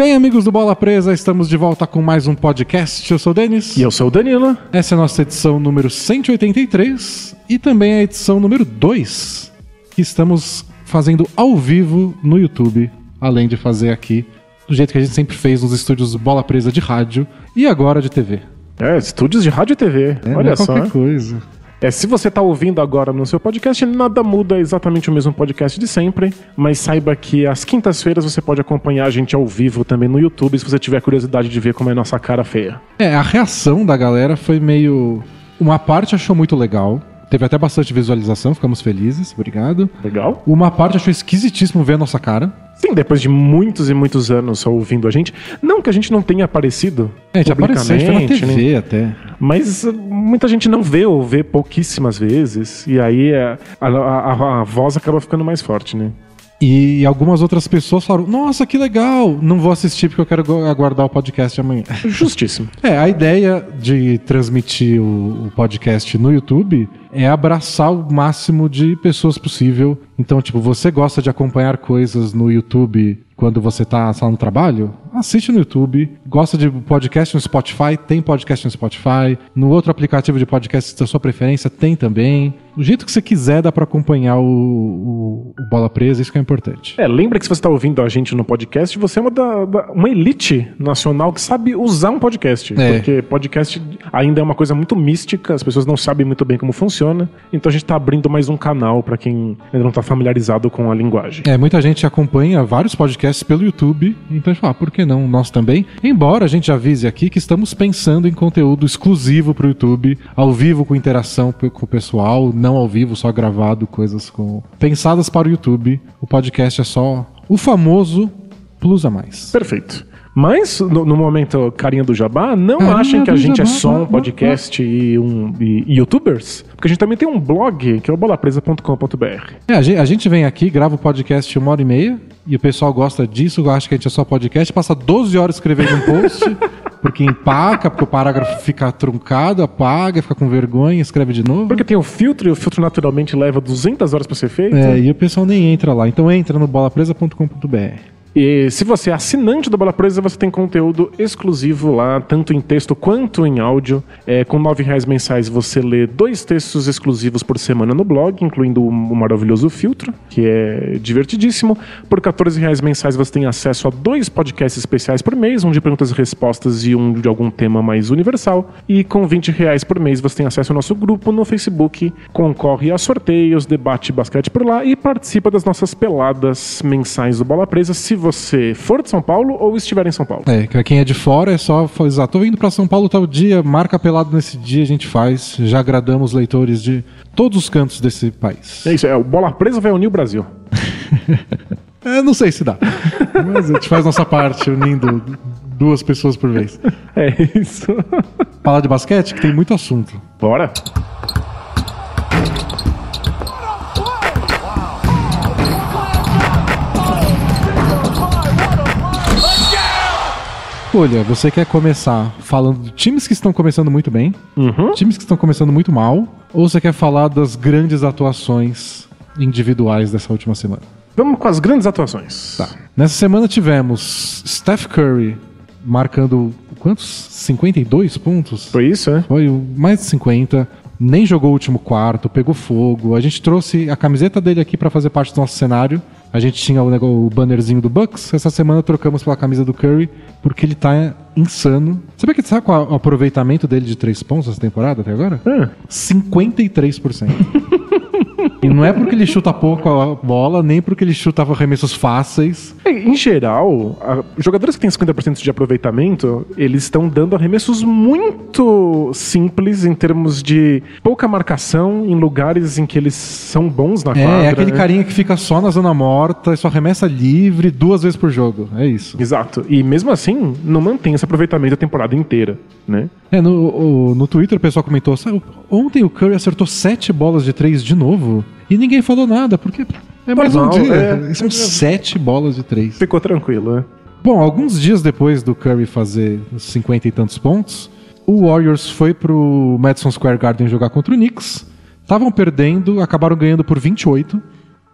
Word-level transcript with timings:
Bem, 0.00 0.14
amigos 0.14 0.44
do 0.44 0.50
Bola 0.50 0.74
Presa, 0.74 1.12
estamos 1.12 1.46
de 1.46 1.58
volta 1.58 1.86
com 1.86 2.00
mais 2.00 2.26
um 2.26 2.34
podcast. 2.34 3.12
Eu 3.12 3.18
sou 3.18 3.32
o 3.32 3.34
Denis. 3.34 3.76
E 3.76 3.82
eu 3.82 3.90
sou 3.90 4.08
o 4.08 4.10
Danilo. 4.10 4.56
Essa 4.72 4.94
é 4.94 4.96
a 4.96 4.98
nossa 4.98 5.20
edição 5.20 5.60
número 5.60 5.90
183 5.90 7.36
e 7.46 7.58
também 7.58 7.92
a 7.92 8.02
edição 8.04 8.40
número 8.40 8.64
2, 8.64 9.52
que 9.90 10.00
estamos 10.00 10.64
fazendo 10.86 11.28
ao 11.36 11.54
vivo 11.54 12.14
no 12.22 12.38
YouTube, 12.38 12.90
além 13.20 13.46
de 13.46 13.58
fazer 13.58 13.90
aqui 13.90 14.24
do 14.66 14.74
jeito 14.74 14.90
que 14.90 14.96
a 14.96 15.02
gente 15.02 15.12
sempre 15.12 15.36
fez 15.36 15.62
nos 15.62 15.72
estúdios 15.72 16.16
Bola 16.16 16.42
Presa 16.42 16.72
de 16.72 16.80
rádio 16.80 17.26
e 17.54 17.66
agora 17.66 18.00
de 18.00 18.10
TV. 18.10 18.40
É, 18.78 18.96
estúdios 18.96 19.42
de 19.42 19.50
rádio 19.50 19.74
e 19.74 19.76
TV. 19.76 20.16
É, 20.24 20.34
Olha 20.34 20.52
é 20.52 20.56
só. 20.56 20.64
qualquer 20.64 20.90
coisa. 20.90 21.42
É, 21.82 21.90
se 21.90 22.06
você 22.06 22.28
está 22.28 22.42
ouvindo 22.42 22.82
agora 22.82 23.10
no 23.10 23.24
seu 23.24 23.40
podcast, 23.40 23.86
nada 23.86 24.22
muda, 24.22 24.58
é 24.58 24.60
exatamente 24.60 25.08
o 25.08 25.12
mesmo 25.12 25.32
podcast 25.32 25.80
de 25.80 25.88
sempre. 25.88 26.30
Mas 26.54 26.78
saiba 26.78 27.16
que 27.16 27.46
às 27.46 27.64
quintas-feiras 27.64 28.22
você 28.22 28.42
pode 28.42 28.60
acompanhar 28.60 29.06
a 29.06 29.10
gente 29.10 29.34
ao 29.34 29.46
vivo 29.46 29.82
também 29.82 30.06
no 30.06 30.20
YouTube, 30.20 30.58
se 30.58 30.64
você 30.64 30.78
tiver 30.78 31.00
curiosidade 31.00 31.48
de 31.48 31.58
ver 31.58 31.72
como 31.72 31.88
é 31.88 31.94
nossa 31.94 32.18
cara 32.18 32.44
feia. 32.44 32.78
É, 32.98 33.14
a 33.14 33.22
reação 33.22 33.86
da 33.86 33.96
galera 33.96 34.36
foi 34.36 34.60
meio. 34.60 35.22
Uma 35.58 35.78
parte 35.78 36.14
achou 36.14 36.36
muito 36.36 36.54
legal. 36.54 37.00
Teve 37.30 37.44
até 37.44 37.56
bastante 37.56 37.94
visualização, 37.94 38.54
ficamos 38.54 38.80
felizes, 38.80 39.32
obrigado. 39.32 39.88
Legal? 40.02 40.42
Uma 40.44 40.68
parte 40.70 40.96
achou 40.96 41.10
esquisitíssimo 41.12 41.84
ver 41.84 41.94
a 41.94 41.98
nossa 41.98 42.18
cara. 42.18 42.52
Sim, 42.74 42.92
depois 42.94 43.20
de 43.20 43.28
muitos 43.28 43.88
e 43.88 43.94
muitos 43.94 44.30
anos 44.30 44.58
só 44.58 44.72
ouvindo 44.72 45.06
a 45.06 45.10
gente. 45.10 45.32
Não 45.62 45.80
que 45.80 45.88
a 45.88 45.92
gente 45.92 46.10
não 46.10 46.22
tenha 46.22 46.46
aparecido. 46.46 47.10
É, 47.32 47.38
a 47.38 47.42
gente 47.42 47.52
apareceu, 47.52 47.94
a 47.94 47.98
gente 47.98 48.06
foi 48.10 48.20
na 48.22 48.28
TV 48.54 48.72
né? 48.72 48.76
até. 48.78 49.16
Mas 49.38 49.84
uh, 49.84 49.92
muita 49.92 50.48
gente 50.48 50.68
não 50.68 50.82
vê 50.82 51.06
ou 51.06 51.22
vê 51.22 51.42
pouquíssimas 51.44 52.18
vezes. 52.18 52.86
E 52.86 52.98
aí 52.98 53.30
é, 53.32 53.56
a, 53.80 53.86
a- 53.86 54.32
a- 54.32 54.60
a 54.60 54.64
voz 54.64 54.96
acaba 54.96 55.20
ficando 55.20 55.44
mais 55.44 55.60
forte, 55.60 55.96
né? 55.96 56.10
E 56.60 57.06
algumas 57.06 57.40
outras 57.40 57.66
pessoas 57.66 58.04
falaram: 58.04 58.28
Nossa, 58.28 58.66
que 58.66 58.76
legal! 58.76 59.38
Não 59.40 59.58
vou 59.58 59.72
assistir 59.72 60.08
porque 60.08 60.20
eu 60.20 60.26
quero 60.26 60.66
aguardar 60.66 61.06
o 61.06 61.08
podcast 61.08 61.58
amanhã. 61.58 61.84
Justíssimo. 62.04 62.68
É, 62.82 62.98
a 62.98 63.08
ideia 63.08 63.66
de 63.78 64.18
transmitir 64.18 65.00
o, 65.00 65.46
o 65.46 65.52
podcast 65.56 66.18
no 66.18 66.30
YouTube 66.30 66.88
é 67.12 67.26
abraçar 67.26 67.90
o 67.90 68.12
máximo 68.12 68.68
de 68.68 68.94
pessoas 68.96 69.38
possível. 69.38 69.98
Então, 70.20 70.42
tipo, 70.42 70.60
você 70.60 70.90
gosta 70.90 71.22
de 71.22 71.30
acompanhar 71.30 71.78
coisas 71.78 72.34
no 72.34 72.52
YouTube 72.52 73.18
quando 73.34 73.58
você 73.58 73.86
tá 73.86 74.12
só 74.12 74.30
no 74.30 74.36
trabalho? 74.36 74.92
Assiste 75.14 75.50
no 75.50 75.58
YouTube. 75.60 76.10
Gosta 76.28 76.58
de 76.58 76.68
podcast 76.70 77.34
no 77.34 77.40
Spotify? 77.40 77.96
Tem 78.06 78.20
podcast 78.20 78.66
no 78.66 78.70
Spotify. 78.70 79.38
No 79.56 79.70
outro 79.70 79.90
aplicativo 79.90 80.38
de 80.38 80.44
podcast 80.44 80.94
da 80.98 81.06
sua 81.06 81.18
preferência, 81.18 81.70
tem 81.70 81.96
também. 81.96 82.52
Do 82.76 82.82
jeito 82.84 83.04
que 83.06 83.10
você 83.10 83.22
quiser, 83.22 83.62
dá 83.62 83.72
pra 83.72 83.84
acompanhar 83.84 84.36
o, 84.36 84.44
o- 84.44 85.54
o 85.58 85.68
Bola 85.70 85.88
Presa, 85.88 86.20
isso 86.22 86.30
que 86.30 86.38
é 86.38 86.40
importante. 86.40 86.94
É, 87.00 87.08
lembra 87.08 87.38
que 87.38 87.44
se 87.46 87.48
você 87.48 87.54
está 87.58 87.68
ouvindo 87.68 88.00
a 88.02 88.08
gente 88.08 88.34
no 88.34 88.44
podcast, 88.44 88.96
você 88.98 89.18
é 89.18 89.22
uma, 89.22 89.30
da, 89.30 89.64
da- 89.64 89.90
uma 89.92 90.08
elite 90.08 90.68
nacional 90.78 91.32
que 91.32 91.40
sabe 91.40 91.74
usar 91.74 92.10
um 92.10 92.18
podcast. 92.18 92.74
É. 92.78 92.92
Porque 92.92 93.22
podcast 93.22 93.82
ainda 94.12 94.40
é 94.40 94.44
uma 94.44 94.54
coisa 94.54 94.74
muito 94.74 94.94
mística, 94.94 95.54
as 95.54 95.62
pessoas 95.62 95.86
não 95.86 95.96
sabem 95.96 96.24
muito 96.26 96.44
bem 96.44 96.58
como 96.58 96.72
funciona. 96.72 97.28
Então 97.52 97.68
a 97.70 97.72
gente 97.72 97.82
está 97.84 97.96
abrindo 97.96 98.28
mais 98.30 98.48
um 98.48 98.56
canal 98.56 99.02
para 99.02 99.16
quem 99.16 99.56
ainda 99.72 99.82
não 99.82 99.88
está 99.88 100.02
familiarizado 100.10 100.68
com 100.68 100.90
a 100.90 100.94
linguagem. 100.94 101.44
É, 101.46 101.56
muita 101.56 101.80
gente 101.80 102.04
acompanha 102.04 102.64
vários 102.64 102.96
podcasts 102.96 103.44
pelo 103.44 103.62
YouTube, 103.62 104.16
então 104.28 104.50
a 104.50 104.54
gente 104.54 104.60
fala, 104.60 104.72
ah, 104.72 104.74
por 104.74 104.90
que 104.90 105.04
não 105.04 105.28
nós 105.28 105.50
também? 105.50 105.86
Embora 106.02 106.44
a 106.44 106.48
gente 106.48 106.72
avise 106.72 107.06
aqui 107.06 107.30
que 107.30 107.38
estamos 107.38 107.72
pensando 107.72 108.26
em 108.26 108.32
conteúdo 108.32 108.84
exclusivo 108.84 109.54
pro 109.54 109.68
YouTube, 109.68 110.18
ao 110.34 110.52
vivo 110.52 110.84
com 110.84 110.96
interação 110.96 111.52
com 111.52 111.84
o 111.84 111.88
pessoal, 111.88 112.52
não 112.52 112.76
ao 112.76 112.88
vivo, 112.88 113.14
só 113.14 113.30
gravado, 113.30 113.86
coisas 113.86 114.28
com 114.28 114.60
pensadas 114.80 115.28
para 115.28 115.46
o 115.46 115.50
YouTube. 115.52 116.00
O 116.20 116.26
podcast 116.26 116.80
é 116.80 116.84
só 116.84 117.24
o 117.48 117.56
famoso 117.56 118.28
plus 118.80 119.04
a 119.04 119.10
mais. 119.10 119.52
Perfeito. 119.52 120.09
Mas, 120.40 120.80
no, 120.80 121.04
no 121.04 121.14
momento 121.14 121.70
carinha 121.76 122.02
do 122.02 122.14
jabá, 122.14 122.56
não 122.56 122.78
Carinha 122.78 122.96
achem 122.96 123.24
que 123.24 123.30
a 123.30 123.36
gente 123.36 123.60
é 123.60 123.66
jabá, 123.66 123.78
só 123.78 123.90
blá, 123.90 124.00
um 124.00 124.06
podcast 124.06 124.82
e, 124.82 125.18
um, 125.18 125.52
e, 125.60 125.84
e 125.86 125.96
youtubers. 125.98 126.64
Porque 126.74 126.88
a 126.88 126.88
gente 126.88 126.98
também 126.98 127.18
tem 127.18 127.28
um 127.28 127.38
blog, 127.38 128.00
que 128.00 128.10
é 128.10 128.14
o 128.14 128.16
bolapresa.com.br. 128.16 129.52
É, 129.68 129.74
a, 129.74 129.82
gente, 129.82 129.98
a 129.98 130.04
gente 130.06 130.28
vem 130.30 130.46
aqui, 130.46 130.70
grava 130.70 130.94
o 130.94 130.98
podcast 130.98 131.58
uma 131.58 131.72
hora 131.72 131.82
e 131.82 131.84
meia, 131.84 132.18
e 132.46 132.56
o 132.56 132.58
pessoal 132.58 132.90
gosta 132.90 133.26
disso, 133.26 133.68
acha 133.68 133.86
que 133.86 133.94
a 133.94 133.98
gente 133.98 134.06
é 134.06 134.10
só 134.10 134.24
podcast, 134.24 134.72
passa 134.72 134.94
12 134.94 135.36
horas 135.36 135.56
escrevendo 135.56 135.94
um 135.96 136.00
post, 136.00 136.42
porque 137.02 137.22
empaca, 137.22 137.90
porque 137.90 138.04
o 138.04 138.06
parágrafo 138.06 138.62
fica 138.62 138.90
truncado, 138.90 139.62
apaga, 139.62 140.22
fica 140.22 140.34
com 140.34 140.48
vergonha, 140.48 141.02
escreve 141.02 141.34
de 141.34 141.44
novo. 141.44 141.68
Porque 141.68 141.84
tem 141.84 141.98
o 141.98 142.02
filtro, 142.02 142.48
e 142.48 142.52
o 142.52 142.56
filtro 142.56 142.80
naturalmente 142.80 143.36
leva 143.36 143.60
200 143.60 144.14
horas 144.14 144.26
para 144.26 144.36
ser 144.36 144.48
feito. 144.48 144.74
É, 144.74 144.98
e 144.98 145.10
o 145.10 145.14
pessoal 145.14 145.44
nem 145.44 145.70
entra 145.70 145.92
lá. 145.92 146.08
Então 146.08 146.32
entra 146.32 146.58
no 146.58 146.66
bolapresa.com.br. 146.66 148.19
E 148.34 148.70
se 148.70 148.84
você 148.84 149.10
é 149.10 149.12
assinante 149.12 149.68
do 149.68 149.76
Bola 149.76 149.92
Presa, 149.92 150.20
você 150.20 150.36
tem 150.36 150.50
conteúdo 150.50 151.10
exclusivo 151.18 151.92
lá, 151.92 152.20
tanto 152.20 152.52
em 152.52 152.60
texto 152.60 152.94
quanto 152.94 153.44
em 153.44 153.58
áudio. 153.58 154.04
É, 154.24 154.44
com 154.44 154.58
9 154.58 154.84
reais 154.84 155.04
mensais 155.04 155.48
você 155.48 155.80
lê 155.80 156.06
dois 156.06 156.44
textos 156.44 156.86
exclusivos 156.86 157.42
por 157.42 157.58
semana 157.58 157.92
no 157.92 158.04
blog, 158.04 158.44
incluindo 158.44 158.84
o 158.84 159.16
maravilhoso 159.16 159.68
filtro, 159.68 160.14
que 160.28 160.46
é 160.46 160.98
divertidíssimo. 161.00 161.76
Por 162.08 162.20
14 162.20 162.60
reais 162.60 162.80
mensais 162.80 163.16
você 163.16 163.32
tem 163.32 163.46
acesso 163.46 163.88
a 163.88 163.90
dois 163.90 164.28
podcasts 164.28 164.78
especiais 164.78 165.22
por 165.22 165.34
mês, 165.34 165.64
um 165.64 165.72
de 165.72 165.80
perguntas 165.80 166.10
e 166.10 166.14
respostas 166.14 166.86
e 166.86 166.94
um 166.94 167.12
de 167.12 167.26
algum 167.26 167.50
tema 167.50 167.82
mais 167.82 168.10
universal. 168.10 168.72
E 168.88 169.02
com 169.02 169.26
20 169.26 169.50
reais 169.50 169.82
por 169.82 169.98
mês 169.98 170.20
você 170.20 170.36
tem 170.36 170.46
acesso 170.46 170.72
ao 170.72 170.76
nosso 170.76 170.94
grupo 170.94 171.32
no 171.32 171.44
Facebook, 171.44 172.12
concorre 172.32 172.92
a 172.92 172.98
sorteios, 172.98 173.66
debate 173.66 174.12
basquete 174.12 174.50
por 174.50 174.64
lá 174.64 174.84
e 174.84 174.94
participa 174.94 175.50
das 175.50 175.64
nossas 175.64 175.94
peladas 175.94 176.80
mensais 176.84 177.38
do 177.38 177.44
Bola 177.44 177.66
Presa, 177.66 177.92
se 177.92 178.19
você 178.20 178.74
for 178.74 179.02
de 179.02 179.10
São 179.10 179.20
Paulo 179.20 179.56
ou 179.58 179.76
estiver 179.76 180.06
em 180.06 180.12
São 180.12 180.24
Paulo. 180.24 180.44
É, 180.46 180.66
que 180.66 180.82
quem 180.84 181.00
é 181.00 181.04
de 181.04 181.14
fora 181.14 181.52
é 181.52 181.58
só 181.58 181.88
avisar, 181.98 182.28
tô 182.28 182.44
indo 182.44 182.56
pra 182.56 182.70
São 182.70 182.86
Paulo 182.86 183.08
tal 183.08 183.26
dia, 183.26 183.62
marca 183.62 183.98
pelado 183.98 184.34
nesse 184.34 184.56
dia, 184.56 184.82
a 184.82 184.86
gente 184.86 185.06
faz. 185.06 185.56
Já 185.58 185.80
agradamos 185.80 186.32
leitores 186.32 186.82
de 186.82 187.04
todos 187.34 187.58
os 187.58 187.68
cantos 187.68 188.00
desse 188.00 188.30
país. 188.30 188.86
É 188.86 188.92
isso, 188.92 189.06
é, 189.06 189.16
o 189.16 189.24
Bola 189.24 189.50
Presa 189.50 189.80
vai 189.80 189.92
unir 189.92 190.06
o 190.06 190.10
Brasil. 190.10 190.44
É, 192.02 192.22
não 192.22 192.32
sei 192.32 192.50
se 192.50 192.64
dá. 192.64 192.78
Mas 193.52 193.70
a 193.70 193.74
gente 193.74 193.86
faz 193.86 194.06
nossa 194.06 194.24
parte, 194.24 194.70
unindo 194.70 195.22
duas 195.78 196.02
pessoas 196.02 196.36
por 196.36 196.50
vez. 196.50 196.80
É 197.14 197.58
isso. 197.58 197.88
Falar 198.62 198.80
de 198.80 198.88
basquete, 198.88 199.34
que 199.34 199.40
tem 199.42 199.52
muito 199.52 199.74
assunto. 199.74 200.20
Bora. 200.38 200.72
Olha, 210.92 211.22
você 211.22 211.50
quer 211.50 211.64
começar 211.66 212.34
falando 212.40 212.80
de 212.82 212.90
times 212.90 213.26
que 213.26 213.32
estão 213.32 213.52
começando 213.52 213.90
muito 213.90 214.10
bem, 214.10 214.34
Uhum. 214.56 214.92
times 214.92 215.16
que 215.16 215.22
estão 215.22 215.36
começando 215.36 215.72
muito 215.72 215.92
mal, 215.92 216.26
ou 216.52 216.68
você 216.68 216.80
quer 216.80 216.92
falar 216.92 217.28
das 217.28 217.54
grandes 217.54 218.02
atuações 218.02 219.08
individuais 219.38 220.10
dessa 220.10 220.32
última 220.32 220.54
semana? 220.54 220.82
Vamos 221.16 221.38
com 221.38 221.46
as 221.46 221.60
grandes 221.60 221.86
atuações. 221.86 222.56
Tá. 222.56 222.68
Nessa 222.96 223.14
semana 223.14 223.46
tivemos 223.46 224.42
Steph 224.46 224.86
Curry 224.86 225.36
marcando 225.84 226.52
quantos? 226.80 227.06
52 227.30 228.16
pontos? 228.18 228.66
Foi 228.66 228.86
isso, 228.88 229.10
né? 229.12 229.24
Foi 229.28 229.48
mais 229.76 230.00
de 230.00 230.04
50. 230.06 230.66
Nem 230.98 231.24
jogou 231.24 231.50
o 231.50 231.52
último 231.52 231.78
quarto, 231.78 232.28
pegou 232.28 232.52
fogo. 232.52 233.14
A 233.14 233.20
gente 233.20 233.40
trouxe 233.40 233.88
a 233.88 233.96
camiseta 233.96 234.40
dele 234.40 234.60
aqui 234.60 234.76
pra 234.76 234.90
fazer 234.90 235.08
parte 235.10 235.32
do 235.32 235.40
nosso 235.40 235.56
cenário. 235.56 236.02
A 236.32 236.38
gente 236.38 236.62
tinha 236.62 236.82
o, 236.82 236.88
negócio, 236.88 237.26
o 237.26 237.28
bannerzinho 237.28 237.80
do 237.80 237.88
Bucks. 237.88 238.32
Essa 238.32 238.50
semana 238.50 238.82
trocamos 238.82 239.22
pela 239.22 239.36
camisa 239.36 239.64
do 239.64 239.74
Curry, 239.74 240.08
porque 240.42 240.64
ele 240.64 240.76
tá 240.76 241.14
insano. 241.36 242.00
Sabe, 242.16 242.34
que, 242.34 242.42
sabe 242.42 242.64
qual 242.64 242.84
é 242.84 242.92
o 242.92 242.94
aproveitamento 242.94 243.66
dele 243.66 243.86
de 243.86 243.96
três 243.96 244.22
pontos 244.22 244.48
essa 244.48 244.60
temporada 244.60 245.00
até 245.00 245.12
agora? 245.12 245.40
Ah, 245.44 245.70
53%. 245.90 247.28
E 248.62 248.68
não 248.68 248.84
é 248.84 248.92
porque 248.92 249.14
ele 249.14 249.26
chuta 249.26 249.52
pouco 249.52 249.88
a 249.88 250.14
bola, 250.14 250.62
nem 250.62 250.82
porque 250.82 251.02
ele 251.04 251.14
chuta 251.14 251.42
arremessos 251.42 251.94
fáceis. 251.94 252.74
é, 252.84 252.90
Em 252.90 253.14
geral, 253.16 253.98
a- 254.02 254.22
jogadores 254.38 254.76
que 254.76 254.80
têm 254.82 254.90
50% 254.90 255.42
de 255.42 255.48
aproveitamento, 255.50 256.46
eles 256.56 256.82
estão 256.84 257.08
dando 257.08 257.34
arremessos 257.34 257.82
muito 257.82 259.10
simples 259.14 259.84
em 259.84 259.94
termos 259.94 260.42
de 260.42 260.82
pouca 261.02 261.26
marcação 261.26 262.04
em 262.06 262.14
lugares 262.14 262.78
em 262.78 262.86
que 262.86 262.98
eles 262.98 263.14
são 263.14 263.68
bons 263.68 264.04
na 264.04 264.12
É, 264.12 264.14
quadra. 264.24 264.44
é 264.44 264.48
aquele 264.50 264.72
carinha 264.72 265.04
que 265.04 265.12
fica 265.12 265.36
só 265.36 265.60
na 265.60 265.70
zona 265.70 265.94
morta 265.94 266.52
e 266.52 266.56
só 266.56 266.68
arremessa 266.68 267.06
livre 267.06 267.70
duas 267.70 268.02
vezes 268.02 268.16
por 268.16 268.30
jogo. 268.30 268.68
É 268.76 268.86
isso. 268.86 269.16
Exato. 269.20 269.64
E 269.68 269.82
mesmo 269.82 270.10
assim, 270.10 270.54
não 270.64 270.80
mantém 270.80 271.14
esse 271.14 271.24
aproveitamento 271.24 271.74
a 271.74 271.76
temporada 271.76 272.14
inteira, 272.14 272.58
né? 272.86 273.08
É, 273.32 273.40
no, 273.40 274.14
no 274.14 274.26
Twitter 274.26 274.58
o 274.58 274.60
pessoal 274.60 274.82
comentou: 274.82 275.16
"Sabe, 275.16 275.40
ontem 275.70 276.02
o 276.02 276.10
Curry 276.10 276.34
acertou 276.34 276.66
sete 276.66 277.12
bolas 277.12 277.44
de 277.44 277.52
três 277.52 277.82
de 277.84 277.94
novo 277.94 278.44
e 278.68 278.76
ninguém 278.76 279.02
falou 279.02 279.26
nada, 279.26 279.56
porque 279.58 279.86
é 280.26 280.34
mais 280.34 280.54
um 280.54 280.60
Normal, 280.60 280.80
dia. 280.80 280.94
é. 280.94 281.34
São 281.34 281.50
sete 281.50 282.18
bolas 282.18 282.56
de 282.56 282.62
três. 282.62 282.98
Ficou 282.98 283.20
tranquilo, 283.20 283.76
né? 283.76 283.84
Bom, 284.22 284.38
alguns 284.40 284.80
dias 284.80 285.00
depois 285.02 285.42
do 285.42 285.54
Curry 285.54 285.86
fazer 285.86 286.40
50 286.58 287.08
e 287.08 287.10
tantos 287.10 287.38
pontos, 287.38 287.90
o 288.26 288.46
Warriors 288.46 288.90
foi 288.90 289.14
pro 289.14 289.76
Madison 289.80 290.10
Square 290.10 290.36
Garden 290.38 290.68
jogar 290.68 290.90
contra 290.90 291.14
o 291.14 291.16
Knicks. 291.16 291.66
Estavam 292.02 292.30
perdendo, 292.30 293.00
acabaram 293.00 293.36
ganhando 293.36 293.64
por 293.64 293.78
28. 293.78 294.40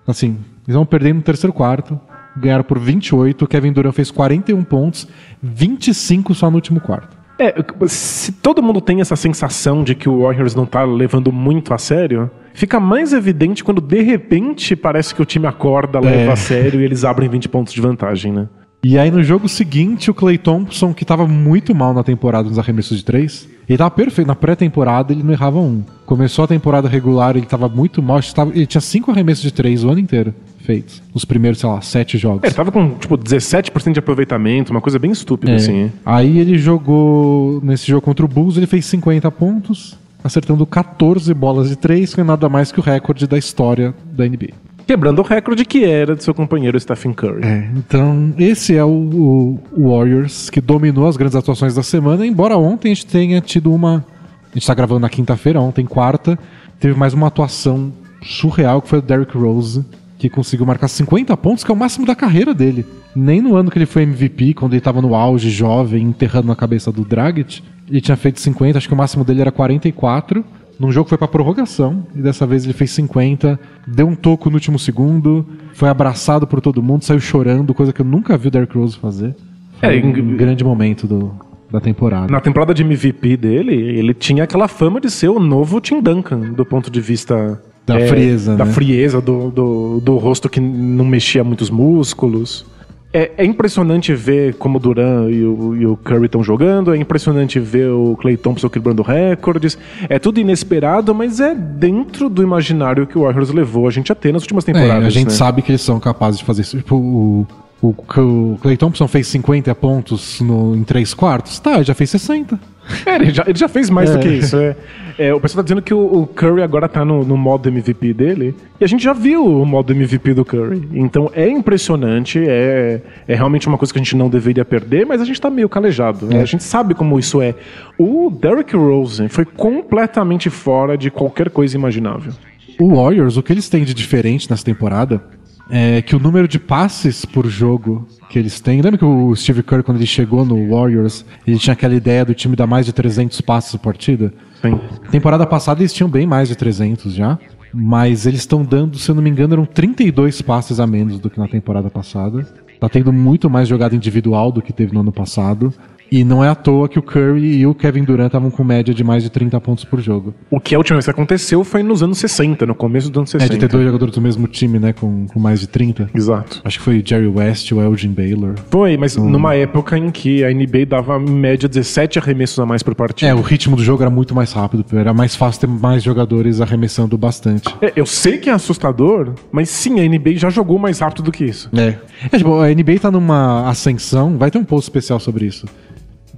Assim, 0.07 0.39
eles 0.67 0.75
vão 0.77 0.87
perdendo 0.87 1.17
no 1.17 1.23
terceiro 1.23 1.53
quarto. 1.53 1.99
ganharam 2.37 2.63
por 2.63 2.79
28. 2.79 3.45
O 3.45 3.49
Kevin 3.49 3.73
Durant 3.73 3.95
fez 3.95 4.11
41 4.11 4.63
pontos, 4.63 5.09
25 5.43 6.35
só 6.35 6.51
no 6.51 6.57
último 6.57 6.81
quarto. 6.81 7.16
É, 7.39 7.55
se 7.87 8.33
todo 8.33 8.63
mundo 8.63 8.81
tem 8.81 9.01
essa 9.01 9.15
sensação 9.17 9.85
de 9.85 9.95
que 9.95 10.09
o 10.09 10.23
Warriors 10.23 10.55
não 10.55 10.65
tá 10.65 10.85
levando 10.85 11.31
muito 11.31 11.75
a 11.75 11.79
sério, 11.79 12.31
fica 12.55 12.81
mais 12.81 13.13
evidente 13.13 13.63
quando 13.63 13.81
de 13.81 14.01
repente 14.01 14.75
parece 14.75 15.15
que 15.15 15.21
o 15.21 15.25
time 15.27 15.47
acorda, 15.47 16.01
leva 16.01 16.31
É. 16.31 16.33
a 16.33 16.37
sério 16.37 16.81
e 16.81 16.85
eles 16.85 17.05
abrem 17.05 17.29
20 17.29 17.49
pontos 17.49 17.75
de 17.75 17.81
vantagem, 17.81 18.33
né? 18.33 18.49
E 18.83 18.99
aí 18.99 19.11
no 19.11 19.23
jogo 19.23 19.49
seguinte, 19.49 20.11
o 20.11 20.15
Clay 20.15 20.39
Thompson, 20.39 20.95
que 20.95 21.05
tava 21.05 21.27
muito 21.27 21.75
mal 21.75 21.93
na 21.93 22.03
temporada 22.05 22.49
nos 22.49 22.59
arremessos 22.59 22.99
de 22.99 23.05
três, 23.05 23.49
ele 23.69 23.79
tava 23.79 23.91
perfeito. 23.91 24.27
Na 24.29 24.35
pré-temporada 24.35 25.13
ele 25.13 25.23
não 25.23 25.33
errava 25.33 25.59
um. 25.59 25.83
Começou 26.05 26.45
a 26.45 26.49
temporada 26.49 26.89
regular, 26.89 27.37
ele 27.37 27.47
tava 27.47 27.69
muito 27.69 28.03
mal. 28.03 28.21
ele 28.55 28.67
tinha 28.67 28.81
cinco 28.81 29.11
arremessos 29.11 29.43
de 29.43 29.53
três 29.53 29.83
o 29.85 29.91
ano 29.91 30.01
inteiro 30.01 30.35
feitos. 30.61 31.01
Nos 31.15 31.25
primeiros, 31.25 31.61
sei 31.61 31.69
lá, 31.69 31.81
sete 31.81 32.19
jogos. 32.19 32.43
É, 32.43 32.47
ele 32.49 32.55
tava 32.55 32.73
com, 32.73 32.91
tipo, 32.99 33.17
17% 33.17 33.93
de 33.93 34.01
aproveitamento, 34.01 34.73
uma 34.73 34.81
coisa 34.81 34.99
bem 34.99 35.13
estúpida, 35.13 35.53
É. 35.53 35.55
assim. 35.57 35.93
Aí 36.05 36.39
ele 36.39 36.59
jogou. 36.59 37.61
Nesse 37.63 37.87
jogo 37.87 38.03
contra 38.03 38.25
o 38.25 38.29
Bulls, 38.29 38.57
ele 38.57 38.67
fez 38.67 38.85
50 38.87 39.31
pontos, 39.31 39.97
acertando 40.25 40.67
14 40.67 41.33
bolas 41.35 41.69
de 41.69 41.77
três, 41.77 42.13
que 42.15 42.21
é 42.21 42.25
nada 42.25 42.49
mais 42.49 42.73
que 42.73 42.81
o 42.81 42.83
recorde 42.83 43.27
da 43.29 43.39
história 43.39 43.95
da 44.13 44.25
NBA. 44.27 44.51
Quebrando 44.87 45.19
o 45.19 45.23
recorde 45.23 45.65
que 45.65 45.85
era 45.85 46.15
de 46.15 46.23
seu 46.23 46.33
companheiro 46.33 46.79
Stephen 46.79 47.13
Curry. 47.13 47.45
É, 47.45 47.69
então 47.75 48.33
esse 48.39 48.77
é 48.77 48.85
o, 48.85 49.59
o 49.73 49.89
Warriors 49.91 50.49
que 50.49 50.61
dominou 50.61 51.09
as 51.09 51.17
grandes 51.17 51.35
atuações 51.35 51.75
da 51.75 51.83
semana, 51.83 52.25
embora 52.25 52.57
ontem 52.57 52.93
a 52.93 52.95
gente 52.95 53.07
tenha 53.07 53.41
tido 53.41 53.73
uma. 53.75 54.05
A 54.51 54.55
gente 54.55 54.67
tá 54.67 54.75
gravando 54.75 55.01
na 55.01 55.09
quinta-feira, 55.09 55.61
ontem, 55.61 55.85
quarta, 55.85 56.39
teve 56.79 56.97
mais 56.97 57.13
uma 57.13 57.27
atuação 57.27 57.93
surreal 58.23 58.81
que 58.81 58.89
foi 58.89 59.01
o 59.01 59.03
Derrick 59.03 59.37
Rose, 59.37 59.85
que 60.19 60.31
conseguiu 60.31 60.65
marcar 60.65 60.89
50 60.89 61.37
pontos, 61.37 61.65
que 61.65 61.71
é 61.71 61.75
o 61.75 61.77
máximo 61.77 62.07
da 62.07 62.15
carreira 62.15 62.55
dele. 62.55 62.87
Nem 63.15 63.41
no 63.41 63.57
ano 63.57 63.71
que 63.71 63.79
ele 63.79 63.87
foi 63.87 64.03
MVP, 64.03 64.55
quando 64.55 64.75
ele 64.75 64.81
tava 64.81 65.03
no 65.03 65.15
auge, 65.15 65.51
jovem, 65.51 66.05
enterrando 66.05 66.47
na 66.47 66.57
cabeça 66.57 66.93
do 66.93 67.05
Dragic, 67.05 67.63
ele 67.89 68.01
tinha 68.01 68.17
feito 68.17 68.41
50, 68.41 68.79
acho 68.79 68.89
que 68.89 68.95
o 68.95 68.97
máximo 68.97 69.25
dele 69.25 69.41
era 69.41 69.51
44. 69.51 70.45
Num 70.79 70.93
jogo 70.93 71.05
que 71.05 71.11
foi 71.11 71.19
pra 71.19 71.27
prorrogação, 71.29 72.07
e 72.15 72.21
dessa 72.21 72.47
vez 72.47 72.65
ele 72.65 72.73
fez 72.75 72.91
50, 72.91 73.59
deu 73.87 74.07
um 74.07 74.15
toco 74.15 74.51
no 74.51 74.57
último 74.57 74.79
segundo, 74.79 75.47
foi 75.73 75.89
abraçado 75.89 76.47
por 76.47 76.61
todo 76.61 76.83
mundo, 76.83 77.03
saiu 77.05 77.19
chorando, 77.21 77.73
coisa 77.73 77.93
que 77.93 78.01
eu 78.01 78.05
nunca 78.07 78.37
vi 78.37 78.49
o 78.49 78.51
Derrick 78.51 78.77
Rose 78.77 78.97
fazer. 78.99 79.35
Foi 79.81 79.99
É, 79.99 80.05
um 80.05 80.11
em- 80.11 80.37
grande 80.37 80.63
momento 80.63 81.07
do, 81.07 81.33
da 81.71 81.81
temporada. 81.81 82.31
Na 82.31 82.41
temporada 82.41 82.75
de 82.75 82.83
MVP 82.83 83.37
dele, 83.39 83.75
ele 83.75 84.13
tinha 84.13 84.45
aquela 84.45 84.69
fama 84.69 85.01
de 85.01 85.11
ser 85.11 85.29
o 85.29 85.39
novo 85.41 85.81
Tim 85.81 86.01
Duncan, 86.03 86.53
do 86.53 86.65
ponto 86.67 86.91
de 86.91 87.01
vista. 87.01 87.61
Da 87.87 88.01
frieza, 88.09 88.57
Da 88.57 88.65
né? 88.65 88.73
frieza, 88.73 89.21
do, 89.21 89.49
do, 89.51 90.01
do 90.01 90.17
rosto 90.17 90.49
que 90.49 90.59
não 90.61 91.05
mexia 91.05 91.45
muitos 91.45 91.71
músculos. 91.71 92.67
É, 93.17 93.33
é 93.39 93.45
impressionante 93.47 94.13
ver 94.15 94.57
como 94.57 94.77
o 94.77 94.79
Duran 94.79 95.31
e 95.31 95.43
o, 95.43 95.75
e 95.75 95.87
o 95.87 95.97
Curry 95.97 96.27
estão 96.27 96.45
jogando, 96.45 96.93
é 96.93 96.99
impressionante 96.99 97.59
ver 97.59 97.89
o 97.89 98.15
Clay 98.21 98.37
Thompson 98.37 98.69
quebrando 98.69 99.01
recordes. 99.01 99.79
É 100.07 100.19
tudo 100.19 100.39
inesperado, 100.39 101.15
mas 101.15 101.41
é 101.41 101.55
dentro 101.55 102.29
do 102.29 102.43
imaginário 102.43 103.07
que 103.07 103.17
o 103.17 103.23
Warriors 103.23 103.49
levou 103.51 103.89
a 103.89 103.91
gente 103.91 104.13
a 104.13 104.15
ter 104.15 104.35
nas 104.35 104.43
últimas 104.43 104.69
É, 104.69 104.73
temporadas. 104.73 105.07
a 105.07 105.09
gente 105.09 105.29
né? 105.29 105.35
sabe 105.35 105.63
que 105.63 105.71
eles 105.71 105.81
são 105.81 105.99
capazes 105.99 106.41
de 106.41 106.45
fazer 106.45 106.61
isso. 106.61 106.77
Tipo, 106.77 106.97
o, 106.97 107.47
o, 107.81 107.95
o 108.19 108.59
Clay 108.61 108.77
Thompson 108.77 109.09
fez 109.09 109.27
50 109.29 109.75
pontos 109.77 110.39
no, 110.43 110.77
em 110.77 110.85
3 110.85 111.15
quartos? 111.15 111.59
Tá, 111.59 111.77
ele 111.77 111.85
já 111.85 111.95
fez 111.95 112.11
60. 112.11 112.61
É, 113.05 113.17
ele, 113.17 113.31
já, 113.33 113.45
ele 113.47 113.59
já 113.59 113.69
fez 113.69 113.91
mais 113.91 114.11
do 114.11 114.19
É. 114.19 114.23
que 114.23 114.29
isso. 114.29 114.57
É, 114.57 114.77
É, 115.19 115.33
o 115.35 115.41
pessoal 115.41 115.63
tá 115.63 115.67
dizendo 115.67 115.81
que 115.83 115.95
o, 115.95 115.99
o 116.23 116.27
Curry 116.27 116.63
agora 116.63 116.87
tá 116.89 117.05
no, 117.05 117.25
no 117.25 117.37
modo 117.37 117.69
MVP 117.69 118.13
dele. 118.13 118.55
E 118.79 118.85
a 118.85 118.87
gente 118.87 119.03
já 119.03 119.13
viu 119.15 119.45
o 119.45 119.65
modo 119.65 119.93
MVP 119.93 120.35
do 120.35 120.45
Curry. 120.45 120.89
Então 120.93 121.31
é 121.35 121.49
impressionante, 121.49 122.39
é, 122.47 123.01
é 123.27 123.35
realmente 123.35 123.67
uma 123.67 123.79
coisa 123.79 123.93
que 123.93 123.99
a 123.99 124.03
gente 124.03 124.15
não 124.15 124.29
deveria 124.29 124.65
perder, 124.65 125.07
mas 125.07 125.21
a 125.21 125.25
gente 125.25 125.41
tá 125.41 125.49
meio 125.51 125.69
calejado. 125.69 126.27
né? 126.27 126.43
A 126.43 126.45
gente 126.45 126.63
sabe 126.63 126.95
como 126.95 127.19
isso 127.19 127.41
é. 127.41 127.55
O 127.99 128.31
Derrick 128.31 128.77
Rose 128.77 129.27
foi 129.29 129.45
completamente 129.47 130.51
fora 130.51 130.97
de 130.99 131.11
qualquer 131.11 131.49
coisa 131.51 131.77
imaginável. 131.77 132.33
O 132.79 132.95
Warriors, 132.97 133.37
o 133.39 133.43
que 133.43 133.53
eles 133.55 133.69
têm 133.71 133.85
de 133.85 133.95
diferente 133.95 134.51
nessa 134.51 134.65
temporada 134.65 135.23
é 135.71 136.03
que 136.03 136.15
o 136.15 136.19
número 136.19 136.47
de 136.47 136.59
passes 136.59 137.25
por 137.25 137.47
jogo 137.47 138.07
que 138.29 138.39
eles 138.39 138.61
têm. 138.61 138.81
Lembra 138.81 138.99
que 138.99 139.05
o 139.05 139.35
Steve 139.35 139.63
Kerr, 139.63 139.83
quando 139.83 139.99
ele 139.99 140.07
chegou 140.07 140.45
no 140.45 140.71
Warriors, 140.71 141.25
ele 141.47 141.59
tinha 141.59 141.73
aquela 141.73 141.95
ideia 141.95 142.25
do 142.25 142.35
time 142.35 142.57
dar 142.57 142.67
mais 142.67 142.87
de 142.87 142.93
300 142.93 143.41
passes 143.41 143.73
por 143.73 143.81
partida? 143.81 144.33
Sim. 144.61 144.79
Temporada 145.11 145.47
passada 145.47 145.81
eles 145.81 145.93
tinham 145.93 146.09
bem 146.09 146.27
mais 146.27 146.49
de 146.49 146.57
300 146.57 147.13
já. 147.13 147.39
Mas 147.75 148.27
eles 148.27 148.41
estão 148.41 148.65
dando, 148.65 148.97
se 148.97 149.11
eu 149.11 149.15
não 149.15 149.23
me 149.23 149.29
engano, 149.29 149.55
eram 149.55 149.67
32 149.67 150.41
passes 150.41 150.81
a 150.81 150.87
menos 150.87 151.19
do 151.19 151.29
que 151.29 151.39
na 151.39 151.47
temporada 151.47 151.91
passada. 151.91 152.47
Tá 152.81 152.89
tendo 152.89 153.13
muito 153.13 153.51
mais 153.51 153.69
jogada 153.69 153.95
individual 153.95 154.51
do 154.51 154.63
que 154.63 154.73
teve 154.73 154.95
no 154.95 155.01
ano 155.01 155.13
passado. 155.13 155.75
E 156.11 156.23
não 156.25 156.45
é 156.45 156.49
à 156.49 156.55
toa 156.55 156.89
que 156.89 156.99
o 156.99 157.03
Curry 157.03 157.59
e 157.59 157.67
o 157.67 157.75
Kevin 157.75 158.05
Durant 158.05 158.27
estavam 158.27 158.51
com 158.51 158.63
média 158.63 158.95
de 158.95 159.03
mais 159.03 159.23
de 159.23 159.31
30 159.31 159.61
pontos 159.61 159.85
por 159.85 160.01
jogo. 160.01 160.35
O 160.51 160.61
que 160.61 160.75
a 160.75 160.79
última 160.79 160.97
vez 160.97 161.05
que 161.05 161.11
aconteceu 161.11 161.65
foi 161.65 161.83
nos 161.83 162.03
anos 162.03 162.19
60, 162.19 162.65
no 162.65 162.75
começo 162.75 163.11
dos 163.11 163.19
anos 163.19 163.35
É, 163.35 163.39
60. 163.41 163.55
de 163.55 163.61
ter 163.61 163.69
dois 163.69 163.85
jogadores 163.85 164.15
do 164.15 164.21
mesmo 164.21 164.47
time, 164.47 164.79
né, 164.79 164.93
com, 164.93 165.27
com 165.27 165.41
mais 165.41 165.61
de 165.61 165.67
30. 165.67 166.11
Exato. 166.15 166.61
Acho 166.65 166.79
que 166.79 166.85
foi 166.85 167.03
Jerry 167.05 167.27
West 167.27 167.73
ou 167.73 167.83
Elgin 167.83 168.11
Baylor. 168.13 168.55
Foi, 168.71 168.97
mas 168.97 169.17
numa 169.17 169.55
época 169.55 169.99
em 169.99 170.11
que 170.11 170.45
a 170.45 170.53
NBA 170.53 170.87
dava 170.89 171.17
em 171.19 171.31
média 171.31 171.69
17 171.69 172.19
arremessos 172.19 172.59
a 172.59 172.67
mais 172.67 172.83
por 172.83 172.95
partida. 172.95 173.31
É, 173.31 173.35
o 173.35 173.41
ritmo 173.41 173.75
do 173.77 173.83
jogo 173.83 174.03
era 174.03 174.11
muito 174.11 174.35
mais 174.35 174.53
rápido, 174.53 174.85
era 174.97 175.13
mais 175.13 175.35
fácil 175.35 175.63
ter 175.63 175.67
mais 175.67 176.03
jogadores 176.03 176.61
arremessando 176.61 177.19
bastante. 177.19 177.75
É, 177.81 177.93
eu 177.97 178.07
sei 178.07 178.39
que 178.39 178.49
é 178.49 178.53
assustador, 178.53 179.33
mas 179.51 179.69
sim, 179.69 180.01
a 180.01 180.09
NBA 180.09 180.37
já 180.37 180.51
jogou 180.51 180.79
mais 180.79 181.01
rápido 181.01 181.25
do 181.25 181.33
que 181.33 181.45
isso. 181.45 181.69
É. 181.77 181.97
é 182.31 182.39
tipo, 182.39 182.61
a 182.61 182.69
NBA 182.69 183.01
tá 183.01 183.11
numa 183.11 183.69
ascensão, 183.69 184.37
vai 184.39 184.51
ter 184.51 184.59
um 184.59 184.65
post 184.65 184.89
especial 184.89 185.19
sobre 185.19 185.47
isso. 185.47 185.67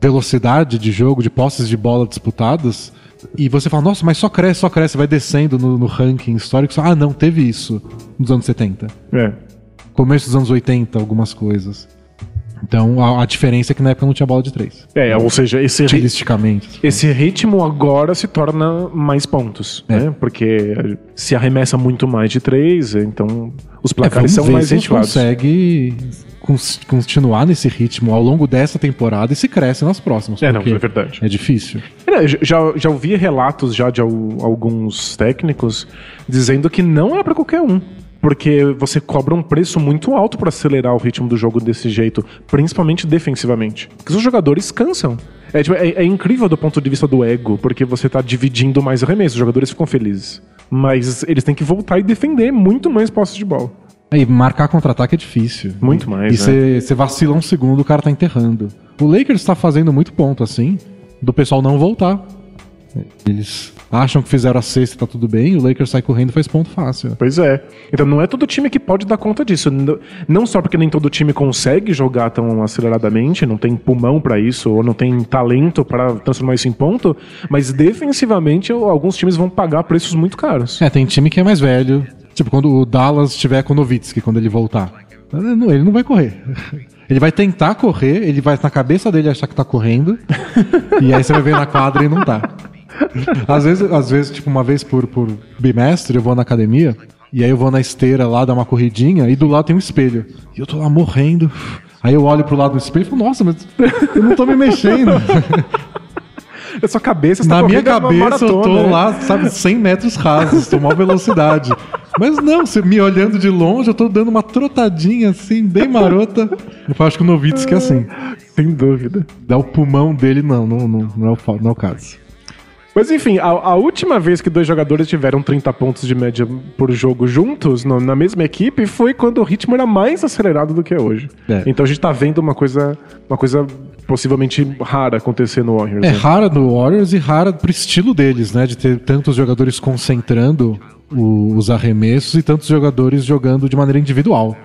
Velocidade 0.01 0.79
de 0.79 0.93
jogo, 0.93 1.23
de 1.23 1.31
posses 1.31 1.69
de 1.69 1.77
bola 1.77 2.07
disputadas. 2.07 2.93
E 3.37 3.49
você 3.49 3.69
fala, 3.69 3.83
nossa, 3.83 4.05
mas 4.05 4.17
só 4.19 4.29
cresce, 4.29 4.61
só 4.61 4.71
cresce, 4.71 4.97
vai 4.97 5.07
descendo 5.07 5.59
no, 5.59 5.77
no 5.77 5.87
ranking 5.87 6.37
histórico. 6.37 6.73
Ah, 6.81 6.95
não, 6.95 7.13
teve 7.13 7.43
isso 7.43 7.83
nos 8.19 8.31
anos 8.31 8.45
70. 8.45 8.87
É. 9.13 9.33
Começo 9.93 10.27
dos 10.27 10.37
anos 10.37 10.51
80, 10.51 10.99
algumas 10.99 11.35
coisas. 11.35 11.89
Então 12.63 13.03
a, 13.03 13.23
a 13.23 13.27
diferença 13.27 13.73
é 13.73 13.75
que 13.75 13.83
na 13.83 13.91
época 13.91 14.07
não 14.07 14.13
tinha 14.15 14.27
bola 14.27 14.43
de 14.43 14.53
três. 14.53 14.87
É, 14.95 15.17
ou 15.17 15.29
seja, 15.31 15.63
esse, 15.63 15.85
Estilisticamente. 15.85 16.69
esse 16.83 17.11
ritmo 17.13 17.65
agora 17.65 18.15
se 18.15 18.27
torna 18.27 18.89
mais 18.89 19.27
pontos, 19.27 19.85
É. 19.89 19.97
né? 19.99 20.15
Porque 20.19 20.97
se 21.15 21.35
arremessa 21.35 21.77
muito 21.77 22.07
mais 22.09 22.31
de 22.31 22.41
três, 22.41 22.95
então 22.95 23.53
os 23.83 23.93
É, 23.93 23.95
placares 23.95 24.35
vamos 24.35 24.47
são 24.47 24.53
mais 24.53 24.73
inflados. 24.73 25.09
consegue 25.15 25.95
cons- 26.41 26.81
continuar 26.89 27.47
nesse 27.47 27.69
ritmo 27.69 28.13
ao 28.15 28.23
longo 28.23 28.47
dessa 28.47 28.79
temporada 28.79 29.33
e 29.33 29.37
se 29.37 29.49
cresce 29.49 29.85
nas 29.85 30.01
próximas. 30.01 30.43
É, 30.43 30.51
não, 30.53 30.61
é 30.61 30.79
verdade. 30.79 31.19
É 31.23 31.29
difícil. 31.29 31.81
É, 32.07 32.27
já, 32.27 32.59
já 32.77 32.89
ouvi 32.91 33.15
relatos 33.17 33.75
já 33.75 33.91
de 33.91 34.01
al- 34.01 34.39
alguns 34.41 35.17
técnicos 35.17 35.87
dizendo 36.29 36.69
que 36.71 36.83
não 36.83 37.17
é 37.19 37.23
pra 37.23 37.35
qualquer 37.35 37.61
um. 37.61 37.81
Porque 38.29 38.63
você 38.79 39.01
cobra 39.01 39.35
um 39.35 39.43
preço 39.43 39.81
muito 39.81 40.15
alto 40.15 40.37
pra 40.37 40.51
acelerar 40.51 40.93
o 40.95 40.99
ritmo 40.99 41.27
do 41.27 41.35
jogo 41.35 41.59
desse 41.61 41.89
jeito, 41.89 42.23
principalmente 42.47 43.07
defensivamente. 43.07 43.89
Porque 43.97 44.13
os 44.13 44.21
jogadores 44.23 44.71
cansam. 44.71 45.17
É, 45.51 45.63
tipo, 45.63 45.75
é- 45.75 45.93
é 45.93 46.05
incrível 46.05 46.47
do 46.47 46.55
ponto 46.59 46.79
de 46.79 46.91
vista 46.91 47.07
do 47.09 47.25
ego, 47.25 47.57
porque 47.57 47.87
você 47.87 48.07
tá 48.07 48.21
dividindo 48.21 48.83
mais 48.83 49.03
arremessos, 49.03 49.33
os 49.33 49.39
jogadores 49.39 49.71
ficam 49.71 49.87
felizes. 49.87 50.43
Mas 50.71 51.23
eles 51.27 51.43
têm 51.43 51.55
que 51.55 51.65
voltar 51.65 51.99
e 51.99 52.03
defender 52.03 52.53
muito 52.53 52.91
mais 52.91 53.09
posses 53.09 53.35
de 53.35 53.47
bola. 53.47 53.73
Aí, 54.11 54.27
marcar 54.27 54.69
contra-ataque 54.69 55.15
é 55.15 55.19
difícil. 55.19 55.73
Muito 55.81 56.11
mais, 56.11 56.47
E 56.47 56.51
né? 56.51 56.81
você 56.83 56.95
vacila 56.95 57.35
um 57.35 57.41
segundo, 57.41 57.81
o 57.81 57.85
cara 57.85 58.03
tá 58.03 58.11
enterrando. 58.11 58.69
O 59.01 59.07
Lakers 59.07 59.43
tá 59.43 59.55
fazendo 59.55 59.91
muito 59.91 60.13
ponto, 60.13 60.43
assim, 60.45 60.77
do 61.23 61.33
pessoal 61.33 61.63
não 61.63 61.79
voltar. 61.79 62.23
Eles 63.27 63.73
acham 63.91 64.23
que 64.23 64.29
fizeram 64.29 64.59
a 64.59 64.63
sexta 64.63 64.97
e 64.97 64.99
tá 64.99 65.07
tudo 65.07 65.27
bem, 65.27 65.57
o 65.57 65.63
Lakers 65.63 65.91
sai 65.91 66.03
correndo 66.03 66.31
e 66.31 66.33
faz 66.33 66.47
ponto 66.47 66.69
fácil. 66.71 67.17
Pois 67.19 67.39
é. 67.39 67.63
Então 67.93 68.07
não 68.07 68.21
é 68.21 68.27
todo 68.27 68.47
time 68.47 68.69
que 68.69 68.79
pode 68.79 69.07
dar 69.07 69.17
conta 69.17 69.45
disso. 69.45 69.71
Não 70.27 70.47
só 70.47 70.61
porque 70.61 70.77
nem 70.77 70.89
todo 70.89 71.09
time 71.09 71.33
consegue 71.33 71.93
jogar 71.93 72.31
tão 72.31 72.63
aceleradamente, 72.63 73.47
não 73.47 73.57
tem 73.57 73.77
pulmão 73.77 74.21
pra 74.21 74.39
isso, 74.39 74.71
ou 74.71 74.83
não 74.83 74.93
tem 74.93 75.21
talento 75.25 75.85
pra 75.85 76.15
transformar 76.15 76.55
isso 76.55 76.69
em 76.69 76.73
ponto, 76.73 77.17
mas 77.49 77.73
defensivamente 77.73 78.73
alguns 78.73 79.17
times 79.17 79.37
vão 79.37 79.49
pagar 79.49 79.85
preços 79.85 80.15
muito 80.15 80.37
caros. 80.37 80.81
É, 80.81 80.91
tem 80.91 81.05
time 81.07 81.31
que 81.31 81.41
é 81.41 81.43
mais 81.43 81.61
velho. 81.61 82.07
Tipo, 82.35 82.51
quando 82.51 82.73
o 82.73 82.87
Dallas 82.87 83.31
estiver 83.31 83.63
com 83.63 83.73
o 83.73 83.77
Novitsky, 83.77 84.21
quando 84.21 84.37
ele 84.37 84.49
voltar. 84.49 84.93
Ele 85.33 85.83
não 85.83 85.93
vai 85.93 86.05
correr. 86.05 86.41
Ele 87.09 87.19
vai 87.19 87.33
tentar 87.33 87.75
correr, 87.75 88.29
ele 88.29 88.43
vai 88.43 88.59
na 88.63 88.69
cabeça 88.69 89.11
dele 89.11 89.31
achar 89.31 89.47
que 89.47 89.55
tá 89.55 89.65
correndo, 89.65 90.19
e 91.01 91.15
aí 91.15 91.25
você 91.25 91.33
vai 91.33 91.41
ver 91.41 91.53
na 91.53 91.65
quadra 91.65 92.05
e 92.05 92.09
não 92.09 92.23
tá. 92.23 92.43
Às 93.47 93.65
vezes, 93.65 93.93
às 93.93 94.11
vezes 94.11 94.31
tipo, 94.33 94.51
uma 94.51 94.63
vez 94.63 94.83
por, 94.83 95.07
por 95.07 95.29
bimestre, 95.59 96.17
eu 96.17 96.23
vou 96.23 96.35
na 96.35 96.43
academia, 96.43 96.97
e 97.33 97.45
aí 97.45 97.51
eu 97.51 97.57
vou 97.57 97.71
na 97.71 97.81
esteira 97.81 98.27
lá, 98.27 98.45
dar 98.45 98.55
uma 98.55 98.65
corridinha, 98.65 99.29
e 99.29 99.37
do 99.37 99.47
lado 99.47 99.67
tem 99.67 99.77
um 99.77 99.79
espelho. 99.79 100.27
E 100.57 100.61
eu 100.61 100.67
tô 100.67 100.79
lá 100.79 100.89
morrendo. 100.89 101.51
Aí 102.03 102.15
eu 102.15 102.25
olho 102.25 102.45
pro 102.45 102.57
lado 102.57 102.73
do 102.73 102.79
espelho 102.79 103.03
e 103.03 103.09
falo, 103.09 103.25
nossa, 103.25 103.45
mas 103.45 103.67
eu 104.15 104.23
não 104.23 104.37
tô 104.37 104.47
me 104.47 104.57
mexendo. 104.57 105.13
Na 106.81 106.87
sua 106.87 107.01
cabeça, 107.01 107.43
você 107.43 107.49
Na 107.49 107.61
tá 107.61 107.67
minha 107.67 107.83
cabeça 107.83 108.45
eu 108.45 108.61
tô 108.61 108.83
né? 108.83 108.91
lá, 108.91 109.15
sabe, 109.21 109.51
100 109.51 109.77
metros 109.77 110.15
rasos, 110.17 110.69
tô 110.69 110.79
maior 110.79 110.95
velocidade. 110.95 111.73
Mas 112.19 112.37
não, 112.37 112.65
você 112.65 112.81
me 112.83 113.01
olhando 113.01 113.39
de 113.39 113.49
longe, 113.49 113.89
eu 113.91 113.95
tô 113.95 114.09
dando 114.09 114.29
uma 114.29 114.43
trotadinha 114.43 115.31
assim, 115.31 115.65
bem 115.65 115.89
marota. 115.89 116.49
Eu 116.89 117.07
acho 117.07 117.17
que 117.17 117.23
o 117.23 117.27
Novitsky 117.27 117.75
é 117.75 117.77
assim. 117.77 118.07
Sem 118.55 118.71
dúvida. 118.71 119.27
Dá 119.47 119.57
o 119.57 119.65
pulmão 119.65 120.15
dele, 120.15 120.43
não, 120.43 120.67
não, 120.67 120.87
não, 120.87 121.09
não, 121.17 121.29
é, 121.29 121.31
o, 121.31 121.39
não 121.61 121.71
é 121.71 121.73
o 121.73 121.77
caso. 121.77 122.17
Mas 122.99 123.13
enfim, 123.13 123.39
a, 123.39 123.45
a 123.47 123.75
última 123.77 124.19
vez 124.19 124.41
que 124.41 124.51
dois 124.51 124.67
jogadores 124.67 125.07
tiveram 125.07 125.41
30 125.41 125.73
pontos 125.73 126.05
de 126.05 126.17
média 126.17 126.45
por 126.77 126.91
jogo 126.91 127.29
juntos, 127.29 127.85
no- 127.85 128.01
na 128.01 128.17
mesma 128.17 128.43
equipe, 128.43 128.87
foi 128.87 129.15
quando 129.15 129.39
o 129.39 129.45
ritmo 129.45 129.73
era 129.77 129.87
mais 129.87 130.25
acelerado 130.25 130.75
do 130.75 130.83
que 130.83 130.93
é 130.93 131.01
hoje. 131.01 131.29
É. 131.49 131.63
Então 131.65 131.85
a 131.85 131.87
gente 131.87 132.01
tá 132.01 132.11
vendo 132.11 132.39
uma 132.39 132.57
coisa, 132.57 132.99
uma 133.31 133.39
coisa 133.39 133.65
possivelmente 134.05 134.67
rara 134.81 135.19
acontecer 135.19 135.63
no 135.63 135.79
Warriors. 135.79 136.05
É 136.05 136.11
né? 136.11 136.17
rara 136.19 136.49
no 136.49 136.75
Warriors 136.77 137.13
e 137.13 137.19
rara 137.19 137.53
pro 137.53 137.71
estilo 137.71 138.13
deles, 138.13 138.53
né? 138.53 138.67
De 138.67 138.77
ter 138.77 138.99
tantos 138.99 139.37
jogadores 139.37 139.79
concentrando 139.79 140.77
o- 141.09 141.55
os 141.55 141.71
arremessos 141.71 142.35
e 142.35 142.43
tantos 142.43 142.67
jogadores 142.67 143.25
jogando 143.25 143.69
de 143.69 143.77
maneira 143.77 144.01
individual. 144.01 144.57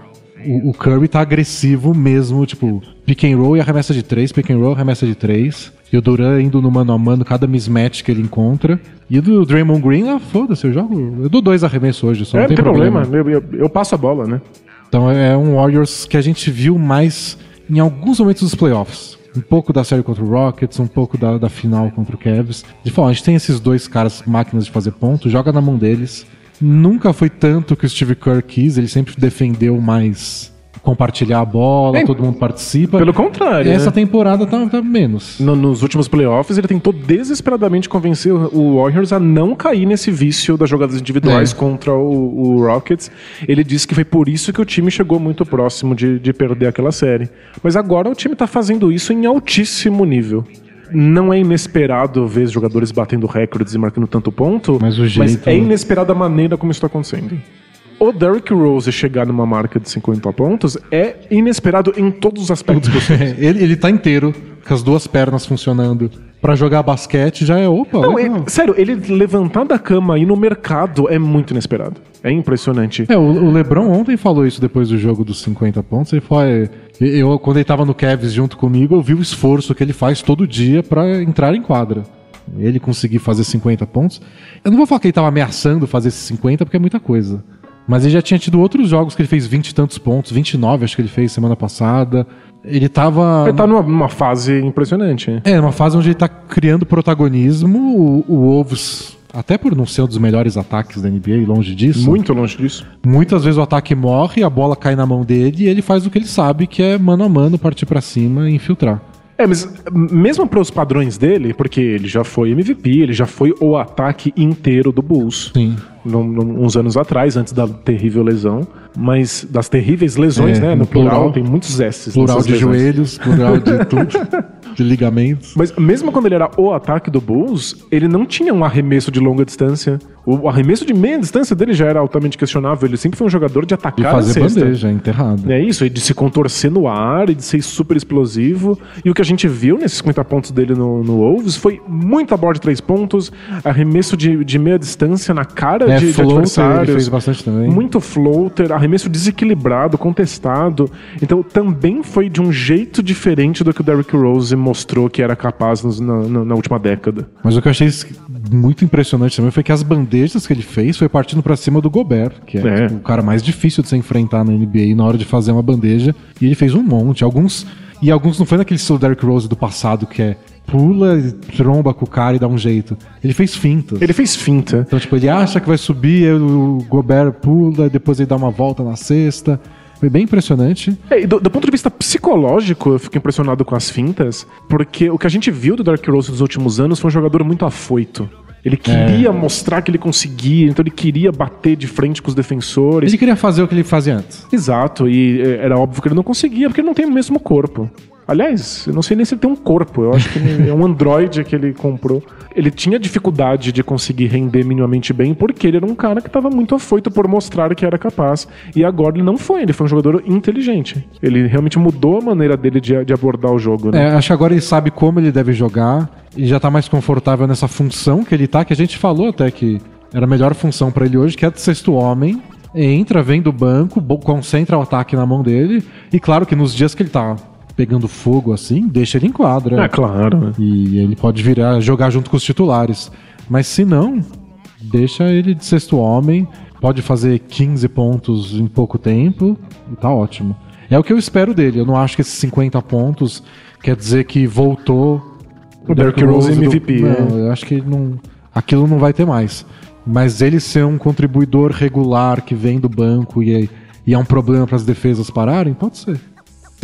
O, 0.43 0.71
o 0.71 0.73
Curry 0.73 1.07
tá 1.07 1.21
agressivo 1.21 1.93
mesmo, 1.93 2.43
tipo, 2.47 2.81
pick 3.05 3.25
and 3.25 3.37
roll 3.37 3.55
e 3.57 3.59
arremessa 3.61 3.93
de 3.93 4.01
três, 4.01 4.31
pick 4.31 4.49
and 4.49 4.57
roll, 4.57 4.73
arremessa 4.73 5.05
de 5.05 5.13
três. 5.13 5.71
E 5.93 5.97
o 5.97 6.01
Duran 6.01 6.41
indo 6.41 6.59
no 6.59 6.71
mano 6.71 6.91
a 6.91 6.97
mano, 6.97 7.23
cada 7.23 7.45
mismatch 7.45 8.01
que 8.01 8.09
ele 8.11 8.21
encontra. 8.23 8.81
E 9.07 9.21
do 9.21 9.45
Draymond 9.45 9.79
Green, 9.81 10.09
ah, 10.09 10.19
foda-se, 10.19 10.65
eu 10.65 10.73
jogo. 10.73 11.19
Eu 11.21 11.29
dou 11.29 11.39
dois 11.39 11.63
arremessos 11.63 12.03
hoje, 12.03 12.25
só 12.25 12.39
É, 12.39 12.41
não 12.41 12.47
tem 12.47 12.57
problema. 12.57 13.03
Eu, 13.11 13.29
eu- 13.29 13.43
eu 13.53 13.69
passo 13.69 13.93
a 13.93 13.97
bola, 13.97 14.25
né? 14.25 14.41
Então 14.89 15.09
é 15.09 15.37
um 15.37 15.55
Warriors 15.55 16.05
que 16.05 16.17
a 16.17 16.21
gente 16.21 16.49
viu 16.49 16.79
mais 16.79 17.37
em 17.69 17.77
alguns 17.79 18.19
momentos 18.19 18.41
dos 18.41 18.55
playoffs. 18.55 19.19
Um 19.37 19.41
pouco 19.41 19.71
da 19.73 19.83
série 19.83 20.01
contra 20.03 20.23
o 20.23 20.27
Rockets, 20.27 20.79
um 20.79 20.87
pouco 20.87 21.17
da, 21.17 21.37
da 21.37 21.49
final 21.49 21.89
contra 21.91 22.15
o 22.15 22.19
Cavs. 22.19 22.63
De 22.83 22.91
falar, 22.91 23.09
a 23.09 23.13
gente 23.13 23.23
tem 23.23 23.35
esses 23.35 23.59
dois 23.59 23.87
caras, 23.87 24.23
máquinas 24.25 24.65
de 24.65 24.71
fazer 24.71 24.91
ponto, 24.91 25.29
joga 25.29 25.51
na 25.51 25.59
mão 25.61 25.75
deles. 25.75 26.25
Nunca 26.61 27.11
foi 27.13 27.29
tanto 27.29 27.75
que 27.75 27.85
o 27.85 27.89
Steve 27.89 28.15
Kerr 28.15 28.41
quis, 28.43 28.77
ele 28.77 28.87
sempre 28.87 29.15
defendeu 29.17 29.81
mais 29.81 30.52
compartilhar 30.83 31.39
a 31.39 31.45
bola, 31.45 31.97
É, 31.99 32.05
todo 32.05 32.21
mundo 32.21 32.37
participa. 32.37 32.97
Pelo 32.97 33.13
contrário. 33.13 33.71
Essa 33.71 33.85
né? 33.85 33.91
temporada 33.93 34.45
tá, 34.45 34.67
tá 34.67 34.81
menos. 34.81 35.39
No- 35.39 35.55
nos 35.55 35.81
últimos 35.81 36.09
playoffs, 36.09 36.57
ele 36.57 36.67
tentou 36.67 36.91
desesperadamente 36.91 37.87
convencer 37.87 38.33
o 38.33 38.75
Warriors 38.75 39.13
a 39.13 39.19
não 39.19 39.55
cair 39.55 39.85
nesse 39.85 40.11
vício 40.11 40.57
das 40.57 40.69
jogadas 40.69 40.99
individuais 40.99 41.53
É. 41.53 41.55
contra 41.55 41.93
o, 41.93 42.57
o 42.57 42.65
Rockets. 42.67 43.09
Ele 43.47 43.63
disse 43.63 43.87
que 43.87 43.95
foi 43.95 44.03
por 44.03 44.27
isso 44.27 44.51
que 44.51 44.59
o 44.61 44.65
time 44.65 44.91
chegou 44.91 45.19
muito 45.19 45.45
próximo 45.45 45.95
de, 45.95 46.19
de 46.19 46.33
perder 46.33 46.67
aquela 46.67 46.91
série. 46.91 47.29
Mas 47.63 47.77
agora 47.77 48.09
o 48.09 48.13
time 48.13 48.35
tá 48.35 48.45
fazendo 48.45 48.91
isso 48.91 49.13
em 49.13 49.25
altíssimo 49.25 50.03
nível. 50.03 50.43
Não 50.91 51.33
é 51.33 51.39
inesperado 51.39 52.27
ver 52.27 52.45
jogadores 52.47 52.91
batendo 52.91 53.25
recordes 53.25 53.73
e 53.73 53.77
marcando 53.77 54.05
tanto 54.05 54.31
ponto, 54.31 54.77
Mas 54.81 54.99
o 54.99 55.07
jeito- 55.07 55.49
é 55.49 55.55
inesperada 55.57 56.11
a 56.11 56.15
maneira 56.15 56.57
como 56.57 56.71
isso 56.71 56.77
está 56.79 56.87
acontecendo. 56.87 57.39
O 57.99 58.11
Derrick 58.11 58.53
Rose 58.53 58.91
chegar 58.91 59.25
numa 59.25 59.45
marca 59.45 59.79
de 59.79 59.89
50 59.89 60.31
pontos 60.33 60.77
é 60.91 61.15
inesperado 61.31 61.93
em 61.95 62.11
todos 62.11 62.43
os 62.43 62.51
aspectos 62.51 62.89
possíveis. 62.93 63.35
ele, 63.37 63.63
ele 63.63 63.75
tá 63.75 63.89
inteiro, 63.89 64.33
com 64.65 64.73
as 64.73 64.83
duas 64.83 65.07
pernas 65.07 65.45
funcionando. 65.45 66.11
Pra 66.41 66.55
jogar 66.55 66.83
basquete 66.83 67.45
já 67.45 67.57
é 67.57 67.69
opa. 67.69 67.99
Não, 67.99 68.47
sério, 68.47 68.75
ele 68.77 68.95
levantar 68.95 69.63
da 69.63 69.79
cama 69.79 70.17
e 70.17 70.23
ir 70.23 70.25
no 70.25 70.35
mercado 70.35 71.09
é 71.09 71.17
muito 71.17 71.51
inesperado. 71.51 72.01
É 72.21 72.29
impressionante. 72.29 73.05
É, 73.07 73.17
o, 73.17 73.21
o 73.21 73.51
LeBron 73.51 73.89
ontem 73.89 74.17
falou 74.17 74.45
isso 74.45 74.59
depois 74.59 74.89
do 74.89 74.97
jogo 74.97 75.23
dos 75.23 75.41
50 75.41 75.81
pontos. 75.83 76.11
Ele 76.11 76.21
falou: 76.21 76.43
é, 76.43 76.69
eu, 76.99 77.39
quando 77.39 77.57
ele 77.57 77.63
tava 77.63 77.85
no 77.85 77.93
Cavs 77.93 78.33
junto 78.33 78.57
comigo, 78.57 78.95
eu 78.95 79.01
vi 79.01 79.13
o 79.13 79.21
esforço 79.21 79.73
que 79.73 79.83
ele 79.83 79.93
faz 79.93 80.21
todo 80.21 80.45
dia 80.45 80.83
pra 80.83 81.21
entrar 81.21 81.55
em 81.55 81.61
quadra. 81.61 82.03
Ele 82.57 82.77
conseguir 82.79 83.19
fazer 83.19 83.45
50 83.45 83.87
pontos. 83.87 84.21
Eu 84.65 84.71
não 84.71 84.77
vou 84.77 84.85
falar 84.85 84.99
que 84.99 85.07
ele 85.07 85.13
tava 85.13 85.29
ameaçando 85.29 85.87
fazer 85.87 86.09
esses 86.09 86.23
50, 86.23 86.65
porque 86.65 86.75
é 86.75 86.79
muita 86.79 86.99
coisa. 86.99 87.41
Mas 87.87 88.03
ele 88.03 88.13
já 88.13 88.21
tinha 88.21 88.39
tido 88.39 88.59
outros 88.59 88.89
jogos 88.89 89.15
que 89.15 89.21
ele 89.21 89.27
fez 89.29 89.45
20 89.45 89.69
e 89.69 89.75
tantos 89.75 89.97
pontos, 89.97 90.31
29 90.31 90.85
acho 90.85 90.95
que 90.95 91.01
ele 91.01 91.09
fez 91.09 91.31
semana 91.31 91.55
passada. 91.55 92.25
Ele 92.63 92.87
tava. 92.87 93.43
Ele 93.47 93.57
tá 93.57 93.67
numa, 93.67 93.81
numa 93.81 94.09
fase 94.09 94.59
impressionante. 94.59 95.41
É, 95.43 95.59
uma 95.59 95.71
fase 95.71 95.97
onde 95.97 96.07
ele 96.07 96.15
tá 96.15 96.29
criando 96.29 96.85
protagonismo. 96.85 97.77
O, 97.77 98.25
o 98.27 98.35
Wolves, 98.37 99.17
até 99.33 99.57
por 99.57 99.75
não 99.75 99.85
ser 99.85 100.03
um 100.03 100.07
dos 100.07 100.17
melhores 100.17 100.55
ataques 100.55 101.01
da 101.01 101.09
NBA, 101.09 101.45
longe 101.45 101.75
disso. 101.75 102.09
Muito 102.09 102.31
longe 102.33 102.55
disso. 102.55 102.85
Muitas 103.05 103.43
vezes 103.43 103.57
o 103.57 103.61
ataque 103.61 103.93
morre, 103.93 104.43
a 104.43 104.49
bola 104.49 104.77
cai 104.77 104.95
na 104.95 105.05
mão 105.05 105.25
dele 105.25 105.65
e 105.65 105.67
ele 105.67 105.81
faz 105.81 106.05
o 106.05 106.09
que 106.09 106.17
ele 106.17 106.27
sabe, 106.27 106.67
que 106.67 106.81
é 106.81 106.97
mano 106.97 107.25
a 107.25 107.29
mano, 107.29 107.59
partir 107.59 107.85
pra 107.85 107.99
cima 107.99 108.49
e 108.49 108.55
infiltrar. 108.55 109.01
É, 109.37 109.47
mas 109.47 109.67
mesmo 109.91 110.47
para 110.47 110.59
os 110.59 110.69
padrões 110.69 111.17
dele, 111.17 111.53
porque 111.53 111.81
ele 111.81 112.07
já 112.07 112.23
foi 112.23 112.51
MVP, 112.51 112.89
ele 113.01 113.13
já 113.13 113.25
foi 113.25 113.53
o 113.59 113.75
ataque 113.77 114.31
inteiro 114.37 114.91
do 114.91 115.01
Bulls. 115.01 115.51
Sim. 115.53 115.75
num- 116.05 116.21
num- 116.27 116.65
uns 116.65 116.75
anos 116.75 116.97
atrás, 116.97 117.37
antes 117.37 117.53
da 117.53 117.65
terrível 117.65 118.23
lesão. 118.23 118.67
Mas 118.95 119.47
das 119.49 119.69
terríveis 119.69 120.17
lesões, 120.17 120.57
É, 120.57 120.61
né? 120.61 120.69
no 120.71 120.81
No 120.81 120.85
plural, 120.85 121.09
plural. 121.15 121.31
tem 121.31 121.41
muitos 121.43 121.79
S's. 121.79 122.13
Plural 122.13 122.41
de 122.41 122.51
lesões. 122.51 122.59
joelhos, 122.77 123.17
plural 123.17 123.57
de 123.57 123.85
tudo, 123.87 124.07
de 124.75 124.83
ligamentos. 124.83 125.53
Mas 125.55 125.73
mesmo 125.77 126.11
quando 126.11 126.25
ele 126.25 126.35
era 126.35 126.51
o 126.57 126.73
ataque 126.73 127.09
do 127.09 127.21
Bulls, 127.21 127.75
ele 127.89 128.07
não 128.09 128.25
tinha 128.25 128.53
um 128.53 128.63
arremesso 128.65 129.09
de 129.11 129.19
longa 129.21 129.45
distância. 129.45 129.97
O 130.25 130.47
arremesso 130.47 130.85
de 130.85 130.93
meia 130.93 131.19
distância 131.19 131.53
dele 131.55 131.73
já 131.73 131.85
era 131.85 131.99
altamente 131.99 132.37
questionável. 132.37 132.87
Ele 132.87 132.95
sempre 132.97 133.17
foi 133.17 133.27
um 133.27 133.29
jogador 133.29 133.61
de 133.65 133.67
De 133.67 133.73
atacar 133.73 134.05
a 134.05 134.11
fazer 134.11 134.33
cesta. 134.41 134.59
bandeja, 134.61 134.91
enterrado. 134.91 135.51
É 135.51 135.59
isso, 135.61 135.85
e 135.85 135.89
de 135.89 135.99
se 135.99 136.13
contorcer 136.13 136.69
no 136.71 136.87
ar 136.87 137.29
e 137.29 137.35
de 137.35 137.43
ser 137.43 137.61
super 137.61 137.97
explosivo. 137.97 138.79
E 139.03 139.09
o 139.09 139.13
que 139.13 139.21
a 139.21 139.25
gente 139.25 139.47
viu 139.47 139.77
nesses 139.77 139.97
50 139.97 140.23
pontos 140.25 140.51
dele 140.51 140.73
no, 140.75 141.03
no 141.03 141.17
Wolves 141.17 141.55
foi 141.55 141.81
muita 141.87 142.37
bola 142.37 142.53
de 142.53 142.61
três 142.61 142.79
pontos, 142.79 143.31
arremesso 143.63 144.15
de, 144.15 144.43
de 144.45 144.59
meia 144.59 144.77
distância 144.79 145.33
na 145.33 145.43
cara 145.45 145.91
É, 145.91 145.97
de, 145.97 146.07
de 146.07 146.13
floater, 146.13 146.31
ele 146.33 146.39
adversários. 146.43 146.91
fez 146.93 147.07
bastante 147.09 147.43
também. 147.43 147.69
Muito 147.69 147.99
floater, 147.99 148.71
arremesso 148.71 149.09
desequilibrado, 149.09 149.97
contestado. 149.97 150.89
Então 151.21 151.41
também 151.43 152.03
foi 152.03 152.29
de 152.29 152.41
um 152.41 152.51
jeito 152.51 153.01
diferente 153.03 153.63
do 153.63 153.73
que 153.73 153.81
o 153.81 153.83
Derrick 153.83 154.15
Rose 154.15 154.55
mostrou 154.55 155.09
que 155.09 155.21
era 155.21 155.35
capaz 155.35 155.83
nos- 155.83 155.99
na, 155.99 156.17
na- 156.27 156.45
na 156.45 156.55
última 156.55 156.77
década. 156.79 157.27
Mas 157.43 157.57
o 157.57 157.61
que 157.61 157.67
eu 157.67 157.71
achei 157.71 157.89
muito 158.51 158.85
impressionante 158.85 159.35
também 159.35 159.51
foi 159.51 159.63
que 159.63 159.71
as 159.71 159.83
bandejas 160.13 160.45
que 160.45 160.53
ele 160.53 160.61
fez 160.61 160.97
foi 160.97 161.09
partindo 161.09 161.41
pra 161.41 161.55
cima 161.55 161.81
do 161.81 161.89
Gobert, 161.89 162.33
que 162.45 162.57
é, 162.57 162.61
É. 162.67 162.87
tipo, 162.87 162.99
o 162.99 163.03
cara 163.03 163.21
mais 163.21 163.41
difícil 163.41 163.81
de 163.83 163.89
se 163.89 163.95
enfrentar 163.97 164.43
na 164.43 164.51
NBA 164.51 164.95
na 164.95 165.03
hora 165.03 165.17
de 165.17 165.25
fazer 165.25 165.51
uma 165.51 165.61
bandeja. 165.61 166.15
E 166.39 166.45
ele 166.45 166.55
fez 166.55 166.73
um 166.75 166.83
monte. 166.83 167.23
Alguns. 167.23 167.65
E 168.01 168.11
alguns 168.11 168.37
não 168.37 168.45
foi 168.45 168.57
naquele 168.57 168.77
estilo 168.77 168.99
Derrick 168.99 169.25
Rose 169.25 169.47
do 169.47 169.55
passado, 169.55 170.05
que 170.05 170.21
é 170.21 170.37
pula, 170.67 171.17
e 171.17 171.31
tromba 171.31 171.93
com 171.93 172.05
o 172.05 172.07
cara 172.07 172.35
e 172.35 172.39
dá 172.39 172.47
um 172.47 172.57
jeito. 172.57 172.97
Ele 173.23 173.33
fez 173.33 173.55
fintas. 173.55 174.01
Ele 174.01 174.13
fez 174.13 174.35
finta. 174.35 174.83
Então, 174.85 174.99
tipo, 174.99 175.15
ele 175.15 175.29
acha 175.29 175.59
que 175.59 175.67
vai 175.67 175.77
subir, 175.77 176.33
o 176.33 176.85
Gobert 176.89 177.31
pula, 177.33 177.89
depois 177.89 178.19
ele 178.19 178.27
dá 178.27 178.35
uma 178.35 178.51
volta 178.51 178.83
na 178.83 178.95
cesta. 178.95 179.59
Foi 179.99 180.09
bem 180.09 180.23
impressionante. 180.23 180.97
É, 181.09 181.25
do, 181.25 181.39
do 181.39 181.49
ponto 181.49 181.63
de 181.65 181.71
vista 181.71 181.89
psicológico, 181.89 182.91
eu 182.91 182.99
fico 182.99 183.17
impressionado 183.17 183.63
com 183.63 183.73
as 183.75 183.89
fintas, 183.89 184.45
porque 184.67 185.09
o 185.09 185.17
que 185.17 185.25
a 185.27 185.29
gente 185.29 185.49
viu 185.49 185.77
do 185.77 185.83
Dark 185.83 186.05
Rose 186.05 186.29
nos 186.29 186.41
últimos 186.41 186.79
anos 186.81 186.99
foi 186.99 187.07
um 187.07 187.11
jogador 187.11 187.43
muito 187.45 187.65
afoito. 187.65 188.29
Ele 188.63 188.77
queria 188.77 189.31
mostrar 189.31 189.81
que 189.81 189.91
ele 189.91 189.97
conseguia, 189.97 190.69
então 190.69 190.83
ele 190.83 190.91
queria 190.91 191.31
bater 191.31 191.75
de 191.75 191.85
frente 191.85 192.21
com 192.21 192.29
os 192.29 192.35
defensores. 192.35 193.09
Ele 193.09 193.17
queria 193.17 193.35
fazer 193.35 193.61
o 193.61 193.67
que 193.67 193.75
ele 193.75 193.83
fazia 193.83 194.15
antes. 194.15 194.47
Exato, 194.51 195.07
e 195.07 195.41
é, 195.41 195.65
era 195.65 195.77
óbvio 195.77 196.01
que 196.01 196.07
ele 196.07 196.15
não 196.15 196.23
conseguia, 196.23 196.69
porque 196.69 196.79
ele 196.79 196.87
não 196.87 196.93
tem 196.93 197.05
o 197.05 197.11
mesmo 197.11 197.39
corpo. 197.39 197.89
Aliás, 198.27 198.85
eu 198.87 198.93
não 198.93 199.01
sei 199.01 199.17
nem 199.17 199.25
se 199.25 199.33
ele 199.33 199.41
tem 199.41 199.49
um 199.49 199.55
corpo, 199.55 200.03
eu 200.03 200.13
acho 200.13 200.29
que 200.29 200.39
é 200.39 200.73
um 200.73 200.83
androide 200.85 201.43
que 201.43 201.55
ele 201.55 201.73
comprou. 201.73 202.23
Ele 202.55 202.71
tinha 202.71 202.97
dificuldade 202.99 203.71
de 203.71 203.83
conseguir 203.83 204.27
render 204.27 204.63
minimamente 204.63 205.11
bem, 205.11 205.33
porque 205.33 205.67
ele 205.67 205.77
era 205.77 205.85
um 205.85 205.95
cara 205.95 206.21
que 206.21 206.27
estava 206.27 206.49
muito 206.49 206.75
afoito 206.75 207.11
por 207.11 207.27
mostrar 207.27 207.73
que 207.75 207.85
era 207.85 207.97
capaz. 207.97 208.47
E 208.75 208.85
agora 208.85 209.15
ele 209.15 209.23
não 209.23 209.37
foi, 209.37 209.63
ele 209.63 209.73
foi 209.73 209.85
um 209.85 209.89
jogador 209.89 210.23
inteligente. 210.25 211.05
Ele 211.21 211.47
realmente 211.47 211.77
mudou 211.77 212.19
a 212.19 212.21
maneira 212.21 212.55
dele 212.55 212.79
de, 212.79 213.03
de 213.03 213.13
abordar 213.13 213.51
o 213.51 213.59
jogo, 213.59 213.91
né? 213.91 214.09
É, 214.09 214.11
acho 214.11 214.27
que 214.27 214.33
agora 214.33 214.53
ele 214.53 214.61
sabe 214.61 214.91
como 214.91 215.19
ele 215.19 215.31
deve 215.31 215.51
jogar 215.51 216.09
e 216.37 216.45
já 216.45 216.59
tá 216.59 216.69
mais 216.69 216.87
confortável 216.87 217.47
nessa 217.47 217.67
função 217.67 218.23
que 218.23 218.33
ele 218.33 218.47
tá, 218.47 218.63
que 218.63 218.73
a 218.73 218.75
gente 218.75 218.97
falou 218.97 219.29
até 219.29 219.49
que 219.51 219.81
era 220.13 220.25
a 220.25 220.29
melhor 220.29 220.53
função 220.53 220.91
pra 220.91 221.05
ele 221.05 221.17
hoje, 221.17 221.35
que 221.35 221.45
é 221.45 221.49
de 221.49 221.59
sexto 221.59 221.93
homem. 221.93 222.41
Entra, 222.75 223.21
vem 223.21 223.41
do 223.41 223.51
banco, 223.51 224.01
concentra 224.19 224.77
o 224.77 224.81
ataque 224.81 225.15
na 225.15 225.25
mão 225.25 225.43
dele. 225.43 225.83
E 226.11 226.19
claro 226.19 226.45
que 226.45 226.55
nos 226.55 226.73
dias 226.73 226.95
que 226.95 227.03
ele 227.03 227.09
tá 227.09 227.35
pegando 227.75 228.07
fogo 228.07 228.53
assim, 228.53 228.87
deixa 228.87 229.17
ele 229.17 229.27
em 229.27 229.31
quadra. 229.31 229.83
É, 229.83 229.87
claro. 229.87 230.37
né? 230.37 230.53
E 230.59 230.97
ele 230.99 231.15
pode 231.15 231.41
virar, 231.41 231.79
jogar 231.79 232.09
junto 232.09 232.29
com 232.29 232.37
os 232.37 232.43
titulares. 232.43 233.11
Mas 233.49 233.67
se 233.67 233.83
não, 233.83 234.21
deixa 234.81 235.25
ele 235.25 235.53
de 235.53 235.65
sexto 235.65 235.97
homem, 235.97 236.47
pode 236.79 237.01
fazer 237.01 237.39
15 237.39 237.87
pontos 237.89 238.53
em 238.53 238.67
pouco 238.67 238.97
tempo 238.97 239.57
e 239.91 239.95
tá 239.95 240.09
ótimo. 240.09 240.55
É 240.89 240.97
o 240.99 241.03
que 241.03 241.11
eu 241.11 241.17
espero 241.17 241.53
dele. 241.53 241.79
Eu 241.79 241.85
não 241.85 241.95
acho 241.95 242.15
que 242.15 242.21
esses 242.21 242.33
50 242.35 242.81
pontos 242.83 243.41
quer 243.81 243.95
dizer 243.95 244.25
que 244.25 244.45
voltou 244.45 245.37
O 245.87 245.95
Derrick 245.95 246.23
Rose 246.23 246.51
do- 246.53 246.63
MVP, 246.63 247.01
Não, 247.01 247.37
é. 247.37 247.41
eu 247.47 247.51
acho 247.51 247.65
que 247.65 247.81
não, 247.81 248.19
aquilo 248.53 248.87
não 248.87 248.99
vai 248.99 249.11
ter 249.13 249.25
mais. 249.25 249.65
Mas 250.05 250.41
ele 250.41 250.59
ser 250.59 250.85
um 250.85 250.97
contribuidor 250.97 251.71
regular 251.71 252.41
que 252.41 252.53
vem 252.53 252.79
do 252.79 252.89
banco 252.89 253.41
e 253.41 253.63
é, 253.63 253.69
e 254.05 254.13
é 254.13 254.17
um 254.17 254.25
problema 254.25 254.67
para 254.67 254.75
as 254.75 254.83
defesas 254.85 255.29
pararem, 255.29 255.73
pode 255.73 255.97
ser. 255.97 256.19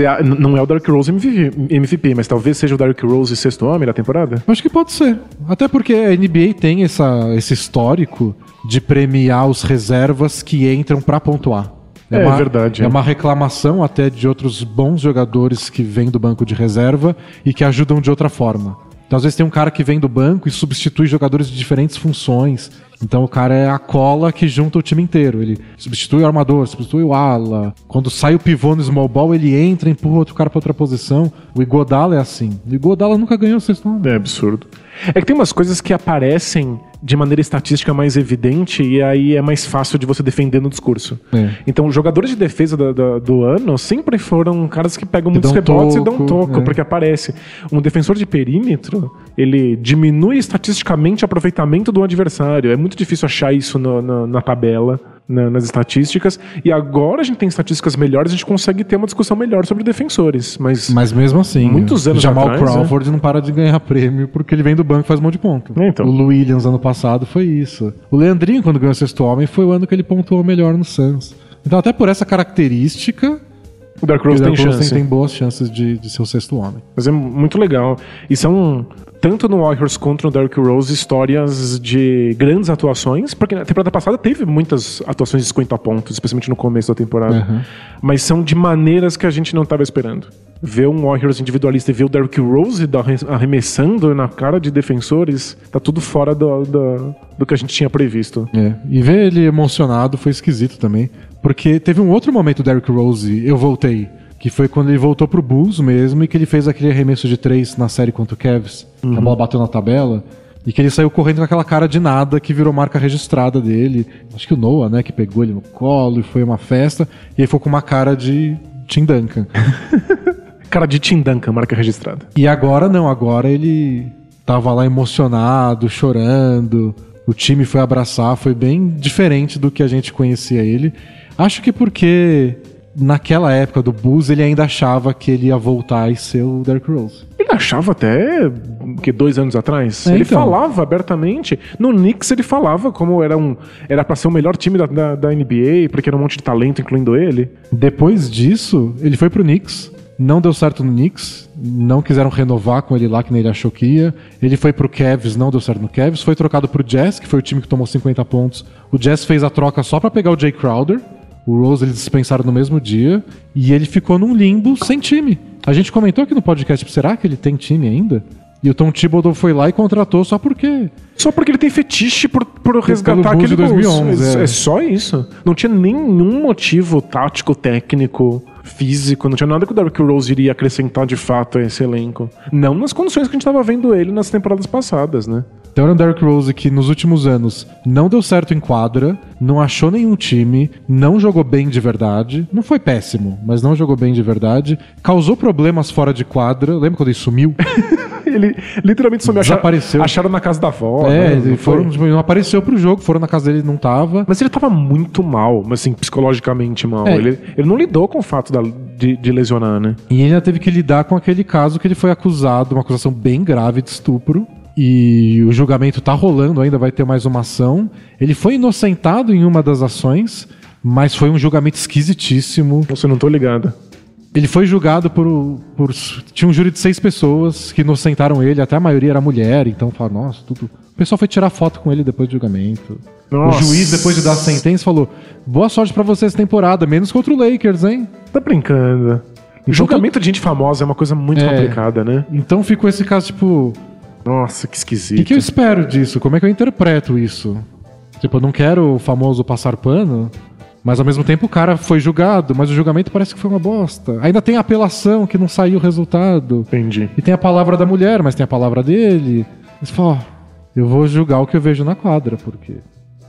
É, 0.03 0.23
Não 0.23 0.57
é 0.57 0.61
o 0.61 0.65
Dark 0.65 0.87
Rose 0.87 1.11
MVP, 1.11 2.15
mas 2.15 2.27
talvez 2.27 2.57
seja 2.57 2.75
o 2.75 2.77
Dark 2.77 2.99
Rose 3.01 3.35
sexto 3.35 3.65
homem 3.65 3.85
da 3.85 3.93
temporada? 3.93 4.43
Acho 4.47 4.61
que 4.61 4.69
pode 4.69 4.91
ser. 4.91 5.17
Até 5.47 5.67
porque 5.67 5.93
a 5.93 6.15
NBA 6.15 6.53
tem 6.59 6.83
essa, 6.83 7.33
esse 7.35 7.53
histórico 7.53 8.35
de 8.67 8.81
premiar 8.81 9.47
os 9.47 9.63
reservas 9.63 10.41
que 10.43 10.71
entram 10.71 11.01
pra 11.01 11.19
pontuar. 11.19 11.73
É 12.11 12.25
uma, 12.25 12.35
verdade, 12.35 12.81
É 12.81 12.85
é. 12.85 12.87
uma 12.87 13.01
reclamação 13.01 13.83
até 13.83 14.09
de 14.09 14.27
outros 14.27 14.63
bons 14.63 14.99
jogadores 14.99 15.69
que 15.69 15.83
vêm 15.83 16.09
do 16.09 16.17
banco 16.17 16.43
de 16.43 16.55
reserva 16.55 17.15
e 17.45 17.53
que 17.53 17.63
ajudam 17.63 18.01
de 18.01 18.09
outra 18.09 18.29
forma. 18.29 18.77
Então, 19.09 19.17
às 19.17 19.23
vezes 19.23 19.35
tem 19.35 19.43
um 19.43 19.49
cara 19.49 19.71
que 19.71 19.83
vem 19.83 19.99
do 19.99 20.07
banco 20.07 20.47
e 20.47 20.51
substitui 20.51 21.07
jogadores 21.07 21.49
de 21.49 21.57
diferentes 21.57 21.97
funções. 21.97 22.69
Então, 23.01 23.23
o 23.23 23.27
cara 23.27 23.55
é 23.55 23.67
a 23.67 23.79
cola 23.79 24.31
que 24.31 24.47
junta 24.47 24.77
o 24.77 24.83
time 24.83 25.01
inteiro. 25.01 25.41
Ele 25.41 25.57
substitui 25.75 26.21
o 26.21 26.27
armador, 26.27 26.67
substitui 26.67 27.01
o 27.01 27.11
ala. 27.11 27.73
Quando 27.87 28.07
sai 28.11 28.35
o 28.35 28.39
pivô 28.39 28.75
no 28.75 28.83
small 28.83 29.07
ball, 29.07 29.33
ele 29.33 29.55
entra, 29.55 29.89
empurra 29.89 30.19
outro 30.19 30.35
cara 30.35 30.47
pra 30.47 30.59
outra 30.59 30.75
posição. 30.75 31.33
O 31.55 31.61
Igodala 31.63 32.17
é 32.17 32.19
assim. 32.19 32.59
O 32.69 32.71
Igodala 32.71 33.17
nunca 33.17 33.35
ganhou 33.35 33.57
o 33.57 33.61
sexto 33.61 33.89
homem. 33.89 34.13
É 34.13 34.15
absurdo. 34.15 34.67
É 35.07 35.13
que 35.13 35.25
tem 35.25 35.35
umas 35.35 35.51
coisas 35.51 35.81
que 35.81 35.91
aparecem 35.91 36.79
de 37.01 37.15
maneira 37.15 37.39
estatística 37.39 37.93
mais 37.93 38.17
evidente 38.17 38.83
e 38.83 39.01
aí 39.01 39.35
é 39.35 39.41
mais 39.41 39.65
fácil 39.65 39.97
de 39.97 40.05
você 40.05 40.21
defender 40.21 40.61
no 40.61 40.69
discurso. 40.69 41.17
É. 41.33 41.49
Então, 41.65 41.85
os 41.87 41.95
jogadores 41.95 42.29
de 42.29 42.35
defesa 42.35 42.75
da- 42.75 42.91
da- 42.91 43.19
do 43.19 43.43
ano 43.45 43.77
sempre 43.77 44.17
foram 44.17 44.67
caras 44.67 44.97
que 44.97 45.05
pegam 45.05 45.31
muitos 45.31 45.51
rebotes 45.51 45.95
e 45.95 46.03
dão 46.03 46.17
toco, 46.17 46.25
toco, 46.25 46.59
é. 46.59 46.61
porque 46.61 46.81
aparece. 46.81 47.33
Um 47.71 47.81
defensor 47.81 48.15
de 48.17 48.25
perímetro, 48.25 49.15
ele 49.37 49.75
diminui 49.77 50.37
estatisticamente 50.37 51.23
o 51.23 51.25
aproveitamento 51.25 51.91
do 51.91 52.03
adversário. 52.03 52.71
É 52.71 52.75
muito 52.75 52.97
difícil 52.97 53.25
achar 53.25 53.53
isso 53.53 53.79
no- 53.79 54.01
na- 54.01 54.27
na 54.27 54.41
tabela. 54.41 54.99
Na- 55.29 55.49
nas 55.49 55.63
estatísticas, 55.63 56.39
e 56.65 56.71
agora 56.71 57.21
a 57.21 57.23
gente 57.23 57.37
tem 57.37 57.47
estatísticas 57.47 57.95
melhores, 57.95 58.31
a 58.31 58.35
gente 58.35 58.45
consegue 58.45 58.83
ter 58.83 58.95
uma 58.95 59.05
discussão 59.05 59.37
melhor 59.37 59.65
sobre 59.65 59.83
defensores, 59.83 60.57
mas 60.57 60.89
Mas 60.89 61.13
mesmo 61.13 61.39
assim, 61.39 61.69
Muitos 61.69 62.07
anos 62.07 62.21
Jamal 62.21 62.45
atrás, 62.49 62.61
né? 62.61 62.67
Crawford 62.71 63.11
não 63.11 63.19
para 63.19 63.39
de 63.41 63.51
ganhar 63.51 63.79
prêmio 63.79 64.27
porque 64.27 64.55
ele 64.55 64.63
vem 64.63 64.75
do 64.75 64.83
banco 64.83 65.01
e 65.01 65.07
faz 65.07 65.19
um 65.19 65.23
monte 65.23 65.33
de 65.33 65.39
ponto. 65.39 65.71
É, 65.79 65.87
então. 65.87 66.05
O 66.05 66.25
Williams 66.25 66.65
ano 66.65 66.79
passado 66.79 67.25
foi 67.27 67.45
isso. 67.45 67.93
O 68.09 68.17
Leandrinho, 68.17 68.63
quando 68.63 68.79
ganhou 68.79 68.91
o 68.91 68.95
sexto 68.95 69.23
homem, 69.23 69.45
foi 69.45 69.63
o 69.65 69.71
ano 69.71 69.85
que 69.85 69.93
ele 69.93 70.03
pontuou 70.03 70.43
melhor 70.43 70.73
no 70.75 70.83
Suns. 70.83 71.35
Então, 71.65 71.77
até 71.77 71.93
por 71.93 72.09
essa 72.09 72.25
característica, 72.25 73.39
o 74.01 74.05
Dark 74.05 74.23
o 74.23 74.29
Rose 74.29 74.41
tem 74.43 74.55
Rose 74.55 74.79
tem, 74.79 74.89
tem 74.99 75.05
boas 75.05 75.31
chances 75.31 75.69
de, 75.69 75.97
de 75.97 76.09
ser 76.09 76.21
o 76.21 76.25
sexto 76.25 76.55
homem. 76.57 76.81
Mas 76.95 77.05
é 77.07 77.11
muito 77.11 77.57
legal. 77.59 77.97
E 78.29 78.35
são, 78.35 78.85
tanto 79.21 79.49
no 79.49 79.61
Warriors 79.61 79.97
quanto 79.97 80.23
no 80.25 80.31
Dark 80.31 80.55
Rose, 80.57 80.93
histórias 80.93 81.79
de 81.79 82.35
grandes 82.37 82.69
atuações, 82.69 83.33
porque 83.33 83.55
na 83.55 83.65
temporada 83.65 83.91
passada 83.91 84.17
teve 84.17 84.45
muitas 84.45 85.01
atuações 85.05 85.43
de 85.43 85.49
50 85.49 85.77
pontos, 85.77 86.13
especialmente 86.13 86.49
no 86.49 86.55
começo 86.55 86.87
da 86.87 86.95
temporada. 86.95 87.45
Uhum. 87.49 87.61
Mas 88.01 88.23
são 88.23 88.41
de 88.41 88.55
maneiras 88.55 89.17
que 89.17 89.25
a 89.25 89.29
gente 89.29 89.53
não 89.53 89.63
estava 89.63 89.83
esperando. 89.83 90.27
Ver 90.61 90.87
um 90.87 91.03
Warriors 91.03 91.39
individualista 91.39 91.91
e 91.91 91.93
ver 91.93 92.05
o 92.05 92.09
Derrick 92.09 92.39
Rose 92.39 92.87
arremessando 93.27 94.13
na 94.15 94.27
cara 94.27 94.59
de 94.59 94.71
defensores, 94.71 95.57
tá 95.71 95.79
tudo 95.79 95.99
fora 95.99 96.33
do, 96.33 96.63
do, 96.63 97.15
do 97.37 97.45
que 97.45 97.53
a 97.53 97.57
gente 97.57 97.73
tinha 97.73 97.89
previsto. 97.89 98.47
É. 98.53 98.73
E 98.89 99.01
ver 99.01 99.27
ele 99.27 99.45
emocionado 99.45 100.17
foi 100.17 100.31
esquisito 100.31 100.77
também. 100.77 101.09
Porque 101.41 101.79
teve 101.79 102.01
um 102.01 102.09
outro 102.09 102.31
momento 102.31 102.57
do 102.57 102.63
Derrick 102.63 102.91
Rose, 102.91 103.45
eu 103.45 103.55
voltei, 103.55 104.09
que 104.39 104.49
foi 104.49 104.67
quando 104.67 104.89
ele 104.89 104.97
voltou 104.97 105.27
pro 105.27 105.41
Bulls 105.41 105.79
mesmo 105.79 106.23
e 106.23 106.27
que 106.27 106.37
ele 106.37 106.45
fez 106.45 106.67
aquele 106.67 106.89
arremesso 106.89 107.27
de 107.27 107.35
três 107.35 107.75
na 107.75 107.89
série 107.89 108.11
contra 108.11 108.33
o 108.33 108.37
Cavs, 108.37 108.87
que 109.01 109.17
a 109.17 109.21
bola 109.21 109.35
bateu 109.35 109.59
na 109.59 109.67
tabela. 109.67 110.23
E 110.65 110.73
que 110.73 110.81
ele 110.81 110.89
saiu 110.89 111.09
correndo 111.09 111.37
com 111.37 111.43
aquela 111.43 111.63
cara 111.63 111.87
de 111.87 111.99
nada 111.99 112.39
que 112.39 112.53
virou 112.53 112.71
marca 112.71 112.99
registrada 112.99 113.61
dele. 113.61 114.05
Acho 114.35 114.47
que 114.47 114.53
o 114.53 114.57
Noah, 114.57 114.89
né, 114.89 115.01
que 115.01 115.11
pegou 115.11 115.43
ele 115.43 115.53
no 115.53 115.61
colo 115.61 116.19
e 116.19 116.23
foi 116.23 116.43
uma 116.43 116.57
festa. 116.57 117.07
E 117.37 117.41
ele 117.41 117.47
foi 117.47 117.59
com 117.59 117.69
uma 117.69 117.81
cara 117.81 118.15
de 118.15 118.57
Tim 118.87 119.05
Duncan. 119.05 119.47
Cara 120.69 120.85
de 120.85 120.99
Tim 120.99 121.21
Duncan, 121.21 121.51
marca 121.51 121.75
registrada. 121.75 122.27
E 122.37 122.47
agora 122.47 122.87
não, 122.87 123.09
agora 123.09 123.49
ele 123.49 124.05
tava 124.45 124.71
lá 124.71 124.85
emocionado, 124.85 125.89
chorando. 125.89 126.93
O 127.25 127.33
time 127.33 127.65
foi 127.65 127.81
abraçar, 127.81 128.35
foi 128.37 128.53
bem 128.53 128.89
diferente 128.89 129.57
do 129.57 129.71
que 129.71 129.81
a 129.81 129.87
gente 129.87 130.13
conhecia 130.13 130.61
ele. 130.61 130.93
Acho 131.35 131.63
que 131.63 131.71
porque 131.71 132.55
naquela 132.95 133.53
época 133.53 133.81
do 133.81 133.91
Bulls 133.91 134.29
ele 134.29 134.43
ainda 134.43 134.63
achava 134.63 135.13
que 135.13 135.31
ele 135.31 135.47
ia 135.47 135.57
voltar 135.57 136.11
e 136.11 136.15
ser 136.15 136.43
o 136.43 136.63
Derrick 136.65 136.89
Rose. 136.89 137.25
Ele 137.37 137.49
achava 137.51 137.91
até 137.91 138.51
que 139.01 139.11
dois 139.11 139.37
anos 139.39 139.55
atrás. 139.55 140.07
É, 140.07 140.13
ele 140.13 140.23
então. 140.23 140.39
falava 140.39 140.81
abertamente. 140.81 141.59
No 141.77 141.89
Knicks 141.91 142.31
ele 142.31 142.43
falava 142.43 142.91
como 142.91 143.23
era 143.23 143.37
um 143.37 143.55
era 143.87 144.03
para 144.03 144.15
ser 144.15 144.27
o 144.27 144.31
melhor 144.31 144.55
time 144.57 144.77
da, 144.77 144.85
da, 144.85 145.15
da 145.15 145.29
NBA, 145.29 145.89
porque 145.91 146.09
era 146.09 146.15
um 146.15 146.19
monte 146.19 146.37
de 146.37 146.43
talento, 146.43 146.81
incluindo 146.81 147.15
ele. 147.15 147.49
Depois 147.71 148.29
disso, 148.29 148.93
ele 149.01 149.17
foi 149.17 149.29
pro 149.29 149.43
Knicks. 149.43 149.91
Não 150.17 150.41
deu 150.41 150.51
certo 150.51 150.83
no 150.83 150.91
Knicks, 150.91 151.49
não 151.55 152.01
quiseram 152.01 152.29
renovar 152.29 152.81
com 152.81 152.93
ele 152.93 153.07
lá 153.07 153.23
que 153.23 153.31
nem 153.31 153.39
ele 153.39 153.47
achou 153.47 153.71
que 153.71 153.85
ia. 153.85 154.13
Ele 154.41 154.57
foi 154.57 154.73
pro 154.73 154.89
Cavs, 154.89 155.37
não 155.37 155.49
deu 155.49 155.61
certo 155.61 155.81
no 155.81 155.87
Cavs. 155.87 156.21
Foi 156.21 156.35
trocado 156.35 156.67
pro 156.67 156.83
Jazz, 156.83 157.21
que 157.21 157.27
foi 157.27 157.39
o 157.39 157.41
time 157.41 157.61
que 157.61 157.69
tomou 157.69 157.87
50 157.87 158.25
pontos. 158.25 158.65
O 158.91 158.97
Jazz 158.97 159.23
fez 159.23 159.45
a 159.45 159.49
troca 159.49 159.81
só 159.81 159.97
pra 159.97 160.11
pegar 160.11 160.31
o 160.31 160.37
Jay 160.37 160.51
Crowder. 160.51 160.99
O 161.49 161.63
Rose 161.63 161.83
eles 161.83 161.95
dispensaram 161.95 162.45
no 162.45 162.51
mesmo 162.51 162.79
dia. 162.79 163.23
E 163.55 163.73
ele 163.73 163.85
ficou 163.85 164.19
num 164.19 164.35
limbo 164.35 164.77
sem 164.85 164.99
time. 164.99 165.39
A 165.65 165.73
gente 165.73 165.91
comentou 165.91 166.23
aqui 166.23 166.35
no 166.35 166.43
podcast, 166.43 166.89
será 166.91 167.17
que 167.17 167.25
ele 167.25 167.35
tem 167.35 167.55
time 167.55 167.87
ainda? 167.87 168.23
E 168.61 168.69
o 168.69 168.73
Tom 168.73 168.91
Thibodeau 168.91 169.33
foi 169.33 169.51
lá 169.51 169.67
e 169.67 169.71
contratou 169.71 170.23
só 170.23 170.37
porque... 170.37 170.91
Só 171.15 171.31
porque 171.31 171.49
ele 171.49 171.57
tem 171.57 171.69
fetiche 171.69 172.27
por, 172.27 172.45
por 172.45 172.77
resgatar 172.79 173.15
Bulls 173.15 173.33
aquele 173.33 173.47
de 173.47 173.55
2011, 173.55 174.03
Bulls. 174.03 174.35
É, 174.35 174.39
é. 174.39 174.43
é 174.43 174.47
só 174.47 174.81
isso. 174.81 175.27
Não 175.43 175.55
tinha 175.55 175.73
nenhum 175.73 176.43
motivo 176.43 177.01
tático, 177.01 177.55
técnico, 177.55 178.43
físico. 178.63 179.27
Não 179.27 179.35
tinha 179.35 179.47
nada 179.47 179.65
que 179.65 179.71
o 179.71 179.75
Derrick 179.75 180.01
Rose 180.01 180.31
iria 180.31 180.51
acrescentar 180.51 181.07
de 181.07 181.15
fato 181.15 181.57
a 181.57 181.63
esse 181.63 181.83
elenco. 181.83 182.29
Não 182.51 182.75
nas 182.75 182.93
condições 182.93 183.27
que 183.27 183.31
a 183.31 183.33
gente 183.33 183.41
estava 183.41 183.63
vendo 183.63 183.95
ele 183.95 184.11
nas 184.11 184.29
temporadas 184.29 184.67
passadas, 184.67 185.25
né? 185.25 185.43
Então 185.71 185.85
era 185.85 185.93
um 185.93 185.95
Derrick 185.95 186.23
Rose 186.23 186.53
que 186.53 186.69
nos 186.69 186.89
últimos 186.89 187.25
anos 187.27 187.65
não 187.85 188.09
deu 188.09 188.21
certo 188.21 188.53
em 188.53 188.59
quadra, 188.59 189.17
não 189.39 189.61
achou 189.61 189.89
nenhum 189.89 190.15
time, 190.15 190.69
não 190.87 191.19
jogou 191.19 191.43
bem 191.43 191.69
de 191.69 191.79
verdade. 191.79 192.47
Não 192.51 192.61
foi 192.61 192.79
péssimo, 192.79 193.39
mas 193.45 193.61
não 193.61 193.75
jogou 193.75 193.95
bem 193.95 194.13
de 194.13 194.21
verdade. 194.21 194.77
Causou 195.01 195.37
problemas 195.37 195.89
fora 195.89 196.13
de 196.13 196.25
quadra. 196.25 196.73
Lembra 196.73 196.97
quando 196.97 197.09
ele 197.09 197.15
sumiu? 197.15 197.55
Ele 198.25 198.55
literalmente 198.83 199.23
sumiu. 199.23 199.41
Desapareceu. 199.41 200.03
acharam 200.03 200.29
na 200.29 200.39
casa 200.39 200.59
da 200.61 200.67
avó. 200.67 201.07
é, 201.07 201.29
né? 201.29 201.35
Não 201.37 201.41
foi? 201.41 201.57
foram, 201.57 201.89
tipo, 201.89 202.05
não 202.05 202.19
apareceu 202.19 202.61
pro 202.61 202.77
jogo, 202.77 203.01
foram 203.01 203.19
na 203.19 203.27
casa 203.27 203.51
dele 203.51 203.65
não 203.65 203.75
tava. 203.75 204.23
Mas 204.27 204.39
ele 204.39 204.51
tava 204.51 204.69
muito 204.69 205.23
mal, 205.23 205.63
mas 205.65 205.79
assim, 205.81 205.93
psicologicamente 205.93 206.85
mal. 206.85 207.07
É. 207.07 207.15
Ele, 207.15 207.39
ele 207.57 207.67
não 207.67 207.75
lidou 207.75 208.07
com 208.07 208.19
o 208.19 208.21
fato 208.21 208.53
da- 208.53 208.61
de, 208.97 209.17
de 209.17 209.31
lesionar, 209.31 209.79
né? 209.79 209.95
E 210.11 210.15
ele 210.15 210.25
ainda 210.25 210.41
teve 210.41 210.59
que 210.59 210.69
lidar 210.69 211.05
com 211.05 211.15
aquele 211.15 211.43
caso 211.43 211.79
que 211.79 211.87
ele 211.87 211.95
foi 211.95 212.11
acusado, 212.11 212.75
uma 212.75 212.81
acusação 212.81 213.11
bem 213.11 213.43
grave 213.43 213.81
de 213.81 213.89
estupro. 213.89 214.45
E 214.81 215.43
o 215.43 215.51
julgamento 215.51 215.99
tá 215.99 216.13
rolando 216.13 216.61
ainda, 216.61 216.77
vai 216.77 216.89
ter 216.89 217.03
mais 217.03 217.25
uma 217.25 217.41
ação. 217.41 217.91
Ele 218.17 218.33
foi 218.33 218.55
inocentado 218.55 219.35
em 219.35 219.43
uma 219.43 219.61
das 219.61 219.81
ações, 219.81 220.47
mas 220.81 221.13
foi 221.13 221.29
um 221.29 221.37
julgamento 221.37 221.75
esquisitíssimo. 221.77 222.83
Você 222.87 223.05
não 223.05 223.17
tô 223.17 223.27
ligado. 223.27 223.73
Ele 224.33 224.47
foi 224.47 224.65
julgado 224.65 225.09
por, 225.09 225.59
por. 225.75 225.91
Tinha 226.33 226.47
um 226.47 226.53
júri 226.53 226.71
de 226.71 226.79
seis 226.79 226.97
pessoas 226.97 227.73
que 227.73 227.81
inocentaram 227.81 228.41
ele, 228.41 228.61
até 228.61 228.77
a 228.77 228.79
maioria 228.79 229.09
era 229.09 229.19
mulher, 229.19 229.67
então 229.67 229.91
falaram, 229.91 230.23
nossa, 230.23 230.39
tudo. 230.47 230.69
O 230.93 230.95
pessoal 230.95 231.17
foi 231.17 231.27
tirar 231.27 231.49
foto 231.49 231.81
com 231.81 231.91
ele 231.91 232.01
depois 232.01 232.29
do 232.29 232.31
julgamento. 232.31 233.01
Nossa. 233.29 233.59
O 233.59 233.61
juiz, 233.63 233.91
depois 233.91 234.15
de 234.15 234.21
dar 234.21 234.31
a 234.31 234.35
sentença, 234.35 234.85
falou: 234.85 235.09
boa 235.45 235.67
sorte 235.67 235.91
pra 235.91 236.03
você 236.03 236.25
essa 236.25 236.37
temporada, 236.37 236.85
menos 236.85 237.11
contra 237.11 237.33
o 237.33 237.37
Lakers, 237.37 237.83
hein? 237.83 238.07
Tá 238.31 238.39
brincando. 238.39 239.21
Então, 239.61 239.73
Julgamento 239.73 240.21
de 240.21 240.25
gente 240.27 240.39
famosa 240.39 240.83
é 240.83 240.85
uma 240.85 240.95
coisa 240.95 241.13
muito 241.15 241.41
É. 241.41 241.49
complicada, 241.49 242.05
né? 242.05 242.25
Então 242.31 242.63
ficou 242.63 242.89
esse 242.89 243.03
caso, 243.03 243.27
tipo, 243.27 243.73
Nossa, 244.25 244.67
que 244.67 244.75
o 244.75 244.77
esquisito. 244.77 245.17
que, 245.17 245.23
que 245.25 245.33
eu 245.33 245.37
espero 245.37 245.85
disso? 245.87 246.19
Como 246.19 246.35
é 246.35 246.39
que 246.39 246.45
eu 246.45 246.49
interpreto 246.49 247.17
isso? 247.17 247.57
Tipo, 248.19 248.37
eu 248.37 248.41
não 248.41 248.51
quero 248.51 248.95
o 248.95 248.99
famoso 248.99 249.43
passar 249.43 249.77
pano, 249.77 250.29
mas 250.83 250.99
ao 250.99 251.05
mesmo 251.05 251.23
tempo 251.23 251.45
o 251.45 251.49
cara 251.49 251.77
foi 251.77 251.99
julgado, 251.99 252.53
mas 252.55 252.69
o 252.69 252.73
julgamento 252.73 253.11
parece 253.11 253.33
que 253.33 253.39
foi 253.39 253.49
uma 253.49 253.59
bosta. 253.59 254.19
Ainda 254.21 254.41
tem 254.41 254.57
a 254.57 254.59
apelação 254.59 255.25
que 255.25 255.37
não 255.37 255.47
saiu 255.47 255.77
o 255.79 255.81
resultado. 255.81 256.65
Entendi. 256.67 257.09
E 257.17 257.21
tem 257.21 257.33
a 257.33 257.37
palavra 257.37 257.77
da 257.77 257.85
mulher, 257.85 258.21
mas 258.21 258.35
tem 258.35 258.43
a 258.43 258.47
palavra 258.47 258.83
dele. 258.83 259.45
Você 259.81 259.93
fala, 259.93 260.09
ó, 260.09 260.17
eu 260.75 260.85
vou 260.87 261.07
julgar 261.07 261.39
o 261.39 261.47
que 261.47 261.55
eu 261.55 261.61
vejo 261.61 261.83
na 261.85 261.95
quadra, 261.95 262.35
porque 262.37 262.73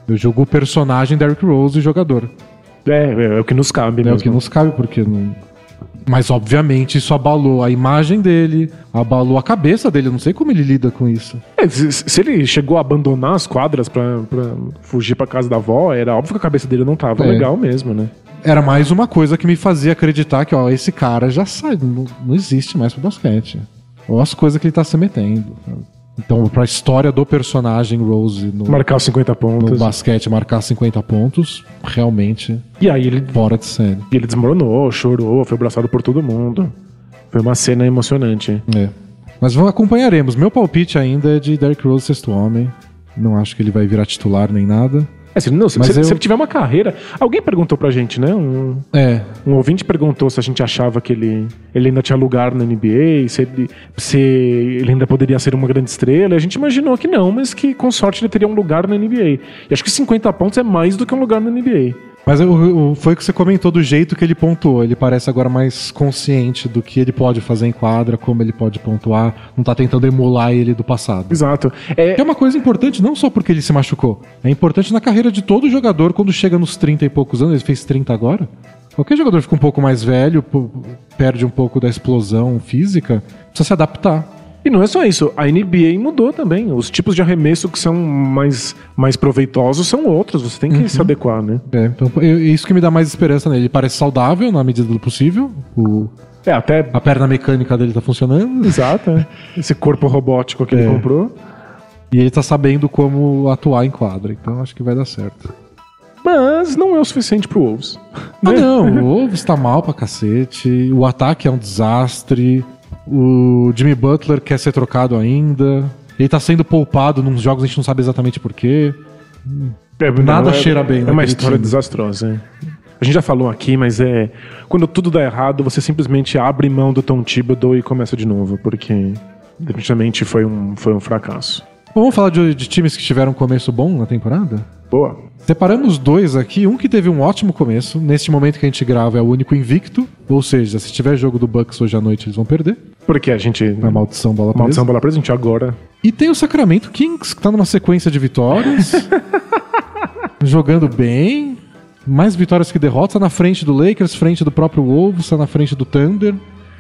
eu 0.08 0.16
julgo 0.16 0.42
o 0.42 0.46
personagem 0.46 1.16
Derrick 1.16 1.44
Rose 1.46 1.78
e 1.78 1.82
jogador. 1.82 2.28
É, 2.86 2.90
é, 3.04 3.24
é 3.36 3.40
o 3.40 3.44
que 3.44 3.54
nos 3.54 3.70
cabe, 3.70 4.02
É 4.02 4.04
mesmo. 4.06 4.18
o 4.18 4.22
que 4.22 4.30
nos 4.30 4.48
cabe, 4.48 4.72
porque 4.72 5.02
não. 5.02 5.34
Mas 6.08 6.30
obviamente 6.30 6.98
isso 6.98 7.12
abalou 7.14 7.62
a 7.62 7.70
imagem 7.70 8.20
dele, 8.20 8.70
abalou 8.92 9.38
a 9.38 9.42
cabeça 9.42 9.90
dele. 9.90 10.08
Eu 10.08 10.12
não 10.12 10.18
sei 10.18 10.32
como 10.32 10.50
ele 10.50 10.62
lida 10.62 10.90
com 10.90 11.08
isso. 11.08 11.40
É, 11.56 11.68
se, 11.68 11.90
se 11.92 12.20
ele 12.20 12.46
chegou 12.46 12.76
a 12.78 12.80
abandonar 12.80 13.34
as 13.34 13.46
quadras 13.46 13.88
pra, 13.88 14.20
pra 14.28 14.54
fugir 14.82 15.14
pra 15.14 15.26
casa 15.26 15.48
da 15.48 15.56
avó, 15.56 15.92
era 15.92 16.14
óbvio 16.16 16.34
que 16.34 16.38
a 16.38 16.40
cabeça 16.40 16.66
dele 16.66 16.84
não 16.84 16.96
tava 16.96 17.24
É. 17.24 17.28
legal 17.28 17.56
mesmo, 17.56 17.92
né? 17.94 18.08
Era 18.42 18.62
mais 18.62 18.90
uma 18.90 19.06
coisa 19.06 19.36
que 19.36 19.46
me 19.46 19.54
fazia 19.56 19.92
acreditar 19.92 20.44
que, 20.46 20.54
ó, 20.54 20.70
esse 20.70 20.90
cara 20.90 21.28
já 21.30 21.44
sai, 21.44 21.78
não, 21.80 22.06
não 22.24 22.34
existe 22.34 22.78
mais 22.78 22.92
pro 22.94 23.02
basquete. 23.02 23.60
Ou 24.08 24.18
as 24.20 24.32
coisas 24.34 24.58
que 24.60 24.66
ele 24.66 24.72
tá 24.72 24.82
se 24.82 24.96
metendo. 24.96 25.54
sabe? 25.66 25.78
Então, 26.24 26.46
pra 26.48 26.64
história 26.64 27.10
do 27.10 27.24
personagem 27.24 27.98
Rose 27.98 28.46
no, 28.46 28.68
Marcar 28.68 28.96
os 28.96 29.02
50 29.04 29.32
no 29.32 29.36
pontos. 29.36 29.78
basquete 29.78 30.28
marcar 30.28 30.60
50 30.60 31.02
pontos, 31.02 31.64
realmente 31.82 32.58
E 32.80 32.88
aí 32.90 33.06
ele, 33.06 33.24
fora 33.32 33.56
de 33.56 33.64
série. 33.64 33.98
e 34.12 34.16
ele 34.16 34.26
desmoronou, 34.26 34.90
chorou, 34.92 35.44
foi 35.44 35.56
abraçado 35.56 35.88
por 35.88 36.02
todo 36.02 36.22
mundo. 36.22 36.72
Foi 37.30 37.40
uma 37.40 37.54
cena 37.54 37.86
emocionante. 37.86 38.62
É. 38.74 38.88
Mas 39.40 39.54
vamos, 39.54 39.70
acompanharemos. 39.70 40.36
Meu 40.36 40.50
palpite 40.50 40.98
ainda 40.98 41.36
é 41.36 41.40
de 41.40 41.56
Derrick 41.56 41.86
Rose, 41.86 42.04
sexto 42.06 42.30
homem. 42.30 42.70
Não 43.16 43.36
acho 43.36 43.56
que 43.56 43.62
ele 43.62 43.70
vai 43.70 43.86
virar 43.86 44.04
titular 44.04 44.52
nem 44.52 44.66
nada. 44.66 45.06
É, 45.34 45.38
se, 45.40 45.50
não, 45.50 45.68
se, 45.68 45.78
se- 45.84 45.98
eu- 46.00 46.04
se 46.04 46.12
ele 46.12 46.18
tiver 46.18 46.34
uma 46.34 46.46
carreira. 46.46 46.94
Alguém 47.18 47.40
perguntou 47.40 47.78
pra 47.78 47.90
gente, 47.90 48.20
né? 48.20 48.34
Um, 48.34 48.78
É, 48.92 49.20
um 49.46 49.52
ouvinte 49.54 49.84
perguntou 49.84 50.28
se 50.28 50.40
a 50.40 50.42
gente 50.42 50.62
achava 50.62 51.00
que 51.00 51.12
ele, 51.12 51.46
ele 51.74 51.88
ainda 51.88 52.02
tinha 52.02 52.16
lugar 52.16 52.52
na 52.54 52.64
NBA, 52.64 53.28
se 53.28 53.42
ele, 53.42 53.68
se 53.96 54.18
ele 54.18 54.90
ainda 54.90 55.06
poderia 55.06 55.38
ser 55.38 55.54
uma 55.54 55.68
grande 55.68 55.88
estrela. 55.90 56.34
E 56.34 56.36
a 56.36 56.40
gente 56.40 56.54
imaginou 56.54 56.96
que 56.98 57.06
não, 57.06 57.30
mas 57.30 57.54
que 57.54 57.72
com 57.74 57.90
sorte 57.90 58.22
ele 58.22 58.28
teria 58.28 58.48
um 58.48 58.54
lugar 58.54 58.86
na 58.88 58.96
NBA. 58.98 59.38
E 59.68 59.72
acho 59.72 59.84
que 59.84 59.90
50 59.90 60.32
pontos 60.32 60.58
é 60.58 60.62
mais 60.62 60.96
do 60.96 61.06
que 61.06 61.14
um 61.14 61.20
lugar 61.20 61.40
na 61.40 61.50
NBA. 61.50 61.94
Mas 62.30 62.40
o- 62.40 62.90
o- 62.90 62.94
foi 62.94 63.14
o 63.14 63.16
que 63.16 63.24
você 63.24 63.32
comentou 63.32 63.72
do 63.72 63.82
jeito 63.82 64.14
que 64.14 64.24
ele 64.24 64.34
pontuou. 64.36 64.84
Ele 64.84 64.94
parece 64.94 65.28
agora 65.28 65.48
mais 65.48 65.90
consciente 65.90 66.68
do 66.68 66.80
que 66.80 67.00
ele 67.00 67.10
pode 67.10 67.40
fazer 67.40 67.66
em 67.66 67.72
quadra, 67.72 68.16
como 68.16 68.40
ele 68.40 68.52
pode 68.52 68.78
pontuar. 68.78 69.34
Não 69.56 69.64
tá 69.64 69.74
tentando 69.74 70.06
emular 70.06 70.52
ele 70.52 70.72
do 70.72 70.84
passado. 70.84 71.26
Exato. 71.30 71.72
É, 71.96 72.20
é 72.20 72.22
uma 72.22 72.34
coisa 72.36 72.56
importante, 72.56 73.02
não 73.02 73.16
só 73.16 73.28
porque 73.28 73.50
ele 73.50 73.60
se 73.60 73.72
machucou. 73.72 74.22
É 74.44 74.48
importante 74.50 74.92
na 74.92 75.00
carreira 75.00 75.32
de 75.32 75.42
todo 75.42 75.68
jogador 75.68 76.12
quando 76.12 76.32
chega 76.32 76.56
nos 76.56 76.76
30 76.76 77.04
e 77.04 77.08
poucos 77.08 77.42
anos. 77.42 77.54
Ele 77.54 77.64
fez 77.64 77.84
30 77.84 78.14
agora. 78.14 78.48
Qualquer 78.94 79.16
jogador 79.16 79.40
fica 79.42 79.54
um 79.54 79.58
pouco 79.58 79.80
mais 79.82 80.04
velho, 80.04 80.44
perde 81.18 81.44
um 81.44 81.50
pouco 81.50 81.80
da 81.80 81.88
explosão 81.88 82.60
física, 82.60 83.22
precisa 83.48 83.64
se 83.66 83.72
adaptar. 83.72 84.39
E 84.64 84.68
não 84.68 84.82
é 84.82 84.86
só 84.86 85.04
isso, 85.04 85.32
a 85.36 85.46
NBA 85.46 85.98
mudou 85.98 86.32
também. 86.32 86.70
Os 86.72 86.90
tipos 86.90 87.14
de 87.14 87.22
arremesso 87.22 87.68
que 87.68 87.78
são 87.78 87.94
mais, 87.94 88.76
mais 88.94 89.16
proveitosos 89.16 89.86
são 89.88 90.04
outros, 90.06 90.42
você 90.42 90.60
tem 90.60 90.70
que 90.70 90.88
se 90.88 91.00
adequar, 91.00 91.42
né? 91.42 91.60
É, 91.72 91.86
então, 91.86 92.10
isso 92.22 92.66
que 92.66 92.74
me 92.74 92.80
dá 92.80 92.90
mais 92.90 93.08
esperança 93.08 93.48
nele. 93.48 93.62
Ele 93.62 93.68
parece 93.70 93.96
saudável 93.96 94.52
na 94.52 94.62
medida 94.62 94.86
do 94.86 94.98
possível. 95.00 95.50
O, 95.76 96.08
É, 96.44 96.52
até. 96.52 96.88
a 96.92 97.00
perna 97.00 97.26
mecânica 97.26 97.76
dele 97.78 97.92
tá 97.94 98.00
funcionando. 98.02 98.66
Exato, 98.66 99.10
é. 99.10 99.26
Esse 99.56 99.74
corpo 99.74 100.06
robótico 100.06 100.66
que 100.66 100.74
ele 100.74 100.84
É. 100.84 100.88
comprou. 100.88 101.34
E 102.12 102.18
ele 102.18 102.30
tá 102.30 102.42
sabendo 102.42 102.88
como 102.88 103.48
atuar 103.48 103.84
em 103.86 103.90
quadra. 103.90 104.32
Então 104.32 104.60
acho 104.60 104.74
que 104.74 104.82
vai 104.82 104.94
dar 104.94 105.04
certo. 105.06 105.54
Mas 106.24 106.76
não 106.76 106.94
é 106.96 107.00
o 107.00 107.04
suficiente 107.04 107.48
pro 107.48 107.60
Wolves. 107.60 107.98
Ah, 108.44 108.50
Né? 108.52 108.60
não. 108.60 108.84
O 109.02 109.04
Wolves 109.04 109.42
tá 109.42 109.56
mal 109.56 109.82
pra 109.82 109.94
cacete. 109.94 110.90
O 110.92 111.06
ataque 111.06 111.48
é 111.48 111.50
um 111.50 111.56
desastre. 111.56 112.62
O 113.06 113.72
Jimmy 113.74 113.94
Butler 113.94 114.40
quer 114.40 114.58
ser 114.58 114.72
trocado 114.72 115.16
ainda. 115.16 115.84
Ele 116.18 116.28
tá 116.28 116.38
sendo 116.38 116.64
poupado 116.64 117.22
nos 117.22 117.40
jogos, 117.40 117.64
a 117.64 117.66
gente 117.66 117.76
não 117.76 117.84
sabe 117.84 118.02
exatamente 118.02 118.38
porquê. 118.38 118.94
É, 119.98 120.10
Nada 120.10 120.50
é- 120.50 120.54
cheira 120.54 120.82
bem 120.82 121.02
É 121.06 121.10
uma 121.10 121.24
história 121.24 121.56
time. 121.56 121.62
desastrosa, 121.62 122.40
é. 122.62 122.66
A 123.00 123.04
gente 123.04 123.14
já 123.14 123.22
falou 123.22 123.48
aqui, 123.48 123.76
mas 123.76 123.98
é. 124.00 124.30
Quando 124.68 124.86
tudo 124.86 125.10
dá 125.10 125.22
errado, 125.22 125.64
você 125.64 125.80
simplesmente 125.80 126.36
abre 126.38 126.68
mão 126.68 126.92
do 126.92 127.02
Tom 127.02 127.22
Thibodeau 127.22 127.74
e 127.74 127.82
começa 127.82 128.14
de 128.14 128.26
novo, 128.26 128.58
porque 128.58 129.14
definitivamente 129.58 130.24
foi 130.24 130.44
um, 130.44 130.76
foi 130.76 130.92
um 130.92 131.00
fracasso. 131.00 131.62
Bom, 131.94 132.02
vamos 132.02 132.14
falar 132.14 132.28
de, 132.30 132.54
de 132.54 132.68
times 132.68 132.96
que 132.96 133.02
tiveram 133.02 133.32
um 133.32 133.34
começo 133.34 133.72
bom 133.72 133.96
na 133.98 134.04
temporada? 134.06 134.64
Boa. 134.90 135.16
Separamos 135.38 135.98
dois 135.98 136.36
aqui, 136.36 136.66
um 136.66 136.76
que 136.76 136.88
teve 136.88 137.08
um 137.08 137.20
ótimo 137.20 137.52
começo. 137.52 137.98
Neste 137.98 138.30
momento 138.30 138.58
que 138.58 138.66
a 138.66 138.68
gente 138.68 138.84
grava 138.84 139.18
é 139.18 139.22
o 139.22 139.24
único 139.24 139.54
invicto, 139.54 140.06
ou 140.28 140.42
seja, 140.42 140.78
se 140.78 140.92
tiver 140.92 141.16
jogo 141.16 141.38
do 141.38 141.46
Bucks 141.46 141.80
hoje 141.80 141.96
à 141.96 142.00
noite 142.00 142.26
eles 142.26 142.36
vão 142.36 142.44
perder. 142.44 142.76
Porque 143.06 143.30
a 143.30 143.38
gente. 143.38 143.64
Na 143.64 143.90
maldição 143.90 144.34
bola 144.34 144.52
presa. 144.52 144.62
Maldição 144.62 144.84
bola 144.84 145.00
presa, 145.00 145.16
a 145.16 145.20
gente 145.20 145.32
agora. 145.32 145.76
E 146.02 146.10
tem 146.10 146.28
o 146.28 146.34
Sacramento 146.34 146.90
Kings, 146.90 147.34
que 147.34 147.40
tá 147.40 147.50
numa 147.50 147.64
sequência 147.64 148.10
de 148.10 148.18
vitórias. 148.18 148.92
jogando 150.42 150.88
bem. 150.88 151.58
Mais 152.06 152.34
vitórias 152.34 152.72
que 152.72 152.78
derrotas, 152.78 153.14
tá 153.14 153.18
na 153.20 153.28
frente 153.28 153.64
do 153.64 153.74
Lakers, 153.74 154.14
frente 154.14 154.42
do 154.42 154.50
próprio 154.50 154.82
Wolves, 154.82 155.28
tá 155.28 155.36
na 155.36 155.46
frente 155.46 155.76
do 155.76 155.84
Thunder. 155.84 156.34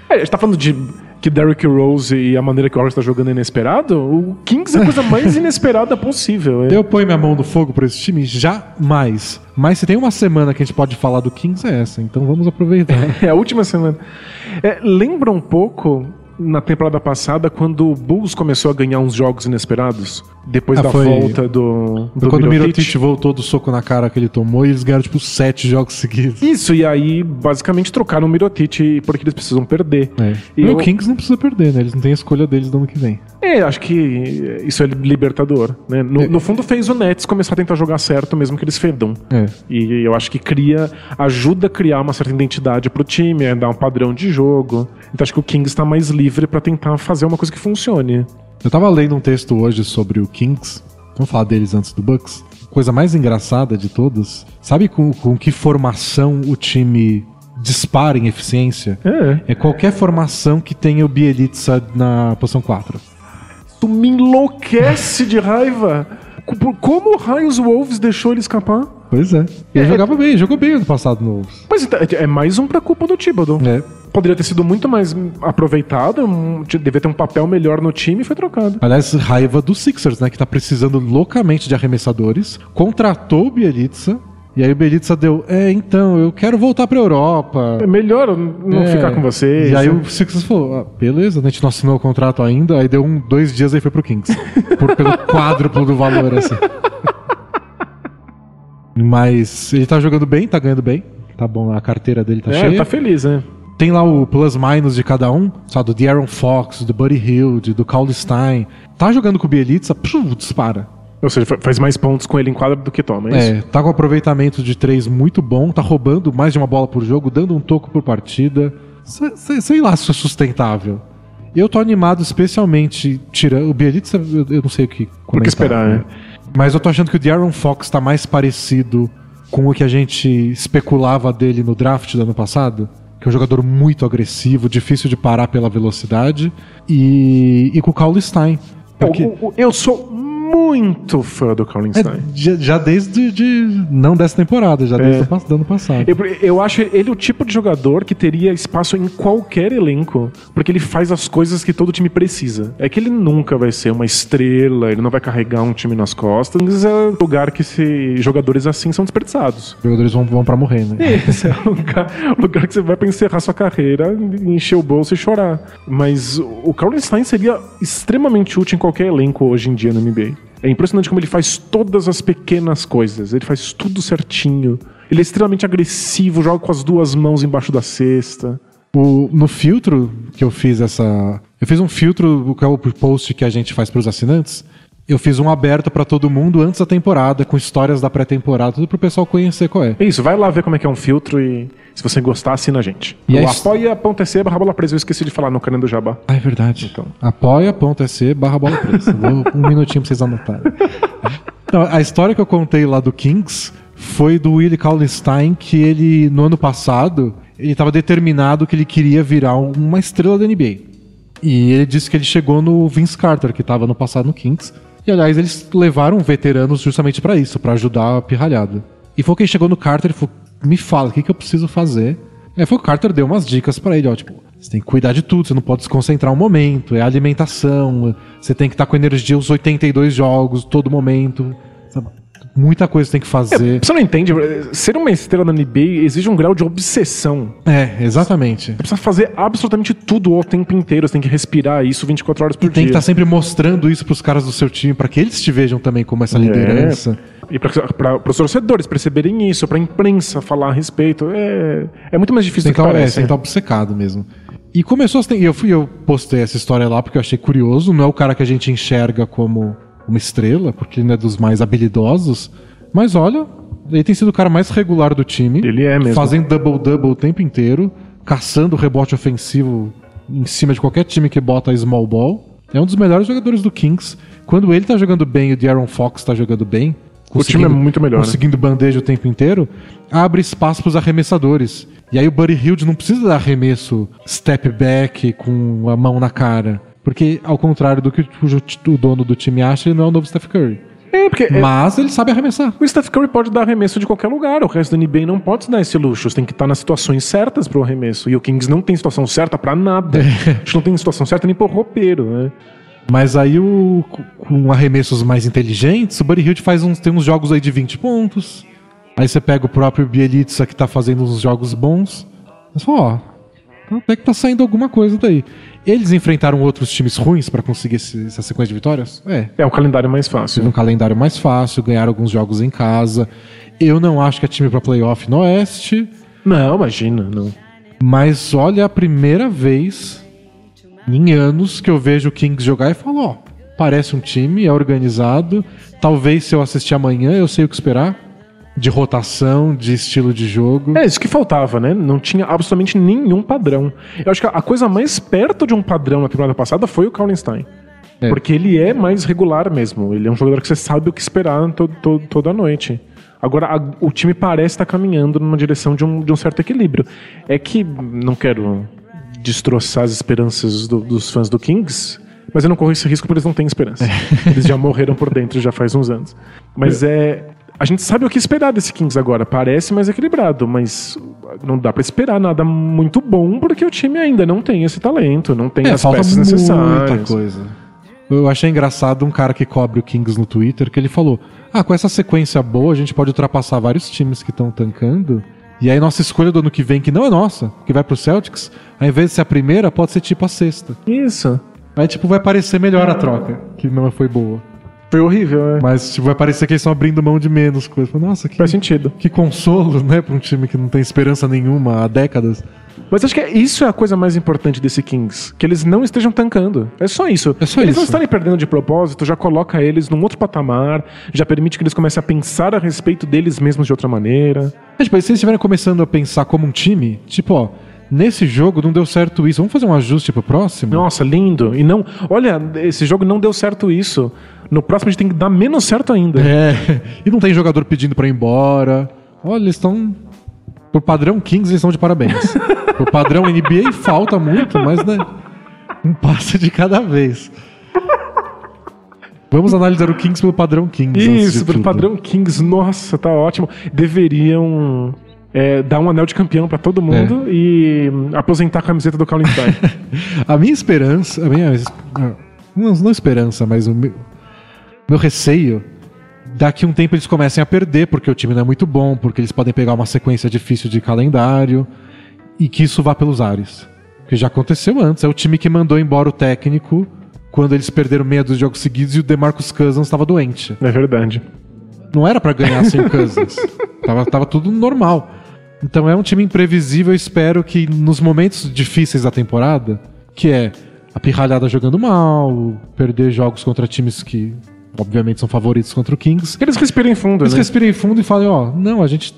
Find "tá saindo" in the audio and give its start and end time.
314.22-314.62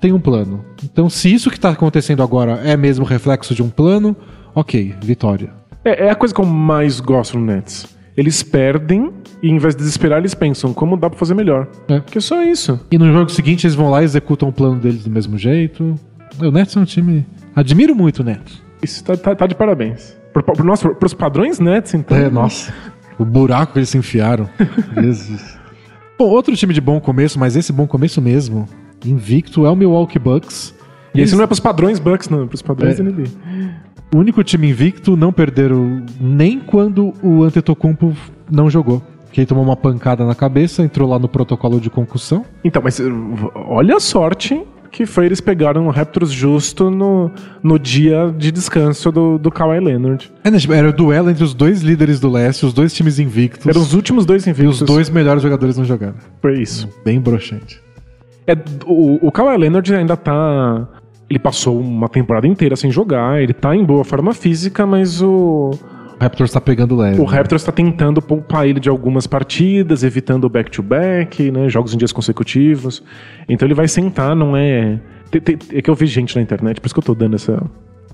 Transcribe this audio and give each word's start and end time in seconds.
tem 0.00 0.12
um 0.12 0.20
plano. 0.20 0.64
Então 0.84 1.08
se 1.08 1.32
isso 1.32 1.50
que 1.50 1.58
tá 1.58 1.70
acontecendo 1.70 2.22
agora 2.22 2.60
é 2.64 2.76
mesmo 2.76 3.04
reflexo 3.04 3.54
de 3.54 3.62
um 3.62 3.68
plano, 3.70 4.14
ok, 4.54 4.94
vitória. 5.02 5.50
É, 5.84 6.06
é 6.06 6.10
a 6.10 6.14
coisa 6.14 6.34
que 6.34 6.40
eu 6.40 6.44
mais 6.46 7.00
gosto 7.00 7.38
no 7.38 7.44
Nets. 7.46 7.86
Eles 8.16 8.42
perdem 8.42 9.12
e, 9.42 9.48
em 9.50 9.58
vez 9.58 9.74
de 9.74 9.80
desesperar, 9.80 10.18
eles 10.18 10.34
pensam 10.34 10.72
como 10.72 10.96
dá 10.96 11.10
pra 11.10 11.18
fazer 11.18 11.34
melhor. 11.34 11.68
É. 11.86 12.00
Que 12.00 12.16
é 12.16 12.20
só 12.20 12.42
isso. 12.42 12.80
E 12.90 12.96
no 12.98 13.12
jogo 13.12 13.30
seguinte 13.30 13.66
eles 13.66 13.74
vão 13.74 13.90
lá 13.90 14.00
e 14.00 14.04
executam 14.04 14.48
o 14.48 14.52
plano 14.52 14.80
deles 14.80 15.04
do 15.04 15.10
mesmo 15.10 15.36
jeito. 15.36 15.94
O 16.40 16.50
Nets 16.50 16.74
é 16.76 16.80
um 16.80 16.84
time. 16.84 17.26
Admiro 17.54 17.94
muito 17.94 18.20
o 18.20 18.24
Nets. 18.24 18.62
Isso 18.82 19.04
tá, 19.04 19.16
tá- 19.16 19.34
tá 19.34 19.46
de 19.46 19.54
parabéns. 19.54 20.16
Pro, 20.32 20.42
pro, 20.42 20.64
nossa, 20.64 20.88
pros 20.90 21.12
padrões 21.14 21.58
Nets, 21.60 21.92
então. 21.94 22.16
É, 22.16 22.30
nossa. 22.30 22.72
O 23.18 23.24
buraco 23.24 23.72
que 23.72 23.78
eles 23.78 23.88
se 23.88 23.98
enfiaram. 23.98 24.48
Jesus. 25.00 25.58
Bom, 26.18 26.26
outro 26.26 26.56
time 26.56 26.72
de 26.72 26.80
bom 26.80 27.00
começo, 27.00 27.38
mas 27.38 27.56
esse 27.56 27.72
bom 27.72 27.86
começo 27.86 28.20
mesmo, 28.22 28.66
invicto, 29.04 29.66
é 29.66 29.70
o 29.70 29.76
Milwaukee 29.76 30.18
Bucks. 30.18 30.74
E 31.14 31.20
esse 31.20 31.34
não 31.34 31.44
é 31.44 31.46
pros 31.46 31.60
padrões 31.60 31.98
Bucks, 31.98 32.28
não. 32.28 32.44
É 32.44 32.46
pros 32.46 32.62
padrões 32.62 32.98
É. 32.98 33.02
NBA. 33.02 33.24
O 34.14 34.18
único 34.18 34.42
time 34.44 34.70
invicto 34.70 35.16
não 35.16 35.32
perderam 35.32 36.04
nem 36.20 36.60
quando 36.60 37.12
o 37.22 37.42
Antetokounmpo 37.42 38.14
não 38.50 38.70
jogou. 38.70 39.02
Que 39.32 39.40
ele 39.40 39.46
tomou 39.46 39.64
uma 39.64 39.76
pancada 39.76 40.24
na 40.24 40.34
cabeça, 40.34 40.82
entrou 40.82 41.08
lá 41.08 41.18
no 41.18 41.28
protocolo 41.28 41.80
de 41.80 41.90
concussão. 41.90 42.44
Então, 42.64 42.80
mas 42.82 43.00
olha 43.54 43.96
a 43.96 44.00
sorte 44.00 44.62
que 44.96 45.04
foi 45.04 45.26
eles 45.26 45.42
pegaram 45.42 45.86
o 45.86 45.90
Raptors 45.90 46.32
justo 46.32 46.90
no, 46.90 47.30
no 47.62 47.78
dia 47.78 48.34
de 48.34 48.50
descanso 48.50 49.12
do, 49.12 49.36
do 49.36 49.50
Kawhi 49.50 49.78
Leonard. 49.78 50.32
É, 50.42 50.50
né, 50.50 50.58
tipo, 50.58 50.72
Era 50.72 50.88
o 50.88 50.92
duelo 50.92 51.28
entre 51.28 51.44
os 51.44 51.52
dois 51.52 51.82
líderes 51.82 52.18
do 52.18 52.30
leste, 52.30 52.64
os 52.64 52.72
dois 52.72 52.94
times 52.94 53.18
invictos. 53.18 53.66
Eram 53.66 53.82
os 53.82 53.92
últimos 53.92 54.24
dois 54.24 54.46
E 54.46 54.50
invictos. 54.50 54.80
os 54.80 54.86
dois 54.88 55.10
melhores 55.10 55.42
jogadores 55.42 55.76
não 55.76 55.84
jogaram. 55.84 56.14
Foi 56.40 56.62
isso. 56.62 56.88
Bem 57.04 57.20
broxante. 57.20 57.78
É, 58.46 58.56
o, 58.86 59.26
o 59.26 59.30
Kawhi 59.30 59.58
Leonard 59.58 59.94
ainda 59.94 60.16
tá. 60.16 60.88
Ele 61.28 61.38
passou 61.38 61.78
uma 61.78 62.08
temporada 62.08 62.46
inteira 62.46 62.74
sem 62.74 62.90
jogar, 62.90 63.42
ele 63.42 63.52
tá 63.52 63.76
em 63.76 63.84
boa 63.84 64.02
forma 64.02 64.32
física, 64.32 64.86
mas 64.86 65.20
o, 65.20 65.72
O 66.18 66.22
Raptors 66.22 66.50
tá 66.52 66.60
pegando 66.60 66.96
leve. 66.96 67.20
o 67.20 67.24
Raptors 67.24 67.62
tá 67.64 67.70
tentando 67.72 68.22
poupar 68.22 68.66
ele 68.66 68.80
de 68.80 68.88
algumas 68.88 69.26
partidas, 69.26 70.02
evitando 70.02 70.44
o 70.44 70.48
back-to-back, 70.48 71.50
né? 71.50 71.68
Jogos 71.68 71.92
em 71.94 71.98
dias 71.98 72.12
consecutivos. 72.12 73.02
Então 73.48 73.66
ele 73.66 73.74
vai 73.74 73.86
sentar, 73.88 74.34
não 74.34 74.56
é. 74.56 74.98
É 75.72 75.82
que 75.82 75.90
eu 75.90 75.94
vi 75.94 76.06
gente 76.06 76.34
na 76.36 76.40
internet, 76.42 76.80
por 76.80 76.86
isso 76.86 76.94
que 76.94 76.98
eu 77.00 77.04
tô 77.04 77.14
dando 77.14 77.34
essa. 77.36 77.62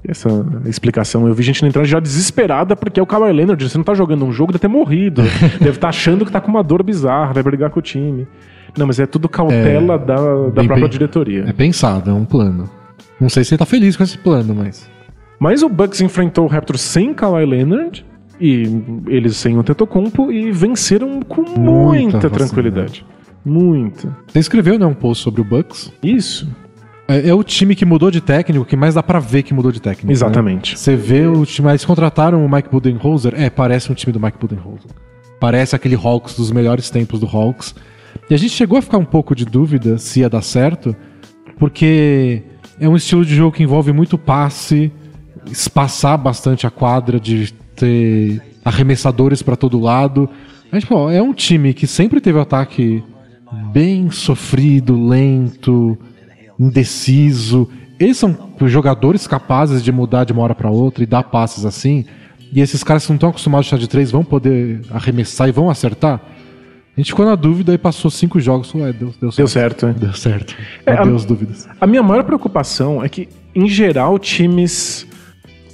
Essa 0.04 0.28
explicação. 0.66 1.28
Eu 1.28 1.34
vi 1.34 1.44
gente 1.44 1.62
na 1.62 1.68
internet 1.68 1.88
já 1.88 2.00
desesperada 2.00 2.74
porque 2.74 2.98
é 2.98 3.02
o 3.02 3.06
Kawhi 3.06 3.32
Leonard. 3.32 3.68
Você 3.68 3.78
não 3.78 3.84
tá 3.84 3.94
jogando 3.94 4.24
um 4.24 4.32
jogo, 4.32 4.50
deve 4.50 4.58
ter 4.62 4.66
morrido. 4.66 5.22
deve 5.60 5.70
estar 5.76 5.90
achando 5.90 6.26
que 6.26 6.32
tá 6.32 6.40
com 6.40 6.48
uma 6.50 6.64
dor 6.64 6.82
bizarra, 6.82 7.32
vai 7.32 7.42
brigar 7.44 7.70
com 7.70 7.78
o 7.78 7.82
time. 7.82 8.26
Não, 8.76 8.84
mas 8.84 8.98
é 8.98 9.06
tudo 9.06 9.28
cautela 9.28 9.96
da, 9.96 10.16
da 10.16 10.50
bem- 10.50 10.66
própria 10.66 10.76
bem- 10.80 10.88
diretoria. 10.88 11.44
É 11.46 11.52
pensado, 11.52 12.10
é 12.10 12.12
um 12.12 12.24
plano. 12.24 12.68
Não 13.20 13.28
sei 13.28 13.44
se 13.44 13.54
ele 13.54 13.60
tá 13.60 13.64
feliz 13.66 13.96
com 13.96 14.02
esse 14.02 14.18
plano, 14.18 14.52
mas. 14.52 14.90
Mas 15.42 15.60
o 15.64 15.68
Bucks 15.68 16.00
enfrentou 16.00 16.44
o 16.44 16.46
Raptors 16.46 16.80
sem 16.80 17.12
Kawhi 17.12 17.44
Leonard 17.44 18.06
e 18.40 18.62
eles 19.08 19.36
sem 19.36 19.58
o 19.58 19.64
Tetocumpo 19.64 20.30
e 20.30 20.52
venceram 20.52 21.20
com 21.20 21.42
muita, 21.42 22.12
Muita 22.12 22.30
tranquilidade. 22.30 23.04
Muita. 23.44 24.16
Você 24.28 24.38
escreveu, 24.38 24.78
né, 24.78 24.86
um 24.86 24.94
post 24.94 25.24
sobre 25.24 25.40
o 25.40 25.44
Bucks. 25.44 25.92
Isso. 26.00 26.48
É, 27.08 27.30
é 27.30 27.34
o 27.34 27.42
time 27.42 27.74
que 27.74 27.84
mudou 27.84 28.08
de 28.08 28.20
técnico, 28.20 28.64
que 28.64 28.76
mais 28.76 28.94
dá 28.94 29.02
pra 29.02 29.18
ver 29.18 29.42
que 29.42 29.52
mudou 29.52 29.72
de 29.72 29.82
técnico. 29.82 30.06
né? 30.06 30.12
Exatamente. 30.12 30.78
Você 30.78 30.94
vê 30.94 31.26
o 31.26 31.44
time. 31.44 31.70
Eles 31.70 31.84
contrataram 31.84 32.46
o 32.46 32.48
Mike 32.48 32.68
Budenholzer. 32.70 33.34
É, 33.36 33.50
parece 33.50 33.90
um 33.90 33.96
time 33.96 34.12
do 34.12 34.20
Mike 34.20 34.38
Budenholzer. 34.38 34.92
Parece 35.40 35.74
aquele 35.74 35.96
Hawks 35.96 36.36
dos 36.36 36.52
melhores 36.52 36.88
tempos 36.88 37.18
do 37.18 37.26
Hawks. 37.26 37.74
E 38.30 38.34
a 38.34 38.36
gente 38.36 38.52
chegou 38.52 38.78
a 38.78 38.82
ficar 38.82 38.98
um 38.98 39.04
pouco 39.04 39.34
de 39.34 39.44
dúvida 39.44 39.98
se 39.98 40.20
ia 40.20 40.30
dar 40.30 40.42
certo, 40.42 40.94
porque 41.58 42.44
é 42.78 42.88
um 42.88 42.94
estilo 42.94 43.24
de 43.24 43.34
jogo 43.34 43.56
que 43.56 43.64
envolve 43.64 43.92
muito 43.92 44.16
passe, 44.16 44.92
espaçar 45.50 46.16
bastante 46.18 46.66
a 46.66 46.70
quadra, 46.70 47.18
de 47.20 47.52
ter 47.76 48.40
arremessadores 48.64 49.42
pra 49.42 49.56
todo 49.56 49.78
lado. 49.80 50.28
Mas, 50.70 50.84
pô, 50.84 51.10
é 51.10 51.20
um 51.22 51.32
time 51.34 51.74
que 51.74 51.86
sempre 51.86 52.20
teve 52.20 52.38
ataque 52.38 53.02
bem 53.72 54.10
sofrido, 54.10 54.98
lento, 55.08 55.98
indeciso. 56.58 57.68
Eles 57.98 58.16
são 58.16 58.36
jogadores 58.66 59.26
capazes 59.26 59.82
de 59.82 59.92
mudar 59.92 60.24
de 60.24 60.32
uma 60.32 60.42
hora 60.42 60.54
pra 60.54 60.70
outra 60.70 61.02
e 61.02 61.06
dar 61.06 61.22
passes 61.24 61.64
assim. 61.64 62.04
E 62.52 62.60
esses 62.60 62.82
caras 62.84 63.04
que 63.04 63.10
não 63.12 63.16
estão 63.16 63.30
acostumados 63.30 63.66
a 63.66 63.70
chutar 63.70 63.80
de 63.80 63.88
três 63.88 64.10
vão 64.10 64.24
poder 64.24 64.82
arremessar 64.90 65.48
e 65.48 65.52
vão 65.52 65.70
acertar. 65.70 66.20
A 66.96 67.00
gente 67.00 67.10
ficou 67.12 67.24
na 67.24 67.34
dúvida 67.34 67.72
e 67.72 67.78
passou 67.78 68.10
cinco 68.10 68.38
jogos. 68.38 68.74
Ué, 68.74 68.92
deu, 68.92 69.14
deu 69.18 69.32
certo. 69.32 69.36
Deu 69.36 69.48
certo. 69.48 69.86
né? 69.86 69.94
Deu 69.98 70.12
certo. 70.12 70.54
É, 70.84 70.92
a- 70.92 71.00
Adeus 71.02 71.24
dúvidas. 71.24 71.66
A 71.80 71.86
minha 71.86 72.02
maior 72.02 72.22
preocupação 72.24 73.02
é 73.02 73.08
que, 73.08 73.28
em 73.54 73.66
geral, 73.68 74.18
times 74.18 75.06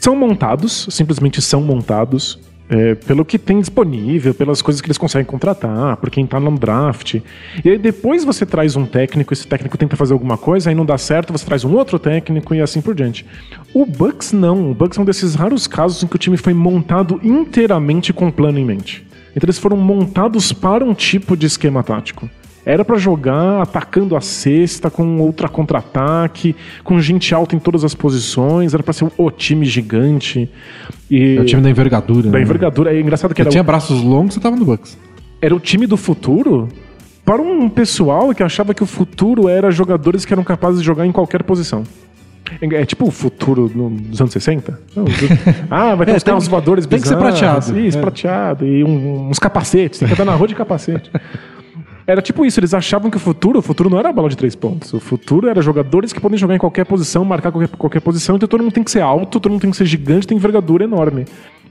são 0.00 0.16
montados, 0.16 0.86
simplesmente 0.90 1.40
são 1.42 1.60
montados, 1.62 2.38
é, 2.68 2.94
pelo 2.94 3.24
que 3.24 3.38
tem 3.38 3.60
disponível, 3.60 4.34
pelas 4.34 4.60
coisas 4.60 4.80
que 4.80 4.86
eles 4.86 4.98
conseguem 4.98 5.24
contratar, 5.24 5.96
por 5.96 6.10
quem 6.10 6.26
tá 6.26 6.38
no 6.38 6.56
draft. 6.58 7.14
E 7.64 7.70
aí 7.70 7.78
depois 7.78 8.24
você 8.24 8.44
traz 8.44 8.76
um 8.76 8.84
técnico, 8.84 9.32
esse 9.32 9.46
técnico 9.46 9.78
tenta 9.78 9.96
fazer 9.96 10.12
alguma 10.12 10.36
coisa, 10.36 10.68
aí 10.68 10.74
não 10.74 10.84
dá 10.84 10.98
certo, 10.98 11.32
você 11.32 11.44
traz 11.44 11.64
um 11.64 11.74
outro 11.74 11.98
técnico 11.98 12.54
e 12.54 12.60
assim 12.60 12.80
por 12.80 12.94
diante. 12.94 13.24
O 13.72 13.86
Bucks 13.86 14.32
não. 14.32 14.70
O 14.70 14.74
Bucks 14.74 14.98
é 14.98 15.00
um 15.00 15.04
desses 15.04 15.34
raros 15.34 15.66
casos 15.66 16.02
em 16.02 16.06
que 16.06 16.16
o 16.16 16.18
time 16.18 16.36
foi 16.36 16.52
montado 16.52 17.18
inteiramente 17.22 18.12
com 18.12 18.30
plano 18.30 18.58
em 18.58 18.64
mente. 18.64 19.06
Então 19.34 19.46
eles 19.46 19.58
foram 19.58 19.76
montados 19.76 20.52
para 20.52 20.84
um 20.84 20.94
tipo 20.94 21.36
de 21.36 21.46
esquema 21.46 21.82
tático. 21.82 22.28
Era 22.66 22.84
pra 22.84 22.98
jogar 22.98 23.62
atacando 23.62 24.14
a 24.14 24.20
cesta, 24.20 24.90
com 24.90 25.18
outra 25.20 25.48
contra-ataque, 25.48 26.54
com 26.84 27.00
gente 27.00 27.34
alta 27.34 27.56
em 27.56 27.58
todas 27.58 27.82
as 27.82 27.94
posições, 27.94 28.74
era 28.74 28.82
pra 28.82 28.92
ser 28.92 29.10
o 29.16 29.30
time 29.30 29.64
gigante. 29.64 30.50
E 31.10 31.36
É 31.36 31.40
o 31.40 31.44
time 31.46 31.62
da 31.62 31.70
envergadura. 31.70 32.28
da 32.30 32.36
né? 32.38 32.42
envergadura. 32.42 32.94
É 32.94 33.00
engraçado 33.00 33.34
que 33.34 33.40
Eu 33.40 33.44
era, 33.44 33.50
tinha 33.50 33.62
o, 33.62 33.64
braços 33.66 34.02
longos, 34.02 34.34
você 34.34 34.40
tava 34.40 34.54
no 34.56 34.64
Bucks. 34.66 34.98
era 35.40 35.54
o 35.54 35.60
time 35.60 35.86
do 35.86 35.96
futuro 35.96 36.68
para 37.24 37.40
um 37.40 37.68
pessoal 37.70 38.34
que 38.34 38.42
achava 38.42 38.74
que 38.74 38.82
o 38.82 38.86
futuro 38.86 39.48
era 39.48 39.70
jogadores 39.70 40.24
que 40.26 40.32
eram 40.32 40.44
capazes 40.44 40.80
de 40.80 40.86
jogar 40.86 41.06
em 41.06 41.12
qualquer 41.12 41.42
posição. 41.44 41.84
É, 42.60 42.84
tipo 42.86 43.06
o 43.06 43.10
futuro 43.10 43.68
dos 43.68 44.20
anos 44.20 44.32
60? 44.32 44.78
Não, 44.96 45.04
do- 45.04 45.10
ah, 45.70 45.94
vai 45.94 46.06
ter 46.06 46.12
É, 46.12 46.16
uns 46.16 46.22
carros 46.22 46.48
voadores 46.48 46.86
tem 46.86 46.98
que 47.00 47.06
ser 47.08 47.16
prateado. 47.16 47.78
Isso, 47.78 47.98
É. 47.98 48.00
prateado. 48.00 48.66
E 48.66 48.82
um- 48.84 49.28
uns 49.28 49.38
capacetes. 49.38 49.98
Tem 49.98 50.08
que 50.08 50.14
andar 50.14 50.24
na 50.24 50.34
rua 50.34 50.48
de 50.48 50.54
capacete. 50.54 51.10
Era 52.08 52.22
tipo 52.22 52.46
isso, 52.46 52.58
eles 52.58 52.72
achavam 52.72 53.10
que 53.10 53.18
o 53.18 53.20
futuro, 53.20 53.58
o 53.58 53.62
futuro 53.62 53.90
não 53.90 53.98
era 53.98 54.08
a 54.08 54.12
bola 54.14 54.30
de 54.30 54.36
três 54.36 54.54
pontos. 54.56 54.94
O 54.94 54.98
futuro 54.98 55.46
era 55.46 55.60
jogadores 55.60 56.10
que 56.10 56.18
podem 56.18 56.38
jogar 56.38 56.54
em 56.54 56.58
qualquer 56.58 56.86
posição, 56.86 57.22
marcar 57.22 57.52
qualquer, 57.52 57.68
qualquer 57.76 58.00
posição, 58.00 58.36
então 58.36 58.48
todo 58.48 58.62
mundo 58.62 58.72
tem 58.72 58.82
que 58.82 58.90
ser 58.90 59.02
alto, 59.02 59.38
todo 59.38 59.50
mundo 59.52 59.60
tem 59.60 59.70
que 59.70 59.76
ser 59.76 59.84
gigante, 59.84 60.26
tem 60.26 60.38
envergadura 60.38 60.84
enorme. 60.84 61.26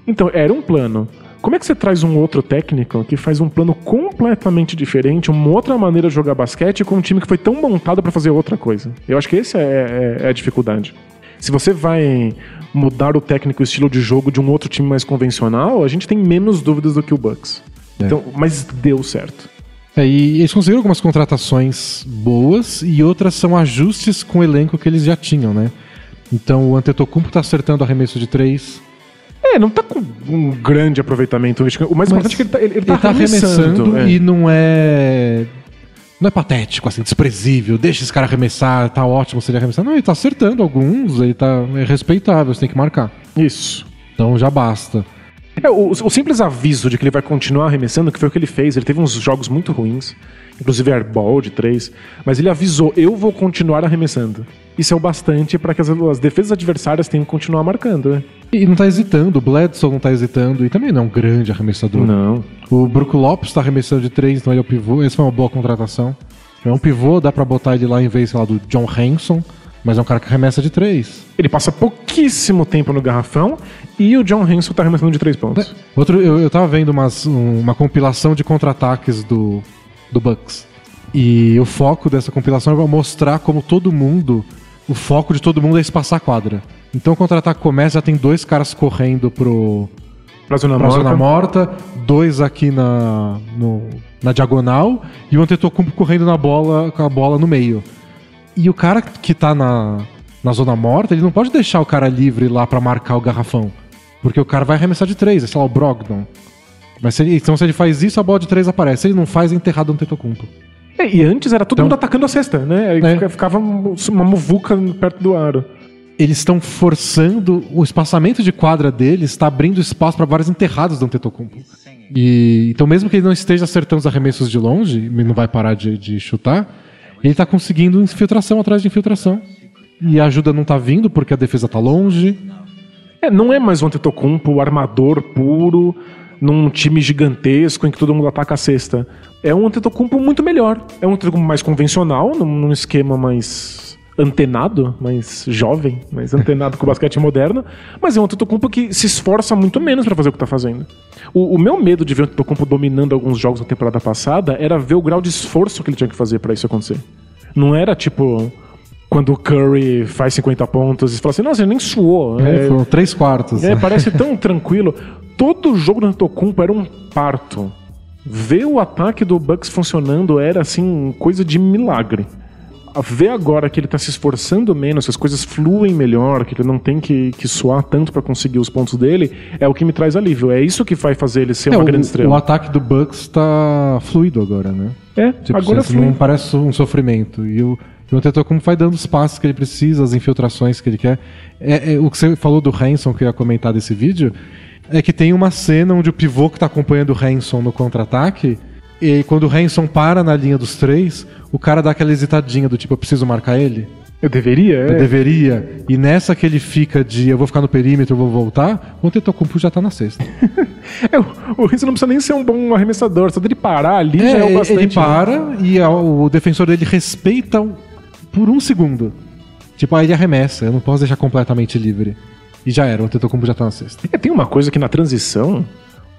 Então, 0.05 0.29
era 0.31 0.53
um 0.53 0.61
plano. 0.61 1.07
Como 1.41 1.55
é 1.55 1.59
que 1.59 1.65
você 1.65 1.73
traz 1.73 2.03
um 2.03 2.15
outro 2.19 2.43
técnico 2.43 3.03
que 3.03 3.17
faz 3.17 3.41
um 3.41 3.49
plano 3.49 3.73
completamente 3.73 4.75
diferente, 4.75 5.31
uma 5.31 5.49
outra 5.49 5.75
maneira 5.75 6.07
de 6.07 6.13
jogar 6.13 6.35
basquete 6.35 6.83
com 6.85 6.95
um 6.97 7.01
time 7.01 7.19
que 7.19 7.27
foi 7.27 7.37
tão 7.39 7.55
montado 7.55 8.03
pra 8.03 8.11
fazer 8.11 8.29
outra 8.29 8.55
coisa? 8.55 8.91
Eu 9.07 9.17
acho 9.17 9.27
que 9.27 9.39
essa 9.39 9.57
é, 9.57 10.17
é- 10.21 10.25
é 10.25 10.29
a 10.29 10.31
dificuldade. 10.33 10.93
Se 11.39 11.51
você 11.51 11.73
vai 11.73 12.31
mudar 12.71 13.17
o 13.17 13.21
técnico, 13.21 13.61
o 13.61 13.63
estilo 13.63 13.89
de 13.89 14.01
jogo 14.01 14.31
de 14.31 14.39
um 14.39 14.47
outro 14.51 14.69
time 14.69 14.87
mais 14.87 15.03
convencional, 15.03 15.83
a 15.83 15.87
gente 15.87 16.07
tem 16.07 16.17
menos 16.17 16.61
dúvidas 16.61 16.93
do 16.93 17.01
que 17.01 17.13
o 17.13 17.17
Bucks. 17.17 17.63
Então, 17.99 18.23
mas 18.35 18.63
deu 18.63 19.01
certo. 19.01 19.49
É, 19.97 20.05
e 20.05 20.39
eles 20.39 20.53
conseguiram 20.53 20.77
algumas 20.77 21.01
contratações 21.01 22.05
boas 22.07 22.83
e 22.83 23.01
outras 23.01 23.33
são 23.33 23.57
ajustes 23.57 24.21
com 24.21 24.39
o 24.39 24.43
elenco 24.43 24.77
que 24.77 24.87
eles 24.87 25.03
já 25.03 25.15
tinham, 25.15 25.55
né? 25.55 25.71
Então 26.31 26.69
o 26.69 26.77
Antetokounmpo 26.77 27.31
tá 27.31 27.39
acertando 27.39 27.83
arremesso 27.83 28.19
de 28.19 28.27
três. 28.27 28.79
É, 29.43 29.57
não 29.57 29.71
tá 29.71 29.81
com 29.81 30.03
um 30.29 30.51
grande 30.51 31.01
aproveitamento. 31.01 31.65
O 31.89 31.95
mais 31.95 32.11
importante 32.11 32.33
é 32.33 32.35
que 32.35 32.41
ele 32.43 32.49
tá, 32.49 32.61
ele, 32.61 32.77
ele 32.77 32.85
tá 32.85 32.93
Ele 32.93 33.01
tá 33.01 33.09
arremessando. 33.09 33.61
arremessando 33.61 33.97
é. 33.97 34.09
e 34.09 34.19
não 34.19 34.45
é. 34.47 35.45
Não 36.21 36.27
é 36.27 36.31
patético, 36.31 36.87
assim, 36.89 37.01
desprezível. 37.01 37.77
Deixa 37.77 38.03
esse 38.03 38.13
cara 38.13 38.25
arremessar, 38.27 38.89
tá 38.89 39.05
ótimo 39.05 39.41
se 39.41 39.49
ele 39.49 39.57
arremessar. 39.57 39.83
Não, 39.85 39.93
ele 39.93 40.01
tá 40.01 40.11
acertando 40.11 40.61
alguns, 40.61 41.19
ele 41.19 41.33
tá 41.33 41.63
é 41.75 41.83
respeitável, 41.83 42.53
você 42.53 42.59
tem 42.61 42.69
que 42.69 42.77
marcar. 42.77 43.11
Isso. 43.35 43.85
Então 44.13 44.37
já 44.37 44.49
basta. 44.49 45.05
É, 45.61 45.69
o, 45.69 45.89
o 45.89 46.09
simples 46.09 46.39
aviso 46.39 46.89
de 46.89 46.97
que 46.97 47.03
ele 47.03 47.11
vai 47.11 47.21
continuar 47.21 47.67
arremessando, 47.67 48.11
que 48.11 48.19
foi 48.19 48.29
o 48.29 48.31
que 48.31 48.37
ele 48.37 48.45
fez, 48.45 48.77
ele 48.77 48.85
teve 48.85 48.99
uns 48.99 49.13
jogos 49.13 49.49
muito 49.49 49.71
ruins, 49.71 50.15
inclusive 50.59 50.91
airball 50.91 51.41
de 51.41 51.49
três, 51.49 51.91
mas 52.25 52.39
ele 52.39 52.49
avisou: 52.49 52.93
eu 52.95 53.15
vou 53.15 53.31
continuar 53.31 53.83
arremessando. 53.83 54.45
Isso 54.77 54.93
é 54.93 54.97
o 54.97 54.99
bastante 54.99 55.57
para 55.57 55.73
que 55.73 55.81
as, 55.81 55.89
as 55.89 56.19
defesas 56.19 56.51
adversárias 56.51 57.07
tenham 57.07 57.25
que 57.25 57.31
continuar 57.31 57.63
marcando, 57.63 58.09
né? 58.11 58.23
E 58.51 58.65
não 58.65 58.75
tá 58.75 58.85
hesitando, 58.85 59.39
o 59.39 59.41
Bledsoe 59.41 59.91
não 59.91 59.99
tá 59.99 60.11
hesitando, 60.11 60.63
e 60.63 60.69
também 60.69 60.91
não 60.91 61.01
é 61.01 61.05
um 61.05 61.09
grande 61.09 61.51
arremessador. 61.51 62.05
Não. 62.05 62.43
O 62.69 62.87
Brook 62.87 63.15
Lopes 63.15 63.51
tá 63.51 63.59
arremessando 63.59 64.03
de 64.03 64.09
três, 64.09 64.39
então 64.39 64.53
ele 64.53 64.59
é 64.59 64.61
o 64.61 64.63
pivô. 64.63 65.01
Essa 65.01 65.15
foi 65.15 65.25
uma 65.25 65.31
boa 65.31 65.49
contratação. 65.49 66.15
É 66.63 66.71
um 66.71 66.77
pivô, 66.77 67.19
dá 67.19 67.31
pra 67.31 67.43
botar 67.43 67.75
ele 67.75 67.87
lá 67.87 68.01
em 68.01 68.07
vez, 68.07 68.29
sei 68.29 68.39
lá, 68.39 68.45
do 68.45 68.59
John 68.67 68.85
Hanson, 68.87 69.43
mas 69.83 69.97
é 69.97 70.01
um 70.01 70.03
cara 70.03 70.19
que 70.19 70.27
arremessa 70.27 70.61
de 70.61 70.69
três. 70.69 71.25
Ele 71.37 71.49
passa 71.49 71.71
pouquíssimo 71.71 72.65
tempo 72.65 72.91
no 72.93 73.01
garrafão 73.01 73.57
e 73.99 74.15
o 74.17 74.23
John 74.23 74.47
Henson 74.47 74.73
tá 74.73 74.83
arremessando 74.83 75.11
de 75.11 75.19
três 75.19 75.35
pontos. 75.35 75.73
Outro, 75.95 76.21
eu, 76.21 76.39
eu 76.39 76.49
tava 76.49 76.67
vendo 76.67 76.89
umas, 76.89 77.25
um- 77.25 77.59
uma 77.59 77.73
compilação 77.75 78.35
de 78.35 78.43
contra-ataques 78.43 79.23
do, 79.23 79.61
do 80.11 80.19
Bucks. 80.19 80.67
E 81.13 81.59
o 81.59 81.65
foco 81.65 82.09
dessa 82.09 82.31
compilação 82.31 82.79
é 82.79 82.87
mostrar 82.87 83.39
como 83.39 83.61
todo 83.61 83.91
mundo, 83.91 84.43
o 84.87 84.93
foco 84.93 85.33
de 85.33 85.41
todo 85.41 85.61
mundo 85.61 85.77
é 85.77 85.81
espaçar 85.81 86.17
a 86.17 86.19
quadra. 86.19 86.61
Então 86.93 87.13
o 87.13 87.15
contra-ataque 87.15 87.59
começa, 87.61 87.95
já 87.95 88.01
tem 88.01 88.15
dois 88.15 88.45
caras 88.45 88.73
correndo 88.73 89.31
pro, 89.31 89.89
Pra 90.47 90.57
zona 90.57 90.77
pra 90.77 90.87
morta. 90.87 91.03
zona 91.03 91.15
morta, 91.15 91.69
dois 92.05 92.39
aqui 92.39 92.69
na, 92.71 93.37
no- 93.57 93.89
na 94.23 94.31
diagonal 94.31 95.01
e 95.31 95.37
o 95.37 95.41
Antetokounmpo 95.41 95.91
correndo 95.91 96.25
na 96.25 96.37
bola, 96.37 96.91
com 96.91 97.03
a 97.03 97.09
bola 97.09 97.37
no 97.39 97.47
meio. 97.47 97.83
E 98.55 98.69
o 98.69 98.73
cara 98.73 99.01
que 99.01 99.33
tá 99.33 99.53
na, 99.55 99.99
na 100.43 100.51
zona 100.51 100.75
morta, 100.75 101.13
ele 101.13 101.21
não 101.21 101.31
pode 101.31 101.51
deixar 101.51 101.79
o 101.79 101.85
cara 101.85 102.07
livre 102.07 102.47
lá 102.47 102.65
pra 102.67 102.81
marcar 102.81 103.15
o 103.15 103.21
garrafão. 103.21 103.71
Porque 104.21 104.39
o 104.39 104.45
cara 104.45 104.65
vai 104.65 104.75
arremessar 104.77 105.07
de 105.07 105.15
três, 105.15 105.43
é 105.43 105.47
sei 105.47 105.59
lá, 105.59 105.65
o 105.65 105.69
Brogdon. 105.69 106.25
Mas 107.01 107.15
se 107.15 107.23
ele, 107.23 107.35
então 107.35 107.55
se 107.55 107.63
ele 107.63 107.73
faz 107.73 108.01
isso, 108.01 108.19
a 108.19 108.23
bola 108.23 108.39
de 108.39 108.47
três 108.47 108.67
aparece. 108.67 109.03
Se 109.03 109.07
ele 109.07 109.13
não 109.13 109.25
faz, 109.25 109.51
é 109.51 109.55
enterrado 109.55 109.87
no 109.89 109.93
Antetokounmpo. 109.93 110.45
É, 110.97 111.07
e 111.07 111.21
antes 111.23 111.53
era 111.53 111.63
todo 111.63 111.77
Então- 111.77 111.85
mundo 111.85 111.93
atacando 111.93 112.25
a 112.25 112.27
cesta, 112.27 112.57
né? 112.59 112.89
Aí 112.89 112.99
É. 113.01 113.13
fica- 113.13 113.29
Ficava 113.29 113.57
uma 113.59 114.23
muvuca 114.23 114.75
perto 114.99 115.21
do 115.21 115.35
aro. 115.37 115.63
Eles 116.17 116.39
estão 116.39 116.59
forçando 116.59 117.63
o 117.71 117.83
espaçamento 117.83 118.41
de 118.41 118.51
quadra 118.51 118.91
deles, 118.91 119.29
está 119.29 119.45
abrindo 119.45 119.79
espaço 119.79 120.17
para 120.17 120.25
vários 120.25 120.49
enterrados 120.49 120.97
do 120.97 121.05
Antetokounmpo. 121.05 121.57
E 122.15 122.69
então 122.71 122.87
mesmo 122.87 123.07
que 123.09 123.17
ele 123.17 123.25
não 123.25 123.31
esteja 123.31 123.65
acertando 123.65 123.99
os 123.99 124.07
arremessos 124.07 124.49
de 124.49 124.57
longe, 124.57 124.97
e 124.99 125.23
não 125.23 125.35
vai 125.35 125.47
parar 125.47 125.75
de, 125.75 125.95
de 125.97 126.19
chutar, 126.19 126.67
ele 127.23 127.31
está 127.33 127.45
conseguindo 127.45 128.01
infiltração 128.01 128.59
atrás 128.59 128.81
de 128.81 128.87
infiltração. 128.87 129.39
E 130.01 130.19
a 130.19 130.25
ajuda 130.25 130.51
não 130.51 130.63
tá 130.63 130.77
vindo 130.79 131.09
porque 131.09 131.33
a 131.33 131.37
defesa 131.37 131.67
tá 131.67 131.77
longe. 131.77 132.35
É, 133.21 133.31
não 133.31 133.51
é 133.51 133.59
mais 133.59 133.81
um 133.81 133.87
Antetokounmpo, 133.87 134.61
armador 134.61 135.21
puro, 135.21 135.95
num 136.39 136.69
time 136.69 137.01
gigantesco 137.01 137.87
em 137.87 137.91
que 137.91 137.97
todo 137.97 138.13
mundo 138.13 138.27
ataca 138.27 138.53
a 138.53 138.57
cesta. 138.57 139.07
É 139.43 139.53
um 139.53 139.65
Antetokounmpo 139.65 140.19
muito 140.19 140.43
melhor. 140.43 140.79
É 141.01 141.07
um 141.07 141.13
Antetokounmpo 141.13 141.47
mais 141.47 141.61
convencional, 141.61 142.33
num, 142.37 142.45
num 142.45 142.71
esquema 142.71 143.17
mais 143.17 143.97
antenado, 144.19 144.95
mais 144.99 145.45
jovem, 145.47 146.01
mais 146.11 146.33
antenado 146.33 146.77
com 146.77 146.85
o 146.85 146.87
basquete 146.87 147.19
moderno, 147.19 147.63
mas 148.01 148.17
é 148.17 148.21
um 148.21 148.25
Antetokounmpo 148.25 148.69
que 148.69 148.93
se 148.93 149.05
esforça 149.05 149.55
muito 149.55 149.79
menos 149.79 150.05
pra 150.05 150.15
fazer 150.15 150.29
o 150.29 150.31
que 150.31 150.39
tá 150.39 150.47
fazendo. 150.47 150.85
O, 151.33 151.55
o 151.55 151.59
meu 151.59 151.81
medo 151.81 152.03
de 152.03 152.13
ver 152.13 152.23
o 152.23 152.25
Antetokounmpo 152.25 152.65
dominando 152.65 153.13
alguns 153.13 153.37
jogos 153.37 153.59
na 153.59 153.65
temporada 153.65 153.99
passada 153.99 154.57
era 154.59 154.77
ver 154.77 154.95
o 154.95 155.01
grau 155.01 155.21
de 155.21 155.29
esforço 155.29 155.83
que 155.83 155.89
ele 155.89 155.97
tinha 155.97 156.07
que 156.07 156.15
fazer 156.15 156.39
pra 156.39 156.53
isso 156.53 156.65
acontecer. 156.65 156.97
Não 157.55 157.75
era 157.75 157.95
tipo 157.95 158.51
quando 159.09 159.31
o 159.33 159.37
Curry 159.37 160.05
faz 160.05 160.33
50 160.33 160.67
pontos 160.67 161.17
e 161.17 161.21
fala 161.21 161.31
assim, 161.31 161.41
nossa, 161.41 161.61
ele 161.61 161.69
nem 161.69 161.79
suou. 161.79 162.39
É, 162.41 162.65
É, 162.65 162.67
foram 162.67 162.83
três 162.85 163.13
quartos. 163.13 163.63
é, 163.63 163.75
parece 163.75 164.11
tão 164.11 164.35
tranquilo. 164.37 164.93
Todo 165.37 165.75
jogo 165.77 166.01
do 166.01 166.07
Antetokounmpo 166.07 166.61
era 166.61 166.71
um 166.71 166.85
parto. 167.13 167.71
Ver 168.25 168.65
o 168.65 168.79
ataque 168.79 169.23
do 169.23 169.39
Bucks 169.39 169.69
funcionando 169.69 170.39
era, 170.39 170.59
assim, 170.61 171.13
coisa 171.17 171.45
de 171.45 171.57
milagre. 171.57 172.25
Ver 173.09 173.29
agora 173.29 173.69
que 173.69 173.79
ele 173.79 173.85
tá 173.87 173.97
se 173.99 174.09
esforçando 174.09 174.73
menos, 174.73 175.05
que 175.05 175.11
as 175.11 175.15
coisas 175.15 175.43
fluem 175.43 175.93
melhor, 175.93 176.43
que 176.43 176.59
ele 176.59 176.67
não 176.67 176.79
tem 176.79 176.99
que, 176.99 177.31
que 177.37 177.47
suar 177.47 177.83
tanto 177.83 178.11
pra 178.11 178.23
conseguir 178.23 178.57
os 178.57 178.69
pontos 178.69 178.95
dele, 178.95 179.31
é 179.59 179.67
o 179.67 179.73
que 179.73 179.85
me 179.85 179.93
traz 179.93 180.15
alívio. 180.15 180.49
É 180.49 180.59
isso 180.59 180.83
que 180.83 180.95
vai 180.95 181.13
fazer 181.13 181.43
ele 181.43 181.53
ser 181.53 181.71
É, 181.71 181.77
uma 181.77 181.83
o, 181.83 181.85
grande 181.85 182.05
o 182.05 182.07
estrela. 182.07 182.37
ataque 182.37 182.71
do 182.71 182.79
Bucks 182.79 183.27
tá 183.27 183.99
fluido 184.01 184.41
agora, 184.41 184.71
né? 184.71 184.89
É, 185.15 185.31
Tipo, 185.31 185.59
agora 185.59 185.79
assim, 185.81 185.93
flui. 185.93 186.05
não 186.07 186.13
parece 186.13 186.55
um 186.57 186.73
sofrimento. 186.73 187.45
E 187.45 187.61
o, 187.61 187.77
e 188.11 188.15
o 188.15 188.17
Antetokounmpo 188.17 188.63
vai 188.65 188.75
dando 188.75 188.93
os 188.93 189.05
passos 189.05 189.37
que 189.39 189.45
ele 189.47 189.53
precisa, 189.53 190.03
as 190.03 190.13
infiltrações 190.13 190.79
que 190.81 190.89
ele 190.89 190.97
quer. 190.97 191.19
É, 191.59 191.93
é, 191.93 191.99
o 191.99 192.09
que 192.09 192.17
você 192.17 192.35
falou 192.35 192.61
do 192.61 192.69
Hanson, 192.73 193.13
que 193.13 193.23
eu 193.23 193.27
ia 193.27 193.33
comentar 193.33 193.73
desse 193.73 193.93
vídeo, 193.93 194.31
é 194.89 195.01
que 195.01 195.11
tem 195.11 195.33
uma 195.33 195.51
cena 195.51 195.93
onde 195.93 196.09
o 196.09 196.13
pivô 196.13 196.49
que 196.49 196.57
tá 196.59 196.65
acompanhando 196.67 197.11
o 197.11 197.17
Hanson 197.25 197.61
no 197.61 197.71
contra-ataque, 197.71 198.57
e 199.01 199.23
quando 199.23 199.43
o 199.43 199.49
Hanson 199.53 199.85
para 199.87 200.23
na 200.23 200.35
linha 200.35 200.57
dos 200.57 200.75
três, 200.75 201.27
o 201.51 201.59
cara 201.59 201.81
dá 201.81 201.91
aquela 201.91 202.11
hesitadinha 202.11 202.67
do 202.69 202.77
tipo, 202.77 202.93
eu 202.93 202.97
preciso 202.97 203.25
marcar 203.25 203.59
ele? 203.59 203.87
Eu 204.19 204.29
deveria? 204.29 204.77
Eu 204.77 204.93
É. 204.93 204.97
deveria. 204.97 205.83
E 205.87 205.95
nessa 205.95 206.33
que 206.33 206.43
ele 206.43 206.57
fica 206.59 207.03
de 207.03 207.29
eu 207.29 207.37
vou 207.37 207.45
ficar 207.45 207.61
no 207.61 207.67
perímetro, 207.67 208.13
eu 208.15 208.17
vou 208.17 208.29
voltar, 208.31 208.97
o 209.03 209.07
Antetokounmpo 209.07 209.59
já 209.59 209.69
tá 209.69 209.79
na 209.81 209.91
sexta. 209.91 210.23
É, 211.11 211.19
o- 211.19 211.65
Rizzo 211.67 211.85
não 211.85 211.93
precisa 211.93 212.07
nem 212.07 212.19
ser 212.21 212.33
um 212.33 212.43
bom 212.43 212.73
arremessador, 212.73 213.29
só 213.29 213.39
dele 213.41 213.53
parar 213.55 213.97
ali 213.97 214.17
já 214.19 214.37
é 214.37 214.43
o 214.43 214.49
É, 214.49 214.53
bastante. 214.53 214.79
ele 214.79 214.93
para 214.93 215.57
e 215.61 215.79
a- 215.81 215.89
o 215.89 216.29
defensor 216.29 216.65
dele 216.65 216.85
respeita 216.85 217.61
o- 217.61 217.75
por 218.37 218.49
um 218.49 218.59
segundo. 218.59 219.11
Tipo, 219.75 219.95
aí 219.95 220.05
ele 220.05 220.13
arremessa, 220.13 220.65
eu 220.65 220.71
não 220.71 220.79
posso 220.79 220.99
deixar 220.99 221.15
completamente 221.15 221.77
livre. 221.77 222.15
E 222.65 222.71
já 222.71 222.85
era, 222.85 223.01
o 223.01 223.05
Antetokounmpo 223.05 223.45
já 223.45 223.53
tá 223.53 223.65
na 223.65 223.71
sexta. 223.71 224.07
É, 224.11 224.17
tem 224.17 224.31
uma 224.31 224.45
coisa 224.45 224.69
que 224.71 224.77
na 224.79 224.87
transição, 224.89 225.65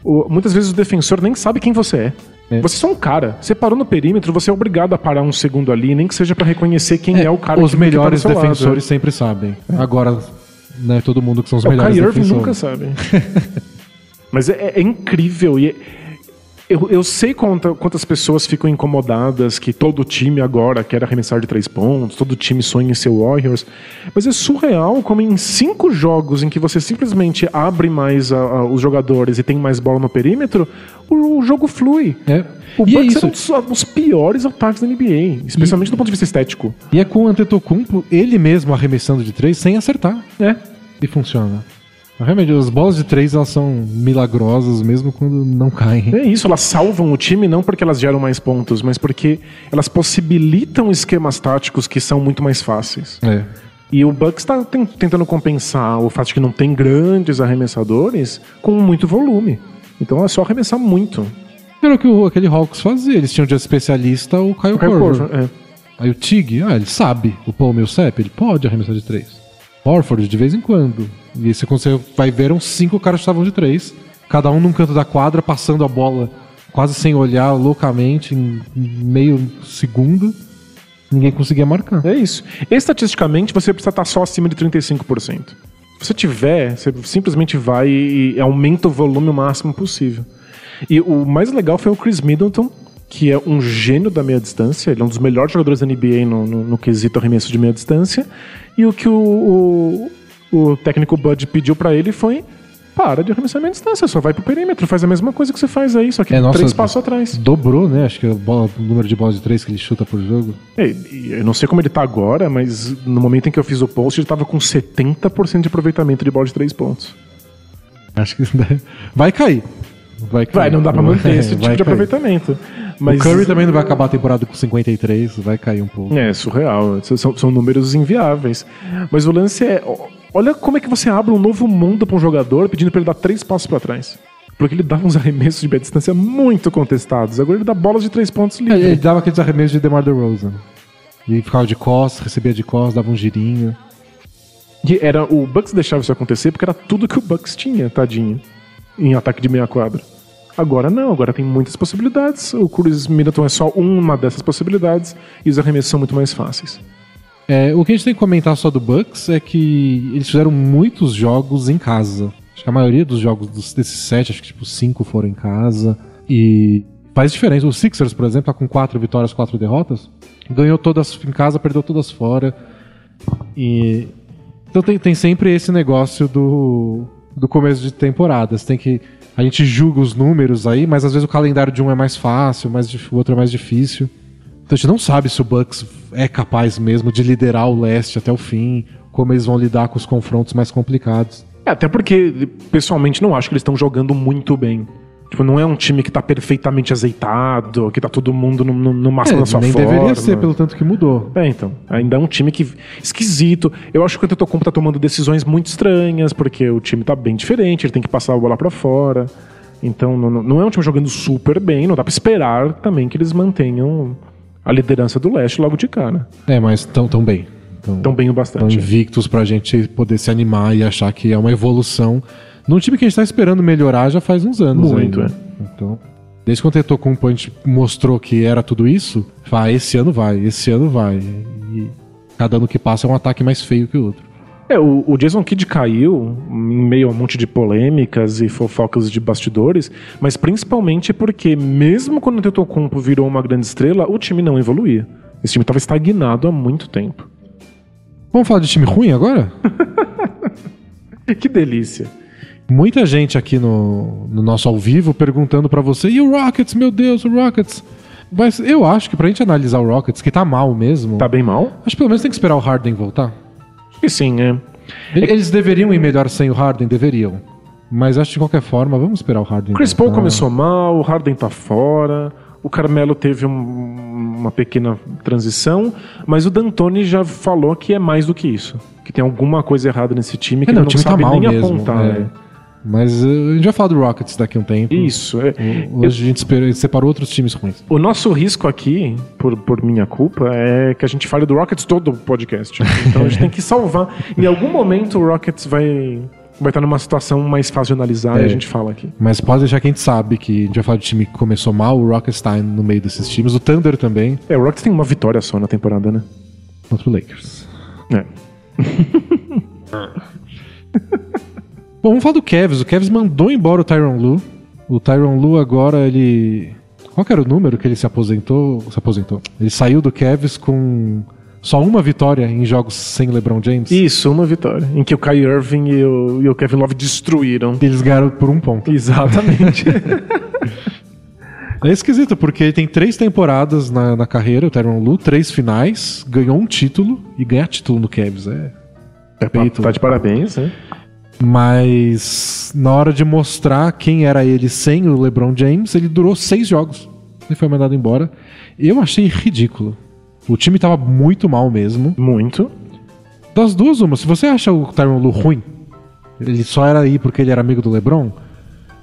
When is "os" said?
7.61-7.73, 11.59-11.65, 28.65-28.81, 155.51-155.59, 180.01-180.15, 189.97-190.05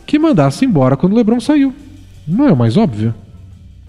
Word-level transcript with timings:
que 0.05 0.19
mandasse 0.19 0.65
embora 0.65 0.97
quando 0.97 1.13
o 1.13 1.15
LeBron 1.15 1.39
saiu. 1.39 1.73
Não 2.27 2.47
é 2.47 2.51
o 2.51 2.57
mais 2.57 2.77
óbvio? 2.77 3.13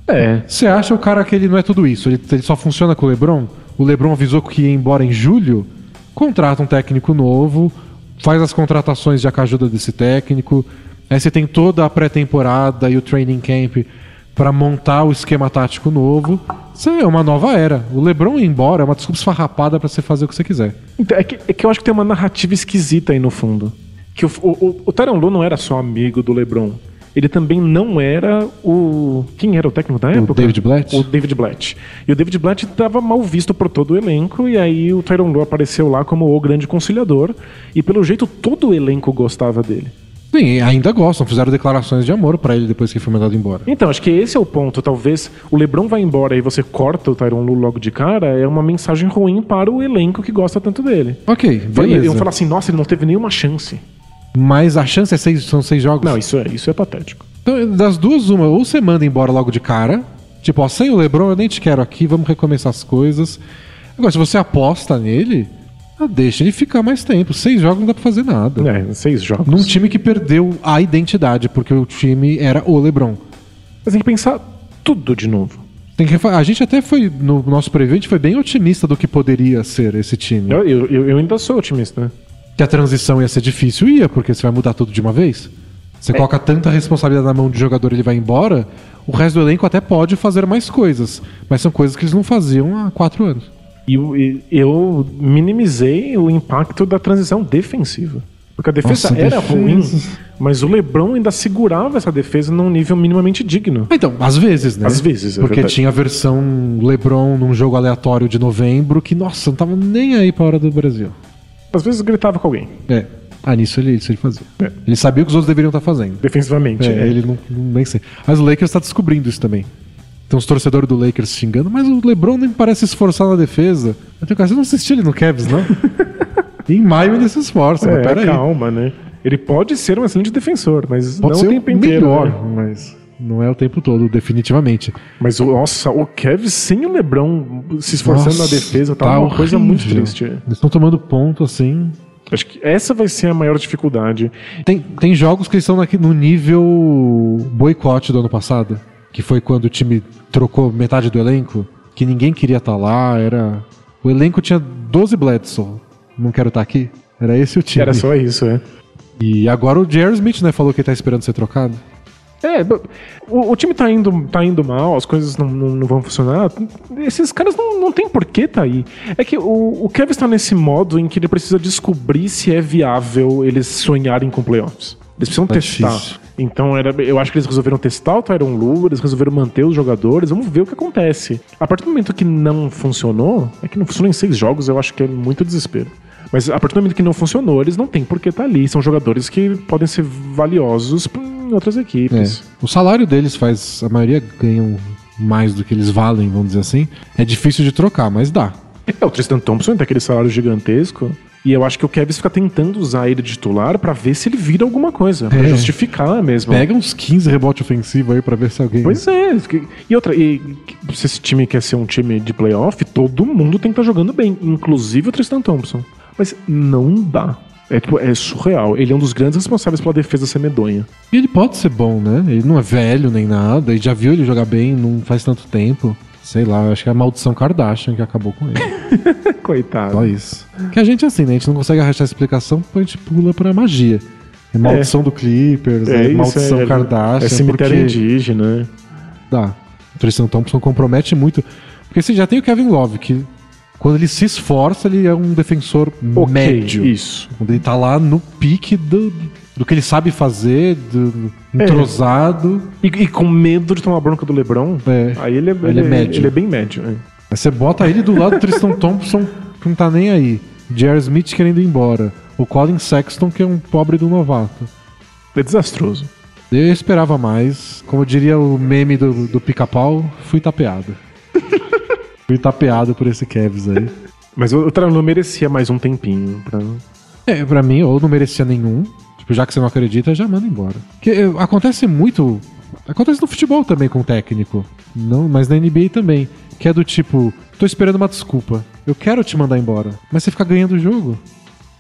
É. 0.09 0.43
Você 0.47 0.67
acha 0.67 0.95
o 0.95 0.99
cara 0.99 1.25
que 1.25 1.35
ele 1.35 1.49
não 1.49 1.59
é 1.59 1.63
tudo 1.63 1.87
isso? 1.87 2.09
Ele, 2.09 2.21
ele 2.31 2.43
só 2.43 2.55
funciona 2.55 2.95
com 2.95 3.07
o 3.07 3.09
LeBron? 3.09 3.47
O 3.77 3.85
LeBron 3.85 4.13
avisou 4.13 4.41
que 4.41 4.63
ia 4.63 4.73
embora 4.73 5.05
em 5.05 5.13
julho? 5.13 5.67
Contrata 6.15 6.63
um 6.63 6.67
técnico 6.67 7.13
novo, 7.13 7.71
faz 8.19 8.41
as 8.43 8.53
contratações 8.53 9.21
já 9.21 9.31
com 9.31 9.41
a 9.41 9.45
ajuda 9.45 9.69
desse 9.69 9.93
técnico. 9.93 10.65
Aí 11.09 11.21
você 11.21 11.31
tem 11.31 11.47
toda 11.47 11.85
a 11.85 11.91
pré-temporada 11.91 12.91
e 12.91 12.97
o 12.97 13.03
training 13.03 13.41
camp 13.41 13.87
para 14.35 14.53
montar 14.53 15.05
o 15.05 15.13
esquema 15.13 15.49
tático 15.49 15.91
novo. 15.91 16.39
Isso 16.75 16.91
é 16.91 17.07
uma 17.07 17.23
nova 17.23 17.57
era. 17.57 17.87
O 17.93 18.03
LeBron 18.03 18.39
ir 18.39 18.45
embora 18.45 18.83
é 18.83 18.85
uma 18.85 18.95
desculpa 18.95 19.19
esfarrapada 19.19 19.81
para 19.81 19.89
você 19.89 20.03
fazer 20.03 20.27
o 20.27 20.29
que 20.29 20.35
você 20.35 20.45
quiser. 20.45 20.75
Então, 20.99 21.17
é, 21.17 21.25
que, 21.25 21.39
é 21.49 21.53
que 21.55 21.65
eu 21.65 21.71
acho 21.71 21.81
que 21.81 21.85
tem 21.85 21.95
uma 21.95 22.05
narrativa 22.05 22.53
esquisita 22.53 23.15
aí 23.15 23.19
no 23.19 23.31
fundo. 23.31 23.73
Que 24.15 24.27
o, 24.27 24.31
o, 24.43 24.83
o, 24.85 25.15
Lue 25.15 25.31
não 25.31 25.43
era 25.43 25.57
só 25.57 25.79
amigo 25.79 26.23
do 26.23 26.35
LeBron. 26.35 26.73
Ele 27.17 27.31
também 27.31 27.59
não 27.59 27.99
era 27.99 28.47
o. 28.63 29.25
Quem 29.39 29.57
era 29.57 29.67
o 29.67 29.71
técnico 29.71 29.99
da 29.99 30.11
época? 30.11 30.33
O 30.33 30.35
David 30.35 30.61
Blatt? 30.61 30.95
O 30.95 31.03
David 31.03 31.35
Blatt. 31.35 31.77
E 32.07 32.13
o 32.13 32.15
David 32.15 32.39
Blatt 32.39 32.65
estava 32.65 33.01
mal 33.01 33.23
visto 33.23 33.55
por 33.55 33.71
todo 33.71 33.93
o 33.93 33.97
elenco, 33.97 34.47
e 34.47 34.59
aí 34.59 34.93
o 34.93 35.03
Tyron 35.03 35.33
Lue 35.33 35.43
apareceu 35.43 35.89
lá 35.89 36.05
como 36.05 36.37
o 36.37 36.39
grande 36.39 36.67
conciliador, 36.67 37.35
e 37.75 37.83
pelo 37.83 38.05
jeito 38.05 38.27
todo 38.27 38.69
o 38.69 38.75
elenco 38.75 39.11
gostava 39.15 39.63
dele. 39.63 39.87
Sim, 40.31 40.61
ainda 40.61 40.93
gostam, 40.93 41.27
fizeram 41.27 41.51
declarações 41.51 42.05
de 42.05 42.13
amor 42.13 42.37
para 42.37 42.55
ele 42.55 42.67
depois 42.67 42.93
que 42.93 42.99
foi 42.99 43.11
mandado 43.11 43.35
embora. 43.35 43.63
Então, 43.67 43.89
acho 43.89 44.03
que 44.03 44.11
esse 44.11 44.37
é 44.37 44.41
o 44.41 44.45
ponto. 44.45 44.83
Talvez 44.83 45.31
o 45.51 45.57
LeBron 45.57 45.89
vai 45.89 46.03
embora 46.03 46.37
e 46.37 46.43
você 46.43 46.63
corta 46.63 47.11
o 47.11 47.15
Tyron 47.15 47.43
Lue 47.43 47.57
logo 47.59 47.79
de 47.79 47.91
cara, 47.91 48.27
é 48.27 48.47
uma 48.47 48.63
mensagem 48.63 49.09
ruim 49.09 49.41
para 49.41 49.71
o 49.71 49.83
elenco 49.83 50.23
que 50.23 50.33
gosta 50.33 50.61
tanto 50.61 50.83
dele. 50.83 51.17
Ok, 51.27 51.61
beleza. 51.61 52.05
Iam 52.05 52.15
falar 52.17 52.29
assim, 52.31 52.45
nossa, 52.45 52.71
ele 52.71 52.77
não 52.77 52.85
teve 52.85 53.07
nenhuma 53.07 53.31
chance. 53.31 53.81
Mas 54.37 54.77
a 54.77 54.85
chance 54.85 55.15
é 55.15 55.17
seis, 55.17 55.45
são 55.45 55.63
seis 55.63 55.83
jogos? 55.83 56.05
Não, 56.05 56.19
isso 56.19 56.37
é, 56.37 56.45
isso 56.53 56.69
é 56.69 56.75
patético. 56.75 57.25
Então, 57.41 57.71
das 57.73 57.97
duas, 57.97 58.29
uma, 58.29 58.47
ou 58.47 58.65
você 58.65 58.83
manda 58.83 59.07
embora 59.07 59.33
logo 59.33 59.51
de 59.51 59.59
cara, 59.59 60.03
tipo, 60.43 60.61
ó, 60.61 60.69
sem 60.69 60.91
o 60.91 60.97
LeBron 60.97 61.31
eu 61.31 61.37
nem 61.37 61.49
te 61.49 61.59
quero 61.59 61.81
aqui, 61.81 62.07
vamos 62.07 62.29
recomeçar 62.29 62.69
as 62.69 62.85
coisas. 62.85 63.41
Agora, 63.97 64.13
se 64.13 64.19
você 64.19 64.37
aposta 64.37 64.99
nele, 64.99 65.49
ah, 65.99 66.07
deixa 66.07 66.45
ele 66.45 66.53
ficar 66.53 66.83
mais 66.83 67.03
tempo. 67.03 67.33
Seis 67.33 67.63
jogos 67.63 67.79
não 67.79 67.87
dá 67.87 67.95
pra 67.95 68.03
fazer 68.03 68.25
nada. 68.25 68.69
É, 68.69 68.93
seis 68.93 69.23
jogos. 69.23 69.47
Num 69.47 69.63
time 69.63 69.89
que 69.89 69.99
perdeu 69.99 70.55
a 70.63 70.83
identidade, 70.83 71.49
porque 71.49 71.73
o 71.73 71.87
time 71.87 72.39
era 72.39 72.63
o 72.67 72.79
LeBron. 72.79 73.15
Mas 73.83 73.93
tem 73.93 74.01
que 74.01 74.05
pensar 74.05 74.39
tudo 74.85 75.17
de 75.17 75.27
novo. 75.27 75.65
Tem 75.97 76.07
que, 76.07 76.27
a 76.27 76.43
gente 76.43 76.63
até 76.63 76.83
foi, 76.83 77.09
no 77.09 77.43
nosso 77.47 77.71
preview, 77.71 77.93
a 77.93 77.97
gente 77.97 78.09
foi 78.09 78.19
bem 78.19 78.37
otimista 78.37 78.87
do 78.87 78.99
que 78.99 79.07
poderia 79.07 79.65
ser 79.65 79.95
esse 79.95 80.15
time. 80.15 80.51
Eu, 80.51 80.63
eu, 80.69 81.09
eu 81.09 81.17
ainda 81.17 81.39
sou 81.39 81.57
otimista, 81.57 82.03
né? 82.03 82.11
Que 82.57 82.63
a 82.63 82.67
transição 82.67 83.21
ia 83.21 83.29
ser 83.29 83.41
difícil, 83.41 83.89
ia, 83.89 84.09
porque 84.09 84.33
você 84.33 84.43
vai 84.43 84.51
mudar 84.51 84.75
tudo 84.75 84.93
de 84.93 85.01
uma 85.01 85.13
vez. 85.13 85.51
Você 86.01 86.13
é. 86.13 86.15
coloca 86.15 86.39
tanta 86.39 86.71
responsabilidade 86.71 87.27
na 87.27 87.35
mão 87.35 87.51
do 87.51 87.59
jogador 87.59 87.93
ele 87.93 88.03
vai 88.03 88.17
embora, 88.17 88.67
o 89.07 89.13
resto 89.13 89.37
do 89.37 89.43
elenco 89.43 89.67
até 89.67 89.81
pode 89.81 90.17
fazer 90.17 90.47
mais 90.47 90.71
coisas. 90.71 91.23
Mas 91.49 91.61
são 91.61 91.71
coisas 91.71 91.97
que 91.97 92.05
eles 92.05 92.15
não 92.15 92.23
faziam 92.23 92.77
há 92.77 92.91
quatro 92.91 93.25
anos. 93.25 93.45
E 93.87 93.95
eu, 93.95 94.15
eu 94.51 95.07
minimizei 95.19 96.17
o 96.17 96.29
impacto 96.29 96.85
da 96.85 96.99
transição 96.99 97.43
defensiva. 97.43 98.23
Porque 98.57 98.71
a 98.71 98.73
defesa 98.73 99.11
Nossa, 99.11 99.21
era 99.21 99.37
defesa. 99.37 99.53
ruim, 99.53 100.03
mas 100.39 100.63
o 100.63 100.69
LeBron 100.69 101.15
ainda 101.15 101.31
segurava 101.31 101.99
essa 101.99 102.11
defesa 102.11 102.51
num 102.51 102.71
nível 102.71 102.97
minimamente 102.97 103.45
digno. 103.45 103.87
Então, 103.91 104.15
às 104.19 104.39
vezes, 104.39 104.79
né? 104.79 104.87
Às 104.87 104.99
vezes, 104.99 105.37
é 105.37 105.41
Porque 105.43 105.57
verdade. 105.57 105.75
tinha 105.75 105.89
a 105.89 105.93
versão 105.93 106.79
LeBron 106.81 107.37
num 107.37 107.53
jogo 107.53 107.77
aleatório 107.77 108.27
de 108.27 108.39
novembro 108.39 109.03
que, 109.03 109.15
nossa, 109.15 109.51
não 109.51 109.57
tava 109.57 109.77
nem 109.77 110.17
aí 110.17 110.33
pra 110.33 110.47
hora 110.47 110.59
do 110.59 110.71
Brasil. 110.71 111.11
Às 111.77 111.85
vezes 111.85 112.01
gritava 112.01 112.39
com 112.39 112.49
alguém. 112.49 112.69
É. 112.89 113.05
Ah, 113.43 113.55
nisso 113.55 113.79
ele, 113.79 113.93
isso 113.93 114.11
ele 114.11 114.19
fazia. 114.19 114.43
É. 114.59 114.73
Ele 114.87 114.97
sabia 114.97 115.23
o 115.23 115.27
que 115.27 115.31
os 115.31 115.35
outros 115.37 115.47
deveriam 115.47 115.69
estar 115.69 115.81
fazendo. 115.81 116.19
Defensivamente. 116.21 116.89
É, 116.89 116.93
é. 116.93 117.07
ele 117.07 117.23
não, 117.23 117.39
não, 117.49 117.65
nem 117.73 117.85
sei. 117.85 118.01
Mas 118.27 118.41
o 118.41 118.45
Lakers 118.45 118.71
está 118.71 118.81
descobrindo 118.81 119.29
isso 119.29 119.41
também. 119.41 119.65
Tem 120.29 120.37
uns 120.37 120.45
torcedores 120.45 120.89
do 120.89 120.97
Lakers 120.97 121.31
xingando, 121.31 121.71
mas 121.71 121.87
o 121.87 122.01
LeBron 122.05 122.37
nem 122.37 122.51
parece 122.51 122.85
esforçar 122.85 123.29
na 123.29 123.37
defesa. 123.37 123.97
Eu 124.21 124.27
tenho, 124.27 124.37
cara, 124.37 124.49
você 124.49 124.55
não 124.55 124.63
assistiu 124.63 124.97
ele 124.97 125.05
no 125.05 125.13
Cavs, 125.13 125.47
não? 125.47 125.65
em 126.69 126.83
maio 126.83 127.15
ele 127.15 127.29
se 127.29 127.39
esforça, 127.39 127.89
é, 127.89 128.03
mas 128.03 128.25
calma, 128.25 128.71
né? 128.71 128.93
Ele 129.25 129.39
pode 129.39 129.77
ser 129.77 129.99
um 129.99 130.05
excelente 130.05 130.33
defensor, 130.33 130.87
mas 130.89 131.21
pode 131.21 131.35
não 131.35 131.41
ser 131.41 131.47
o 131.47 131.51
tempo 131.51 131.71
inteiro. 131.71 132.07
melhor, 132.07 132.27
né? 132.29 132.53
mas 132.55 132.97
não 133.19 133.43
é 133.43 133.51
o 133.51 133.55
tempo 133.55 133.81
todo, 133.81 134.09
definitivamente. 134.09 134.93
Mas, 135.21 135.41
nossa, 135.41 135.91
o 135.91 136.07
Cavs 136.07 136.53
sem 136.53 136.85
o 136.85 136.93
LeBron 136.93 137.65
se 137.81 137.95
esforçando 137.95 138.37
nossa, 138.37 138.55
na 138.55 138.61
defesa 138.61 138.95
tá, 138.95 139.07
tá 139.07 139.11
uma 139.13 139.21
horrível. 139.21 139.37
coisa 139.37 139.59
muito 139.59 139.89
triste. 139.89 140.25
Eles 140.25 140.43
estão 140.53 140.71
tomando 140.71 140.99
ponto, 140.99 141.45
assim... 141.45 141.91
Acho 142.31 142.45
que 142.45 142.59
essa 142.61 142.93
vai 142.93 143.07
ser 143.07 143.29
a 143.29 143.35
maior 143.35 143.57
dificuldade. 143.57 144.33
Tem, 144.65 144.81
tem 144.81 145.15
jogos 145.15 145.47
que 145.47 145.57
estão 145.57 145.77
no 145.77 146.13
nível 146.13 146.61
boicote 147.53 148.13
do 148.13 148.19
ano 148.19 148.29
passado 148.29 148.81
que 149.17 149.23
foi 149.23 149.41
quando 149.41 149.65
o 149.65 149.71
time 149.71 150.03
trocou 150.31 150.71
metade 150.71 151.09
do 151.09 151.19
elenco, 151.19 151.67
que 151.95 152.05
ninguém 152.05 152.35
queria 152.35 152.59
estar 152.59 152.73
tá 152.73 152.77
lá, 152.77 153.19
era. 153.19 153.65
O 154.05 154.11
elenco 154.11 154.43
tinha 154.43 154.59
12 154.59 155.17
Bledsoe. 155.17 155.81
Não 156.19 156.31
quero 156.31 156.49
estar 156.49 156.61
tá 156.61 156.63
aqui. 156.63 156.91
Era 157.19 157.35
esse 157.35 157.59
o 157.59 157.63
time. 157.63 157.81
Era 157.81 157.95
só 157.95 158.15
isso, 158.15 158.45
é. 158.45 158.61
E 159.19 159.49
agora 159.49 159.81
o 159.81 159.91
Jerry 159.91 160.13
Smith, 160.13 160.43
né, 160.43 160.53
falou 160.53 160.75
que 160.75 160.83
ele 160.83 160.85
tá 160.85 160.93
esperando 160.93 161.23
ser 161.23 161.33
trocado. 161.33 161.75
É, 162.43 162.63
o, 163.29 163.51
o, 163.53 163.57
time 163.57 163.73
tá 163.73 163.91
indo, 163.91 164.29
tá 164.31 164.45
indo 164.45 164.63
mal, 164.63 164.95
as 164.95 165.07
coisas 165.07 165.37
não, 165.37 165.49
não, 165.49 165.69
não 165.71 165.87
vão 165.87 166.03
funcionar. 166.03 166.51
Esses 166.99 167.33
caras 167.33 167.57
não, 167.57 167.81
não 167.81 167.91
tem 167.91 168.09
porquê 168.09 168.47
tá 168.47 168.63
aí. 168.63 168.85
É 169.17 169.25
que 169.25 169.39
o, 169.39 169.85
o 169.85 169.89
Kevin 169.89 170.11
está 170.11 170.29
nesse 170.29 170.55
modo 170.55 170.99
em 170.99 171.09
que 171.09 171.19
ele 171.19 171.29
precisa 171.29 171.59
descobrir 171.59 172.29
se 172.29 172.55
é 172.55 172.61
viável 172.61 173.45
eles 173.45 173.67
sonharem 173.67 174.31
com 174.31 174.43
playoffs. 174.43 174.97
Eles 175.17 175.29
precisam 175.29 175.47
tá 175.47 175.55
testar. 175.55 175.89
Difícil. 175.89 176.27
Então 176.39 176.77
era, 176.77 176.91
eu 177.03 177.19
acho 177.19 177.33
que 177.33 177.39
eles 177.39 177.47
resolveram 177.47 177.79
testar 177.79 178.19
o 178.19 178.23
Tyron 178.23 178.55
Lue, 178.55 178.87
eles 178.87 179.01
resolveram 179.01 179.33
manter 179.33 179.65
os 179.65 179.75
jogadores, 179.75 180.29
vamos 180.29 180.47
ver 180.47 180.61
o 180.61 180.67
que 180.67 180.75
acontece. 180.75 181.41
A 181.59 181.67
partir 181.67 181.85
do 181.85 181.91
momento 181.91 182.13
que 182.13 182.25
não 182.25 182.71
funcionou, 182.71 183.51
é 183.63 183.69
que 183.69 183.79
não 183.79 183.87
funcionou 183.87 184.11
em 184.11 184.13
seis 184.13 184.37
jogos, 184.37 184.69
eu 184.69 184.79
acho 184.79 184.93
que 184.93 185.03
é 185.03 185.07
muito 185.07 185.43
desespero. 185.43 185.91
Mas 186.31 186.51
a 186.51 186.59
partir 186.59 186.75
do 186.75 186.83
momento 186.83 186.95
que 186.95 187.03
não 187.03 187.15
funcionou, 187.15 187.63
eles 187.63 187.77
não 187.77 187.87
têm 187.87 188.05
por 188.05 188.21
que 188.21 188.29
estar 188.29 188.43
tá 188.43 188.49
ali. 188.49 188.69
São 188.69 188.83
jogadores 188.83 189.29
que 189.29 189.57
podem 189.69 189.87
ser 189.87 190.03
valiosos 190.03 191.07
em 191.51 191.55
outras 191.55 191.77
equipes. 191.77 192.43
É. 192.43 192.65
O 192.65 192.69
salário 192.69 193.07
deles 193.07 193.37
faz. 193.37 193.83
A 193.83 193.89
maioria 193.89 194.23
ganham 194.41 194.77
mais 195.19 195.55
do 195.55 195.65
que 195.65 195.73
eles 195.73 195.91
valem, 195.91 196.29
vamos 196.29 196.49
dizer 196.49 196.61
assim. 196.61 196.89
É 197.17 197.25
difícil 197.25 197.65
de 197.65 197.73
trocar, 197.73 198.11
mas 198.11 198.31
dá. 198.31 198.53
É, 198.87 199.05
o 199.05 199.11
Tristan 199.11 199.39
Thompson 199.39 199.75
tem 199.77 199.83
aquele 199.83 200.01
salário 200.01 200.31
gigantesco. 200.31 201.11
E 201.45 201.53
eu 201.53 201.65
acho 201.65 201.79
que 201.79 201.87
o 201.87 201.89
Kevs 201.89 202.17
fica 202.17 202.29
tentando 202.29 202.77
usar 202.81 203.09
ele 203.09 203.23
de 203.23 203.31
titular 203.31 203.79
para 203.79 203.93
ver 203.93 204.17
se 204.17 204.29
ele 204.29 204.37
vira 204.37 204.65
alguma 204.65 204.91
coisa, 204.91 205.29
pra 205.29 205.39
é. 205.39 205.49
justificar 205.49 206.21
mesmo. 206.21 206.53
Pega 206.53 206.75
uns 206.75 206.93
15 206.93 207.31
rebote 207.31 207.63
ofensivo 207.63 208.13
aí 208.13 208.21
para 208.21 208.35
ver 208.35 208.51
se 208.51 208.61
alguém. 208.61 208.83
Pois 208.83 209.07
é. 209.07 209.37
E 209.89 209.95
outra, 209.95 210.13
e, 210.13 210.43
se 210.93 211.07
esse 211.07 211.21
time 211.21 211.47
quer 211.47 211.63
ser 211.63 211.77
um 211.77 211.87
time 211.87 212.19
de 212.19 212.33
playoff, 212.33 212.85
todo 212.85 213.25
mundo 213.25 213.61
tem 213.61 213.73
que 213.73 213.81
estar 213.81 213.83
tá 213.83 213.87
jogando 213.87 214.13
bem, 214.13 214.37
inclusive 214.43 215.09
o 215.09 215.13
Tristan 215.13 215.41
Thompson. 215.41 215.85
Mas 216.19 216.35
não 216.49 217.01
dá. 217.01 217.39
É, 217.69 217.81
tipo, 217.81 217.99
é 217.99 218.15
surreal. 218.15 218.77
Ele 218.77 218.93
é 218.93 218.97
um 218.97 218.99
dos 218.99 219.13
grandes 219.13 219.37
responsáveis 219.37 219.81
pela 219.81 219.93
defesa 219.93 220.27
ser 220.27 220.39
medonha. 220.39 220.87
E 221.13 221.17
ele 221.17 221.29
pode 221.29 221.57
ser 221.57 221.69
bom, 221.69 222.01
né? 222.01 222.25
Ele 222.29 222.47
não 222.47 222.59
é 222.59 222.63
velho 222.63 223.11
nem 223.11 223.27
nada, 223.27 223.75
e 223.75 223.79
já 223.79 223.93
viu 223.93 224.13
ele 224.13 224.25
jogar 224.25 224.45
bem 224.45 224.75
não 224.75 225.01
faz 225.01 225.25
tanto 225.25 225.47
tempo. 225.49 225.97
Sei 226.23 226.45
lá, 226.45 226.71
acho 226.71 226.83
que 226.83 226.89
é 226.89 226.93
a 226.93 226.95
maldição 226.95 227.33
Kardashian 227.33 227.95
que 227.95 228.03
acabou 228.03 228.33
com 228.33 228.49
ele. 228.49 228.59
Coitado. 229.43 229.93
Só 229.93 230.05
isso. 230.05 230.47
Que 230.73 230.81
a 230.81 230.85
gente 230.85 231.05
é 231.05 231.09
assim, 231.09 231.25
né? 231.25 231.31
A 231.31 231.33
gente 231.35 231.47
não 231.47 231.55
consegue 231.55 231.81
arrastar 231.81 232.05
a 232.05 232.07
explicação, 232.07 232.65
a 232.75 232.79
gente 232.81 232.99
pula 232.99 233.33
pra 233.33 233.53
magia. 233.53 234.01
É 234.53 234.59
maldição 234.59 235.03
é. 235.03 235.05
do 235.05 235.13
Clippers, 235.13 235.89
é, 235.89 236.07
é 236.07 236.09
maldição 236.09 236.61
é, 236.61 236.67
Kardashian. 236.67 237.27
É 237.27 237.29
cemitério 237.29 237.77
porque... 237.79 237.99
indígena. 237.99 238.69
Dá. 239.31 239.55
O 239.95 239.99
Tristan 239.99 240.27
Thompson 240.27 240.59
compromete 240.59 241.15
muito. 241.15 241.45
Porque 241.87 242.03
você 242.03 242.13
já 242.13 242.27
tem 242.27 242.39
o 242.39 242.43
Kevin 242.43 242.69
Love, 242.69 242.99
que 242.99 243.25
quando 243.79 243.97
ele 243.97 244.09
se 244.09 244.25
esforça, 244.25 244.89
ele 244.89 245.07
é 245.07 245.15
um 245.15 245.33
defensor 245.33 245.93
okay, 246.15 246.33
médio. 246.33 246.85
Isso. 246.85 247.29
Quando 247.37 247.51
ele 247.51 247.59
tá 247.59 247.77
lá 247.77 247.99
no 247.99 248.19
pique 248.19 248.77
do, 248.77 249.13
do 249.57 249.65
que 249.65 249.75
ele 249.75 249.83
sabe 249.83 250.11
fazer, 250.11 250.77
do, 250.93 251.33
entrosado. 251.55 252.63
É. 252.83 252.87
E, 252.87 253.03
e, 253.03 253.07
com 253.07 253.29
medo 253.29 253.75
de 253.75 253.83
tomar 253.83 254.01
bronca 254.01 254.25
do 254.25 254.33
Lebron. 254.33 254.79
É. 254.87 255.15
Aí 255.19 255.37
ele 255.37 255.51
é, 255.51 255.53
ele, 255.53 255.69
ele 255.69 255.81
é 255.81 255.83
médio. 255.83 256.21
Ele 256.21 256.27
é 256.27 256.31
bem 256.31 256.47
médio. 256.47 256.83
É. 256.85 256.89
Aí 257.31 257.37
você 257.37 257.51
bota 257.51 257.89
ele 257.89 258.03
do 258.03 258.17
lado 258.17 258.37
do 258.37 258.41
Tristan 258.41 258.73
Thompson, 258.79 259.27
que 259.61 259.69
não 259.69 259.75
tá 259.75 259.91
nem 259.91 260.11
aí. 260.11 260.41
Jerry 260.75 260.99
Smith 260.99 261.35
querendo 261.35 261.61
ir 261.61 261.65
embora. 261.65 262.13
O 262.39 262.45
Colin 262.45 262.79
Sexton, 262.79 263.31
que 263.31 263.43
é 263.43 263.47
um 263.47 263.59
pobre 263.59 263.97
do 263.97 264.09
novato. 264.09 264.67
É 265.35 265.43
desastroso. 265.43 266.09
Eu 266.51 266.73
esperava 266.73 267.19
mais. 267.19 267.83
Como 267.87 268.07
diria 268.07 268.39
o 268.39 268.59
meme 268.59 268.97
do, 268.97 269.27
do 269.27 269.41
pica-pau, 269.41 270.05
fui 270.25 270.41
tapeado. 270.41 270.95
Fui 272.27 272.39
tapeado 272.39 272.95
por 272.95 273.07
esse 273.07 273.25
Cavs 273.25 273.69
aí. 273.69 273.89
Mas 274.37 274.53
o 274.53 274.71
Tranon 274.71 275.01
merecia 275.01 275.49
mais 275.49 275.71
um 275.71 275.79
tempinho 275.79 276.43
pra. 276.45 276.61
É, 277.27 277.45
pra 277.45 277.63
mim, 277.63 277.83
ou 277.83 277.99
não 277.99 278.09
merecia 278.09 278.45
nenhum. 278.45 278.85
Tipo, 279.19 279.33
já 279.33 279.47
que 279.47 279.55
você 279.55 279.59
não 279.59 279.67
acredita, 279.67 280.15
já 280.15 280.29
manda 280.29 280.47
embora. 280.47 280.77
Porque 280.93 281.11
eh, 281.11 281.33
acontece 281.39 281.87
muito. 281.87 282.39
Acontece 282.87 283.21
no 283.21 283.27
futebol 283.27 283.65
também 283.65 283.89
com 283.89 284.01
o 284.01 284.05
técnico. 284.05 284.65
Não, 284.95 285.29
mas 285.29 285.49
na 285.49 285.57
NBA 285.57 285.89
também. 285.91 286.29
Que 286.59 286.69
é 286.69 286.73
do 286.73 286.85
tipo, 286.85 287.33
tô 287.59 287.67
esperando 287.67 287.97
uma 287.97 288.09
desculpa. 288.09 288.65
Eu 288.87 288.95
quero 288.95 289.25
te 289.25 289.37
mandar 289.37 289.59
embora. 289.59 289.91
Mas 290.13 290.23
você 290.23 290.31
fica 290.31 290.45
ganhando 290.45 290.73
o 290.73 290.79
jogo. 290.79 291.19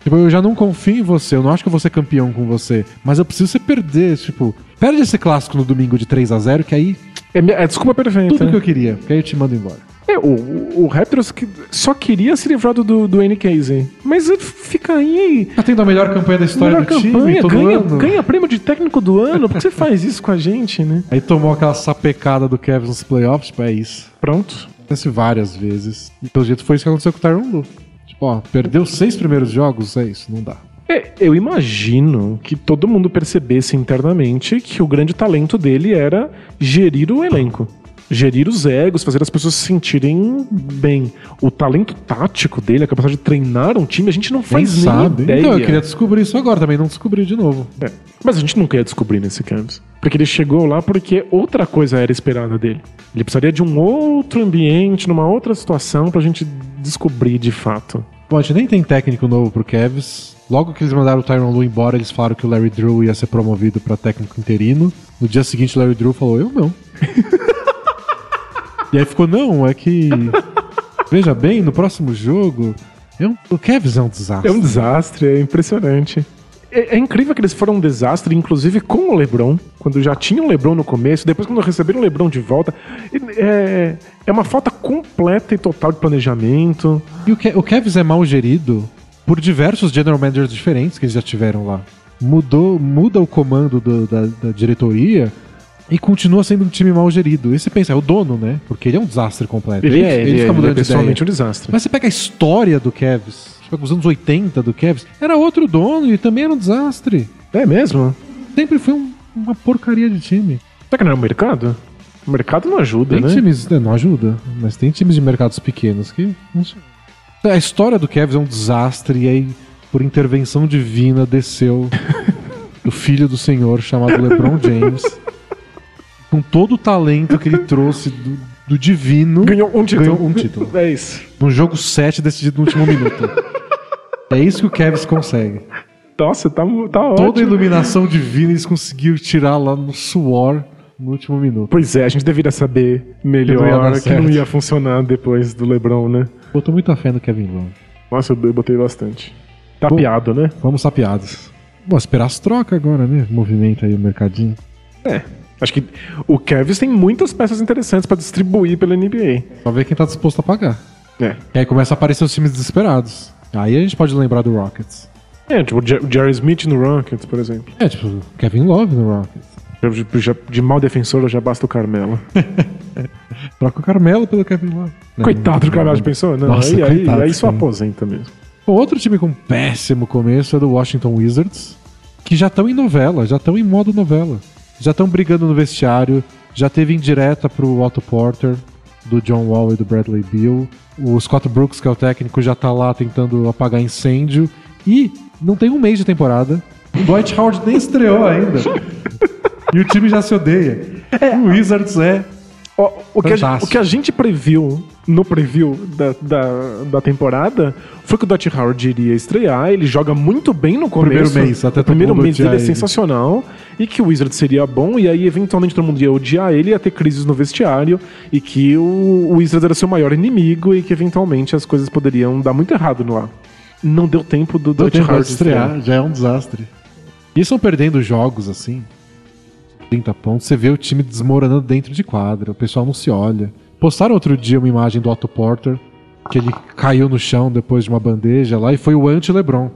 Tipo, 0.02 0.16
eu 0.16 0.30
já 0.30 0.40
não 0.40 0.54
confio 0.54 0.96
em 0.96 1.02
você, 1.02 1.36
eu 1.36 1.42
não 1.42 1.50
acho 1.50 1.62
que 1.62 1.68
eu 1.68 1.72
vou 1.72 1.80
ser 1.80 1.90
campeão 1.90 2.32
com 2.32 2.46
você. 2.46 2.84
Mas 3.04 3.18
eu 3.18 3.24
preciso 3.24 3.48
você 3.48 3.58
perder. 3.58 4.16
Tipo, 4.16 4.54
perde 4.80 5.02
esse 5.02 5.18
clássico 5.18 5.56
no 5.56 5.64
domingo 5.64 5.98
de 5.98 6.06
3 6.06 6.32
a 6.32 6.38
0 6.38 6.64
que 6.64 6.74
aí. 6.74 6.96
É, 7.34 7.38
é 7.38 7.66
desculpa 7.66 7.94
perfeita. 7.94 8.38
Tudo 8.38 8.50
que 8.50 8.56
eu 8.56 8.62
queria, 8.62 8.94
que 9.06 9.12
aí 9.12 9.18
eu 9.18 9.22
te 9.22 9.36
mando 9.36 9.54
embora. 9.54 9.85
É, 10.08 10.18
o, 10.18 10.84
o 10.84 10.86
Raptors 10.86 11.32
que 11.32 11.48
só 11.70 11.92
queria 11.92 12.36
se 12.36 12.48
livrar 12.48 12.72
do, 12.72 13.08
do 13.08 13.22
N. 13.22 13.36
Casey. 13.36 13.88
Mas 14.04 14.30
fica 14.38 14.94
aí. 14.94 15.48
Tá 15.56 15.62
tendo 15.62 15.82
a 15.82 15.84
melhor 15.84 16.14
campanha 16.14 16.38
da 16.38 16.44
história 16.44 16.80
do 16.80 16.86
campanha, 16.86 17.12
time, 17.12 17.40
todo 17.40 17.50
ganha, 17.50 17.78
ano. 17.78 17.98
ganha 17.98 18.22
prêmio 18.22 18.48
de 18.48 18.58
técnico 18.58 19.00
do 19.00 19.20
ano. 19.20 19.48
Por 19.48 19.56
que 19.56 19.62
você 19.62 19.70
faz 19.70 20.04
isso 20.04 20.22
com 20.22 20.30
a 20.30 20.36
gente, 20.36 20.84
né? 20.84 21.02
Aí 21.10 21.20
tomou 21.20 21.52
aquela 21.52 21.74
sapecada 21.74 22.48
do 22.48 22.56
Kevin 22.56 22.86
nos 22.86 23.02
playoffs, 23.02 23.48
tipo, 23.48 23.62
é 23.62 23.72
isso. 23.72 24.10
Pronto. 24.20 24.68
Acontece 24.78 25.08
várias 25.08 25.56
vezes. 25.56 26.12
E 26.22 26.28
pelo 26.28 26.44
jeito 26.44 26.64
foi 26.64 26.76
isso 26.76 26.84
que 26.84 26.88
aconteceu 26.88 27.12
com 27.12 27.18
o 27.18 27.20
Tyron 27.20 27.50
Lu. 27.50 27.64
Tipo, 28.06 28.26
ó, 28.26 28.40
perdeu 28.52 28.86
seis 28.86 29.16
primeiros 29.16 29.50
jogos, 29.50 29.96
é 29.96 30.04
isso, 30.04 30.30
não 30.30 30.42
dá. 30.42 30.56
É, 30.88 31.12
eu 31.18 31.34
imagino 31.34 32.38
que 32.42 32.54
todo 32.54 32.86
mundo 32.86 33.10
percebesse 33.10 33.74
internamente 33.74 34.60
que 34.60 34.80
o 34.80 34.86
grande 34.86 35.12
talento 35.12 35.58
dele 35.58 35.92
era 35.92 36.30
gerir 36.60 37.10
o 37.10 37.24
elenco. 37.24 37.66
Gerir 38.10 38.48
os 38.48 38.64
egos, 38.66 39.02
fazer 39.02 39.20
as 39.20 39.30
pessoas 39.30 39.54
se 39.54 39.66
sentirem 39.66 40.46
bem. 40.50 41.12
O 41.40 41.50
talento 41.50 41.94
tático 41.94 42.60
dele, 42.60 42.84
a 42.84 42.86
capacidade 42.86 43.16
de 43.16 43.22
treinar 43.22 43.76
um 43.76 43.84
time, 43.84 44.08
a 44.08 44.12
gente 44.12 44.32
não 44.32 44.42
faz 44.42 44.84
Nem 44.84 44.94
nem 44.94 45.06
ideia. 45.06 45.40
Então, 45.40 45.52
eu 45.58 45.64
queria 45.64 45.80
descobrir 45.80 46.22
isso 46.22 46.38
agora 46.38 46.60
também, 46.60 46.78
não 46.78 46.86
descobri 46.86 47.26
de 47.26 47.36
novo. 47.36 47.66
É, 47.80 47.90
Mas 48.24 48.36
a 48.36 48.40
gente 48.40 48.58
nunca 48.58 48.76
ia 48.76 48.84
descobrir 48.84 49.20
nesse 49.20 49.42
Cavs. 49.42 49.82
Porque 50.00 50.16
ele 50.16 50.26
chegou 50.26 50.66
lá 50.66 50.80
porque 50.80 51.26
outra 51.30 51.66
coisa 51.66 51.98
era 51.98 52.12
esperada 52.12 52.56
dele. 52.56 52.80
Ele 53.14 53.24
precisaria 53.24 53.50
de 53.50 53.62
um 53.62 53.78
outro 53.78 54.42
ambiente, 54.42 55.08
numa 55.08 55.26
outra 55.26 55.54
situação, 55.54 56.10
pra 56.10 56.20
gente 56.20 56.46
descobrir 56.78 57.38
de 57.38 57.50
fato. 57.50 58.04
Bom, 58.30 58.38
a 58.38 58.42
gente 58.42 58.54
nem 58.54 58.66
tem 58.66 58.82
técnico 58.82 59.26
novo 59.26 59.50
pro 59.50 59.64
Cavs. 59.64 60.36
Logo 60.48 60.72
que 60.72 60.84
eles 60.84 60.92
mandaram 60.92 61.20
o 61.20 61.22
Tyron 61.24 61.50
Lu 61.50 61.64
embora, 61.64 61.96
eles 61.96 62.10
falaram 62.10 62.36
que 62.36 62.46
o 62.46 62.48
Larry 62.48 62.70
Drew 62.70 63.02
ia 63.02 63.14
ser 63.14 63.26
promovido 63.26 63.80
pra 63.80 63.96
técnico 63.96 64.38
interino. 64.38 64.92
No 65.20 65.26
dia 65.26 65.42
seguinte, 65.42 65.76
o 65.76 65.80
Larry 65.80 65.94
Drew 65.96 66.12
falou: 66.12 66.38
Eu 66.38 66.52
não. 66.54 66.72
e 68.92 68.98
aí 68.98 69.04
ficou: 69.04 69.26
Não, 69.26 69.66
é 69.66 69.74
que. 69.74 70.08
Veja 71.10 71.34
bem, 71.34 71.62
no 71.62 71.70
próximo 71.72 72.14
jogo. 72.14 72.74
é 73.18 73.26
um- 73.28 73.36
O 73.50 73.58
Cavs 73.58 73.96
é 73.96 74.02
um 74.02 74.08
desastre. 74.08 74.48
É 74.48 74.52
um 74.52 74.58
desastre, 74.60 75.26
é 75.26 75.40
impressionante. 75.40 76.26
É, 76.70 76.96
é 76.96 76.98
incrível 76.98 77.32
que 77.34 77.40
eles 77.40 77.52
foram 77.52 77.74
um 77.76 77.80
desastre, 77.80 78.34
inclusive 78.34 78.80
com 78.80 79.10
o 79.10 79.14
LeBron, 79.14 79.56
quando 79.78 80.02
já 80.02 80.16
tinham 80.16 80.46
o 80.46 80.48
LeBron 80.48 80.74
no 80.74 80.82
começo, 80.82 81.24
depois 81.24 81.46
quando 81.46 81.60
receberam 81.60 82.00
o 82.00 82.02
LeBron 82.02 82.28
de 82.28 82.40
volta. 82.40 82.74
É, 83.36 83.94
é 84.26 84.32
uma 84.32 84.42
falta 84.44 84.70
completa 84.70 85.54
e 85.54 85.58
total 85.58 85.92
de 85.92 85.98
planejamento. 86.00 87.00
E 87.26 87.32
o, 87.32 87.38
o 87.58 87.62
Cavs 87.62 87.96
é 87.96 88.02
mal 88.02 88.24
gerido 88.24 88.88
por 89.24 89.40
diversos 89.40 89.92
general 89.92 90.18
managers 90.18 90.50
diferentes 90.50 90.98
que 90.98 91.04
eles 91.04 91.14
já 91.14 91.22
tiveram 91.22 91.66
lá. 91.66 91.80
Mudou, 92.20 92.78
muda 92.80 93.20
o 93.20 93.26
comando 93.26 93.80
do- 93.80 94.06
da, 94.06 94.26
da 94.42 94.50
diretoria 94.52 95.32
e 95.90 95.98
continua 95.98 96.42
sendo 96.44 96.64
um 96.64 96.68
time 96.68 96.92
mal 96.92 97.10
gerido. 97.10 97.54
E 97.54 97.58
você 97.58 97.70
pensa, 97.70 97.92
é 97.92 97.96
o 97.96 98.00
dono, 98.00 98.36
né? 98.36 98.60
Porque 98.66 98.88
ele 98.88 98.96
é 98.96 99.00
um 99.00 99.04
desastre 99.04 99.46
completo. 99.46 99.86
Ele, 99.86 100.02
é, 100.02 100.20
ele, 100.22 100.40
é, 100.40 100.48
ele 100.48 100.66
é 100.70 100.74
pessoalmente 100.74 101.22
um 101.22 101.26
desastre. 101.26 101.68
Mas 101.72 101.82
você 101.82 101.88
pega 101.88 102.06
a 102.06 102.08
história 102.08 102.80
do 102.80 102.90
Cavs, 102.90 103.56
pega 103.70 103.82
os 103.84 103.92
anos 103.92 104.04
80 104.04 104.62
do 104.62 104.72
Cavs, 104.74 105.06
era 105.20 105.36
outro 105.36 105.66
dono 105.66 106.12
e 106.12 106.18
também 106.18 106.44
era 106.44 106.52
um 106.52 106.58
desastre. 106.58 107.28
É 107.52 107.64
mesmo? 107.64 108.14
Sempre 108.54 108.78
foi 108.78 108.94
um- 108.94 109.12
uma 109.34 109.54
porcaria 109.54 110.08
de 110.10 110.18
time. 110.20 110.60
Será 110.88 110.98
que 110.98 111.04
não 111.04 111.12
é 111.12 111.14
o 111.14 111.18
mercado? 111.18 111.76
O 112.26 112.30
mercado 112.30 112.68
não 112.68 112.78
ajuda, 112.78 113.14
Tem 113.16 113.24
né? 113.24 113.32
times, 113.32 113.68
né, 113.68 113.78
não 113.78 113.92
ajuda, 113.92 114.36
mas 114.60 114.76
tem 114.76 114.90
times 114.90 115.14
de 115.14 115.20
mercados 115.20 115.58
pequenos 115.60 116.10
que. 116.10 116.34
A 117.44 117.56
história 117.56 117.98
do 117.98 118.08
Cavs 118.08 118.34
é 118.34 118.38
um 118.38 118.44
desastre 118.44 119.20
e 119.20 119.28
aí, 119.28 119.48
por 119.92 120.02
intervenção 120.02 120.66
divina, 120.66 121.24
desceu 121.24 121.88
o 122.84 122.90
filho 122.90 123.28
do 123.28 123.36
senhor 123.36 123.80
chamado 123.80 124.20
LeBron 124.20 124.58
James, 124.60 125.02
com 126.36 126.42
todo 126.42 126.74
o 126.74 126.78
talento 126.78 127.38
que 127.38 127.48
ele 127.48 127.58
trouxe 127.64 128.10
do, 128.10 128.36
do 128.68 128.78
divino, 128.78 129.44
Ganhou 129.44 129.70
um 129.74 129.84
título. 129.84 130.16
ganhou 130.16 130.26
um 130.28 130.32
título. 130.32 130.70
É 130.74 130.90
isso. 130.92 131.22
Num 131.40 131.50
jogo 131.50 131.76
7 131.76 132.20
decidido 132.20 132.58
no 132.58 132.64
último 132.66 132.86
minuto. 132.86 133.28
É 134.28 134.40
isso 134.40 134.58
que 134.58 134.66
o 134.66 134.70
Cavs 134.70 135.04
consegue. 135.04 135.60
Nossa, 136.18 136.50
tá, 136.50 136.64
tá 136.64 137.00
Toda 137.14 137.22
a 137.22 137.26
ótimo. 137.28 137.46
iluminação 137.46 138.08
divina 138.08 138.50
eles 138.50 138.66
conseguiram 138.66 139.14
tirar 139.16 139.56
lá 139.56 139.76
no 139.76 139.92
suor 139.92 140.64
no 140.98 141.12
último 141.12 141.38
minuto. 141.38 141.68
Pois 141.70 141.94
é, 141.94 142.04
a 142.04 142.08
gente 142.08 142.24
deveria 142.24 142.50
saber 142.50 143.14
Que 143.22 143.24
não 143.24 143.30
melhor 143.30 144.00
que 144.00 144.10
não 144.10 144.28
ia 144.28 144.44
funcionar 144.44 145.04
depois 145.04 145.54
do 145.54 145.64
LeBron, 145.64 146.08
né? 146.08 146.24
Botou 146.52 146.72
muita 146.74 146.96
fé 146.96 147.12
no 147.12 147.20
Kevin 147.20 147.46
Love. 147.54 147.68
Nossa, 148.10 148.32
eu 148.32 148.52
botei 148.52 148.76
bastante. 148.76 149.32
Tapeado, 149.78 150.34
né? 150.34 150.50
Vamos 150.60 150.82
sapiados. 150.82 151.48
Bom, 151.86 151.96
esperar 151.96 152.24
as 152.24 152.40
trocas 152.40 152.76
agora, 152.76 153.06
né? 153.06 153.28
Movimenta 153.30 153.86
aí 153.86 153.94
o 153.94 153.98
mercadinho. 153.98 154.56
É. 155.04 155.22
Acho 155.60 155.72
que 155.72 155.84
o 156.26 156.38
Cavs 156.38 156.78
tem 156.78 156.88
muitas 156.88 157.32
peças 157.32 157.60
interessantes 157.60 158.06
pra 158.06 158.16
distribuir 158.16 158.76
pela 158.78 158.94
NBA. 158.96 159.42
Só 159.62 159.70
ver 159.70 159.84
quem 159.84 159.96
tá 159.96 160.04
disposto 160.04 160.40
a 160.40 160.42
pagar. 160.42 160.78
É. 161.20 161.34
E 161.54 161.58
aí 161.60 161.66
começa 161.66 161.94
a 161.94 161.96
aparecer 161.96 162.24
os 162.24 162.32
times 162.34 162.52
desesperados. 162.52 163.32
Aí 163.54 163.74
a 163.76 163.80
gente 163.80 163.96
pode 163.96 164.14
lembrar 164.14 164.42
do 164.42 164.54
Rockets. 164.54 165.08
É, 165.48 165.62
tipo 165.62 165.80
o 165.80 165.82
o 165.82 166.12
Jerry 166.12 166.30
Smith 166.32 166.64
no 166.66 166.78
Rockets, 166.78 167.24
por 167.24 167.38
exemplo. 167.38 167.72
É, 167.78 167.88
tipo, 167.88 168.20
Kevin 168.36 168.64
Love 168.64 168.94
no 168.94 169.08
Rockets. 169.16 169.48
Já- 169.82 170.18
já- 170.20 170.36
de 170.50 170.60
mal 170.60 170.80
defensor 170.80 171.26
já 171.28 171.40
basta 171.40 171.64
o 171.64 171.68
Carmelo. 171.68 172.18
Troca 173.58 173.80
o 173.80 173.82
Carmelo 173.82 174.26
pelo 174.26 174.44
Kevin 174.44 174.74
Love. 174.74 174.92
Coitado 175.22 175.66
do 175.66 175.72
Carmelo, 175.72 176.02
pensou? 176.02 176.36
Não, 176.36 176.48
Nossa, 176.48 176.74
aí, 176.74 176.82
aí, 176.82 176.96
coitado, 176.96 177.22
aí 177.22 177.34
só 177.34 177.50
sim. 177.50 177.56
aposenta 177.56 178.04
mesmo. 178.04 178.26
Bom, 178.66 178.72
Outro 178.74 178.98
time 178.98 179.18
com 179.18 179.32
péssimo 179.32 180.06
começo 180.06 180.56
é 180.56 180.58
do 180.58 180.70
Washington 180.70 181.14
Wizards, 181.14 181.76
que 182.24 182.34
já 182.36 182.48
estão 182.48 182.68
em 182.68 182.74
novela, 182.74 183.26
já 183.26 183.36
estão 183.36 183.56
em 183.56 183.62
modo 183.62 183.92
novela. 183.92 184.38
Já 184.80 184.90
estão 184.90 185.08
brigando 185.08 185.46
no 185.46 185.54
vestiário, 185.54 186.22
já 186.54 186.68
teve 186.68 186.94
indireta 186.94 187.48
pro 187.48 187.80
Otto 187.80 188.00
Porter, 188.00 188.56
do 189.04 189.20
John 189.20 189.46
Wall 189.46 189.72
e 189.72 189.76
do 189.76 189.84
Bradley 189.84 190.24
Beal. 190.32 190.66
O 190.98 191.20
Scott 191.20 191.48
Brooks, 191.48 191.80
que 191.80 191.88
é 191.88 191.90
o 191.90 191.96
técnico, 191.96 192.42
já 192.42 192.54
tá 192.54 192.72
lá 192.72 192.92
tentando 192.92 193.48
apagar 193.48 193.80
incêndio. 193.80 194.48
E 194.86 195.12
não 195.40 195.56
tem 195.56 195.70
um 195.70 195.78
mês 195.78 195.98
de 195.98 196.04
temporada. 196.04 196.62
O 196.94 197.02
Dwight 197.04 197.38
Howard 197.38 197.60
nem 197.66 197.76
estreou 197.76 198.26
ainda. 198.26 198.58
e 199.72 199.78
o 199.78 199.84
time 199.84 200.08
já 200.08 200.22
se 200.22 200.34
odeia. 200.34 201.04
O 201.42 201.48
Wizards 201.48 201.96
é 201.98 202.24
O, 203.14 203.22
que 203.22 203.32
a, 203.32 203.58
o 203.62 203.66
que 203.66 203.78
a 203.78 203.82
gente 203.82 204.12
previu 204.12 204.84
no 205.08 205.24
preview 205.24 205.78
da, 205.96 206.14
da, 206.20 206.84
da 206.84 207.00
temporada 207.00 207.74
foi 208.04 208.18
que 208.18 208.24
o 208.24 208.26
Dutch 208.26 208.48
Howard 208.54 208.88
iria 208.88 209.14
estrear. 209.14 209.70
Ele 209.70 209.86
joga 209.86 210.14
muito 210.14 210.52
bem 210.52 210.76
no 210.76 210.90
começo. 210.90 211.32
Primeiro 211.32 211.48
mês, 211.48 211.64
até 211.64 211.80
o 211.80 211.84
primeiro 211.84 212.14
mês 212.14 212.36
dele 212.36 212.50
é 212.50 212.52
ele. 212.52 212.60
sensacional. 212.60 213.42
E 213.78 213.86
que 213.86 214.02
o 214.02 214.08
Wizard 214.08 214.34
seria 214.34 214.66
bom. 214.66 214.98
E 214.98 215.08
aí, 215.08 215.26
eventualmente, 215.26 215.74
todo 215.74 215.86
mundo 215.86 216.02
ia 216.02 216.12
odiar 216.12 216.52
ele, 216.52 216.70
ia 216.70 216.78
ter 216.78 216.90
crises 216.90 217.24
no 217.24 217.32
vestiário. 217.32 217.98
E 218.30 218.42
que 218.42 218.76
o, 218.76 218.82
o 218.82 219.36
Wizard 219.36 219.64
era 219.64 219.74
seu 219.74 219.88
maior 219.88 220.12
inimigo. 220.12 220.74
E 220.74 220.82
que, 220.82 220.92
eventualmente, 220.92 221.56
as 221.56 221.64
coisas 221.64 221.88
poderiam 221.88 222.42
dar 222.42 222.52
muito 222.52 222.74
errado 222.74 223.02
no 223.02 223.16
ar. 223.16 223.30
Não 223.82 224.06
deu 224.06 224.22
tempo 224.22 224.58
do 224.58 224.74
Deu 224.74 224.86
Dutch 224.86 224.94
tempo 224.94 225.10
Howard 225.10 225.30
estrear, 225.30 225.80
já 225.80 225.94
é 225.94 226.00
um 226.00 226.10
desastre. 226.10 226.68
E 227.34 227.40
estão 227.40 227.58
perdendo 227.58 228.02
jogos 228.02 228.50
assim. 228.50 228.82
30 229.90 230.14
pontos, 230.14 230.46
você 230.46 230.56
vê 230.56 230.70
o 230.70 230.76
time 230.76 231.02
desmoronando 231.02 231.60
dentro 231.60 231.92
de 231.92 232.02
quadra, 232.04 232.50
o 232.52 232.54
pessoal 232.54 232.84
não 232.86 232.94
se 232.94 233.10
olha. 233.10 233.52
Postaram 233.78 234.14
outro 234.14 234.36
dia 234.36 234.58
uma 234.58 234.68
imagem 234.68 235.00
do 235.00 235.10
Otto 235.10 235.28
Porter, 235.28 235.78
que 236.30 236.38
ele 236.38 236.50
caiu 236.74 237.08
no 237.08 237.18
chão 237.18 237.50
depois 237.50 237.84
de 237.84 237.90
uma 237.90 238.00
bandeja 238.00 238.58
lá 238.58 238.72
e 238.72 238.76
foi 238.76 238.94
o 238.94 239.08
anti-Lebron. 239.08 239.70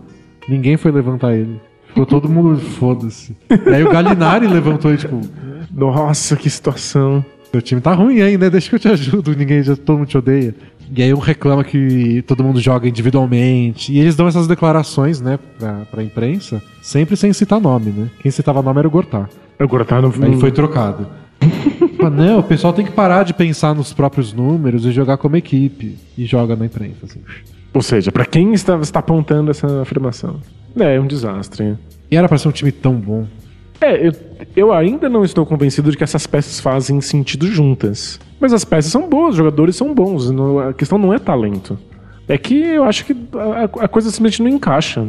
Ninguém 0.49 0.77
foi 0.77 0.91
levantar 0.91 1.35
ele. 1.35 1.61
Ficou 1.87 2.07
todo 2.07 2.29
mundo, 2.29 2.59
foda-se. 2.61 3.37
E 3.51 3.69
aí 3.75 3.85
o 3.85 3.91
Galinari 3.91 4.47
levantou 4.47 4.93
e 4.93 4.97
tipo, 4.97 5.21
Nossa, 5.73 6.37
que 6.37 6.49
situação. 6.49 7.25
seu 7.51 7.61
time 7.61 7.81
tá 7.81 7.93
ruim 7.93 8.21
aí, 8.21 8.39
né? 8.39 8.49
Deixa 8.49 8.69
que 8.69 8.77
eu 8.77 8.81
te 8.81 8.89
ajudo, 8.89 9.35
ninguém 9.37 9.63
já 9.63 9.77
todo 9.77 9.99
mundo 9.99 10.09
te 10.09 10.19
odeia. 10.19 10.55
E 10.95 11.03
aí 11.03 11.15
um 11.15 11.19
reclama 11.19 11.63
que 11.63 12.23
todo 12.23 12.43
mundo 12.43 12.61
joga 12.61 12.89
individualmente. 12.89 13.93
E 13.93 13.99
eles 13.99 14.17
dão 14.17 14.27
essas 14.27 14.49
declarações, 14.49 15.21
né, 15.21 15.39
pra, 15.59 15.85
pra 15.91 16.03
imprensa, 16.03 16.61
sempre 16.83 17.17
sem 17.17 17.33
citar 17.33 17.61
nome, 17.61 17.91
né? 17.91 18.09
Quem 18.21 18.31
citava 18.31 18.63
nome 18.63 18.79
era 18.81 18.89
o 18.89 18.91
Gortar. 18.91 19.29
Agora 19.61 19.85
tá 19.85 20.01
no. 20.01 20.13
Aí 20.25 20.41
foi 20.41 20.51
trocado. 20.51 21.07
Mas 22.03 22.13
não, 22.13 22.39
o 22.41 22.43
pessoal 22.43 22.73
tem 22.73 22.85
que 22.85 22.91
parar 22.93 23.25
de 23.25 23.33
pensar 23.35 23.75
nos 23.75 23.93
próprios 23.93 24.33
números 24.33 24.85
e 24.87 24.91
jogar 24.91 25.17
como 25.19 25.37
equipe. 25.37 25.97
E 26.17 26.25
joga 26.25 26.57
na 26.57 26.67
imprensa, 26.67 27.05
assim. 27.05 27.21
Ou 27.73 27.83
seja, 27.83 28.11
pra 28.11 28.25
quem 28.25 28.53
está, 28.53 28.77
está 28.79 28.99
apontando 29.01 29.51
essa 29.51 29.83
afirmação? 29.83 30.41
É, 30.79 30.97
é 30.97 31.01
um 31.01 31.07
desastre. 31.07 31.77
E 32.11 32.17
era 32.17 32.29
pra 32.29 32.37
ser 32.39 32.49
um 32.49 32.53
time 32.53 32.73
tão 32.73 32.95
bom. 32.95 33.27
É, 33.81 34.07
eu, 34.09 34.13
eu 34.57 34.73
ainda 34.73 35.09
não 35.09 35.25
estou 35.25 35.47
convencido 35.47 35.91
de 35.91 35.97
que 35.97 36.05
essas 36.05 36.27
peças 36.27 36.59
fazem 36.61 37.01
sentido 37.01 37.47
juntas. 37.47 38.19
Mas 38.41 38.53
as 38.53 38.65
peças 38.65 38.91
são 38.91 39.09
boas, 39.09 39.31
os 39.31 39.37
jogadores 39.37 39.77
são 39.77 39.95
bons. 39.95 40.31
não- 40.31 40.59
a 40.59 40.73
questão 40.75 40.99
não 40.99 41.15
é 41.15 41.19
talento. 41.19 41.79
É 42.31 42.39
que 42.39 42.55
eu 42.55 42.85
acho 42.85 43.05
que 43.05 43.16
a, 43.35 43.85
a 43.85 43.89
coisa 43.89 44.09
simplesmente 44.09 44.41
não 44.41 44.49
encaixa. 44.49 45.05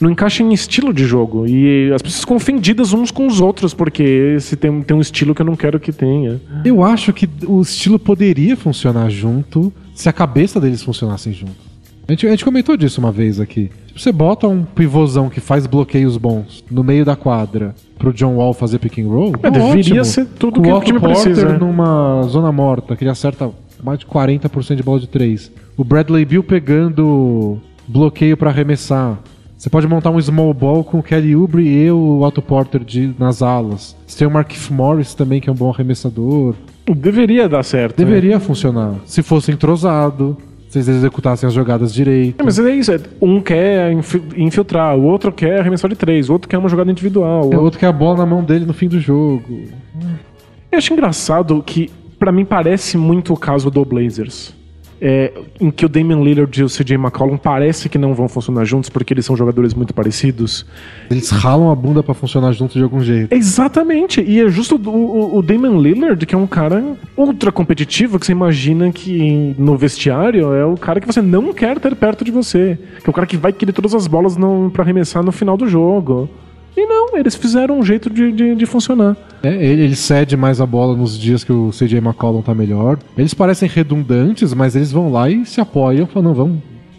Não 0.00 0.08
encaixa 0.08 0.44
em 0.44 0.52
estilo 0.52 0.94
de 0.94 1.04
jogo. 1.04 1.44
E 1.44 1.92
as 1.92 2.00
pessoas 2.00 2.20
ficam 2.20 2.36
ofendidas 2.36 2.92
uns 2.92 3.10
com 3.10 3.26
os 3.26 3.40
outros, 3.40 3.74
porque 3.74 4.38
se 4.38 4.54
tem, 4.54 4.80
tem 4.80 4.96
um 4.96 5.00
estilo 5.00 5.34
que 5.34 5.42
eu 5.42 5.46
não 5.46 5.56
quero 5.56 5.80
que 5.80 5.92
tenha. 5.92 6.40
Eu 6.64 6.84
acho 6.84 7.12
que 7.12 7.28
o 7.46 7.60
estilo 7.60 7.98
poderia 7.98 8.56
funcionar 8.56 9.10
junto 9.10 9.72
se 9.92 10.08
a 10.08 10.12
cabeça 10.12 10.60
deles 10.60 10.82
funcionassem 10.84 11.32
junto. 11.32 11.70
A 12.06 12.12
gente, 12.12 12.26
a 12.26 12.30
gente 12.30 12.44
comentou 12.44 12.76
disso 12.76 13.00
uma 13.00 13.10
vez 13.10 13.40
aqui. 13.40 13.70
Tipo, 13.86 13.98
você 14.00 14.12
bota 14.12 14.46
um 14.46 14.64
pivôzão 14.64 15.28
que 15.28 15.40
faz 15.40 15.66
bloqueios 15.66 16.16
bons 16.16 16.64
no 16.70 16.84
meio 16.84 17.04
da 17.04 17.16
quadra 17.16 17.74
pro 17.98 18.12
John 18.12 18.36
Wall 18.36 18.54
fazer 18.54 18.78
pick 18.78 18.98
and 18.98 19.08
roll. 19.08 19.32
É, 19.34 19.38
tá 19.38 19.50
deveria 19.50 19.80
ótimo. 19.80 20.04
ser 20.04 20.26
tudo 20.26 20.60
Com 20.60 20.62
que 20.62 20.72
o 20.72 20.80
time 20.80 21.00
Porter 21.00 21.22
precisa. 21.22 21.58
numa 21.58 22.22
zona 22.22 22.50
morta, 22.52 22.96
que 22.96 23.02
ele 23.04 23.10
acerta 23.10 23.50
mais 23.82 23.98
de 23.98 24.06
40% 24.06 24.74
de 24.74 24.82
bola 24.82 25.00
de 25.00 25.08
3. 25.08 25.52
O 25.80 25.84
Bradley 25.84 26.26
Bill 26.26 26.42
pegando 26.44 27.56
bloqueio 27.88 28.36
pra 28.36 28.50
arremessar. 28.50 29.18
Você 29.56 29.70
pode 29.70 29.88
montar 29.88 30.10
um 30.10 30.20
small 30.20 30.52
ball 30.52 30.84
com 30.84 30.98
o 30.98 31.02
Kelly 31.02 31.34
Oubre 31.34 31.66
e 31.66 31.90
o 31.90 32.20
Otto 32.20 32.42
Porter 32.42 32.84
de, 32.84 33.14
nas 33.18 33.40
alas. 33.40 33.96
Você 34.06 34.18
tem 34.18 34.28
o 34.28 34.30
Markif 34.30 34.70
Morris 34.70 35.14
também, 35.14 35.40
que 35.40 35.48
é 35.48 35.52
um 35.52 35.56
bom 35.56 35.70
arremessador. 35.70 36.54
Deveria 36.86 37.48
dar 37.48 37.62
certo. 37.62 37.98
né? 37.98 38.04
Deveria 38.04 38.38
funcionar. 38.38 38.96
Se 39.06 39.22
fosse 39.22 39.52
entrosado, 39.52 40.36
se 40.68 40.76
eles 40.80 40.88
executassem 40.88 41.46
as 41.46 41.54
jogadas 41.54 41.94
direito. 41.94 42.42
É, 42.42 42.44
mas 42.44 42.58
é 42.58 42.74
isso. 42.74 42.92
é, 42.92 43.00
Um 43.18 43.40
quer 43.40 43.90
infi- 43.90 44.22
infiltrar, 44.36 44.94
o 44.98 45.04
outro 45.04 45.32
quer 45.32 45.60
arremessar 45.60 45.88
de 45.88 45.96
três, 45.96 46.28
o 46.28 46.34
outro 46.34 46.46
quer 46.46 46.58
uma 46.58 46.68
jogada 46.68 46.90
individual. 46.90 47.48
o 47.48 47.54
É 47.54 47.58
outro 47.58 47.78
que 47.78 47.86
é 47.86 47.88
a 47.88 47.92
bola 47.92 48.18
na 48.18 48.26
mão 48.26 48.44
dele 48.44 48.66
no 48.66 48.74
fim 48.74 48.86
do 48.86 49.00
jogo. 49.00 49.64
Eu 50.70 50.76
acho 50.76 50.92
engraçado 50.92 51.62
que, 51.64 51.90
pra 52.18 52.30
mim, 52.30 52.44
parece 52.44 52.98
muito 52.98 53.32
o 53.32 53.36
caso 53.38 53.70
do 53.70 53.82
Blazers. 53.82 54.54
É, 55.02 55.32
em 55.58 55.70
que 55.70 55.86
o 55.86 55.88
Damian 55.88 56.20
Lillard 56.20 56.60
e 56.60 56.62
o 56.62 56.66
CJ 56.66 56.96
McCollum 56.96 57.38
parece 57.38 57.88
que 57.88 57.96
não 57.96 58.12
vão 58.12 58.28
funcionar 58.28 58.64
juntos 58.66 58.90
porque 58.90 59.14
eles 59.14 59.24
são 59.24 59.34
jogadores 59.34 59.72
muito 59.72 59.94
parecidos. 59.94 60.66
Eles 61.10 61.30
ralam 61.30 61.70
a 61.70 61.74
bunda 61.74 62.02
pra 62.02 62.12
funcionar 62.12 62.52
juntos 62.52 62.76
de 62.76 62.82
algum 62.82 63.00
jeito. 63.00 63.32
Exatamente, 63.34 64.20
e 64.20 64.40
é 64.40 64.48
justo 64.48 64.76
o, 64.76 64.90
o, 64.90 65.38
o 65.38 65.42
Damian 65.42 65.78
Lillard, 65.78 66.26
que 66.26 66.34
é 66.34 66.38
um 66.38 66.46
cara 66.46 66.96
ultra 67.16 67.50
competitivo, 67.50 68.18
que 68.18 68.26
você 68.26 68.32
imagina 68.32 68.92
que 68.92 69.54
no 69.58 69.76
vestiário 69.76 70.52
é 70.52 70.64
o 70.64 70.76
cara 70.76 71.00
que 71.00 71.06
você 71.06 71.22
não 71.22 71.52
quer 71.52 71.78
ter 71.78 71.94
perto 71.96 72.24
de 72.24 72.30
você. 72.30 72.78
Que 73.02 73.08
é 73.08 73.10
o 73.10 73.14
cara 73.14 73.26
que 73.26 73.36
vai 73.36 73.52
querer 73.52 73.72
todas 73.72 73.94
as 73.94 74.06
bolas 74.06 74.36
pra 74.72 74.82
arremessar 74.82 75.22
no 75.22 75.32
final 75.32 75.56
do 75.56 75.66
jogo. 75.66 76.28
E 76.76 76.86
não, 76.86 77.16
eles 77.16 77.34
fizeram 77.34 77.78
um 77.78 77.82
jeito 77.84 78.08
de, 78.08 78.30
de, 78.32 78.54
de 78.54 78.66
funcionar. 78.66 79.16
É, 79.42 79.48
ele, 79.54 79.82
ele 79.82 79.96
cede 79.96 80.36
mais 80.36 80.60
a 80.60 80.66
bola 80.66 80.96
nos 80.96 81.18
dias 81.18 81.42
que 81.44 81.52
o 81.52 81.70
CJ 81.70 81.98
McCollum 81.98 82.42
tá 82.42 82.54
melhor. 82.54 82.98
Eles 83.18 83.34
parecem 83.34 83.68
redundantes, 83.68 84.54
mas 84.54 84.76
eles 84.76 84.92
vão 84.92 85.10
lá 85.10 85.28
e 85.28 85.44
se 85.44 85.60
apoiam, 85.60 86.06
falam, 86.06 86.28
não, 86.28 86.34
vamos, 86.34 86.58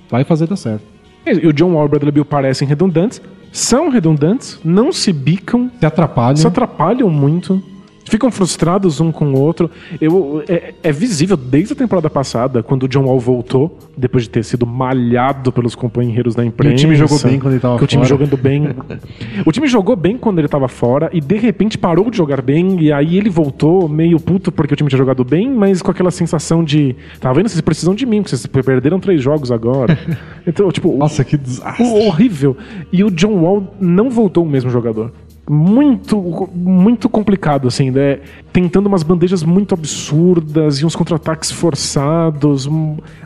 vai 0.09 0.23
fazer 0.23 0.47
dar 0.47 0.55
certo. 0.57 0.83
E 1.25 1.47
o 1.47 1.53
John 1.53 1.73
Wall 1.73 1.83
e 1.83 1.85
o 1.85 1.89
Bradley 1.89 2.11
Beal 2.11 2.25
parecem 2.25 2.67
redundantes, 2.67 3.21
são 3.51 3.89
redundantes, 3.89 4.59
não 4.63 4.91
se 4.91 5.13
bicam, 5.13 5.69
Se 5.79 5.85
atrapalham. 5.85 6.35
se 6.37 6.47
atrapalham 6.47 7.09
muito, 7.09 7.61
ficam 8.05 8.31
frustrados 8.31 8.99
um 8.99 9.11
com 9.11 9.25
o 9.33 9.39
outro. 9.39 9.69
Eu, 9.99 10.43
é, 10.47 10.73
é 10.83 10.91
visível 10.91 11.37
desde 11.37 11.73
a 11.73 11.75
temporada 11.75 12.09
passada, 12.09 12.61
quando 12.63 12.83
o 12.83 12.87
John 12.87 13.05
Wall 13.05 13.19
voltou, 13.19 13.77
depois 13.95 14.23
de 14.23 14.29
ter 14.29 14.43
sido 14.43 14.65
malhado 14.65 15.51
pelos 15.51 15.75
companheiros 15.75 16.35
da 16.35 16.43
imprensa. 16.45 16.75
time 16.75 16.95
jogou 16.95 17.19
bem 17.19 17.39
quando 17.39 17.53
ele 17.53 17.61
tava 17.61 17.77
que 17.77 17.83
O 17.83 17.87
time 17.87 18.03
fora. 18.05 18.09
jogando 18.09 18.37
bem. 18.37 18.67
o 19.45 19.51
time 19.51 19.67
jogou 19.67 19.95
bem 19.95 20.17
quando 20.17 20.39
ele 20.39 20.47
tava 20.47 20.67
fora 20.67 21.09
e 21.13 21.21
de 21.21 21.37
repente 21.37 21.77
parou 21.77 22.09
de 22.09 22.17
jogar 22.17 22.41
bem. 22.41 22.81
E 22.81 22.91
aí 22.91 23.17
ele 23.17 23.29
voltou 23.29 23.87
meio 23.87 24.19
puto 24.19 24.51
porque 24.51 24.73
o 24.73 24.77
time 24.77 24.89
tinha 24.89 24.97
jogado 24.97 25.23
bem, 25.23 25.49
mas 25.49 25.81
com 25.81 25.91
aquela 25.91 26.11
sensação 26.11 26.63
de: 26.63 26.95
tá 27.19 27.31
vendo? 27.31 27.47
Vocês 27.49 27.61
precisam 27.61 27.93
de 27.95 28.05
mim, 28.05 28.21
porque 28.21 28.35
vocês 28.35 28.45
perderam 28.45 28.99
três 28.99 29.21
jogos 29.21 29.51
agora. 29.51 29.97
então, 30.45 30.71
tipo, 30.71 30.95
Nossa, 30.97 31.23
que 31.23 31.37
desastre. 31.37 31.83
o- 31.85 32.07
horrível. 32.07 32.57
E 32.91 33.03
o 33.03 33.11
John 33.11 33.35
Wall 33.41 33.75
não 33.79 34.09
voltou 34.09 34.43
o 34.43 34.49
mesmo 34.49 34.69
jogador. 34.69 35.11
Muito, 35.49 36.49
muito 36.53 37.09
complicado, 37.09 37.67
assim, 37.67 37.91
né? 37.91 38.19
Tentando 38.53 38.87
umas 38.87 39.03
bandejas 39.03 39.43
muito 39.43 39.73
absurdas 39.73 40.79
e 40.79 40.85
uns 40.85 40.95
contra-ataques 40.95 41.51
forçados, 41.51 42.69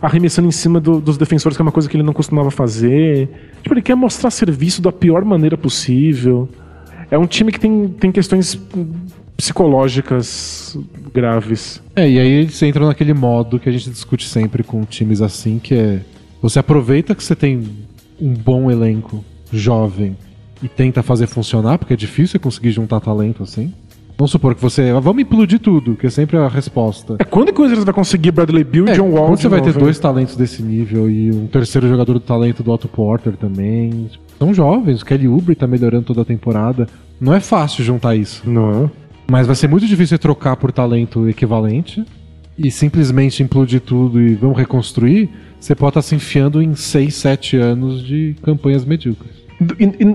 arremessando 0.01 0.47
em 0.47 0.51
cima 0.51 0.79
do- 0.79 0.99
dos 0.99 1.17
defensores, 1.17 1.55
que 1.57 1.61
é 1.61 1.65
uma 1.65 1.71
coisa 1.71 1.89
que 1.89 1.95
ele 1.95 2.03
não 2.03 2.13
costumava 2.13 2.49
fazer. 2.49 3.29
Tipo, 3.61 3.75
ele 3.75 3.81
quer 3.81 3.95
mostrar 3.95 4.31
serviço 4.31 4.81
da 4.81 4.91
pior 4.91 5.23
maneira 5.25 5.57
possível. 5.57 6.49
É 7.11 7.17
um 7.17 7.27
time 7.27 7.51
que 7.51 7.59
tem, 7.59 7.87
tem 7.89 8.11
questões 8.11 8.59
psicológicas 9.37 10.77
graves. 11.13 11.81
É, 11.95 12.09
e 12.09 12.17
aí 12.19 12.27
eles 12.27 12.61
entram 12.63 12.87
naquele 12.87 13.13
modo 13.13 13.59
que 13.59 13.69
a 13.69 13.71
gente 13.71 13.89
discute 13.89 14.27
sempre 14.27 14.63
com 14.63 14.83
times 14.83 15.21
assim, 15.21 15.59
que 15.59 15.73
é 15.75 15.99
você 16.41 16.59
aproveita 16.59 17.13
que 17.13 17.23
você 17.23 17.35
tem 17.35 17.63
um 18.19 18.33
bom 18.33 18.71
elenco 18.71 19.23
jovem 19.51 20.17
e 20.65 20.67
tenta 20.67 21.03
fazer 21.03 21.27
funcionar, 21.27 21.77
porque 21.77 21.93
é 21.93 21.97
difícil 21.97 22.39
conseguir 22.39 22.71
juntar 22.71 22.99
talento 22.99 23.43
assim. 23.43 23.71
Vamos 24.17 24.31
supor 24.31 24.55
que 24.55 24.61
você. 24.61 24.93
Vamos 24.93 25.21
implodir 25.21 25.59
tudo, 25.59 25.95
que 25.95 26.07
é 26.07 26.09
sempre 26.09 26.37
a 26.37 26.47
resposta. 26.47 27.17
É 27.19 27.23
quando 27.25 27.51
que 27.53 27.59
o 27.59 27.63
Wizards 27.63 27.83
vai 27.83 27.93
conseguir 27.93 28.31
Bradley 28.31 28.63
Beal 28.63 28.87
e 28.87 28.91
É, 28.91 28.93
John 28.93 29.09
Wall? 29.11 29.27
quando 29.27 29.39
você 29.41 29.47
vai 29.49 29.59
ter 29.59 29.67
novo, 29.67 29.79
hein? 29.79 29.83
dois 29.85 29.99
talentos 29.99 30.35
desse 30.37 30.63
nível 30.63 31.09
e 31.09 31.31
um 31.31 31.47
terceiro 31.47 31.87
jogador 31.87 32.13
do 32.13 32.19
talento 32.21 32.63
do 32.63 32.71
Otto 32.71 32.87
Porter 32.87 33.33
também. 33.35 34.09
São 34.39 34.53
jovens, 34.53 35.01
o 35.01 35.05
Kelly 35.05 35.27
Oubre 35.27 35.53
tá 35.53 35.67
melhorando 35.67 36.05
toda 36.05 36.21
a 36.21 36.25
temporada. 36.25 36.87
Não 37.19 37.33
é 37.33 37.41
fácil 37.41 37.83
juntar 37.83 38.15
isso. 38.15 38.41
Não. 38.49 38.89
Mas 39.29 39.47
vai 39.47 39.55
ser 39.55 39.67
muito 39.67 39.85
difícil 39.85 40.15
você 40.15 40.17
trocar 40.17 40.55
por 40.55 40.71
talento 40.71 41.27
equivalente 41.27 42.05
e 42.57 42.71
simplesmente 42.71 43.43
implodir 43.43 43.81
tudo 43.81 44.21
e 44.21 44.33
vamos 44.35 44.57
reconstruir. 44.57 45.29
Você 45.59 45.75
pode 45.75 45.89
estar 45.89 46.01
se 46.03 46.15
enfiando 46.15 46.61
em 46.61 46.73
6, 46.73 47.13
7 47.13 47.57
anos 47.57 48.01
de 48.01 48.35
campanhas 48.43 48.85
medíocres. 48.85 49.44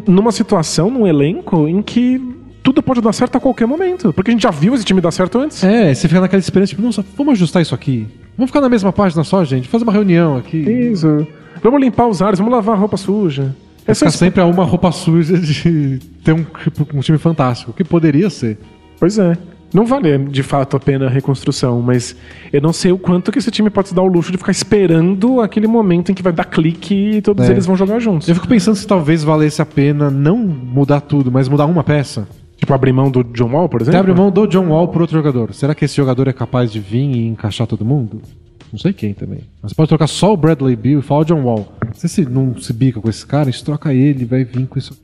Numa 0.06 0.32
situação, 0.32 0.90
num 0.90 1.06
elenco, 1.06 1.66
em 1.68 1.82
que 1.82 2.20
tudo 2.62 2.82
pode 2.82 3.00
dar 3.00 3.12
certo 3.12 3.36
a 3.36 3.40
qualquer 3.40 3.66
momento. 3.66 4.12
Porque 4.12 4.30
a 4.30 4.32
gente 4.32 4.42
já 4.42 4.50
viu 4.50 4.74
esse 4.74 4.84
time 4.84 5.00
dar 5.00 5.10
certo 5.10 5.38
antes. 5.38 5.62
É, 5.64 5.94
você 5.94 6.08
fica 6.08 6.20
naquela 6.20 6.40
experiência, 6.40 6.74
tipo, 6.74 6.86
nossa, 6.86 7.04
vamos 7.16 7.32
ajustar 7.32 7.62
isso 7.62 7.74
aqui. 7.74 8.06
Vamos 8.36 8.50
ficar 8.50 8.60
na 8.60 8.68
mesma 8.68 8.92
página 8.92 9.24
só, 9.24 9.44
gente. 9.44 9.68
Fazer 9.68 9.84
uma 9.84 9.92
reunião 9.92 10.36
aqui. 10.36 10.58
Isso. 10.58 11.26
Vamos 11.62 11.80
limpar 11.80 12.06
os 12.06 12.22
ares, 12.22 12.38
vamos 12.38 12.52
lavar 12.52 12.76
a 12.76 12.78
roupa 12.78 12.96
suja. 12.96 13.54
É 13.86 13.94
Ficar 13.94 14.10
sempre 14.10 14.40
a 14.40 14.46
uma 14.46 14.64
roupa 14.64 14.92
suja 14.92 15.36
de 15.38 15.98
ter 16.22 16.32
um, 16.32 16.46
um 16.94 17.00
time 17.00 17.18
fantástico, 17.18 17.72
que 17.72 17.82
poderia 17.82 18.30
ser. 18.30 18.58
Pois 18.98 19.18
é. 19.18 19.36
Não 19.72 19.86
vale 19.86 20.18
de 20.18 20.42
fato 20.42 20.76
a 20.76 20.80
pena 20.80 21.06
a 21.06 21.08
reconstrução, 21.08 21.80
mas 21.80 22.16
eu 22.52 22.60
não 22.60 22.72
sei 22.72 22.90
o 22.92 22.98
quanto 22.98 23.30
que 23.30 23.38
esse 23.38 23.50
time 23.50 23.70
pode 23.70 23.88
se 23.90 23.94
dar 23.94 24.02
o 24.02 24.06
luxo 24.08 24.32
de 24.32 24.38
ficar 24.38 24.50
esperando 24.52 25.40
aquele 25.40 25.66
momento 25.68 26.10
em 26.10 26.14
que 26.14 26.22
vai 26.22 26.32
dar 26.32 26.44
clique 26.44 26.94
e 26.94 27.22
todos 27.22 27.48
É. 27.48 27.52
eles 27.52 27.66
vão 27.66 27.76
jogar 27.76 27.98
juntos. 28.00 28.28
Eu 28.28 28.34
fico 28.34 28.48
pensando 28.48 28.74
se 28.74 28.86
talvez 28.86 29.22
valesse 29.22 29.62
a 29.62 29.66
pena 29.66 30.10
não 30.10 30.36
mudar 30.38 31.00
tudo, 31.00 31.30
mas 31.30 31.48
mudar 31.48 31.66
uma 31.66 31.84
peça. 31.84 32.26
Tipo, 32.56 32.74
abrir 32.74 32.92
mão 32.92 33.10
do 33.10 33.22
John 33.24 33.52
Wall, 33.52 33.68
por 33.68 33.80
exemplo? 33.80 34.00
abre 34.00 34.12
mão 34.12 34.30
do 34.30 34.46
John 34.46 34.66
Wall 34.68 34.88
por 34.88 35.00
outro 35.02 35.16
jogador. 35.16 35.54
Será 35.54 35.74
que 35.74 35.84
esse 35.84 35.96
jogador 35.96 36.28
é 36.28 36.32
capaz 36.32 36.70
de 36.70 36.78
vir 36.80 36.98
e 37.16 37.26
encaixar 37.28 37.66
todo 37.66 37.84
mundo? 37.84 38.20
Não 38.72 38.78
sei 38.78 38.92
quem 38.92 39.14
também. 39.14 39.40
Mas 39.62 39.72
pode 39.72 39.88
trocar 39.88 40.06
só 40.06 40.32
o 40.32 40.36
Bradley 40.36 40.76
Beal 40.76 41.00
e 41.00 41.02
falar 41.02 41.22
o 41.22 41.24
John 41.24 41.42
Wall. 41.42 41.72
Se 41.94 42.08
você 42.08 42.22
não 42.22 42.56
se 42.60 42.72
bica 42.72 43.00
com 43.00 43.08
esse 43.08 43.24
cara, 43.26 43.48
a 43.48 43.50
gente 43.50 43.64
troca 43.64 43.94
ele 43.94 44.22
e 44.22 44.24
vai 44.26 44.44
vir 44.44 44.66
com 44.66 44.78
isso. 44.78 44.96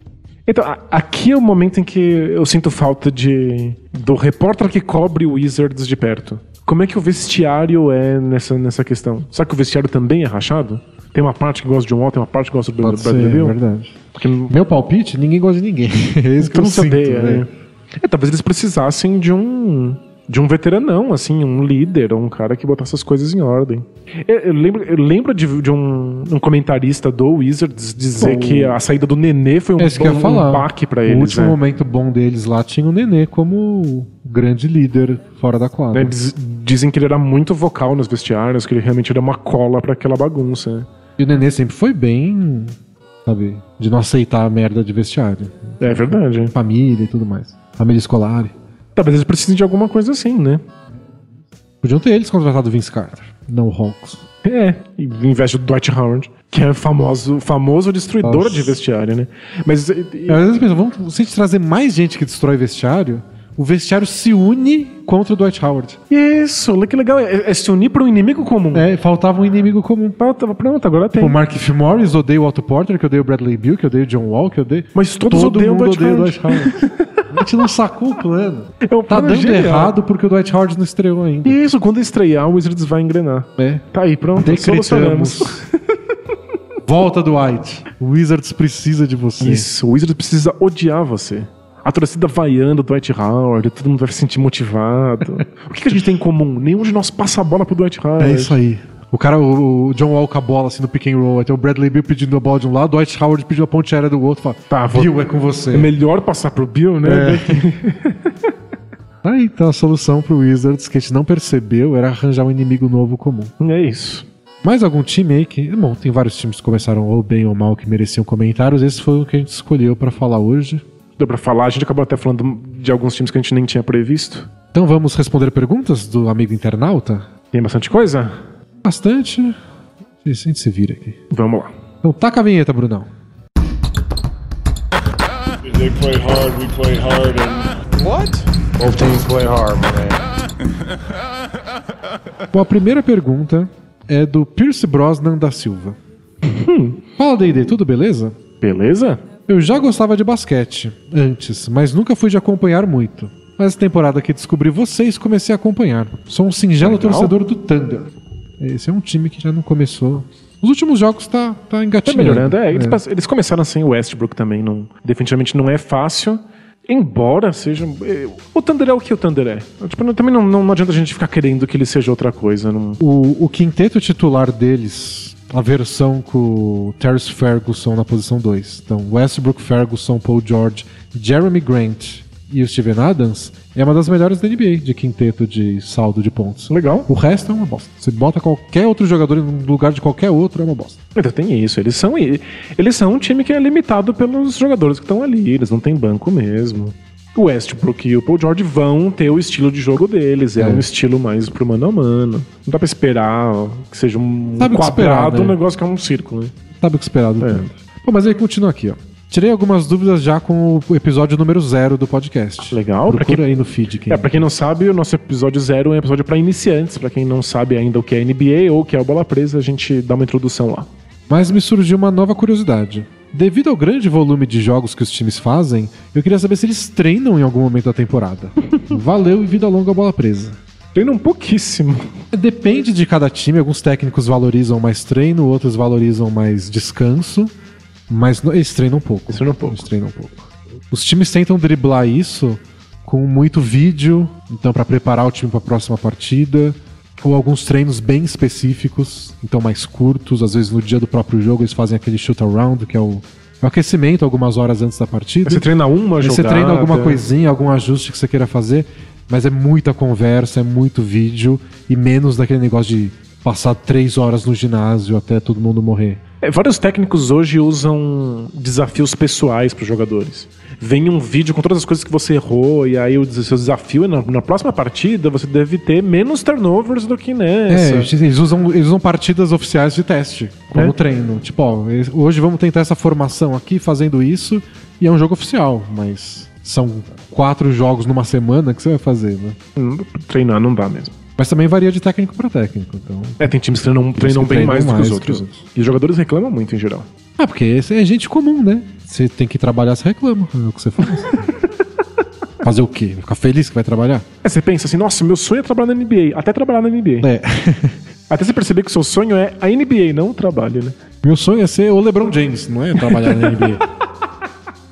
Então, 0.47 0.64
aqui 0.90 1.32
é 1.32 1.36
o 1.36 1.40
momento 1.40 1.80
em 1.80 1.84
que 1.84 1.99
eu 1.99 2.47
sinto 2.47 2.70
falta 2.70 3.11
de 3.11 3.72
do 3.92 4.14
repórter 4.14 4.68
que 4.68 4.80
cobre 4.80 5.26
o 5.26 5.32
Wizards 5.32 5.86
de 5.86 5.97
perto. 5.97 6.38
Como 6.64 6.82
é 6.82 6.86
que 6.86 6.97
o 6.97 7.01
vestiário 7.01 7.90
é 7.90 8.20
nessa, 8.20 8.57
nessa 8.57 8.84
questão? 8.84 9.24
Será 9.30 9.47
que 9.47 9.55
o 9.55 9.57
vestiário 9.57 9.88
também 9.88 10.22
é 10.22 10.26
rachado? 10.26 10.80
Tem 11.12 11.22
uma 11.22 11.32
parte 11.32 11.62
que 11.62 11.68
gosta 11.68 11.82
de 11.82 11.94
John 11.94 12.01
Wall, 12.01 12.11
tem 12.11 12.20
uma 12.20 12.26
parte 12.26 12.51
que 12.51 12.57
gosta 12.57 12.70
do 12.70 12.82
Pode 12.82 13.03
Bradley 13.03 13.24
ser, 13.24 13.32
Beal? 13.32 13.47
verdade. 13.47 13.94
Porque 14.12 14.28
Meu 14.28 14.66
palpite, 14.66 15.18
ninguém 15.18 15.40
gosta 15.40 15.61
de 15.61 15.66
ninguém. 15.66 15.90
É 16.16 16.36
isso 16.36 16.51
que 16.51 16.57
todo 16.57 16.66
eu 16.66 16.70
sinto, 16.70 16.94
né? 16.94 17.47
É, 18.03 18.09
talvez 18.09 18.28
eles 18.30 18.42
precisassem 18.42 19.18
de 19.18 19.32
um 19.32 19.97
de 20.29 20.41
um 20.41 20.49
veteranão, 20.49 21.12
assim, 21.12 21.45
um 21.45 21.62
líder, 21.64 22.12
um 22.12 22.29
cara 22.29 22.57
que 22.57 22.66
botasse 22.66 22.95
as 22.95 23.03
coisas 23.03 23.33
em 23.35 23.41
ordem. 23.41 23.85
Eu, 24.27 24.39
eu 24.41 24.53
lembro, 24.53 24.83
eu 24.83 24.97
lembro 24.97 25.33
de, 25.33 25.47
de 25.62 25.70
um, 25.70 26.24
um 26.33 26.39
comentarista 26.39 27.12
do 27.12 27.29
Wizards 27.29 27.95
dizer 27.95 28.35
Pô. 28.35 28.41
que 28.41 28.64
a 28.64 28.79
saída 28.81 29.07
do 29.07 29.14
Nenê 29.14 29.61
foi 29.61 29.74
um, 29.77 29.81
É 29.81 29.85
ia 29.85 30.12
um, 30.12 30.20
falar. 30.20 30.51
baque 30.53 30.87
pra 30.87 31.01
o 31.01 31.05
eles. 31.05 31.20
último 31.20 31.45
né? 31.45 31.51
momento 31.51 31.85
bom 31.85 32.11
deles 32.11 32.45
lá 32.45 32.64
tinha 32.64 32.87
o 32.87 32.93
Nenê 32.93 33.27
como 33.27 34.07
grande 34.24 34.66
líder 34.66 35.18
fora 35.41 35.59
da 35.59 35.68
quadra. 35.68 36.03
Né, 36.03 36.09
diz- 36.09 36.35
dizem 36.64 36.91
que 36.91 36.99
ele 36.99 37.07
era 37.07 37.18
muito 37.18 37.55
vocal 37.55 37.95
nos 37.95 38.09
vestiários, 38.09 38.66
que 38.66 38.74
ele 38.74 38.81
realmente 38.81 39.12
era 39.12 39.20
uma 39.20 39.35
cola 39.37 39.81
pra 39.81 39.93
aquela 39.93 40.16
bagunça. 40.16 40.85
E 41.16 41.22
o 41.22 41.27
Nenê 41.27 41.51
sempre 41.53 41.74
foi 41.74 41.93
bem, 41.95 42.66
sabe, 43.24 43.57
de 43.79 43.89
não 43.89 43.99
aceitar 43.99 44.45
a 44.45 44.51
merda 44.51 44.83
de 44.83 44.93
vestiário. 44.93 45.47
É 45.81 45.95
verdade. 45.95 46.45
Família 46.49 47.05
e 47.05 47.07
tudo 47.07 47.24
mais. 47.24 47.57
Família 47.74 47.99
escolar. 47.99 48.45
Talvez 48.97 49.14
eles 49.14 49.24
precisem 49.24 49.55
de 49.55 49.62
alguma 49.62 49.88
coisa 49.88 50.11
assim, 50.11 50.36
né? 50.36 50.59
Podiam 51.80 52.01
ter 52.01 52.11
eles 52.11 52.30
contratado 52.30 52.68
o 52.68 52.72
Vince 52.72 52.90
Carter, 52.90 53.22
não 53.49 53.68
o 53.68 53.70
Hawks. 53.70 54.16
É, 54.42 54.74
em 54.99 55.32
vez 55.34 55.53
do 55.53 55.59
Dwight 55.59 55.90
Howard, 55.92 56.30
que 56.51 56.62
é 56.62 56.72
famoso, 56.72 57.38
famoso 57.40 57.92
destruidor 57.92 58.34
Nossa. 58.44 58.51
de 58.51 58.62
vestiário, 58.62 59.14
né? 59.14 59.26
Mas 59.66 59.88
e- 59.88 60.07
e- 60.14 60.32
Às 60.32 60.57
vezes 60.59 60.72
vamos, 60.72 60.94
se 61.14 61.22
a 61.22 61.24
gente 61.24 61.34
trazer 61.34 61.59
mais 61.61 61.94
gente 61.94 62.16
que 62.16 62.24
destrói 62.24 62.57
vestiário, 62.57 63.22
o 63.57 63.64
vestiário 63.64 64.07
se 64.07 64.32
une 64.32 64.84
contra 65.05 65.34
o 65.34 65.36
Dwight 65.36 65.64
Howard. 65.64 65.99
Isso, 66.11 66.72
olha 66.72 66.86
que 66.86 66.94
legal. 66.97 67.18
É, 67.18 67.51
é 67.51 67.55
se 67.55 67.70
unir 67.70 67.90
para 67.90 68.03
um 68.05 68.09
inimigo 68.09 68.44
comum. 68.44 68.76
É, 68.76 68.97
faltava 68.97 69.40
um 69.40 69.44
inimigo 69.44 69.82
comum. 69.82 70.11
Pronto, 70.11 70.55
pronto, 70.55 70.86
agora 70.86 71.09
tem. 71.09 71.22
O 71.22 71.28
Mark 71.28 71.53
F. 71.55 71.72
Morris 71.72 72.14
odeia 72.14 72.40
o 72.40 72.47
Otto 72.47 72.62
Porter, 72.62 72.99
que 72.99 73.07
odeia 73.07 73.20
o 73.20 73.24
Bradley 73.24 73.57
Beal, 73.57 73.76
que 73.76 73.86
odeia 73.86 74.05
o 74.05 74.07
John 74.07 74.24
Wall, 74.28 74.51
que 74.51 74.61
odeia... 74.61 74.84
Mas 74.94 75.16
todos 75.16 75.40
Todo 75.42 75.57
odeiam 75.59 75.74
o 75.74 75.78
Dwight 75.78 76.03
Howard. 76.03 76.22
Dwight 76.22 76.40
Howard. 76.47 77.07
a 77.37 77.41
gente 77.41 77.57
não 77.57 77.68
sacou 77.68 78.11
o 78.11 78.14
plano. 78.14 78.64
É 78.80 78.95
um 78.95 79.03
Tá 79.03 79.16
plano 79.16 79.28
dando 79.28 79.41
genial. 79.41 79.64
errado 79.64 80.03
porque 80.03 80.26
o 80.26 80.28
Dwight 80.28 80.55
Howard 80.55 80.76
não 80.76 80.84
estreou 80.84 81.24
ainda. 81.24 81.49
Isso, 81.49 81.78
quando 81.78 82.01
estrear, 82.01 82.49
o 82.49 82.55
Wizards 82.55 82.84
vai 82.84 83.03
engrenar. 83.03 83.45
É. 83.59 83.80
Tá 83.93 84.03
aí, 84.03 84.16
pronto. 84.16 84.43
Decretamos. 84.45 85.43
Volta 86.87 87.20
White. 87.20 87.84
O 87.99 88.11
Wizards 88.11 88.53
precisa 88.53 89.07
de 89.07 89.16
você. 89.16 89.51
Isso, 89.51 89.87
o 89.87 89.91
Wizards 89.93 90.14
precisa 90.14 90.55
odiar 90.61 91.05
você. 91.05 91.43
A 91.84 91.93
torcida 91.93 92.26
vaiando 92.26 92.80
o 92.80 92.84
Dwight 92.84 93.12
Howard, 93.12 93.70
todo 93.70 93.89
mundo 93.89 94.01
vai 94.01 94.09
se 94.09 94.14
sentir 94.18 94.39
motivado. 94.41 95.37
o 95.70 95.72
que, 95.72 95.82
que 95.82 95.89
a 95.89 95.91
gente 95.91 96.05
tem 96.05 96.14
em 96.14 96.18
comum? 96.18 96.59
Nenhum 96.59 96.82
de 96.82 96.93
nós 96.93 97.11
passa 97.11 97.41
a 97.41 97.45
bola 97.45 97.64
pro 97.64 97.74
Dwight 97.76 98.01
Howard. 98.05 98.24
É 98.24 98.32
isso 98.34 98.53
aí. 98.53 98.78
O 99.17 99.19
cara, 99.19 99.39
o, 99.39 99.87
o 99.87 99.95
John 99.95 100.11
Wall 100.12 100.29
com 100.29 100.37
a 100.37 100.41
bola 100.43 100.69
assim 100.69 100.83
no 100.83 100.89
pick 100.89 101.07
and 101.07 101.17
roll, 101.17 101.41
até 101.41 101.51
o 101.51 101.57
Bradley 101.57 101.89
Beal 101.89 102.03
pedindo 102.03 102.37
a 102.37 102.41
bola 102.41 102.61
de 102.61 102.69
um 102.69 102.71
lado, 102.73 102.89
o 102.93 102.97
Dwight 102.99 103.25
Howard 103.25 103.47
pedindo 103.47 103.64
a 103.64 103.67
ponte 103.67 103.95
aérea 103.95 104.11
do 104.11 104.21
outro, 104.21 104.43
fala, 104.43 104.57
Tá, 104.69 104.87
vou- 104.87 105.01
Bill 105.01 105.23
é 105.23 105.25
com 105.25 105.39
você. 105.39 105.73
É 105.73 105.77
melhor 105.79 106.21
passar 106.21 106.51
pro 106.51 106.67
Bill, 106.67 107.01
né? 107.01 107.09
Aí 109.25 109.45
então 109.45 109.71
a 109.71 109.73
solução 109.73 110.21
pro 110.21 110.37
Wizards 110.37 110.87
que 110.87 110.99
a 110.99 111.01
gente 111.01 111.14
não 111.14 111.25
percebeu 111.25 111.97
era 111.97 112.09
arranjar 112.09 112.45
um 112.45 112.51
inimigo 112.51 112.91
novo 112.91 113.17
comum. 113.17 113.43
É 113.71 113.81
isso. 113.81 114.27
Mais 114.62 114.83
algum 114.83 115.03
time 115.03 115.33
aí 115.33 115.47
que. 115.47 115.67
Bom, 115.75 115.95
tem 115.95 116.12
vários 116.12 116.37
times 116.37 116.57
que 116.59 116.62
começaram 116.62 117.09
ou 117.09 117.23
bem 117.23 117.47
ou 117.47 117.55
mal 117.55 117.75
que 117.75 117.89
mereciam 117.89 118.23
comentários. 118.23 118.83
Esse 118.83 119.01
foi 119.01 119.23
o 119.23 119.25
que 119.25 119.37
a 119.37 119.39
gente 119.39 119.49
escolheu 119.49 119.97
para 119.97 120.11
falar 120.11 120.39
hoje. 120.39 120.79
Deu 121.19 121.27
pra 121.27 121.39
falar, 121.39 121.64
a 121.64 121.71
gente 121.71 121.85
acabou 121.85 122.03
até 122.03 122.19
falando 122.19 122.61
de 122.79 122.93
alguns 122.93 123.14
times 123.14 123.31
que 123.31 123.39
a 123.39 123.41
gente 123.41 123.55
nem 123.55 123.64
tinha 123.64 123.83
previsto. 123.83 124.47
Então 124.71 124.87
vamos 124.87 125.14
responder 125.17 125.51
perguntas 125.51 126.07
do 126.07 126.29
amigo 126.29 126.53
internauta? 126.53 127.23
Tem 127.51 127.62
bastante 127.62 127.89
coisa? 127.89 128.31
Bastante. 128.87 129.41
A 130.24 130.30
gente 130.32 130.61
se 130.61 130.70
vira 130.70 130.93
aqui. 130.93 131.12
Vamos 131.32 131.59
lá. 131.59 131.72
Então 131.99 132.12
taca 132.12 132.39
a 132.39 132.43
vinheta, 132.45 132.72
Brunão. 132.72 133.05
They 135.76 135.91
play 135.91 136.14
hard, 136.14 136.57
we 136.61 136.68
play 136.68 136.95
hard, 136.95 137.37
and 137.41 138.05
What? 138.09 138.30
both 138.78 138.97
teams 138.97 139.24
play 139.24 139.45
hard, 139.45 139.76
man. 139.82 140.07
Bom, 142.53 142.61
a 142.61 142.64
primeira 142.64 143.03
pergunta 143.03 143.68
é 144.07 144.24
do 144.24 144.47
Pierce 144.47 144.87
Brosnan 144.87 145.37
da 145.37 145.51
Silva. 145.51 145.97
Fala, 147.18 147.37
D&D, 147.39 147.64
tudo 147.64 147.84
beleza? 147.84 148.32
Beleza? 148.61 149.18
Eu 149.49 149.61
já 149.61 149.80
gostava 149.80 150.16
de 150.16 150.22
basquete 150.22 150.93
antes, 151.12 151.68
mas 151.68 151.93
nunca 151.93 152.14
fui 152.14 152.30
de 152.30 152.37
acompanhar 152.37 152.87
muito. 152.87 153.28
Mas 153.59 153.74
a 153.74 153.80
temporada 153.80 154.22
que 154.22 154.32
descobri 154.32 154.70
vocês, 154.70 155.18
comecei 155.18 155.53
a 155.53 155.57
acompanhar. 155.57 156.07
Sou 156.26 156.47
um 156.47 156.53
singelo 156.53 156.93
Legal. 156.95 157.11
torcedor 157.11 157.43
do 157.43 157.57
Thunder. 157.57 158.03
Esse 158.61 158.91
é 158.91 158.93
um 158.93 159.01
time 159.01 159.29
que 159.31 159.41
já 159.41 159.53
não 159.53 159.63
começou. 159.63 160.25
Os 160.63 160.69
últimos 160.71 160.99
jogos 160.99 161.27
tá, 161.27 161.51
tá 161.69 161.79
Tá 161.79 161.85
engatinhando. 161.85 162.19
melhorando. 162.23 162.57
É, 162.57 162.73
eles, 162.73 162.87
pass- 162.87 163.07
eles 163.07 163.27
começaram 163.27 163.65
sem 163.65 163.85
o 163.85 163.89
Westbrook 163.89 164.35
também. 164.35 164.63
Não, 164.63 164.89
definitivamente 165.05 165.57
não 165.57 165.69
é 165.69 165.77
fácil. 165.79 166.39
Embora 166.89 167.53
seja. 167.53 167.85
eh, 168.03 168.29
O 168.55 168.63
Thunder 168.63 168.89
é 168.89 168.93
o 168.93 169.01
que 169.01 169.13
o 169.13 169.17
Thunder 169.17 169.47
é. 169.49 169.57
Tipo, 169.89 170.15
também 170.15 170.33
não, 170.33 170.43
não, 170.47 170.63
não 170.65 170.73
adianta 170.73 170.93
a 170.93 170.95
gente 170.95 171.13
ficar 171.13 171.27
querendo 171.29 171.67
que 171.67 171.77
ele 171.77 171.85
seja 171.85 172.11
outra 172.11 172.31
coisa. 172.33 172.71
Não... 172.73 172.93
O, 173.01 173.45
o 173.45 173.49
quinteto 173.49 174.01
titular 174.01 174.53
deles, 174.53 175.37
a 175.53 175.61
versão 175.61 176.23
com 176.23 176.39
o 176.39 176.95
Terrence 176.99 177.31
Ferguson 177.33 177.97
na 177.97 178.05
posição 178.05 178.39
2. 178.39 178.83
Então, 178.85 179.05
Westbrook, 179.11 179.61
Ferguson, 179.61 180.19
Paul 180.21 180.41
George, 180.45 180.87
Jeremy 181.21 181.59
Grant 181.61 182.21
e 182.53 182.62
o 182.62 182.68
Steven 182.68 182.99
Adams 182.99 183.53
é 183.74 183.82
uma 183.82 183.92
das 183.92 184.09
melhores 184.09 184.40
da 184.40 184.49
NBA 184.49 184.76
de 184.76 184.94
quinteto 184.94 185.47
de 185.47 185.80
saldo 185.80 186.22
de 186.22 186.30
pontos. 186.30 186.70
Legal. 186.70 187.05
O 187.09 187.14
resto 187.14 187.51
é 187.51 187.55
uma 187.55 187.66
bosta. 187.66 187.88
Você 187.99 188.11
bota 188.11 188.40
qualquer 188.40 188.86
outro 188.86 189.05
jogador 189.07 189.36
no 189.36 189.66
lugar 189.66 189.92
de 189.92 190.01
qualquer 190.01 190.30
outro, 190.30 190.62
é 190.62 190.64
uma 190.64 190.74
bosta. 190.74 190.99
Ainda 191.14 191.32
tem 191.32 191.62
isso. 191.62 191.80
Eles 191.80 191.97
são, 191.97 192.14
eles 192.16 192.94
são 192.97 193.12
um 193.14 193.18
time 193.18 193.42
que 193.42 193.53
é 193.53 193.59
limitado 193.59 194.14
pelos 194.14 194.57
jogadores 194.57 194.99
que 194.99 195.05
estão 195.05 195.22
ali. 195.22 195.51
Eles 195.51 195.70
não 195.70 195.80
têm 195.80 195.94
banco 195.97 196.30
mesmo. 196.30 196.92
O 197.36 197.42
Westbrook 197.42 198.09
e 198.09 198.16
o 198.16 198.22
Paul 198.22 198.38
George 198.40 198.62
vão 198.62 199.11
ter 199.11 199.28
o 199.28 199.38
estilo 199.38 199.70
de 199.70 199.78
jogo 199.80 200.09
deles. 200.09 200.57
É, 200.57 200.62
É. 200.62 200.66
um 200.66 200.78
estilo 200.78 201.18
mais 201.18 201.49
pro 201.51 201.66
mano 201.66 201.86
a 201.86 201.92
mano. 201.92 202.38
Não 202.66 202.70
dá 202.72 202.78
pra 202.78 202.86
esperar 202.86 203.53
que 203.90 203.99
seja 203.99 204.18
um 204.18 204.55
Sabe 204.59 204.74
quadrado, 204.76 205.01
esperar, 205.03 205.32
né? 205.32 205.40
um 205.40 205.47
negócio 205.47 205.76
que 205.76 205.84
é 205.84 205.86
um 205.86 205.99
círculo. 205.99 206.42
Né? 206.44 206.49
Sabe 206.80 206.97
o 206.97 206.99
que 206.99 207.05
esperar 207.05 207.34
do 207.34 207.44
É. 207.44 207.53
Bom, 208.07 208.12
mas 208.12 208.26
aí 208.26 208.32
continua 208.34 208.70
aqui, 208.70 208.88
ó. 208.88 208.94
Tirei 209.29 209.51
algumas 209.51 209.87
dúvidas 209.87 210.22
já 210.22 210.41
com 210.41 210.81
o 210.89 210.97
episódio 210.97 211.37
número 211.37 211.61
zero 211.61 211.99
do 211.99 212.07
podcast. 212.07 212.74
Legal, 212.74 213.12
Procura 213.12 213.37
quem- 213.37 213.45
aí 213.47 213.57
no 213.57 213.64
feed. 213.64 213.99
Quem... 213.99 214.12
É, 214.12 214.16
pra 214.16 214.31
quem 214.31 214.41
não 214.41 214.49
sabe, 214.49 214.89
o 214.89 214.95
nosso 214.95 215.14
episódio 215.14 215.61
zero 215.61 215.93
é 215.93 215.97
um 215.97 215.99
episódio 215.99 216.24
pra 216.24 216.39
iniciantes. 216.39 216.97
Pra 216.97 217.11
quem 217.11 217.24
não 217.24 217.43
sabe 217.43 217.77
ainda 217.77 217.99
o 217.99 218.03
que 218.03 218.14
é 218.14 218.24
NBA 218.24 218.70
ou 218.72 218.81
o 218.81 218.85
que 218.85 218.97
é 218.97 219.01
o 219.01 219.05
Bola 219.05 219.24
Presa, 219.24 219.59
a 219.59 219.61
gente 219.61 220.01
dá 220.01 220.14
uma 220.14 220.24
introdução 220.24 220.70
lá. 220.70 220.87
Mas 221.29 221.51
me 221.51 221.61
surgiu 221.61 221.99
uma 221.99 222.11
nova 222.11 222.35
curiosidade. 222.35 223.05
Devido 223.33 223.68
ao 223.68 223.77
grande 223.77 224.09
volume 224.09 224.47
de 224.47 224.62
jogos 224.62 224.95
que 224.95 225.03
os 225.03 225.11
times 225.11 225.39
fazem, 225.39 225.91
eu 226.14 226.22
queria 226.22 226.39
saber 226.39 226.57
se 226.57 226.64
eles 226.64 226.89
treinam 226.89 227.39
em 227.39 227.43
algum 227.43 227.61
momento 227.61 227.87
da 227.87 227.93
temporada. 227.93 228.51
Valeu 228.89 229.43
e 229.43 229.47
vida 229.47 229.68
longa 229.68 229.93
bola 229.93 230.12
presa. 230.12 230.53
Treinam 230.95 231.18
pouquíssimo. 231.18 231.95
Depende 232.31 232.91
de 232.93 233.05
cada 233.05 233.29
time, 233.29 233.59
alguns 233.59 233.83
técnicos 233.83 234.27
valorizam 234.29 234.81
mais 234.81 235.05
treino, 235.05 235.47
outros 235.47 235.74
valorizam 235.77 236.31
mais 236.31 236.70
descanso, 236.70 237.45
mas 238.11 238.43
eles 238.45 238.73
treinam 238.75 239.01
pouco. 239.01 239.25
Eles 239.27 239.37
treinam 239.37 239.55
pouco. 239.55 239.75
Eles 239.75 239.85
treinam 239.85 240.11
pouco. 240.11 240.31
Os 240.91 241.05
times 241.05 241.31
tentam 241.31 241.59
driblar 241.59 242.07
isso 242.07 242.59
com 243.05 243.27
muito 243.27 243.61
vídeo, 243.61 244.29
então 244.51 244.73
para 244.73 244.85
preparar 244.85 245.27
o 245.27 245.31
time 245.31 245.51
para 245.51 245.59
a 245.59 245.61
próxima 245.61 245.97
partida, 245.97 246.75
ou 247.23 247.35
alguns 247.35 247.65
treinos 247.65 248.01
bem 248.01 248.25
específicos, 248.25 249.33
então 249.43 249.61
mais 249.61 249.87
curtos, 249.87 250.43
às 250.43 250.55
vezes 250.55 250.71
no 250.71 250.83
dia 250.83 250.99
do 250.99 251.07
próprio 251.07 251.41
jogo 251.41 251.63
eles 251.63 251.73
fazem 251.73 251.97
aquele 251.97 252.19
shoot 252.19 252.43
around, 252.43 252.85
que 252.85 252.97
é 252.97 253.01
o, 253.01 253.21
é 253.63 253.65
o 253.65 253.69
aquecimento 253.69 254.25
algumas 254.25 254.57
horas 254.57 254.83
antes 254.83 254.99
da 254.99 255.07
partida. 255.07 255.49
Você 255.49 255.61
treina 255.61 255.87
uma 255.87 256.19
Aí 256.19 256.25
jogada. 256.25 256.35
você 256.35 256.43
treina 256.43 256.71
alguma 256.71 256.99
coisinha, 256.99 257.49
algum 257.49 257.71
ajuste 257.71 258.11
que 258.11 258.19
você 258.19 258.27
queira 258.27 258.47
fazer, 258.47 258.85
mas 259.29 259.47
é 259.47 259.51
muita 259.51 259.95
conversa, 259.95 260.61
é 260.61 260.63
muito 260.63 261.01
vídeo 261.01 261.61
e 261.89 261.97
menos 261.97 262.37
daquele 262.37 262.61
negócio 262.61 262.97
de 262.97 263.11
passar 263.47 263.76
três 263.76 264.18
horas 264.18 264.44
no 264.44 264.53
ginásio 264.53 265.16
até 265.16 265.38
todo 265.38 265.61
mundo 265.61 265.80
morrer. 265.80 266.18
É, 266.42 266.51
vários 266.51 266.80
técnicos 266.80 267.30
hoje 267.30 267.61
usam 267.61 268.49
desafios 268.53 269.14
pessoais 269.14 269.72
para 269.72 269.82
os 269.82 269.88
jogadores. 269.88 270.49
Vem 270.80 271.09
um 271.09 271.20
vídeo 271.20 271.55
com 271.55 271.62
todas 271.62 271.78
as 271.78 271.84
coisas 271.84 272.03
que 272.03 272.11
você 272.11 272.34
errou, 272.34 272.88
e 272.88 272.99
aí 272.99 273.16
o 273.16 273.24
seu 273.24 273.57
desafio 273.57 274.03
é 274.03 274.09
na, 274.09 274.20
na 274.20 274.42
próxima 274.42 274.72
partida 274.72 275.30
você 275.30 275.47
deve 275.47 275.78
ter 275.78 276.03
menos 276.03 276.42
turnovers 276.42 277.07
do 277.07 277.16
que 277.16 277.32
nessa. 277.32 277.94
É, 277.94 278.18
eles 278.20 278.38
usam, 278.38 278.68
eles 278.74 278.86
usam 278.86 278.99
partidas 278.99 279.53
oficiais 279.53 279.94
de 279.94 280.03
teste, 280.03 280.51
como 280.70 280.86
É? 280.86 280.92
treino. 280.92 281.38
Tipo, 281.38 281.62
ó, 281.62 281.84
hoje 282.14 282.40
vamos 282.40 282.59
tentar 282.59 282.80
essa 282.80 282.97
formação 282.97 283.55
aqui 283.55 283.78
fazendo 283.78 284.24
isso, 284.24 284.61
e 285.01 285.07
é 285.07 285.11
um 285.11 285.18
jogo 285.18 285.34
oficial, 285.34 285.84
mas 285.94 286.49
são 286.64 286.90
quatro 287.30 287.72
jogos 287.72 288.07
numa 288.07 288.24
semana 288.24 288.74
que 288.74 288.82
você 288.82 288.88
vai 288.88 288.99
fazer, 288.99 289.38
né? 289.40 289.53
Hum, 289.76 289.99
Treinar 290.26 290.59
não 290.59 290.74
dá 290.74 290.88
mesmo. 290.88 291.14
Mas 291.37 291.49
também 291.49 291.66
varia 291.66 291.93
de 291.93 292.01
técnico 292.01 292.34
para 292.34 292.49
técnico, 292.49 292.97
então. 292.97 293.20
É, 293.39 293.47
tem 293.47 293.61
times 293.61 293.80
que 293.80 293.84
treinam, 293.84 294.12
treinam 294.12 294.45
que 294.45 294.49
bem 294.49 294.66
treinam 294.66 294.66
mais 294.66 294.84
do 294.84 294.89
que 294.89 294.93
mais 294.93 295.11
os 295.11 295.18
do 295.18 295.20
que 295.20 295.30
outros. 295.30 295.37
os 295.37 295.41
outros. 295.43 295.76
E 295.76 295.80
os 295.80 295.87
jogadores 295.87 296.16
reclamam 296.16 296.51
muito 296.51 296.74
em 296.74 296.78
geral. 296.78 297.05
Ah, 297.37 297.47
porque 297.47 297.64
esse 297.64 297.95
é 297.95 298.05
gente 298.05 298.28
comum, 298.28 298.62
né? 298.62 298.82
Você 299.05 299.28
tem 299.28 299.47
que 299.47 299.59
trabalhar, 299.59 299.95
você 299.95 300.05
reclama. 300.05 300.49
É 300.55 300.68
o 300.68 300.72
que 300.72 300.80
você 300.80 300.91
faz. 300.91 301.09
Fazer 302.64 302.82
o 302.82 302.87
quê? 302.89 303.14
Ficar 303.20 303.34
feliz 303.34 303.68
que 303.68 303.74
vai 303.74 303.84
trabalhar? 303.84 304.20
É, 304.43 304.49
você 304.49 304.61
pensa 304.61 304.87
assim, 304.87 304.97
nossa, 304.97 305.22
meu 305.22 305.37
sonho 305.37 305.61
é 305.61 305.62
trabalhar 305.62 305.95
na 305.95 306.03
NBA. 306.03 306.32
Até 306.34 306.53
trabalhar 306.53 306.82
na 306.82 306.89
NBA. 306.89 307.20
É. 307.28 307.41
Até 308.28 308.45
você 308.45 308.53
perceber 308.53 308.82
que 308.82 308.89
o 308.89 308.93
seu 308.93 309.05
sonho 309.05 309.37
é 309.37 309.53
a 309.61 309.68
NBA, 309.68 310.12
não 310.12 310.30
o 310.30 310.34
trabalho, 310.34 310.82
né? 310.82 310.93
Meu 311.24 311.37
sonho 311.37 311.62
é 311.62 311.66
ser 311.66 311.93
o 311.93 312.01
LeBron 312.01 312.32
James, 312.32 312.68
não 312.68 312.84
é 312.84 312.93
trabalhar 312.95 313.34
na 313.34 313.51
NBA. 313.51 313.78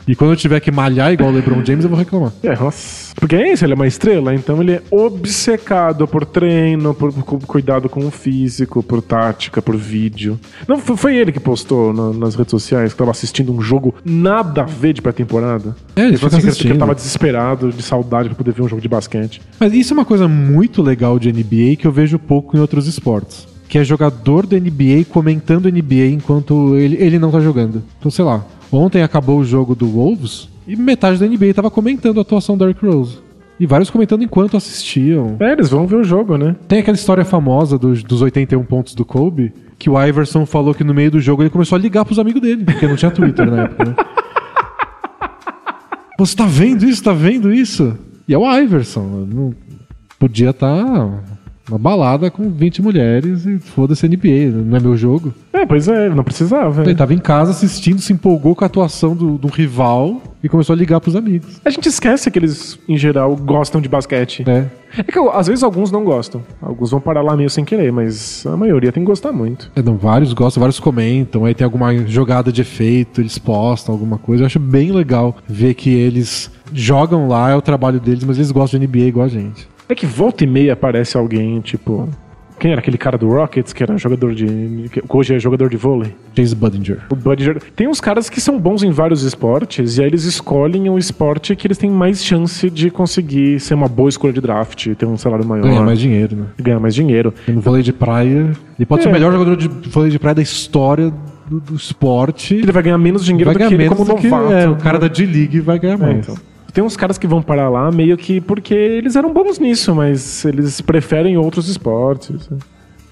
E 0.06 0.14
quando 0.14 0.32
eu 0.32 0.36
tiver 0.36 0.60
que 0.60 0.70
malhar 0.70 1.12
igual 1.12 1.30
o 1.30 1.32
LeBron 1.32 1.64
James, 1.64 1.84
eu 1.84 1.88
vou 1.90 1.98
reclamar. 1.98 2.32
É, 2.42 2.54
nossa. 2.54 3.14
Porque 3.14 3.36
é 3.36 3.52
isso, 3.52 3.64
ele 3.64 3.72
é 3.72 3.76
uma 3.76 3.86
estrela, 3.86 4.34
então 4.34 4.60
ele 4.60 4.72
é 4.72 4.82
obcecado 4.90 6.06
por 6.06 6.26
treino, 6.26 6.92
por 6.92 7.12
cu- 7.12 7.38
cuidado 7.46 7.88
com 7.88 8.06
o 8.06 8.10
físico, 8.10 8.82
por 8.82 9.00
tática, 9.00 9.62
por 9.62 9.76
vídeo. 9.76 10.38
Não, 10.68 10.78
foi, 10.78 10.96
foi 10.96 11.16
ele 11.16 11.32
que 11.32 11.40
postou 11.40 11.92
na- 11.92 12.12
nas 12.12 12.34
redes 12.34 12.50
sociais 12.50 12.92
que 12.92 12.98
tava 12.98 13.10
assistindo 13.10 13.52
um 13.52 13.60
jogo 13.62 13.94
nada 14.04 14.62
a 14.62 14.64
ver 14.66 14.92
de 14.92 15.00
pré-temporada. 15.00 15.74
É, 15.96 16.00
ele 16.02 16.08
Ele 16.10 16.16
falou 16.18 16.36
assim 16.38 16.50
que- 16.62 16.68
ele 16.68 16.78
tava 16.78 16.94
desesperado, 16.94 17.72
de 17.72 17.82
saudade 17.82 18.28
pra 18.28 18.36
poder 18.36 18.52
ver 18.52 18.62
um 18.62 18.68
jogo 18.68 18.82
de 18.82 18.88
basquete. 18.88 19.40
Mas 19.58 19.72
isso 19.72 19.92
é 19.92 19.96
uma 19.96 20.04
coisa 20.04 20.28
muito 20.28 20.82
legal 20.82 21.18
de 21.18 21.28
NBA 21.32 21.76
que 21.76 21.86
eu 21.86 21.92
vejo 21.92 22.18
pouco 22.18 22.56
em 22.56 22.60
outros 22.60 22.86
esportes. 22.86 23.46
Que 23.68 23.78
é 23.78 23.84
jogador 23.84 24.46
da 24.46 24.56
NBA 24.58 25.04
comentando 25.08 25.66
NBA 25.68 26.06
enquanto 26.12 26.76
ele, 26.76 26.96
ele 27.00 27.18
não 27.18 27.30
tá 27.30 27.40
jogando. 27.40 27.82
Então, 27.98 28.10
sei 28.10 28.24
lá, 28.24 28.44
ontem 28.76 29.02
acabou 29.02 29.38
o 29.38 29.44
jogo 29.44 29.74
do 29.74 29.86
Wolves 29.86 30.48
e 30.66 30.76
metade 30.76 31.18
da 31.18 31.26
NBA 31.26 31.54
tava 31.54 31.70
comentando 31.70 32.18
a 32.18 32.22
atuação 32.22 32.56
do 32.56 32.64
Derrick 32.64 32.84
Rose. 32.84 33.18
E 33.58 33.66
vários 33.66 33.88
comentando 33.88 34.24
enquanto 34.24 34.56
assistiam. 34.56 35.36
É, 35.38 35.52
eles 35.52 35.70
vão 35.70 35.86
ver 35.86 35.96
o 35.96 36.04
jogo, 36.04 36.36
né? 36.36 36.56
Tem 36.66 36.80
aquela 36.80 36.96
história 36.96 37.24
famosa 37.24 37.78
dos, 37.78 38.02
dos 38.02 38.20
81 38.20 38.64
pontos 38.64 38.94
do 38.94 39.04
Kobe, 39.04 39.52
que 39.78 39.88
o 39.88 40.02
Iverson 40.02 40.44
falou 40.44 40.74
que 40.74 40.82
no 40.82 40.92
meio 40.92 41.12
do 41.12 41.20
jogo 41.20 41.42
ele 41.42 41.50
começou 41.50 41.76
a 41.76 41.78
ligar 41.78 42.04
pros 42.04 42.18
amigos 42.18 42.42
dele, 42.42 42.64
porque 42.64 42.86
não 42.86 42.96
tinha 42.96 43.10
Twitter 43.10 43.48
na 43.48 43.64
época, 43.64 43.84
né? 43.84 43.94
Você 46.18 46.36
tá 46.36 46.46
vendo 46.46 46.84
isso? 46.84 47.02
Tá 47.02 47.12
vendo 47.12 47.52
isso? 47.52 47.96
E 48.26 48.34
é 48.34 48.38
o 48.38 48.58
Iverson. 48.58 49.26
Não 49.28 49.54
podia 50.18 50.50
estar 50.50 51.22
uma 51.68 51.78
balada 51.78 52.30
com 52.30 52.50
20 52.50 52.82
mulheres 52.82 53.46
e 53.46 53.58
foda-se 53.58 54.06
NBA, 54.06 54.50
não 54.52 54.76
é 54.76 54.80
meu 54.80 54.96
jogo. 54.96 55.32
É, 55.52 55.64
pois 55.64 55.88
é, 55.88 56.10
não 56.10 56.22
precisava. 56.22 56.82
Ele 56.82 56.90
né? 56.90 56.96
tava 56.96 57.14
em 57.14 57.18
casa 57.18 57.52
assistindo, 57.52 58.00
se 58.00 58.12
empolgou 58.12 58.54
com 58.54 58.64
a 58.64 58.66
atuação 58.66 59.16
do, 59.16 59.38
do 59.38 59.48
rival 59.48 60.20
e 60.42 60.48
começou 60.48 60.74
a 60.74 60.76
ligar 60.76 61.00
pros 61.00 61.16
amigos. 61.16 61.60
A 61.64 61.70
gente 61.70 61.88
esquece 61.88 62.30
que 62.30 62.38
eles, 62.38 62.78
em 62.86 62.98
geral, 62.98 63.34
gostam 63.34 63.80
de 63.80 63.88
basquete. 63.88 64.44
É. 64.46 64.66
É 64.96 65.02
que 65.02 65.18
às 65.18 65.46
vezes 65.46 65.64
alguns 65.64 65.90
não 65.90 66.04
gostam. 66.04 66.42
Alguns 66.60 66.90
vão 66.90 67.00
parar 67.00 67.22
lá 67.22 67.36
meio 67.36 67.50
sem 67.50 67.64
querer, 67.64 67.90
mas 67.90 68.46
a 68.46 68.56
maioria 68.56 68.92
tem 68.92 69.02
que 69.02 69.08
gostar 69.08 69.32
muito. 69.32 69.70
É, 69.74 69.82
não, 69.82 69.96
vários 69.96 70.32
gostam, 70.32 70.60
vários 70.60 70.78
comentam, 70.78 71.44
aí 71.44 71.54
tem 71.54 71.64
alguma 71.64 72.06
jogada 72.06 72.52
de 72.52 72.60
efeito, 72.60 73.20
eles 73.20 73.38
postam 73.38 73.94
alguma 73.94 74.18
coisa. 74.18 74.42
Eu 74.42 74.46
acho 74.46 74.60
bem 74.60 74.92
legal 74.92 75.36
ver 75.48 75.74
que 75.74 75.90
eles 75.90 76.50
jogam 76.72 77.26
lá, 77.26 77.50
é 77.50 77.56
o 77.56 77.62
trabalho 77.62 77.98
deles, 77.98 78.22
mas 78.22 78.36
eles 78.36 78.52
gostam 78.52 78.78
de 78.78 78.86
NBA 78.86 79.06
igual 79.06 79.26
a 79.26 79.28
gente. 79.28 79.73
É 79.88 79.94
que 79.94 80.06
volta 80.06 80.44
e 80.44 80.46
meia 80.46 80.72
aparece 80.72 81.16
alguém, 81.16 81.60
tipo. 81.60 82.08
Quem 82.56 82.70
era 82.70 82.80
aquele 82.80 82.96
cara 82.96 83.18
do 83.18 83.28
Rockets, 83.28 83.72
que 83.72 83.82
era 83.82 83.98
jogador 83.98 84.32
de. 84.32 84.88
que 84.90 85.02
hoje 85.08 85.34
é 85.34 85.38
jogador 85.40 85.68
de 85.68 85.76
vôlei? 85.76 86.14
Chase 86.36 86.54
Budinger. 86.54 86.98
O 87.10 87.16
Budinger. 87.16 87.60
Tem 87.74 87.88
uns 87.88 88.00
caras 88.00 88.30
que 88.30 88.40
são 88.40 88.58
bons 88.60 88.84
em 88.84 88.90
vários 88.92 89.22
esportes, 89.24 89.98
e 89.98 90.00
aí 90.00 90.06
eles 90.06 90.22
escolhem 90.24 90.88
o 90.88 90.96
esporte 90.96 91.54
que 91.56 91.66
eles 91.66 91.76
têm 91.76 91.90
mais 91.90 92.24
chance 92.24 92.70
de 92.70 92.90
conseguir 92.90 93.58
ser 93.58 93.74
uma 93.74 93.88
boa 93.88 94.08
escolha 94.08 94.32
de 94.32 94.40
draft, 94.40 94.86
ter 94.94 95.04
um 95.04 95.16
salário 95.16 95.44
maior. 95.44 95.64
Ganha 95.64 95.82
mais 95.82 95.98
dinheiro, 95.98 96.36
né? 96.36 96.44
ganhar 96.58 96.78
mais 96.78 96.94
dinheiro. 96.94 97.34
E 97.46 97.50
no 97.50 97.60
vôlei 97.60 97.82
de 97.82 97.92
praia, 97.92 98.52
ele 98.78 98.86
pode 98.86 99.02
ser 99.02 99.08
É. 99.08 99.10
o 99.10 99.14
melhor 99.14 99.32
jogador 99.32 99.56
de 99.56 99.68
vôlei 99.90 100.10
de 100.12 100.18
praia 100.20 100.36
da 100.36 100.42
história 100.42 101.12
do, 101.50 101.58
do 101.60 101.74
esporte. 101.74 102.54
Ele 102.54 102.70
vai 102.72 102.84
ganhar 102.84 102.98
menos 102.98 103.24
dinheiro 103.24 103.46
vai 103.46 103.54
do 103.54 103.58
ganhar 103.58 103.68
que 103.68 103.74
ele 103.74 103.88
como 103.88 104.04
do 104.04 104.14
que 104.14 104.28
novato. 104.28 104.52
é, 104.52 104.68
o 104.68 104.76
cara 104.76 104.98
da 105.00 105.08
D-League 105.08 105.58
vai 105.60 105.78
ganhar 105.80 105.94
É, 105.94 105.96
mais. 105.96 106.18
então. 106.18 106.36
Tem 106.74 106.82
uns 106.82 106.96
caras 106.96 107.16
que 107.16 107.26
vão 107.28 107.40
parar 107.40 107.68
lá 107.68 107.92
meio 107.92 108.16
que 108.16 108.40
porque 108.40 108.74
eles 108.74 109.14
eram 109.14 109.32
bons 109.32 109.60
nisso, 109.60 109.94
mas 109.94 110.44
eles 110.44 110.80
preferem 110.80 111.36
outros 111.36 111.68
esportes. 111.68 112.50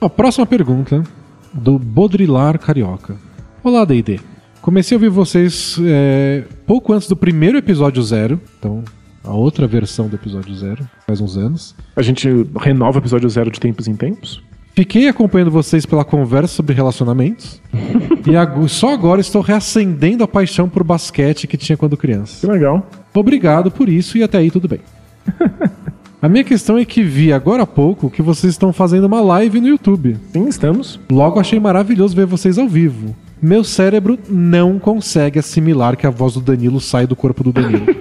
Ó, 0.00 0.08
próxima 0.08 0.44
pergunta, 0.44 1.04
do 1.52 1.78
Bodrilar 1.78 2.58
Carioca. 2.58 3.14
Olá, 3.62 3.84
D&D. 3.84 4.18
Comecei 4.60 4.96
a 4.96 4.98
ouvir 4.98 5.10
vocês 5.10 5.78
é, 5.80 6.42
pouco 6.66 6.92
antes 6.92 7.06
do 7.06 7.14
primeiro 7.14 7.56
episódio 7.56 8.02
zero, 8.02 8.40
então 8.58 8.82
a 9.22 9.32
outra 9.32 9.64
versão 9.68 10.08
do 10.08 10.16
episódio 10.16 10.52
zero, 10.56 10.84
faz 11.06 11.20
uns 11.20 11.36
anos. 11.36 11.76
A 11.94 12.02
gente 12.02 12.28
renova 12.58 12.98
o 12.98 13.00
episódio 13.00 13.30
zero 13.30 13.48
de 13.48 13.60
tempos 13.60 13.86
em 13.86 13.94
tempos. 13.94 14.42
Fiquei 14.74 15.06
acompanhando 15.06 15.52
vocês 15.52 15.86
pela 15.86 16.04
conversa 16.04 16.54
sobre 16.54 16.74
relacionamentos 16.74 17.62
e 18.26 18.68
só 18.68 18.92
agora 18.92 19.20
estou 19.20 19.40
reacendendo 19.40 20.24
a 20.24 20.28
paixão 20.28 20.68
por 20.68 20.82
basquete 20.82 21.46
que 21.46 21.56
tinha 21.56 21.76
quando 21.76 21.96
criança. 21.96 22.44
Que 22.44 22.52
legal. 22.52 22.84
Obrigado 23.14 23.70
por 23.70 23.88
isso 23.88 24.16
e 24.16 24.22
até 24.22 24.38
aí 24.38 24.50
tudo 24.50 24.68
bem. 24.68 24.80
A 26.22 26.28
minha 26.28 26.44
questão 26.44 26.78
é 26.78 26.84
que 26.84 27.02
vi 27.02 27.32
agora 27.32 27.64
há 27.64 27.66
pouco 27.66 28.08
que 28.08 28.22
vocês 28.22 28.52
estão 28.52 28.72
fazendo 28.72 29.08
uma 29.08 29.20
live 29.20 29.60
no 29.60 29.66
YouTube. 29.66 30.16
Sim, 30.32 30.46
estamos. 30.46 31.00
Logo 31.10 31.40
achei 31.40 31.58
maravilhoso 31.58 32.14
ver 32.14 32.26
vocês 32.26 32.58
ao 32.58 32.68
vivo. 32.68 33.16
Meu 33.42 33.64
cérebro 33.64 34.16
não 34.28 34.78
consegue 34.78 35.40
assimilar 35.40 35.96
que 35.96 36.06
a 36.06 36.10
voz 36.10 36.34
do 36.34 36.40
Danilo 36.40 36.80
sai 36.80 37.08
do 37.08 37.16
corpo 37.16 37.42
do 37.42 37.52
Danilo. 37.52 37.86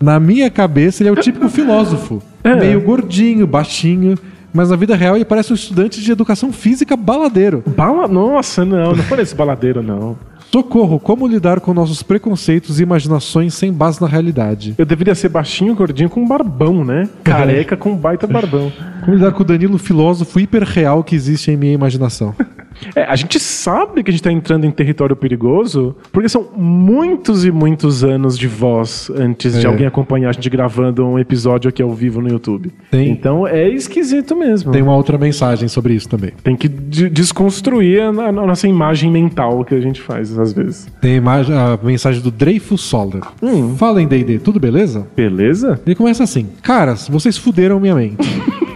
Na 0.00 0.20
minha 0.20 0.48
cabeça, 0.48 1.02
ele 1.02 1.10
é 1.10 1.12
o 1.12 1.16
típico 1.16 1.48
filósofo. 1.48 2.22
Meio 2.44 2.80
gordinho, 2.80 3.44
baixinho. 3.44 4.16
Mas 4.54 4.70
na 4.70 4.76
vida 4.76 4.94
real, 4.94 5.16
ele 5.16 5.24
parece 5.24 5.52
um 5.52 5.56
estudante 5.56 6.00
de 6.00 6.12
educação 6.12 6.52
física 6.52 6.96
baladeiro. 6.96 7.64
Bala... 7.76 8.06
Nossa, 8.06 8.64
não, 8.64 8.92
não 8.92 9.04
parece 9.04 9.34
baladeiro, 9.34 9.82
não. 9.82 10.16
Socorro, 10.50 10.98
como 10.98 11.26
lidar 11.26 11.60
com 11.60 11.74
nossos 11.74 12.02
preconceitos 12.02 12.80
e 12.80 12.82
imaginações 12.82 13.52
sem 13.52 13.70
base 13.70 14.00
na 14.00 14.06
realidade? 14.06 14.74
Eu 14.78 14.86
deveria 14.86 15.14
ser 15.14 15.28
baixinho, 15.28 15.74
gordinho, 15.74 16.08
com 16.08 16.26
barbão, 16.26 16.82
né? 16.84 17.06
Careca 17.22 17.76
com 17.76 17.94
baita 17.94 18.26
barbão. 18.26 18.72
Como 19.04 19.14
lidar 19.14 19.32
com 19.32 19.42
o 19.42 19.46
Danilo 19.46 19.76
filósofo 19.76 20.40
hiperreal 20.40 21.04
que 21.04 21.14
existe 21.14 21.50
em 21.50 21.56
minha 21.56 21.74
imaginação? 21.74 22.34
É, 22.94 23.04
a 23.04 23.16
gente 23.16 23.38
sabe 23.40 24.02
que 24.02 24.10
a 24.10 24.12
gente 24.12 24.22
tá 24.22 24.30
entrando 24.32 24.64
em 24.64 24.70
território 24.70 25.16
perigoso, 25.16 25.96
porque 26.12 26.28
são 26.28 26.48
muitos 26.56 27.44
e 27.44 27.50
muitos 27.50 28.04
anos 28.04 28.38
de 28.38 28.46
voz 28.46 29.10
antes 29.16 29.58
de 29.58 29.66
É. 29.66 29.68
alguém 29.68 29.86
acompanhar 29.86 30.28
a 30.30 30.32
gente 30.32 30.48
gravando 30.48 31.04
um 31.06 31.18
episódio 31.18 31.68
aqui 31.68 31.82
ao 31.82 31.90
vivo 31.92 32.20
no 32.20 32.28
YouTube. 32.28 32.70
Tem. 32.90 33.10
Então 33.10 33.46
é 33.46 33.68
esquisito 33.68 34.36
mesmo. 34.36 34.70
Tem 34.72 34.82
uma 34.82 34.94
outra 34.94 35.18
mensagem 35.18 35.68
sobre 35.68 35.94
isso 35.94 36.08
também. 36.08 36.32
Tem 36.42 36.56
que 36.56 36.68
de- 36.68 37.10
desconstruir 37.10 38.00
a, 38.00 38.08
a 38.08 38.32
nossa 38.32 38.68
imagem 38.68 39.10
mental 39.10 39.64
que 39.64 39.74
a 39.74 39.80
gente 39.80 40.00
faz 40.00 40.38
às 40.38 40.52
vezes. 40.52 40.86
Tem 41.00 41.12
a, 41.14 41.16
imagem, 41.16 41.54
a 41.56 41.78
mensagem 41.82 42.20
do 42.22 42.30
Dreyfus 42.30 42.80
Soller. 42.82 43.22
Hum. 43.42 43.74
Fala 43.76 44.00
em 44.02 44.06
D&D, 44.06 44.38
tudo 44.38 44.60
beleza? 44.60 45.06
Beleza? 45.16 45.80
Ele 45.86 45.94
começa 45.94 46.22
assim: 46.24 46.48
Caras, 46.62 47.08
vocês 47.08 47.36
fuderam 47.36 47.80
minha 47.80 47.94
mente. 47.94 48.16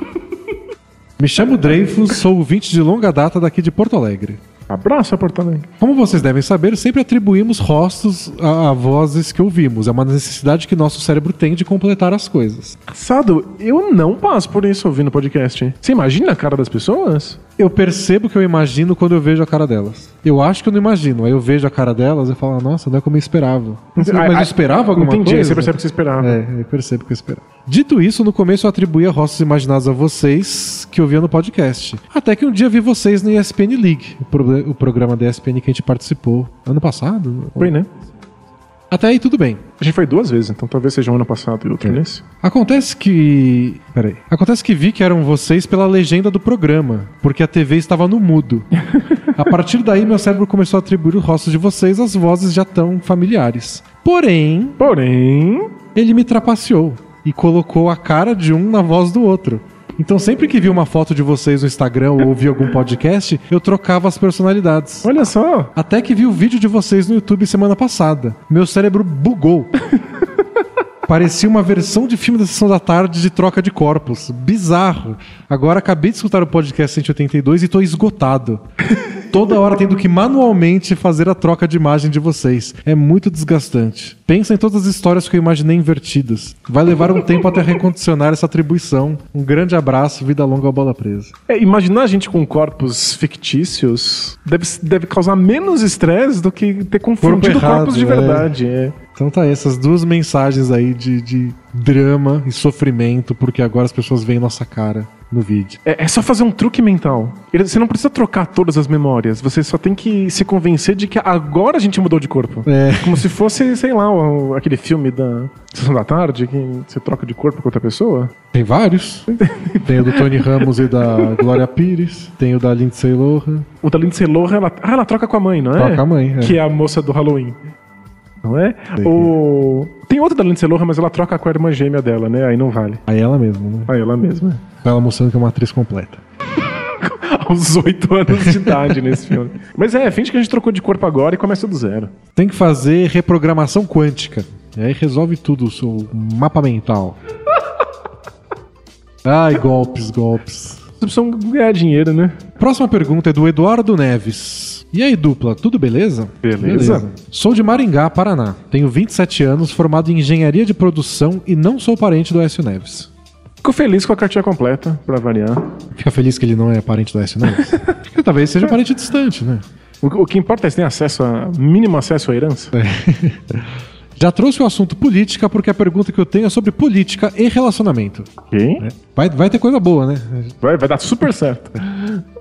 Me 1.23 1.29
chamo 1.29 1.57
Dreyfus, 1.57 2.17
sou 2.17 2.37
ouvinte 2.37 2.73
de 2.73 2.83
longa 2.83 3.13
data 3.13 3.39
daqui 3.39 3.63
de 3.63 3.71
Porto 3.71 3.95
Alegre. 3.95 4.41
Abraço 4.69 5.15
a 5.15 5.19
Porto 5.19 5.41
Alegre. 5.41 5.69
Como 5.79 5.95
vocês 5.95 6.21
devem 6.21 6.43
saber, 6.43 6.77
sempre 6.77 7.01
atribuímos 7.01 7.61
rostos 7.61 8.33
a, 8.41 8.71
a 8.71 8.73
vozes 8.73 9.31
que 9.31 9.41
ouvimos. 9.41 9.87
É 9.87 9.93
uma 9.93 10.05
necessidade 10.05 10.67
que 10.67 10.75
nosso 10.75 11.01
cérebro 11.01 11.33
tem 11.33 11.55
de 11.55 11.65
completar 11.65 12.13
as 12.13 12.27
coisas. 12.27 12.77
Engraçado, 12.83 13.55
eu 13.61 13.95
não 13.95 14.17
passo 14.17 14.51
por 14.51 14.65
isso 14.65 14.89
ouvindo 14.89 15.13
podcast. 15.13 15.73
Você 15.81 15.93
imagina 15.93 16.33
a 16.33 16.35
cara 16.35 16.57
das 16.57 16.69
pessoas? 16.69 17.39
Eu 17.57 17.71
percebo 17.71 18.29
que 18.29 18.37
eu 18.37 18.43
imagino 18.43 18.97
quando 18.97 19.15
eu 19.15 19.21
vejo 19.21 19.45
a 19.45 19.47
cara 19.47 19.65
delas. 19.65 20.13
Eu 20.25 20.43
acho 20.43 20.65
que 20.65 20.71
eu 20.71 20.73
não 20.73 20.81
imagino. 20.81 21.25
Aí 21.25 21.31
eu 21.31 21.39
vejo 21.39 21.69
a 21.69 21.71
cara 21.71 21.95
delas 21.95 22.31
e 22.31 22.35
falo, 22.35 22.61
nossa, 22.61 22.91
não 22.91 22.99
é 22.99 23.01
como 23.01 23.15
eu 23.15 23.21
esperava. 23.21 23.79
Mas 23.95 24.11
Ah, 24.11 24.27
eu 24.27 24.37
ah, 24.39 24.43
esperava 24.43 24.91
alguma 24.91 25.07
Entendi, 25.07 25.35
coisa? 25.35 25.39
aí 25.39 25.45
você 25.45 25.55
percebe 25.55 25.77
que 25.77 25.83
você 25.83 25.87
esperava. 25.87 26.27
É, 26.27 26.47
eu 26.59 26.65
percebo 26.65 27.05
que 27.05 27.13
eu 27.13 27.15
esperava. 27.15 27.52
Dito 27.67 28.03
isso, 28.03 28.25
no 28.25 28.33
começo 28.33 28.67
eu 28.67 28.69
atribuía 28.69 29.11
rostos 29.11 29.41
imaginados 29.41 29.87
a 29.87 29.93
vocês 29.93 30.87
que 30.91 31.01
eu 31.01 31.07
via 31.07 31.21
no 31.21 31.29
podcast. 31.29 31.97
Até 32.13 32.35
que 32.35 32.45
um 32.45 32.51
dia 32.51 32.69
vi 32.69 32.81
vocês 32.81 33.23
no 33.23 33.31
ESPN 33.31 33.77
League, 33.81 34.17
o, 34.21 34.25
pro- 34.25 34.71
o 34.71 34.75
programa 34.75 35.17
da 35.17 35.29
ESPN 35.29 35.61
que 35.61 35.71
a 35.71 35.73
gente 35.73 35.83
participou 35.83 36.49
ano 36.67 36.81
passado. 36.81 37.51
Foi, 37.55 37.71
né? 37.71 37.87
Até 38.91 39.07
aí 39.07 39.19
tudo 39.19 39.39
bem. 39.39 39.57
A 39.81 39.85
gente 39.85 39.95
foi 39.95 40.07
duas 40.07 40.29
vezes, 40.29 40.51
então 40.51 40.69
talvez 40.69 40.93
seja 40.93 41.11
um 41.11 41.15
ano 41.15 41.25
passado 41.25 41.67
e 41.67 41.71
outro 41.71 41.89
É. 41.89 41.93
nesse. 41.93 42.23
Acontece 42.43 42.95
que. 42.97 43.81
Peraí. 43.95 44.17
Acontece 44.29 44.63
que 44.63 44.75
vi 44.75 44.93
que 44.93 45.03
eram 45.03 45.23
vocês 45.23 45.65
pela 45.65 45.87
legenda 45.87 46.31
do 46.31 46.39
programa, 46.41 47.09
porque 47.23 47.43
a 47.43 47.47
TV 47.47 47.77
estava 47.77 48.07
no 48.09 48.19
mudo. 48.21 48.63
A 49.39 49.45
partir 49.47 49.79
daí, 49.83 50.05
meu 50.05 50.19
cérebro 50.19 50.47
começou 50.47 50.77
a 50.77 50.81
atribuir 50.81 51.17
os 51.17 51.25
rostos 51.25 51.51
de 51.51 51.57
vocês 51.57 51.99
às 51.99 52.15
vozes 52.15 52.53
já 52.53 52.67
tão 52.67 53.01
familiares. 53.01 53.83
Porém, 54.05 54.71
Porém, 54.77 55.71
ele 55.97 56.13
me 56.13 56.23
trapaceou 56.23 56.93
e 57.25 57.33
colocou 57.33 57.89
a 57.89 57.97
cara 57.97 58.35
de 58.35 58.53
um 58.53 58.71
na 58.71 58.83
voz 58.83 59.13
do 59.13 59.23
outro. 59.23 59.61
Então, 59.99 60.19
sempre 60.19 60.49
que 60.49 60.61
vi 60.61 60.69
uma 60.69 60.87
foto 60.87 61.15
de 61.15 61.23
vocês 61.23 61.63
no 61.63 61.69
Instagram 61.69 62.13
ou 62.13 62.29
ouvi 62.29 62.49
algum 62.49 62.71
podcast, 62.71 63.39
eu 63.51 63.61
trocava 63.61 64.09
as 64.09 64.17
personalidades. 64.17 65.05
olha 65.05 65.25
só. 65.25 65.71
Até 65.77 66.01
que 66.01 66.15
vi 66.15 66.27
o 66.27 66.33
vídeo 66.33 66.59
de 66.59 66.67
vocês 66.67 67.09
no 67.09 67.15
YouTube 67.17 67.47
semana 67.47 67.77
passada. 67.77 68.35
Meu 68.49 68.67
cérebro 68.67 69.05
bugou. 69.05 69.69
Parecia 71.07 71.49
uma 71.49 71.63
versão 71.63 72.07
de 72.07 72.17
filme 72.17 72.39
da 72.39 72.47
sessão 72.47 72.69
da 72.69 72.81
tarde 72.81 73.21
de 73.21 73.29
troca 73.29 73.61
de 73.61 73.71
corpos. 73.71 74.31
Bizarro. 74.31 75.17
Agora 75.49 75.79
acabei 75.79 76.11
de 76.11 76.17
escutar 76.17 76.43
o 76.43 76.47
podcast 76.47 76.95
182 76.95 77.63
e 77.63 77.69
tô 77.69 77.83
esgotado. 77.83 78.59
Toda 79.33 79.59
hora 79.59 79.77
tendo 79.77 79.97
que 79.97 80.09
manualmente 80.09 80.95
fazer 80.95 81.27
a 81.27 81.35
troca 81.35 81.67
de 81.67 81.75
imagem 81.75 82.11
de 82.11 82.19
vocês. 82.19 82.75
É 82.85 82.95
muito 82.95 83.31
desgastante. 83.31 84.15
Pensa 84.27 84.53
em 84.53 84.59
todas 84.59 84.83
as 84.83 84.95
histórias 84.95 85.27
que 85.27 85.37
eu 85.37 85.41
imaginei 85.41 85.75
invertidas. 85.75 86.55
Vai 86.69 86.85
levar 86.85 87.11
um 87.11 87.23
tempo 87.23 87.49
até 87.49 87.63
recondicionar 87.63 88.35
essa 88.35 88.45
atribuição. 88.45 89.17
Um 89.35 89.43
grande 89.43 89.75
abraço, 89.75 90.23
vida 90.23 90.45
longa 90.45 90.67
ao 90.67 90.73
bola 90.73 90.95
presa. 90.95 91.33
É, 91.49 91.59
imaginar 91.59 92.03
a 92.03 92.07
gente 92.07 92.29
com 92.29 92.47
corpos 92.47 93.15
fictícios 93.15 94.39
deve, 94.45 94.67
deve 94.83 95.07
causar 95.07 95.35
menos 95.35 95.81
estresse 95.81 96.43
do 96.43 96.53
que 96.53 96.85
ter 96.85 96.99
confundido 96.99 97.57
errado, 97.57 97.77
corpos 97.79 97.95
de 97.95 98.05
é. 98.05 98.07
verdade. 98.07 98.67
É. 98.67 98.93
Então 99.15 99.31
tá 99.31 99.43
aí, 99.43 99.51
essas 99.51 99.79
duas 99.79 100.05
mensagens 100.05 100.71
aí 100.71 100.93
de, 100.93 101.23
de 101.23 101.55
drama 101.73 102.43
e 102.47 102.53
sofrimento, 102.53 103.35
porque 103.35 103.63
agora 103.63 103.87
as 103.87 103.93
pessoas 103.93 104.23
veem 104.23 104.39
nossa 104.39 104.67
cara 104.67 105.09
no 105.33 105.41
vídeo. 105.41 105.81
É, 105.85 106.05
é 106.05 106.09
só 106.09 106.21
fazer 106.23 106.43
um 106.43 106.51
truque 106.51 106.83
mental. 106.83 107.33
Ele- 107.53 107.67
Você 107.67 107.79
não 107.79 107.87
precisa 107.87 108.11
trocar 108.11 108.47
todas 108.47 108.77
as 108.77 108.87
memórias. 108.87 109.41
Você 109.41 109.63
só 109.63 109.79
tem 109.79 109.95
que 109.95 110.29
se 110.31 110.45
convencer 110.45 110.95
de 110.95 111.07
que 111.07 111.19
agora 111.25 111.77
a 111.77 111.81
gente 111.81 112.01
mudou 112.01 112.21
de 112.21 112.29
corpo. 112.29 112.63
É. 112.69 112.93
Como 113.05 113.17
se 113.17 113.29
fosse, 113.29 113.77
sei 113.77 113.93
lá, 113.95 114.11
o- 114.11 114.55
aquele 114.55 114.77
filme 114.77 115.11
da 115.11 115.45
Sessão 115.73 115.95
da 115.95 116.05
Tarde, 116.05 116.47
que 116.47 116.81
você 116.87 117.01
troca 117.01 117.25
de 117.25 117.33
corpo 117.35 117.63
com 117.63 117.69
outra 117.69 117.81
pessoa. 117.81 118.29
Tem 118.53 118.63
vários. 118.63 119.25
tem 119.87 120.01
o 120.01 120.05
do 120.05 120.13
Tony 120.13 120.37
Ramos 120.37 120.79
e 120.79 120.87
da 120.87 121.17
Glória 121.41 121.67
Pires. 121.67 122.31
Tem 122.39 122.55
o 122.55 122.59
da 122.59 122.75
Lindsay 122.75 123.13
Lohan. 123.15 123.65
O 123.83 123.89
da 123.89 123.99
Lindsay 123.99 124.27
Lohan, 124.27 124.57
ela, 124.57 124.73
ah, 124.83 124.93
ela 124.93 125.05
troca 125.05 125.27
com 125.27 125.37
a 125.37 125.41
mãe, 125.41 125.63
não 125.63 125.73
é? 125.73 125.87
Troca 125.87 126.03
a 126.03 126.07
mãe, 126.07 126.35
é. 126.37 126.41
Que 126.41 126.59
é 126.59 126.61
a 126.61 126.69
moça 126.69 127.01
do 127.01 127.11
Halloween. 127.13 127.55
Não 128.43 128.59
é? 128.59 128.75
Sei 128.97 129.07
O... 129.07 129.87
Tem 130.09 130.21
outra 130.21 130.37
da 130.37 130.45
Lindsay 130.45 130.69
Lohan, 130.69 130.85
mas 130.85 130.99
ela 130.99 131.09
troca 131.09 131.39
com 131.39 131.49
a 131.49 131.53
irmã 131.53 131.71
gêmea 131.73 132.03
dela, 132.03 132.29
né? 132.29 132.45
Aí 132.45 132.57
não 132.57 132.71
vale. 132.71 132.99
Aí 133.07 133.21
ela 133.21 133.39
mesma, 133.39 133.69
né? 133.69 133.85
Aí 133.89 134.01
ela 134.01 134.17
mesma. 134.17 134.59
Com 134.83 134.89
ela 134.89 135.01
mostrando 135.01 135.31
que 135.31 135.37
é 135.37 135.39
uma 135.39 135.49
atriz 135.49 135.71
completa. 135.71 136.19
Aos 137.49 137.77
oito 137.77 138.15
anos 138.15 138.45
de 138.45 138.59
idade 138.59 139.01
nesse 139.01 139.27
filme. 139.27 139.51
Mas 139.77 139.95
é, 139.95 140.11
finge 140.11 140.31
que 140.31 140.37
a 140.37 140.41
gente 140.41 140.51
trocou 140.51 140.73
de 140.73 140.83
corpo 140.83 141.07
agora 141.07 141.35
e 141.35 141.39
começa 141.39 141.67
do 141.67 141.77
zero. 141.77 142.09
Tem 142.35 142.49
que 142.49 142.55
fazer 142.55 143.09
reprogramação 143.09 143.87
quântica. 143.87 144.45
E 144.77 144.83
aí 144.83 144.93
resolve 144.93 145.37
tudo, 145.37 145.65
o 145.65 145.71
seu 145.71 146.09
mapa 146.13 146.61
mental. 146.61 147.17
Ai, 149.25 149.57
golpes, 149.57 150.11
golpes. 150.11 150.81
Vocês 150.99 151.15
precisam 151.15 151.31
ganhar 151.31 151.73
dinheiro, 151.73 152.13
né? 152.13 152.33
Próxima 152.59 152.89
pergunta 152.89 153.31
é 153.31 153.33
do 153.33 153.47
Eduardo 153.47 153.97
Neves. 153.97 154.72
E 154.93 155.03
aí, 155.03 155.17
dupla, 155.17 155.55
tudo 155.55 155.79
beleza? 155.79 156.29
Beleza. 156.43 157.11
Sou 157.31 157.55
de 157.55 157.63
Maringá, 157.63 158.11
Paraná. 158.11 158.55
Tenho 158.71 158.89
27 158.91 159.43
anos, 159.43 159.71
formado 159.71 160.13
em 160.13 160.19
engenharia 160.19 160.67
de 160.67 160.75
produção 160.75 161.41
e 161.47 161.57
não 161.57 161.79
sou 161.79 161.97
parente 161.97 162.31
do 162.33 162.43
Écio 162.43 162.63
Neves. 162.63 163.11
Fico 163.57 163.73
feliz 163.73 164.05
com 164.05 164.13
a 164.13 164.17
cartinha 164.17 164.43
completa, 164.43 165.01
pra 165.07 165.19
variar. 165.19 165.57
Fica 165.97 166.11
feliz 166.11 166.37
que 166.37 166.45
ele 166.45 166.55
não 166.55 166.71
é 166.71 166.83
parente 166.83 167.13
do 167.13 167.21
Écio 167.21 167.41
Neves? 167.41 167.71
Porque 168.05 168.23
talvez 168.23 168.51
seja 168.51 168.67
parente 168.67 168.93
distante, 168.93 169.43
né? 169.45 169.61
O, 170.03 170.09
o 170.09 170.27
que 170.27 170.39
importa 170.39 170.67
é 170.67 170.71
se 170.71 170.77
tem 170.77 170.85
acesso 170.85 171.23
a. 171.23 171.49
mínimo 171.57 171.97
acesso 171.97 172.31
à 172.31 172.37
herança. 172.37 172.71
Já 174.23 174.31
trouxe 174.31 174.63
o 174.63 174.67
assunto 174.67 174.95
política 174.95 175.51
porque 175.51 175.69
a 175.69 175.75
pergunta 175.75 176.13
que 176.13 176.21
eu 176.21 176.25
tenho 176.25 176.47
é 176.47 176.49
sobre 176.49 176.71
política 176.71 177.33
e 177.37 177.49
relacionamento. 177.49 178.23
Ok. 178.39 178.81
Vai, 179.17 179.29
vai 179.29 179.51
ter 179.51 179.59
coisa 179.59 179.81
boa, 179.81 180.07
né? 180.07 180.15
Vai, 180.61 180.77
vai 180.77 180.89
dar 180.89 181.01
super 181.01 181.33
certo. 181.33 181.73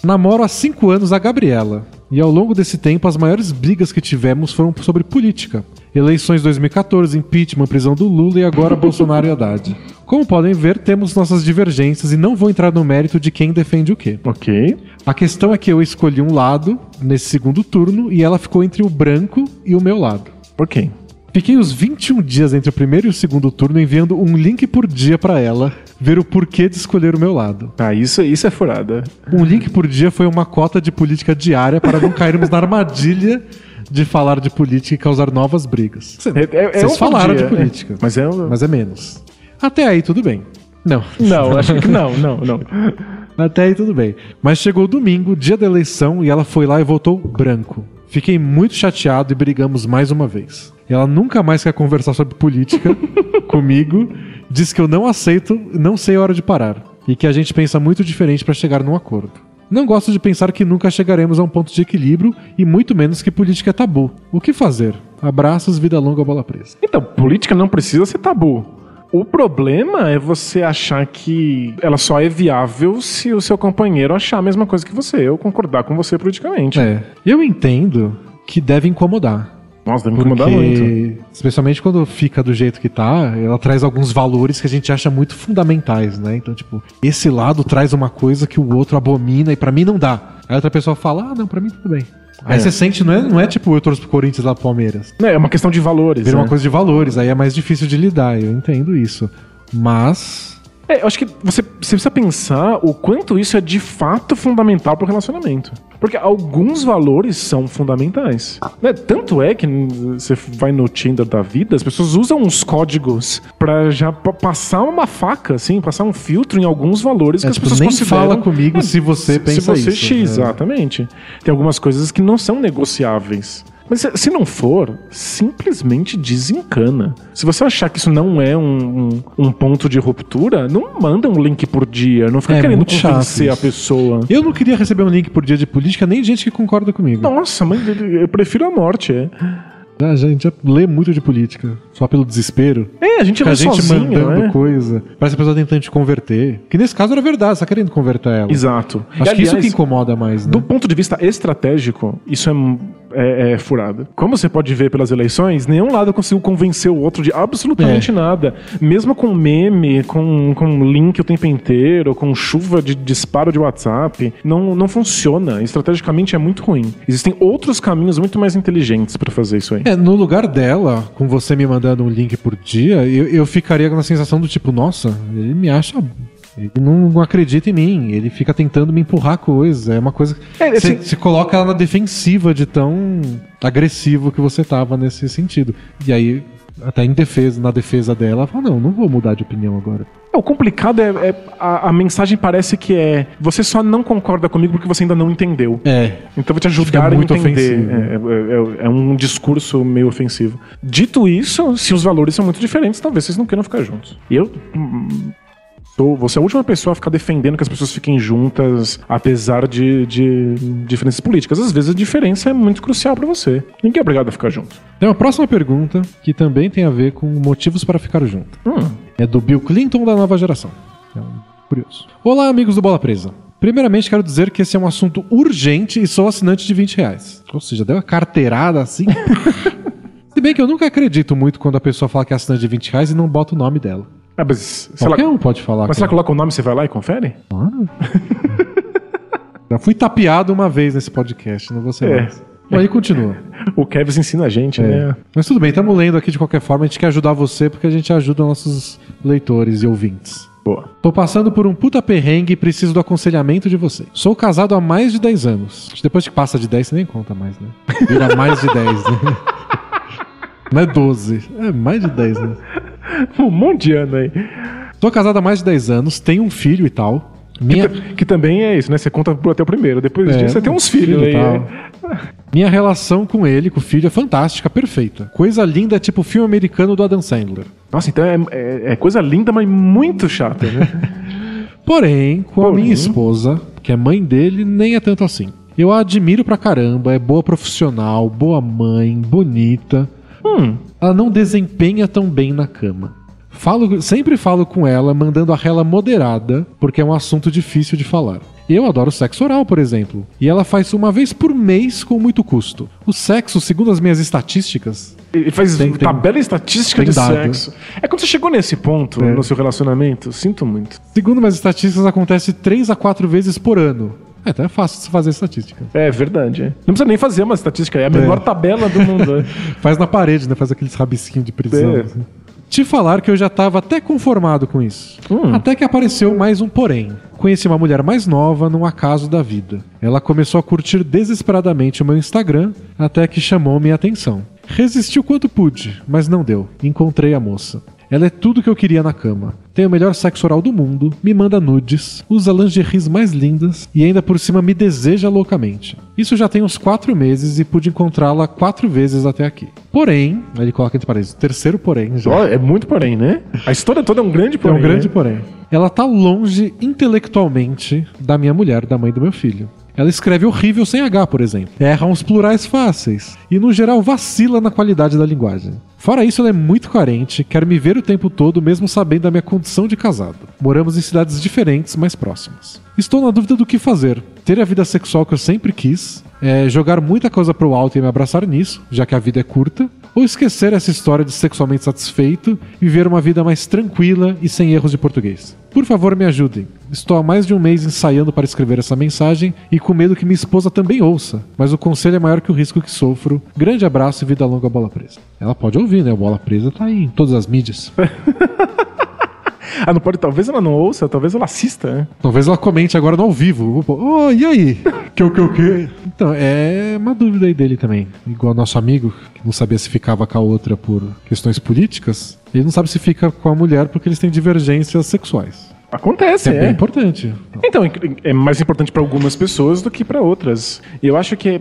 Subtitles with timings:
[0.04, 1.84] Namoro há cinco anos a Gabriela.
[2.12, 5.66] E ao longo desse tempo, as maiores brigas que tivemos foram sobre política.
[5.96, 9.76] Eleições 2014, impeachment, prisão do Lula e agora Bolsonaro e Haddad.
[10.06, 13.92] Como podem ver, temos nossas divergências e não vou entrar no mérito de quem defende
[13.92, 14.20] o quê.
[14.24, 14.78] Ok.
[15.04, 18.84] A questão é que eu escolhi um lado nesse segundo turno e ela ficou entre
[18.84, 20.30] o branco e o meu lado.
[20.60, 20.92] Ok.
[21.34, 24.86] Fiquei os 21 dias entre o primeiro e o segundo turno enviando um link por
[24.86, 27.72] dia pra ela ver o porquê de escolher o meu lado.
[27.78, 29.04] Ah, isso, isso é furada.
[29.32, 33.42] Um link por dia foi uma cota de política diária para não cairmos na armadilha
[33.90, 36.18] de falar de política e causar novas brigas.
[36.36, 37.94] É, é, é Vocês um falaram dia, de política.
[37.94, 37.98] é.
[38.02, 38.28] Mas é.
[38.28, 39.24] um- Mas é menos.
[39.62, 40.42] Até aí tudo bem.
[40.84, 41.04] Não.
[41.20, 42.60] Não, acho que não, não, não.
[43.38, 44.16] Até aí tudo bem.
[44.42, 47.86] Mas chegou o domingo, dia da eleição, e ela foi lá e votou branco.
[48.08, 50.74] Fiquei muito chateado e brigamos mais uma vez.
[50.94, 52.96] Ela nunca mais quer conversar sobre política
[53.48, 54.10] comigo,
[54.50, 56.84] diz que eu não aceito, não sei a hora de parar.
[57.08, 59.32] E que a gente pensa muito diferente para chegar num acordo.
[59.70, 63.22] Não gosto de pensar que nunca chegaremos a um ponto de equilíbrio e muito menos
[63.22, 64.12] que política é tabu.
[64.30, 64.94] O que fazer?
[65.22, 66.76] Abraços, vida longa, bola presa.
[66.84, 68.66] Então, política não precisa ser tabu.
[69.14, 74.40] O problema é você achar que ela só é viável se o seu companheiro achar
[74.40, 76.78] a mesma coisa que você, ou concordar com você politicamente.
[76.78, 79.61] É, eu entendo que deve incomodar.
[79.86, 81.24] Nossa, deve incomodar muito.
[81.34, 85.10] especialmente quando fica do jeito que tá, ela traz alguns valores que a gente acha
[85.10, 86.36] muito fundamentais, né?
[86.36, 89.98] Então, tipo, esse lado traz uma coisa que o outro abomina e pra mim não
[89.98, 90.22] dá.
[90.48, 92.06] Aí outra pessoa fala, ah, não, pra mim tudo bem.
[92.46, 92.60] Aí É.
[92.60, 95.14] você sente, não é, não é tipo eu torço pro Corinthians lá pro Palmeiras.
[95.22, 96.24] É uma questão de valores.
[96.26, 96.44] Vira né?
[96.44, 99.30] uma coisa de valores, aí é mais difícil de lidar, eu entendo isso.
[99.74, 100.61] Mas.
[100.92, 104.98] É, eu acho que você, você precisa pensar o quanto isso é de fato fundamental
[104.98, 105.72] pro relacionamento.
[106.00, 108.60] Porque alguns valores são fundamentais.
[108.82, 108.92] né?
[108.92, 113.90] Tanto é que você vai no Tinder da vida, as pessoas usam uns códigos pra
[113.92, 117.56] já pa- passar uma faca, assim, passar um filtro em alguns valores É, que as
[117.56, 118.18] tipo, pessoas nem consideram.
[118.22, 120.22] fala comigo se você pensa se você isso, X, é.
[120.24, 121.08] exatamente.
[121.44, 123.64] Tem algumas coisas que não são negociáveis.
[123.92, 127.14] Mas se- não for, simplesmente desencana.
[127.34, 131.28] Se você achar que isso não é um, um, um ponto de ruptura, não manda
[131.30, 132.32] um link por dia.
[132.32, 134.22] Não fica É querendo muito chato convencer a pessoa.
[134.30, 136.94] Eu não queria receber um link por dia de política, nem de gente que concorda
[136.94, 137.22] comigo.
[137.22, 139.12] Nossa, mas eu prefiro a morte.
[139.12, 139.30] É,
[140.06, 142.90] A gente já lê muito de política, só pelo desespero.
[143.00, 144.50] é a gente lê a gente sozinho, mandando né?
[144.52, 145.04] coisa.
[145.20, 146.60] Parece a pessoa tentando te converter.
[146.68, 148.52] Que nesse caso era verdade, você tá querendo converter ela.
[148.52, 149.06] Exato.
[149.20, 150.52] Acho E, que isso que aliás, incomoda mais, né?
[150.52, 152.54] Do ponto de vista estratégico, isso é,
[153.14, 154.08] é, é furado.
[154.16, 158.14] Como você pode ver pelas eleições, nenhum lado conseguiu convencer o outro de absolutamente É.
[158.14, 158.56] nada.
[158.82, 164.34] Mesmo com meme, com, com link o tempo inteiro, com chuva de disparo de WhatsApp,
[164.44, 165.62] não, não funciona.
[165.62, 166.92] Estrategicamente é muito ruim.
[167.08, 169.84] Existem outros caminhos muito mais inteligentes para fazer isso aí.
[169.86, 173.90] É, no lugar dela, com você me mandando um link por dia, eu, eu ficaria
[173.90, 176.04] com a sensação do tipo, nossa, ele me acha.
[176.58, 179.88] Ele não, acredita em mim, ele fica tentando me empurrar coisas.
[179.88, 180.36] É uma coisa.
[180.60, 183.22] É, Você assim- você coloca na defensiva de tão
[183.64, 185.74] agressivo que você tava nesse sentido.
[186.06, 186.44] E aí,
[186.84, 190.06] até em defesa, na defesa dela, ela fala: não, não vou mudar de opinião agora.
[190.34, 194.48] É, O complicado é, é- a, a mensagem parece que é você só não concorda
[194.48, 195.80] comigo porque você ainda não entendeu.
[195.84, 196.14] É.
[196.38, 197.90] Então vou te ajudar a entender.
[197.90, 200.60] É, é- é- é um discurso meio ofensivo.
[200.82, 204.18] Dito isso, se os valores são muito diferentes, talvez vocês não queiram ficar juntos.
[204.30, 204.50] E eu.
[205.96, 209.68] Sou, você é a última pessoa a ficar defendendo que as pessoas fiquem juntas, apesar
[209.68, 210.56] de, de
[210.88, 211.60] diferenças políticas.
[211.60, 213.64] Às vezes a diferença é muito crucial pra você.
[213.84, 214.76] Ninguém é obrigado a ficar junto.
[215.00, 218.58] Tem uma próxima pergunta que também tem a ver com motivos para ficar junto.
[218.66, 220.72] Hum, É do Bill Clinton da nova geração.
[221.16, 222.08] É um curioso.
[222.24, 223.34] Olá, amigos do Bola Presa.
[223.60, 227.44] Primeiramente, quero dizer que esse é um assunto urgente e sou assinante de 20 reais.
[227.54, 229.06] Ou seja, deu uma carteirada assim.
[230.34, 232.68] Se bem que eu nunca acredito muito quando a pessoa fala que é assinante de
[232.68, 234.08] 20 reais e não bota o nome dela.
[234.42, 234.58] Ah, mas
[234.96, 235.88] se ela, Qualquer um pode falar.
[235.88, 237.36] mas se ela coloca o nome, você vai lá e confere?
[237.50, 237.88] Claro.
[239.70, 242.22] Já fui tapeado uma vez nesse podcast, não vou ser É.
[242.22, 242.44] mais.
[242.70, 243.36] Bom, aí continua.
[243.76, 244.88] O Kevin ensina a gente, É.
[244.88, 245.16] né?
[245.36, 246.84] Mas tudo bem, estamos lendo aqui de qualquer forma.
[246.84, 250.50] A gente quer ajudar você porque a gente ajuda nossos leitores e ouvintes.
[250.66, 250.90] Boa.
[251.02, 254.06] Tô passando por um puta perrengue e preciso do aconselhamento de você.
[254.14, 255.90] Sou casado há mais de 10 anos.
[256.02, 257.68] Depois que passa de 10, você nem conta mais, né?
[258.08, 259.02] Vira mais de 10, né?
[260.72, 262.50] Não é 12, é mais de 10, né?
[263.38, 264.32] Um monte de ano aí.
[265.00, 267.30] Tô casado há mais de 10 anos, tenho um filho e tal.
[267.60, 268.98] Minha, Que também é isso, né?
[268.98, 270.02] Você conta até o primeiro.
[270.02, 271.30] Depois É, disso, você tem uns filhos aí.
[271.30, 271.54] e tal.
[272.10, 272.20] né?
[272.54, 275.26] Minha relação com ele, com o filho, é fantástica, perfeita.
[275.36, 277.66] Coisa linda, tipo o filme americano do Adam Sandler.
[277.92, 280.88] Nossa, então é, é- é coisa linda, mas muito chata, né?
[281.86, 282.84] Porém, com a Porém.
[282.84, 285.50] minha esposa, que é mãe dele, nem é tanto assim.
[285.78, 290.08] Eu a admiro pra caramba, é boa profissional, boa mãe, bonita.
[290.46, 293.16] Hum, Ela não desempenha tão bem na cama.
[293.50, 298.04] Falo, sempre falo com ela, mandando a rela moderada, porque é um assunto difícil de
[298.04, 298.40] falar.
[298.70, 302.44] Eu adoro sexo oral, por exemplo, e ela faz uma vez por mês com muito
[302.44, 302.90] custo.
[303.06, 307.34] O sexo, segundo as minhas estatísticas, ele faz Tem- tem- tabela estatística tem de dado.
[307.34, 307.74] sexo.
[308.02, 309.32] É quando você chegou nesse ponto É.
[309.34, 311.00] no seu relacionamento, sinto muito.
[311.14, 314.14] segundo minhas estatísticas, acontece 3 a 4 vezes por ano.
[314.46, 315.86] É, então é fácil de fazer estatística.
[315.94, 316.64] É verdade.
[316.64, 316.66] é.
[316.86, 319.40] Não precisa nem fazer uma estatística, é a menor tabela do mundo.
[319.40, 319.44] é.
[319.82, 320.56] Faz na parede, né?
[320.56, 321.98] Faz aqueles rabisquinhos de prisão.
[321.98, 322.02] É.
[322.02, 322.26] assim.
[322.70, 325.20] Te falar que eu já tava até conformado com isso.
[325.30, 325.54] Hum.
[325.54, 327.12] Até que apareceu mais um porém.
[327.38, 329.80] Conheci uma mulher mais nova num acaso da vida.
[330.02, 334.42] Ela começou a curtir desesperadamente o meu Instagram até que chamou minha atenção.
[334.66, 336.70] Resisti o quanto pude, mas não deu.
[336.82, 337.84] Encontrei a moça.
[338.12, 339.54] Ela é tudo que eu queria na cama.
[339.74, 344.04] Tem o melhor sexo oral do mundo, me manda nudes, usa lingeries mais lindas e
[344.04, 345.98] ainda por cima me deseja loucamente.
[346.18, 349.70] Isso já tem uns quatro meses e pude encontrá-la quatro vezes até aqui.
[349.94, 352.50] Porém, ele coloca entre parênteses, terceiro porém já.
[352.50, 353.42] É muito porém, né?
[353.66, 354.78] A história toda é um grande É porém.
[354.78, 355.14] um grande né?
[355.14, 355.40] porém.
[355.72, 359.70] Ela tá longe intelectualmente da minha mulher, da mãe do meu filho.
[359.96, 361.72] Ela escreve horrível sem H, por exemplo.
[361.80, 363.38] Erra uns plurais fáceis.
[363.50, 365.74] E, no geral, vacila na qualidade da linguagem.
[366.02, 369.30] Fora isso, ela é muito carente, quer me ver o tempo todo, mesmo sabendo da
[369.30, 370.50] minha condição de casado.
[370.60, 372.82] Moramos em cidades diferentes, mas próximas.
[372.98, 374.20] Estou na dúvida do que fazer.
[374.44, 378.02] Ter a vida sexual que eu sempre quis, é, jogar muita coisa pro alto e
[378.02, 381.84] me abraçar nisso, já que a vida é curta, ou esquecer essa história de sexualmente
[381.84, 385.56] satisfeito e viver uma vida mais tranquila e sem erros de português.
[385.70, 386.68] Por favor, me ajudem.
[386.92, 390.26] Estou há mais de um mês ensaiando para escrever essa mensagem e com medo que
[390.26, 393.40] minha esposa também ouça, mas o conselho é maior que o risco que sofro.
[393.56, 395.20] Grande abraço e vida longa bola presa.
[395.42, 396.14] Ela pode ouvir, né?
[396.14, 397.92] O bola presa tá aí em todas as mídias.
[399.84, 400.20] Ah, não pode.
[400.20, 402.08] Talvez ela não ouça, talvez ela assista, né?
[402.22, 403.84] Talvez ela comente agora no ao vivo.
[403.88, 404.78] Oh, e aí?
[405.16, 405.90] Que o que o que?
[406.06, 408.08] Então, é uma dúvida aí dele também.
[408.28, 412.64] Igual nosso amigo, que não sabia se ficava com a outra por questões políticas, ele
[412.66, 415.72] não sabe se fica com a mulher porque eles têm divergências sexuais.
[415.92, 416.60] Acontece, É, é.
[416.62, 417.34] bem importante.
[417.64, 417.82] Então,
[418.24, 420.82] é mais importante para algumas pessoas do que para outras.
[421.02, 421.60] E eu acho que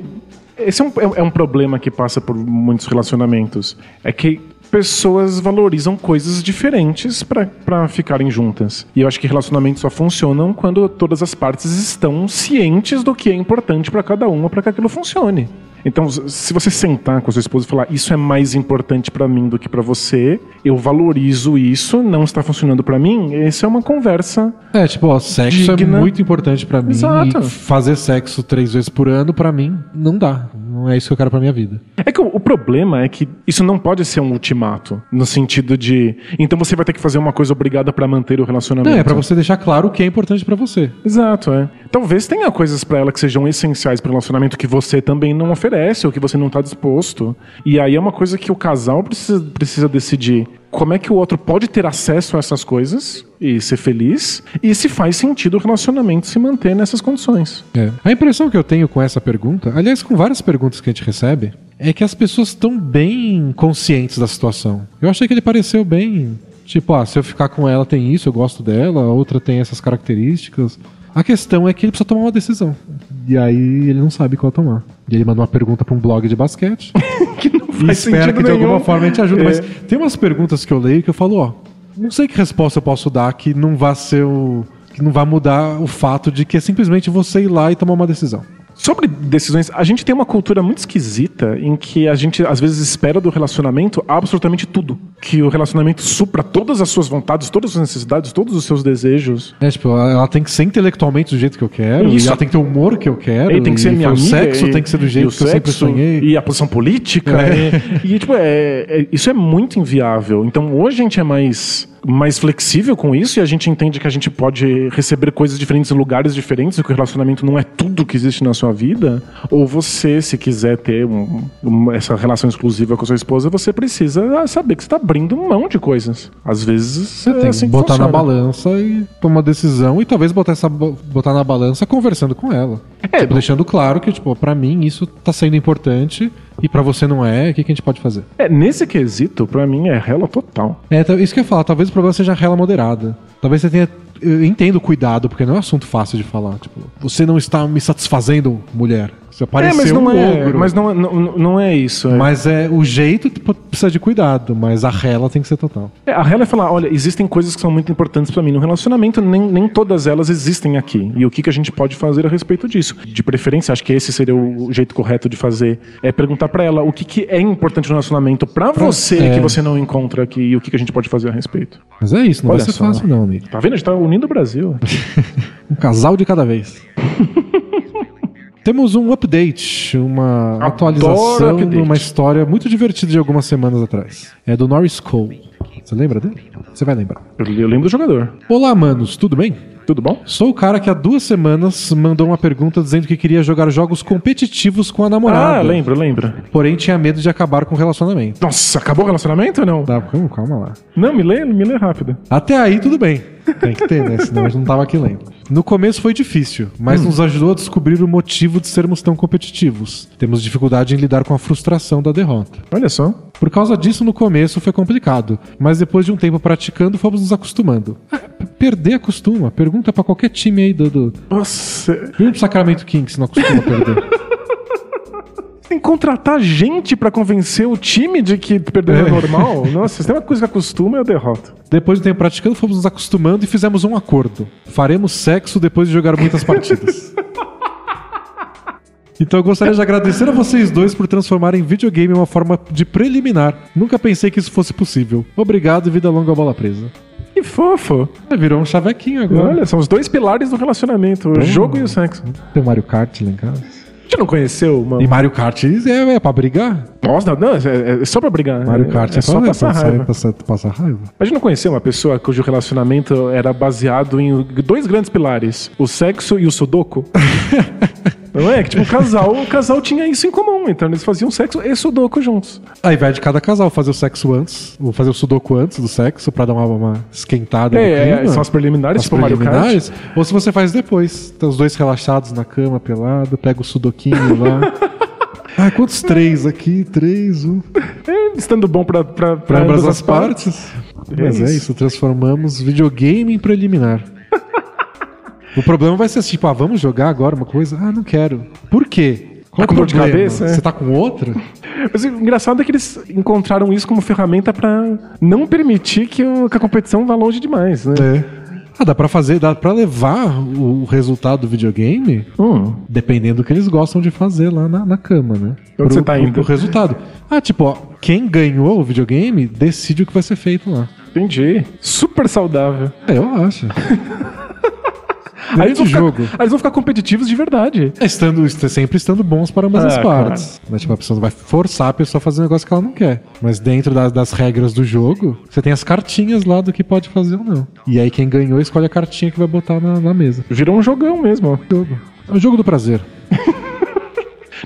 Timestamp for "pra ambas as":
289.36-290.01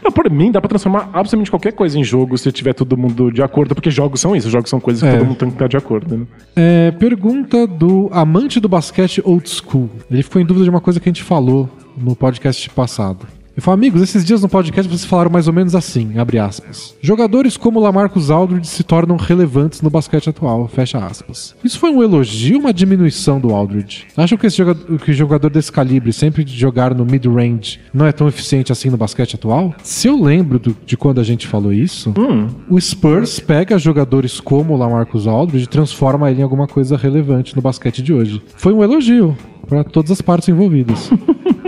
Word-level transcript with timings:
Não, 0.02 0.10
por 0.10 0.30
mim, 0.30 0.50
dá 0.50 0.60
pra 0.60 0.68
transformar 0.68 1.08
absolutamente 1.12 1.50
qualquer 1.50 1.72
coisa 1.72 1.98
em 1.98 2.04
jogo 2.04 2.36
se 2.38 2.50
tiver 2.52 2.72
todo 2.72 2.96
mundo 2.96 3.30
de 3.30 3.42
acordo, 3.42 3.74
porque 3.74 3.90
jogos 3.90 4.20
são 4.20 4.34
isso, 4.34 4.48
jogos 4.50 4.70
são 4.70 4.80
coisas 4.80 5.02
que 5.02 5.08
É. 5.08 5.18
todo 5.18 5.26
mundo 5.26 5.36
tem 5.36 5.48
que 5.48 5.54
estar 5.54 5.68
de 5.68 5.76
acordo, 5.76 6.16
né? 6.16 6.26
É, 6.56 6.90
pergunta 6.92 7.66
do 7.66 8.08
amante 8.12 8.58
do 8.60 8.68
basquete 8.68 9.20
old 9.24 9.48
school. 9.48 9.88
Ele 10.10 10.22
ficou 10.22 10.40
em 10.40 10.44
dúvida 10.44 10.64
de 10.64 10.70
uma 10.70 10.80
coisa 10.80 10.98
que 11.00 11.08
a 11.08 11.12
gente 11.12 11.22
falou 11.22 11.68
no 11.96 12.14
podcast 12.16 12.68
passado. 12.70 13.26
Ele 13.56 13.62
falou, 13.62 13.74
amigos, 13.78 14.02
esses 14.02 14.24
dias 14.24 14.42
no 14.42 14.48
podcast 14.48 14.90
vocês 14.90 15.04
falaram 15.04 15.30
mais 15.30 15.46
ou 15.46 15.52
menos 15.52 15.76
assim, 15.76 16.18
abre 16.18 16.40
aspas. 16.40 16.94
Jogadores 17.00 17.56
como 17.56 17.78
Lamarcus 17.78 18.28
Aldridge 18.28 18.66
se 18.66 18.82
tornam 18.82 19.16
relevantes 19.16 19.80
no 19.80 19.88
basquete 19.88 20.28
atual, 20.28 20.66
fecha 20.66 20.98
aspas. 20.98 21.54
Isso 21.62 21.78
foi 21.78 21.90
um 21.90 22.02
elogio 22.02 22.56
ou 22.56 22.60
uma 22.62 22.72
diminuição 22.72 23.38
do 23.38 23.54
Aldridge? 23.54 24.06
Acham 24.16 24.36
que 24.36 24.46
esse 24.48 24.56
jogador, 24.56 24.98
que 24.98 25.12
jogador 25.12 25.50
desse 25.50 25.70
calibre, 25.70 26.12
sempre 26.12 26.42
de 26.42 26.52
jogar 26.56 26.92
no 26.94 27.04
mid-range, 27.04 27.78
não 27.92 28.06
é 28.06 28.10
tão 28.10 28.26
eficiente 28.26 28.72
assim 28.72 28.90
no 28.90 28.96
basquete 28.96 29.34
atual? 29.36 29.72
Se 29.84 30.08
eu 30.08 30.20
lembro 30.20 30.58
do- 30.58 30.76
de 30.84 30.96
quando 30.96 31.20
a 31.20 31.24
gente 31.24 31.46
falou 31.46 31.72
isso, 31.72 32.12
o 32.68 32.80
Spurs 32.80 33.38
pega 33.38 33.78
jogadores 33.78 34.40
como 34.40 34.74
o 34.74 34.76
Lamarcus 34.76 35.28
Aldridge 35.28 35.66
e 35.66 35.68
transforma 35.68 36.28
ele 36.28 36.40
em 36.40 36.42
alguma 36.42 36.66
coisa 36.66 36.96
relevante 36.96 37.54
no 37.54 37.62
basquete 37.62 38.02
de 38.02 38.12
hoje. 38.12 38.42
Foi 38.56 38.72
um 38.72 38.82
elogio 38.82 39.36
para 39.68 39.84
todas 39.84 40.10
as 40.10 40.20
partes 40.20 40.48
envolvidas. 40.48 41.08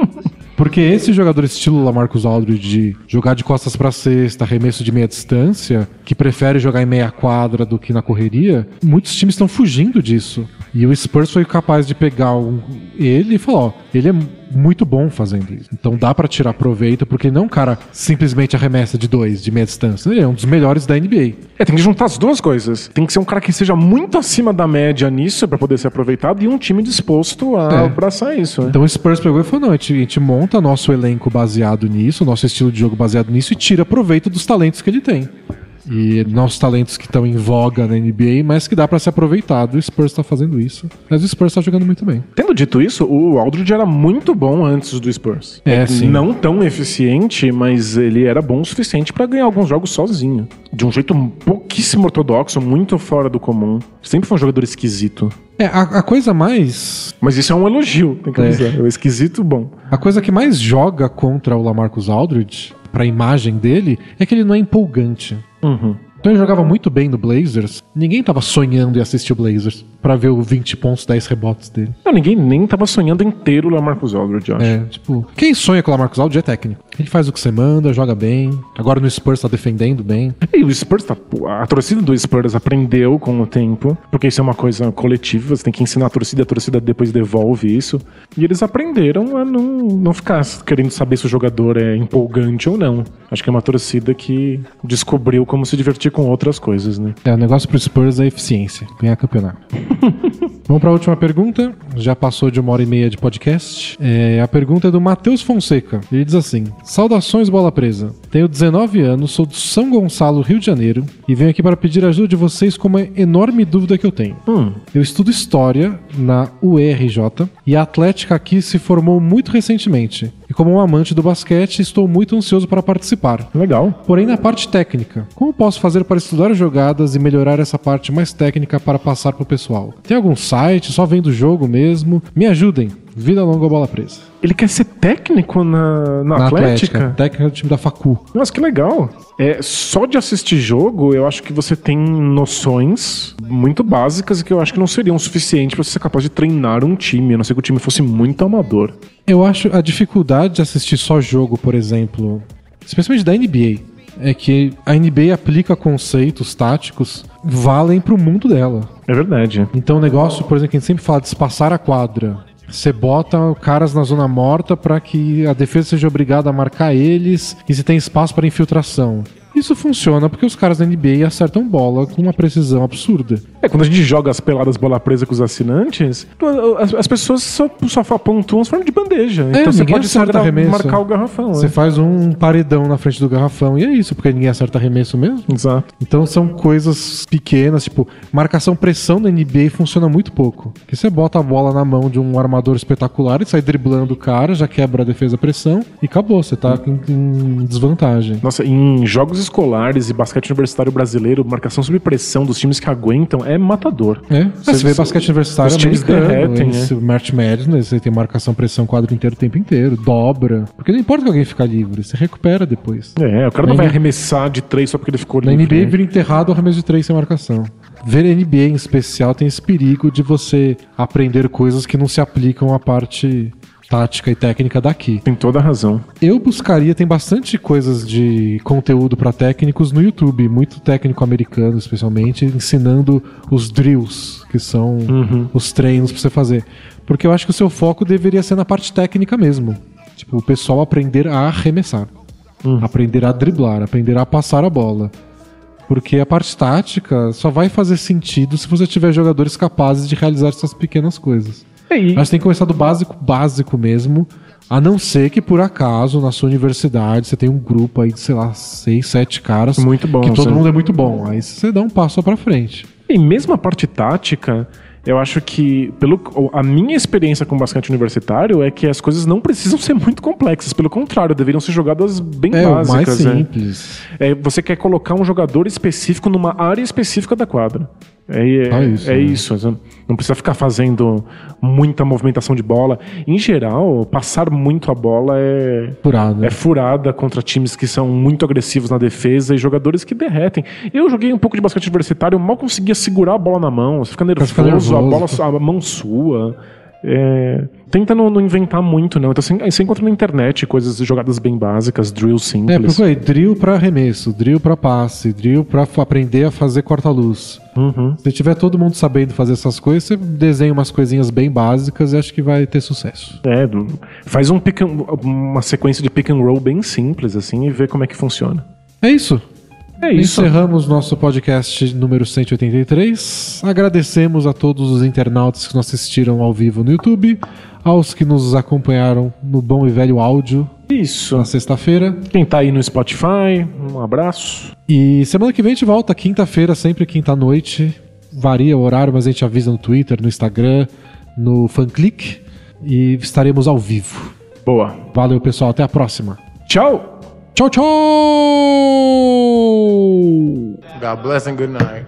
Porque 0.57 0.81
esse 0.81 1.13
jogador 1.13 1.45
estilo 1.45 1.85
Lamarcus 1.85 2.25
Aldridge 2.25 2.67
de 2.69 2.97
jogar 3.07 3.35
de 3.35 3.45
costas 3.45 3.77
pra 3.77 3.93
cesta, 3.93 4.45
arremesso 4.45 4.83
de 4.83 4.91
meia 4.91 5.07
distância, 5.07 5.89
que 6.05 6.15
prefere 6.15 6.59
jogar 6.59 6.83
em 6.83 6.87
meia 6.87 7.11
quadra 7.11 7.67
do 7.67 7.79
que 7.79 7.93
na 7.93 8.01
correria, 8.01 8.67
muitos 8.83 9.15
times 9.15 9.35
estão 9.35 9.47
fugindo 9.49 10.03
disso. 10.03 10.49
E 10.75 10.87
o 10.87 10.95
Spurs 10.97 11.31
foi 11.31 11.45
capaz 11.45 11.87
de 11.87 11.95
pegar 11.95 12.35
um- 12.37 12.61
ele 12.99 13.35
e 13.35 13.39
falar, 13.39 13.59
ó, 13.59 13.73
ele 13.95 14.09
é 14.09 14.15
muito 14.57 14.85
bom 14.85 15.09
fazendo 15.11 15.53
isso. 15.55 15.69
Então 15.73 15.97
dá 15.97 16.15
pra 16.15 16.27
tirar 16.27 16.53
proveito, 16.55 17.07
porque 17.07 17.29
ele 17.29 17.35
não 17.35 17.43
é 17.43 17.45
um 17.45 17.49
cara 17.49 17.79
simplesmente 17.93 18.57
arremessa 18.57 18.97
de 18.99 19.07
dois, 19.07 19.43
de 19.43 19.51
meia 19.51 19.67
distância. 19.67 20.11
Ele 20.11 20.21
é 20.21 20.27
um 20.27 20.35
dos 20.35 20.45
melhores 20.45 20.87
da 20.87 20.95
NBA. 20.99 21.35
É, 21.59 21.65
tem 21.65 21.77
que 21.77 21.83
juntar 21.83 22.07
as 22.07 22.19
duas 22.19 22.41
coisas. 22.41 22.89
Tem 22.93 23.07
que 23.07 23.13
ser 23.13 23.19
um 23.19 23.25
cara 23.25 23.41
que 23.41 23.53
seja 23.53 23.75
muito 23.77 24.19
acima 24.19 24.53
da 24.53 24.67
média 24.67 25.09
nisso 25.11 25.47
pra 25.47 25.57
poder 25.59 25.79
ser 25.79 25.89
aproveitado 25.89 26.43
e 26.43 26.49
um 26.49 26.59
time 26.59 26.83
disposto 26.83 27.57
a 27.57 27.73
É. 27.73 27.85
abraçar 27.87 28.37
isso. 28.39 28.63
né? 28.63 28.69
Então 28.71 28.83
o 28.83 28.89
Spurs 28.89 29.21
pegou 29.21 29.41
e 29.41 29.45
falou: 29.45 29.61
não, 29.67 29.69
a 29.71 29.73
gente, 29.73 29.93
a 29.93 29.97
gente 29.99 30.21
monta 30.21 30.61
nosso 30.61 30.93
elenco 30.93 31.31
baseado 31.31 31.89
nisso, 31.89 32.25
nosso 32.25 32.47
estilo 32.47 32.73
de 32.73 32.81
jogo 32.81 32.97
baseado 32.97 33.31
nisso 33.31 33.53
e 33.53 33.57
tira 33.57 33.85
proveito 33.85 34.29
dos 34.31 34.45
talentos 34.47 34.81
que 34.83 34.91
ele 34.91 35.01
tem. 35.01 35.29
E 35.91 36.25
nossos 36.29 36.59
talentos 36.59 36.97
que 36.97 37.05
estão 37.07 37.27
em 37.27 37.37
voga 37.37 37.87
na 37.87 37.95
NBA, 37.97 38.43
mas 38.45 38.67
que 38.67 38.75
dá 38.75 38.87
pra 38.89 38.99
ser 38.99 39.11
aproveitado. 39.11 39.75
O 39.77 39.83
Spurs 39.83 40.13
tá 40.13 40.23
fazendo 40.23 40.61
isso. 40.61 40.89
Mas 41.09 41.23
o 41.23 41.29
Spurs 41.29 41.55
tá 41.55 41.61
jogando 41.61 41.87
muito 41.87 42.05
bem. 42.05 42.23
Tendo 42.35 42.55
dito 42.55 42.81
isso, 42.83 43.05
o 43.05 43.39
Aldridge 43.39 43.73
era 43.73 43.87
muito 43.87 44.35
bom 44.35 44.65
antes 44.65 44.99
do 44.99 45.13
Spurs. 45.13 45.61
É, 45.65 45.87
sim. 45.87 46.09
Não 46.09 46.33
tão 46.35 46.63
eficiente, 46.63 47.51
mas 47.53 47.97
ele 47.97 48.25
era 48.25 48.41
bom 48.43 48.61
o 48.61 48.65
suficiente 48.65 49.13
pra 49.13 49.27
ganhar 49.27 49.45
alguns 49.45 49.69
jogos 49.69 49.91
sozinho. 49.91 50.49
De 50.73 50.85
um 50.85 50.91
jeito 50.93 51.15
pouquíssimo 51.45 52.05
ortodoxo, 52.05 52.61
muito 52.61 52.99
fora 52.99 53.29
do 53.29 53.39
comum. 53.41 53.79
Sempre 54.03 54.29
foi 54.29 54.37
um 54.37 54.41
jogador 54.41 54.63
esquisito. 54.65 55.31
É, 55.59 55.67
a, 55.67 55.83
a 55.83 56.03
coisa 56.03 56.35
mais. 56.35 57.15
Mas 57.21 57.37
isso 57.37 57.53
é 57.53 57.57
um 57.57 57.67
elogio, 57.67 58.19
tem 58.23 58.33
que 58.33 58.41
É. 58.41 58.49
dizer. 58.49 58.79
É 58.79 58.83
um 58.83 58.87
esquisito 58.87 59.43
bom. 59.43 59.71
A 59.91 59.97
coisa 59.97 60.21
que 60.21 60.31
mais 60.31 60.59
joga 60.59 61.09
contra 61.09 61.57
o 61.57 61.63
Lamarcus 61.63 62.09
Aldridge, 62.11 62.75
pra 62.93 63.07
imagem 63.07 63.57
dele, 63.57 63.99
é 64.19 64.27
que 64.27 64.35
ele 64.35 64.45
não 64.45 64.55
é 64.55 64.59
empolgante. 64.59 65.37
Uhum. 65.67 66.06
Então 66.27 66.33
ele 66.33 66.41
jogava 66.41 66.65
muito 66.65 66.91
bem 66.91 67.09
no 67.09 67.17
Blazers. 67.17 67.85
Ninguém 67.95 68.21
tava 68.21 68.41
sonhando 68.41 68.99
em 68.99 69.01
assistir 69.01 69.33
o 69.33 69.37
Blazers 69.37 69.85
pra 70.03 70.17
ver 70.17 70.31
o 70.31 70.43
20 70.43 70.77
pontos, 70.77 71.07
10 71.07 71.25
rebotes 71.29 71.69
dele. 71.69 71.95
Não, 72.05 72.13
ninguém 72.13 72.35
nem 72.35 72.67
tava 72.67 72.85
sonhando 72.85 73.23
inteiro 73.23 73.69
o 73.69 73.71
Lamarcus 73.71 74.13
Aldridge, 74.13 74.51
eu 74.51 74.57
acho. 74.57 74.67
É, 74.67 74.79
tipo, 74.87 75.25
quem 75.37 75.55
sonha 75.55 75.85
com 75.85 75.93
o 75.93 75.95
Lamarcus 75.95 76.19
Aldridge 76.19 76.41
é 76.41 76.43
técnico. 76.43 76.83
Ele 76.99 77.09
faz 77.09 77.29
o 77.29 77.33
que 77.33 77.39
você 77.39 77.53
manda, 77.53 77.93
joga 77.93 78.13
bem. 78.13 78.51
Agora 78.77 78.99
no 78.99 79.09
Spurs 79.09 79.41
tá 79.41 79.47
defendendo 79.47 80.03
bem. 80.03 80.35
E 80.53 80.65
o 80.65 80.75
Spurs 80.75 81.05
tá. 81.05 81.17
A 81.61 81.67
torcida 81.67 82.03
do 82.03 82.19
Spurs 82.19 82.57
aprendeu 82.57 83.21
com 83.21 83.41
o 83.41 83.47
tempo, 83.47 83.97
porque 84.11 84.27
isso 84.27 84.41
é 84.41 84.43
uma 84.43 84.55
coisa 84.55 84.91
coletiva, 84.91 85.55
você 85.55 85.63
tem 85.63 85.73
que 85.73 85.83
ensinar 85.83 86.07
a 86.07 86.11
torcida, 86.11 86.43
a 86.43 86.47
torcida 86.47 86.81
depois 86.81 87.13
devolve 87.13 87.73
isso. 87.77 88.01
E 88.37 88.45
eles 88.45 88.65
aprenderam 88.65 89.37
a 89.37 89.45
não, 89.45 89.63
não 89.63 90.13
ficar 90.13 90.45
querendo 90.65 90.91
saber 90.91 91.19
se 91.19 91.27
o 91.27 91.29
jogador 91.29 91.77
é 91.77 91.95
empolgante 91.95 92.69
ou 92.69 92.77
não. 92.77 93.05
Acho 93.31 93.45
que 93.45 93.49
é 93.49 93.53
uma 93.53 93.63
torcida 93.63 94.13
que 94.13 94.61
descobriu 94.83 95.47
como 95.47 95.65
se 95.65 95.77
divertir 95.77 96.16
com 96.17 96.31
outras 96.31 96.59
coisas, 96.59 96.99
né? 96.99 97.15
É, 97.27 97.35
o 97.35 97.37
negócio 97.37 97.69
pro 97.69 97.79
Spurs 97.79 98.19
é 98.19 98.27
eficiência, 98.27 98.87
ganhar 98.99 99.15
campeonato. 99.17 99.59
Vamos 100.67 100.81
pra 100.81 100.91
última 100.91 101.15
pergunta. 101.15 101.75
Já 101.95 102.17
passou 102.17 102.51
de 102.51 102.59
uma 102.59 102.73
hora 102.73 102.83
e 102.83 102.87
meia 102.87 103.09
de 103.11 103.19
podcast. 103.19 103.97
É, 104.01 104.41
a 104.41 104.49
pergunta 104.49 104.89
é 104.89 104.91
do 104.91 105.01
Matheus 105.01 105.43
Fonseca. 105.43 106.01
Ele 106.11 106.25
diz 106.25 106.35
assim: 106.35 106.65
Saudações, 106.83 107.49
bola 107.49 107.71
presa. 107.71 108.13
Tenho 108.31 108.49
19 108.49 109.01
anos, 109.03 109.31
sou 109.31 109.45
de 109.47 109.57
São 109.57 109.91
Gonçalo, 109.91 110.41
Rio 110.41 110.59
de 110.59 110.67
Janeiro, 110.67 111.05
e 111.29 111.35
venho 111.35 111.51
aqui 111.51 111.63
para 111.63 111.77
pedir 111.77 112.05
ajuda 112.05 112.29
de 112.29 112.35
vocês 112.37 112.77
com 112.77 112.89
uma 112.89 113.03
enorme 113.03 113.65
dúvida 113.65 113.99
que 113.99 114.07
eu 114.07 114.11
tenho. 114.11 114.37
Hum, 114.49 114.73
Eu 114.95 115.03
estudo 115.03 115.31
História 115.31 116.01
na 116.17 116.49
UERJ 116.63 117.21
e 117.67 117.77
a 117.77 117.83
Atlética 117.83 118.35
aqui 118.35 118.61
se 118.63 118.79
formou 118.79 119.21
muito 119.21 119.53
recentemente. 119.53 120.33
Como 120.57 120.73
um 120.73 120.81
amante 120.81 121.15
do 121.15 121.23
basquete, 121.23 121.81
estou 121.81 122.09
muito 122.09 122.35
ansioso 122.35 122.67
para 122.67 122.83
participar. 122.83 123.51
legal. 123.55 124.03
Porém, 124.07 124.25
na 124.25 124.39
parte 124.39 124.69
técnica, 124.69 125.29
como 125.35 125.53
posso 125.53 125.79
fazer 125.79 126.03
para 126.05 126.17
estudar 126.17 126.55
jogadas 126.55 127.15
e 127.15 127.19
melhorar 127.19 127.61
essa 127.61 127.79
parte 127.79 128.11
mais 128.11 128.33
técnica 128.33 128.81
para 128.81 128.99
passar 128.99 129.35
pro 129.35 129.45
pessoal? 129.45 129.93
Tem 130.03 130.17
algum 130.17 130.35
site? 130.35 130.93
Só 130.93 131.05
vendo 131.05 131.27
o 131.27 131.33
jogo 131.33 131.69
mesmo? 131.69 132.23
Me 132.35 132.47
ajudem. 132.47 132.91
Vida 133.19 133.43
longa 133.43 133.65
ou 133.65 133.71
bola 133.71 133.89
presa. 133.89 134.21
Ele 134.43 134.53
quer 134.53 134.69
ser 134.69 134.85
técnico 134.85 135.65
na, 135.65 136.23
na, 136.23 136.47
Atlética? 136.47 137.15
Técnica 137.17 137.45
do 137.45 137.51
time 137.51 137.71
da 137.71 137.79
Facu. 137.79 138.23
Nossa, 138.35 138.53
que 138.53 138.61
legal. 138.61 139.09
É, 139.39 139.63
só 139.63 140.05
de 140.05 140.19
assistir 140.19 140.59
jogo, 140.59 141.15
eu 141.15 141.27
acho 141.27 141.43
que 141.43 141.51
você 141.51 141.75
tem 141.75 141.97
noções 141.97 143.35
muito 143.43 143.83
básicas 143.83 144.43
que 144.43 144.53
eu 144.53 144.61
acho 144.61 144.75
que 144.75 144.79
não 144.79 144.87
seriam 144.87 145.19
suficientes 145.19 145.75
para 145.75 145.83
você 145.83 145.93
ser 145.93 145.99
capaz 145.99 146.25
de 146.25 146.29
treinar 146.29 146.85
um 146.85 146.95
time, 146.95 147.33
a 147.33 147.39
não 147.39 147.45
ser 147.45 147.55
que 147.55 147.61
o 147.61 147.63
time 147.63 147.79
fosse 147.79 148.03
muito 148.03 148.45
amador. 148.45 148.93
Eu 149.27 149.43
acho 149.43 149.75
a 149.75 149.81
dificuldade 149.81 150.57
de 150.57 150.63
assistir 150.63 150.99
só 150.99 151.19
jogo, 151.19 151.57
por 151.57 151.75
exemplo, 151.75 152.43
especialmente 152.87 153.25
da 153.25 153.33
NBA, 153.33 153.81
é 154.21 154.35
que 154.35 154.75
a 154.85 154.93
NBA 154.93 155.33
aplica 155.33 155.75
conceitos 155.75 156.55
táticos 156.55 157.25
valem 157.43 157.99
pro 157.99 158.19
mundo 158.19 158.47
dela. 158.47 158.83
É 159.09 159.15
verdade. 159.15 159.67
Então 159.75 159.97
o 159.97 160.01
negócio, 160.01 160.45
por 160.45 160.57
exemplo, 160.57 160.73
que 160.73 160.77
a 160.77 160.81
gente 160.81 160.87
sempre 160.87 161.03
fala 161.03 161.21
de 161.21 161.29
espaçar 161.29 161.73
a 161.73 161.79
quadra. 161.79 162.45
Você 162.69 162.93
bota 162.93 163.39
caras 163.61 163.95
na 163.95 164.03
zona 164.03 164.27
morta 164.27 164.77
para 164.77 165.01
que 165.01 165.47
a 165.47 165.53
defesa 165.53 165.91
seja 165.91 166.09
obrigada 166.09 166.51
a 166.51 166.53
marcar 166.53 166.95
eles 166.95 167.57
e 167.69 167.75
você 167.75 167.83
tem 167.83 167.97
espaço 167.97 168.35
para 168.35 168.47
infiltração. 168.47 169.25
Isso 169.55 169.75
funciona 169.75 170.29
porque 170.29 170.45
os 170.45 170.55
caras 170.55 170.79
da 170.79 170.85
NBA 170.85 171.27
acertam 171.27 171.67
bola 171.67 172.07
com 172.07 172.21
uma 172.21 172.33
precisão 172.35 172.85
absurda. 172.85 173.41
É, 173.67 173.69
quando 173.69 173.83
a 173.83 173.85
gente 173.85 174.03
joga 174.03 174.31
as 174.31 174.41
peladas 174.41 174.77
bola 174.77 174.99
presa 175.01 175.27
com 175.27 175.33
os 175.33 175.41
assinantes, 175.41 176.27
as, 176.79 176.95
as 176.95 177.07
pessoas 177.07 177.43
só, 177.43 177.69
só 177.89 178.03
pontuam 178.19 178.63
as 178.63 178.69
formas 178.69 178.87
de 178.87 178.93
bandeja. 178.93 179.47
então 179.51 179.73
você 179.73 179.85
pode 179.85 180.07
acerta 180.07 180.39
arremesso. 180.39 180.71
marcar 180.71 180.99
o 181.01 181.05
garrafão. 181.05 181.53
Você 181.55 181.67
é. 181.67 181.69
faz 181.69 181.99
um 181.99 182.33
paredão 182.33 182.87
na 182.87 182.97
frente 182.97 183.21
do 183.21 183.29
garrafão 183.29 183.79
e 183.79 183.85
é 183.85 183.93
isso, 183.93 184.15
porque 184.15 184.33
ninguém 184.33 184.49
acerta 184.49 184.79
arremesso 184.79 185.19
mesmo. 185.19 185.45
Exato. 185.53 185.95
Então 186.01 186.25
são 186.25 186.49
coisas 186.49 187.27
pequenas, 187.29 187.85
tipo, 187.85 188.07
marcação 188.33 188.77
pressão 188.77 189.19
na 189.19 189.31
NBA 189.31 189.71
funciona 189.71 190.09
muito 190.09 190.33
pouco. 190.33 190.71
Porque 190.71 190.95
você 190.95 191.11
bota 191.11 191.39
a 191.39 191.43
bola 191.43 191.73
na 191.73 191.85
mão 191.85 192.09
de 192.09 192.21
um 192.21 192.39
armador 192.39 192.77
espetacular 192.77 193.43
e 193.43 193.47
sai 193.47 193.61
driblando 193.61 194.15
o 194.15 194.17
cara, 194.17 194.55
já 194.55 194.69
quebra 194.69 195.03
a 195.03 195.05
defesa 195.05 195.37
pressão 195.37 195.85
e 196.01 196.07
acabou, 196.07 196.43
você 196.43 196.55
tá 196.55 196.79
em, 196.87 197.01
em 197.13 197.65
desvantagem. 197.65 198.39
Nossa, 198.43 198.65
em 198.65 199.05
jogos 199.07 199.39
escolares 199.41 200.09
e 200.09 200.13
basquete 200.13 200.51
universitário 200.51 200.93
brasileiro, 200.93 201.45
marcação 201.45 201.83
sob 201.83 201.99
pressão 201.99 202.45
dos 202.45 202.59
times 202.59 202.79
que 202.79 202.89
aguentam 202.89 203.41
é 203.45 203.56
matador. 203.59 204.23
É, 204.31 204.45
Você- 204.45 204.75
você 204.75 204.87
vê 204.89 204.95
basquete 204.95 205.29
universitário 205.29 205.71
os 205.73 205.77
times 205.77 206.03
derretem, 206.03 206.71
March 207.01 207.33
Madness, 207.33 207.89
você 207.89 208.01
tem 208.01 208.13
marcação 208.13 208.55
pressão 208.55 208.87
quadro 208.87 209.13
inteiro 209.15 209.35
o 209.35 209.39
tempo 209.39 209.59
inteiro, 209.59 209.97
dobra. 209.97 210.65
Porque 210.77 210.93
não 210.93 210.99
importa 210.99 211.23
que 211.25 211.29
alguém 211.29 211.45
ficar 211.45 211.67
livre, 211.67 212.03
você 212.03 212.17
recupera 212.17 212.65
depois. 212.67 213.15
É, 213.21 213.47
o 213.47 213.51
cara 213.53 213.67
Na 213.67 213.73
não 213.73 213.77
vai 213.77 213.87
arremessar 213.87 214.51
de 214.51 214.63
três 214.63 214.91
só 214.91 214.99
porque 214.99 215.11
ele 215.11 215.19
ficou 215.19 215.41
Na 215.43 215.51
livre. 215.53 215.65
NBA 215.77 215.85
né? 215.85 215.91
vira 215.91 216.03
enterrado 216.03 216.49
o 216.49 216.53
arremesso 216.53 216.77
de 216.77 216.85
três 216.85 217.07
sem 217.07 217.15
marcação. 217.15 217.65
Ver 218.07 218.25
NBA 218.25 218.69
em 218.69 218.75
especial 218.75 219.35
tem 219.35 219.49
esse 219.49 219.61
perigo 219.61 220.11
de 220.11 220.23
você 220.23 220.77
aprender 220.97 221.49
coisas 221.49 221.87
que 221.87 221.97
não 221.97 222.07
se 222.07 222.21
aplicam 222.21 222.73
à 222.75 222.79
parte 222.79 223.53
tática 223.89 224.31
e 224.31 224.35
técnica 224.35 224.81
daqui. 224.81 225.21
Tem 225.23 225.35
toda 225.35 225.59
a 225.59 225.63
razão. 225.63 226.01
Eu 226.21 226.39
buscaria, 226.39 226.95
tem 226.95 227.07
bastante 227.07 227.59
coisas 227.59 228.07
de 228.07 228.61
conteúdo 228.65 229.17
para 229.17 229.33
técnicos 229.33 229.93
no 229.93 230.03
YouTube, 230.03 230.49
muito 230.49 230.81
técnico 230.81 231.23
americano 231.23 231.79
especialmente, 231.79 232.45
ensinando 232.45 233.23
os 233.51 233.71
drills, 233.71 234.45
que 234.51 234.59
são 234.59 234.99
os 235.53 235.73
treinos 235.73 236.13
para 236.13 236.21
você 236.21 236.31
fazer. 236.31 236.65
Porque 237.05 237.27
eu 237.27 237.33
acho 237.33 237.47
que 237.47 237.51
o 237.51 237.55
seu 237.55 237.71
foco 237.71 238.05
deveria 238.05 238.43
ser 238.43 238.57
na 238.57 238.65
parte 238.65 238.93
técnica 238.93 239.37
mesmo. 239.37 239.77
Tipo, 240.17 240.39
o 240.39 240.43
pessoal 240.43 240.81
aprender 240.81 241.29
a 241.29 241.41
arremessar, 241.41 242.09
aprender 242.83 243.25
a 243.25 243.33
driblar, 243.33 243.83
aprender 243.83 244.17
a 244.19 244.27
passar 244.27 244.65
a 244.65 244.71
bola. 244.71 245.11
Porque 245.87 246.19
a 246.19 246.27
parte 246.27 246.57
tática 246.57 247.33
só 247.33 247.49
vai 247.49 247.69
fazer 247.69 247.97
sentido 247.97 248.59
se 248.59 248.67
você 248.67 248.89
tiver 248.89 249.13
jogadores 249.13 249.57
capazes 249.57 250.09
de 250.09 250.17
realizar 250.17 250.49
essas 250.49 250.75
pequenas 250.75 251.17
coisas. 251.17 251.65
É, 251.89 251.99
e- 251.99 252.15
Mas 252.15 252.29
tem 252.31 252.39
que 252.39 252.43
começar 252.43 252.65
do 252.65 252.75
básico, 252.75 253.17
básico 253.21 253.77
mesmo. 253.79 254.27
A 254.69 254.81
não 254.81 254.99
ser 254.99 255.31
que, 255.31 255.41
por 255.41 255.61
acaso, 255.61 256.21
na 256.21 256.33
sua 256.33 256.49
universidade, 256.49 257.29
você 257.29 257.37
tem 257.37 257.49
um 257.49 257.59
grupo 257.59 258.01
aí 258.01 258.13
de, 258.13 258.19
sei 258.19 258.35
lá, 258.35 258.53
seis, 258.53 259.07
sete 259.07 259.41
caras. 259.41 259.79
Muito 259.79 260.09
bom, 260.09 260.21
Que 260.23 260.33
todo 260.33 260.49
sim. 260.49 260.55
mundo 260.55 260.67
é 260.69 260.73
muito 260.73 260.93
bom. 260.93 261.25
Aí 261.29 261.41
você 261.41 261.71
dá 261.71 261.81
um 261.81 261.89
passo 261.89 262.21
pra 262.23 262.37
frente. 262.37 262.85
E 263.09 263.17
mesmo 263.17 263.53
a 263.55 263.59
parte 263.59 263.87
tática, 263.87 264.67
eu 265.07 265.19
acho 265.21 265.41
que, 265.41 265.93
pelo 266.01 266.21
a 266.53 266.65
minha 266.65 266.97
experiência 266.97 267.47
com 267.47 267.57
basquete 267.57 267.91
universitário 267.91 268.61
é 268.61 268.69
que 268.73 268.89
as 268.89 269.01
coisas 269.01 269.25
não 269.25 269.41
precisam 269.41 269.79
ser 269.79 269.95
muito 269.95 270.21
complexas. 270.21 270.73
Pelo 270.73 270.91
contrário, 270.91 271.33
deveriam 271.33 271.61
ser 271.61 271.71
jogadas 271.71 272.19
bem 272.19 272.51
É, 272.53 272.67
o 272.67 272.75
mais 272.75 272.89
básicas. 272.89 273.21
né? 273.21 273.37
simples. 273.37 274.01
É, 274.19 274.35
você 274.35 274.61
quer 274.61 274.75
colocar 274.75 275.15
um 275.15 275.25
jogador 275.25 275.69
específico 275.69 276.29
numa 276.29 276.61
área 276.61 276.83
específica 276.83 277.37
da 277.37 277.47
quadra. 277.47 277.89
É, 278.29 278.39
é, 278.67 278.75
Ah, 278.75 278.83
isso, 278.85 279.11
é 279.11 279.15
né? 279.15 279.21
isso. 279.23 279.79
Não 280.09 280.17
precisa 280.17 280.35
ficar 280.35 280.55
fazendo 280.55 281.25
muita 281.63 282.05
movimentação 282.05 282.57
de 282.57 282.63
bola. 282.63 282.99
Em 283.27 283.39
geral, 283.39 284.05
passar 284.05 284.51
muito 284.51 284.91
a 284.91 284.95
bola 284.95 285.35
é, 285.39 285.91
Furado. 286.03 286.45
é 286.45 286.51
furada 286.51 287.13
contra 287.13 287.41
times 287.41 287.77
que 287.77 287.87
são 287.87 288.09
muito 288.09 288.45
agressivos 288.45 288.91
na 288.91 288.99
defesa 288.99 289.55
e 289.55 289.59
jogadores 289.59 290.03
que 290.05 290.15
derretem. 290.15 290.65
Eu 290.93 291.09
joguei 291.09 291.33
um 291.33 291.39
pouco 291.39 291.57
de 291.57 291.63
basquete 291.63 291.87
universitário, 291.87 292.39
mal 292.39 292.57
conseguia 292.57 292.95
segurar 292.95 293.35
a 293.35 293.39
bola 293.39 293.61
na 293.61 293.71
mão. 293.71 293.99
Você 294.05 294.13
fica 294.13 294.25
nervoso, 294.25 294.49
fica 294.51 294.63
nervoso. 294.63 294.97
a 294.97 295.01
bola, 295.01 295.27
a 295.57 295.61
mão 295.61 295.81
sua. 295.81 296.57
É, 297.05 297.65
tenta 297.91 298.15
não, 298.15 298.29
não 298.31 298.41
inventar 298.41 298.83
muito, 298.83 299.19
não. 299.21 299.31
Então 299.31 299.43
você, 299.43 299.55
você 299.71 299.83
encontra 299.83 300.05
na 300.05 300.11
internet 300.11 300.67
coisas, 300.67 300.97
jogadas 300.99 301.39
bem 301.39 301.57
básicas, 301.57 302.11
drills 302.13 302.49
É, 302.49 302.53
simples. 302.53 302.81
procura 302.95 303.09
aí, 303.09 303.17
drill 303.17 303.57
pra 303.57 303.75
arremesso, 303.75 304.33
drill 304.33 304.61
pra 304.61 304.77
passe, 304.77 305.33
drill 305.33 305.65
pra 305.65 305.83
f- 305.83 306.01
aprender 306.01 306.45
a 306.45 306.51
fazer 306.51 306.83
corta-luz. 306.83 307.61
Uhum. 307.77 308.17
Se 308.19 308.33
tiver 308.33 308.55
todo 308.55 308.79
mundo 308.79 308.95
sabendo 308.95 309.33
fazer 309.35 309.53
essas 309.53 309.79
coisas, 309.79 310.05
você 310.05 310.17
desenha 310.17 310.73
umas 310.73 310.91
coisinhas 310.91 311.31
bem 311.31 311.51
básicas 311.51 312.13
e 312.13 312.17
acho 312.17 312.33
que 312.33 312.41
vai 312.43 312.67
ter 312.67 312.81
sucesso. 312.81 313.41
É, 313.45 313.69
faz 314.25 314.49
um 314.51 314.59
pick 314.59 314.83
and- 314.83 315.05
uma 315.23 315.63
sequência 315.63 316.03
de 316.03 316.09
pick 316.11 316.31
and 316.31 316.37
roll 316.37 316.59
bem 316.61 316.81
simples, 316.83 317.37
assim, 317.37 317.67
e 317.67 317.71
vê 317.71 317.87
como 317.87 318.03
é 318.05 318.07
que 318.07 318.17
funciona. 318.17 318.65
É 319.03 319.11
isso. 319.11 319.41
É 320.01 320.13
isso. 320.13 320.41
Encerramos 320.43 320.87
nosso 320.87 321.17
podcast 321.17 321.95
número 321.95 322.27
183. 322.27 323.63
Agradecemos 323.65 324.47
a 324.47 324.53
todos 324.53 324.91
os 324.91 325.03
internautas 325.03 325.67
que 325.67 325.75
nos 325.75 325.87
assistiram 325.87 326.43
ao 326.43 326.53
vivo 326.53 326.85
no 326.85 326.91
YouTube, 326.91 327.39
aos 327.83 328.13
que 328.13 328.25
nos 328.25 328.55
acompanharam 328.55 329.33
no 329.43 329.63
bom 329.63 329.87
e 329.87 329.91
velho 329.91 330.21
áudio 330.21 330.69
Isso. 330.89 331.37
na 331.37 331.45
sexta-feira. 331.45 332.13
Quem 332.31 332.45
tá 332.45 332.59
aí 332.59 332.71
no 332.71 332.83
Spotify, 332.83 333.67
um 333.91 334.01
abraço. 334.01 334.73
E 334.89 335.25
semana 335.27 335.53
que 335.53 335.63
vem 335.63 335.73
a 335.73 335.75
gente 335.75 335.85
volta, 335.85 336.15
quinta-feira, 336.15 336.75
sempre 336.75 337.07
quinta-noite. 337.07 337.95
Varia 338.33 338.77
o 338.77 338.83
horário, 338.83 339.13
mas 339.13 339.27
a 339.27 339.31
gente 339.31 339.45
avisa 339.45 339.71
no 339.71 339.79
Twitter, 339.79 340.21
no 340.21 340.29
Instagram, 340.29 340.87
no 341.39 341.69
FanClick. 341.69 342.41
E 342.85 343.15
estaremos 343.15 343.67
ao 343.67 343.79
vivo. 343.79 344.33
Boa. 344.65 344.95
Valeu, 345.15 345.41
pessoal. 345.41 345.71
Até 345.71 345.83
a 345.83 345.89
próxima. 345.89 346.39
Tchau! 346.69 347.16
Tchau, 347.57 347.71
tchau! 347.71 347.83
God 351.01 351.23
bless 351.23 351.47
and 351.47 351.57
good 351.57 351.71
night. 351.71 352.05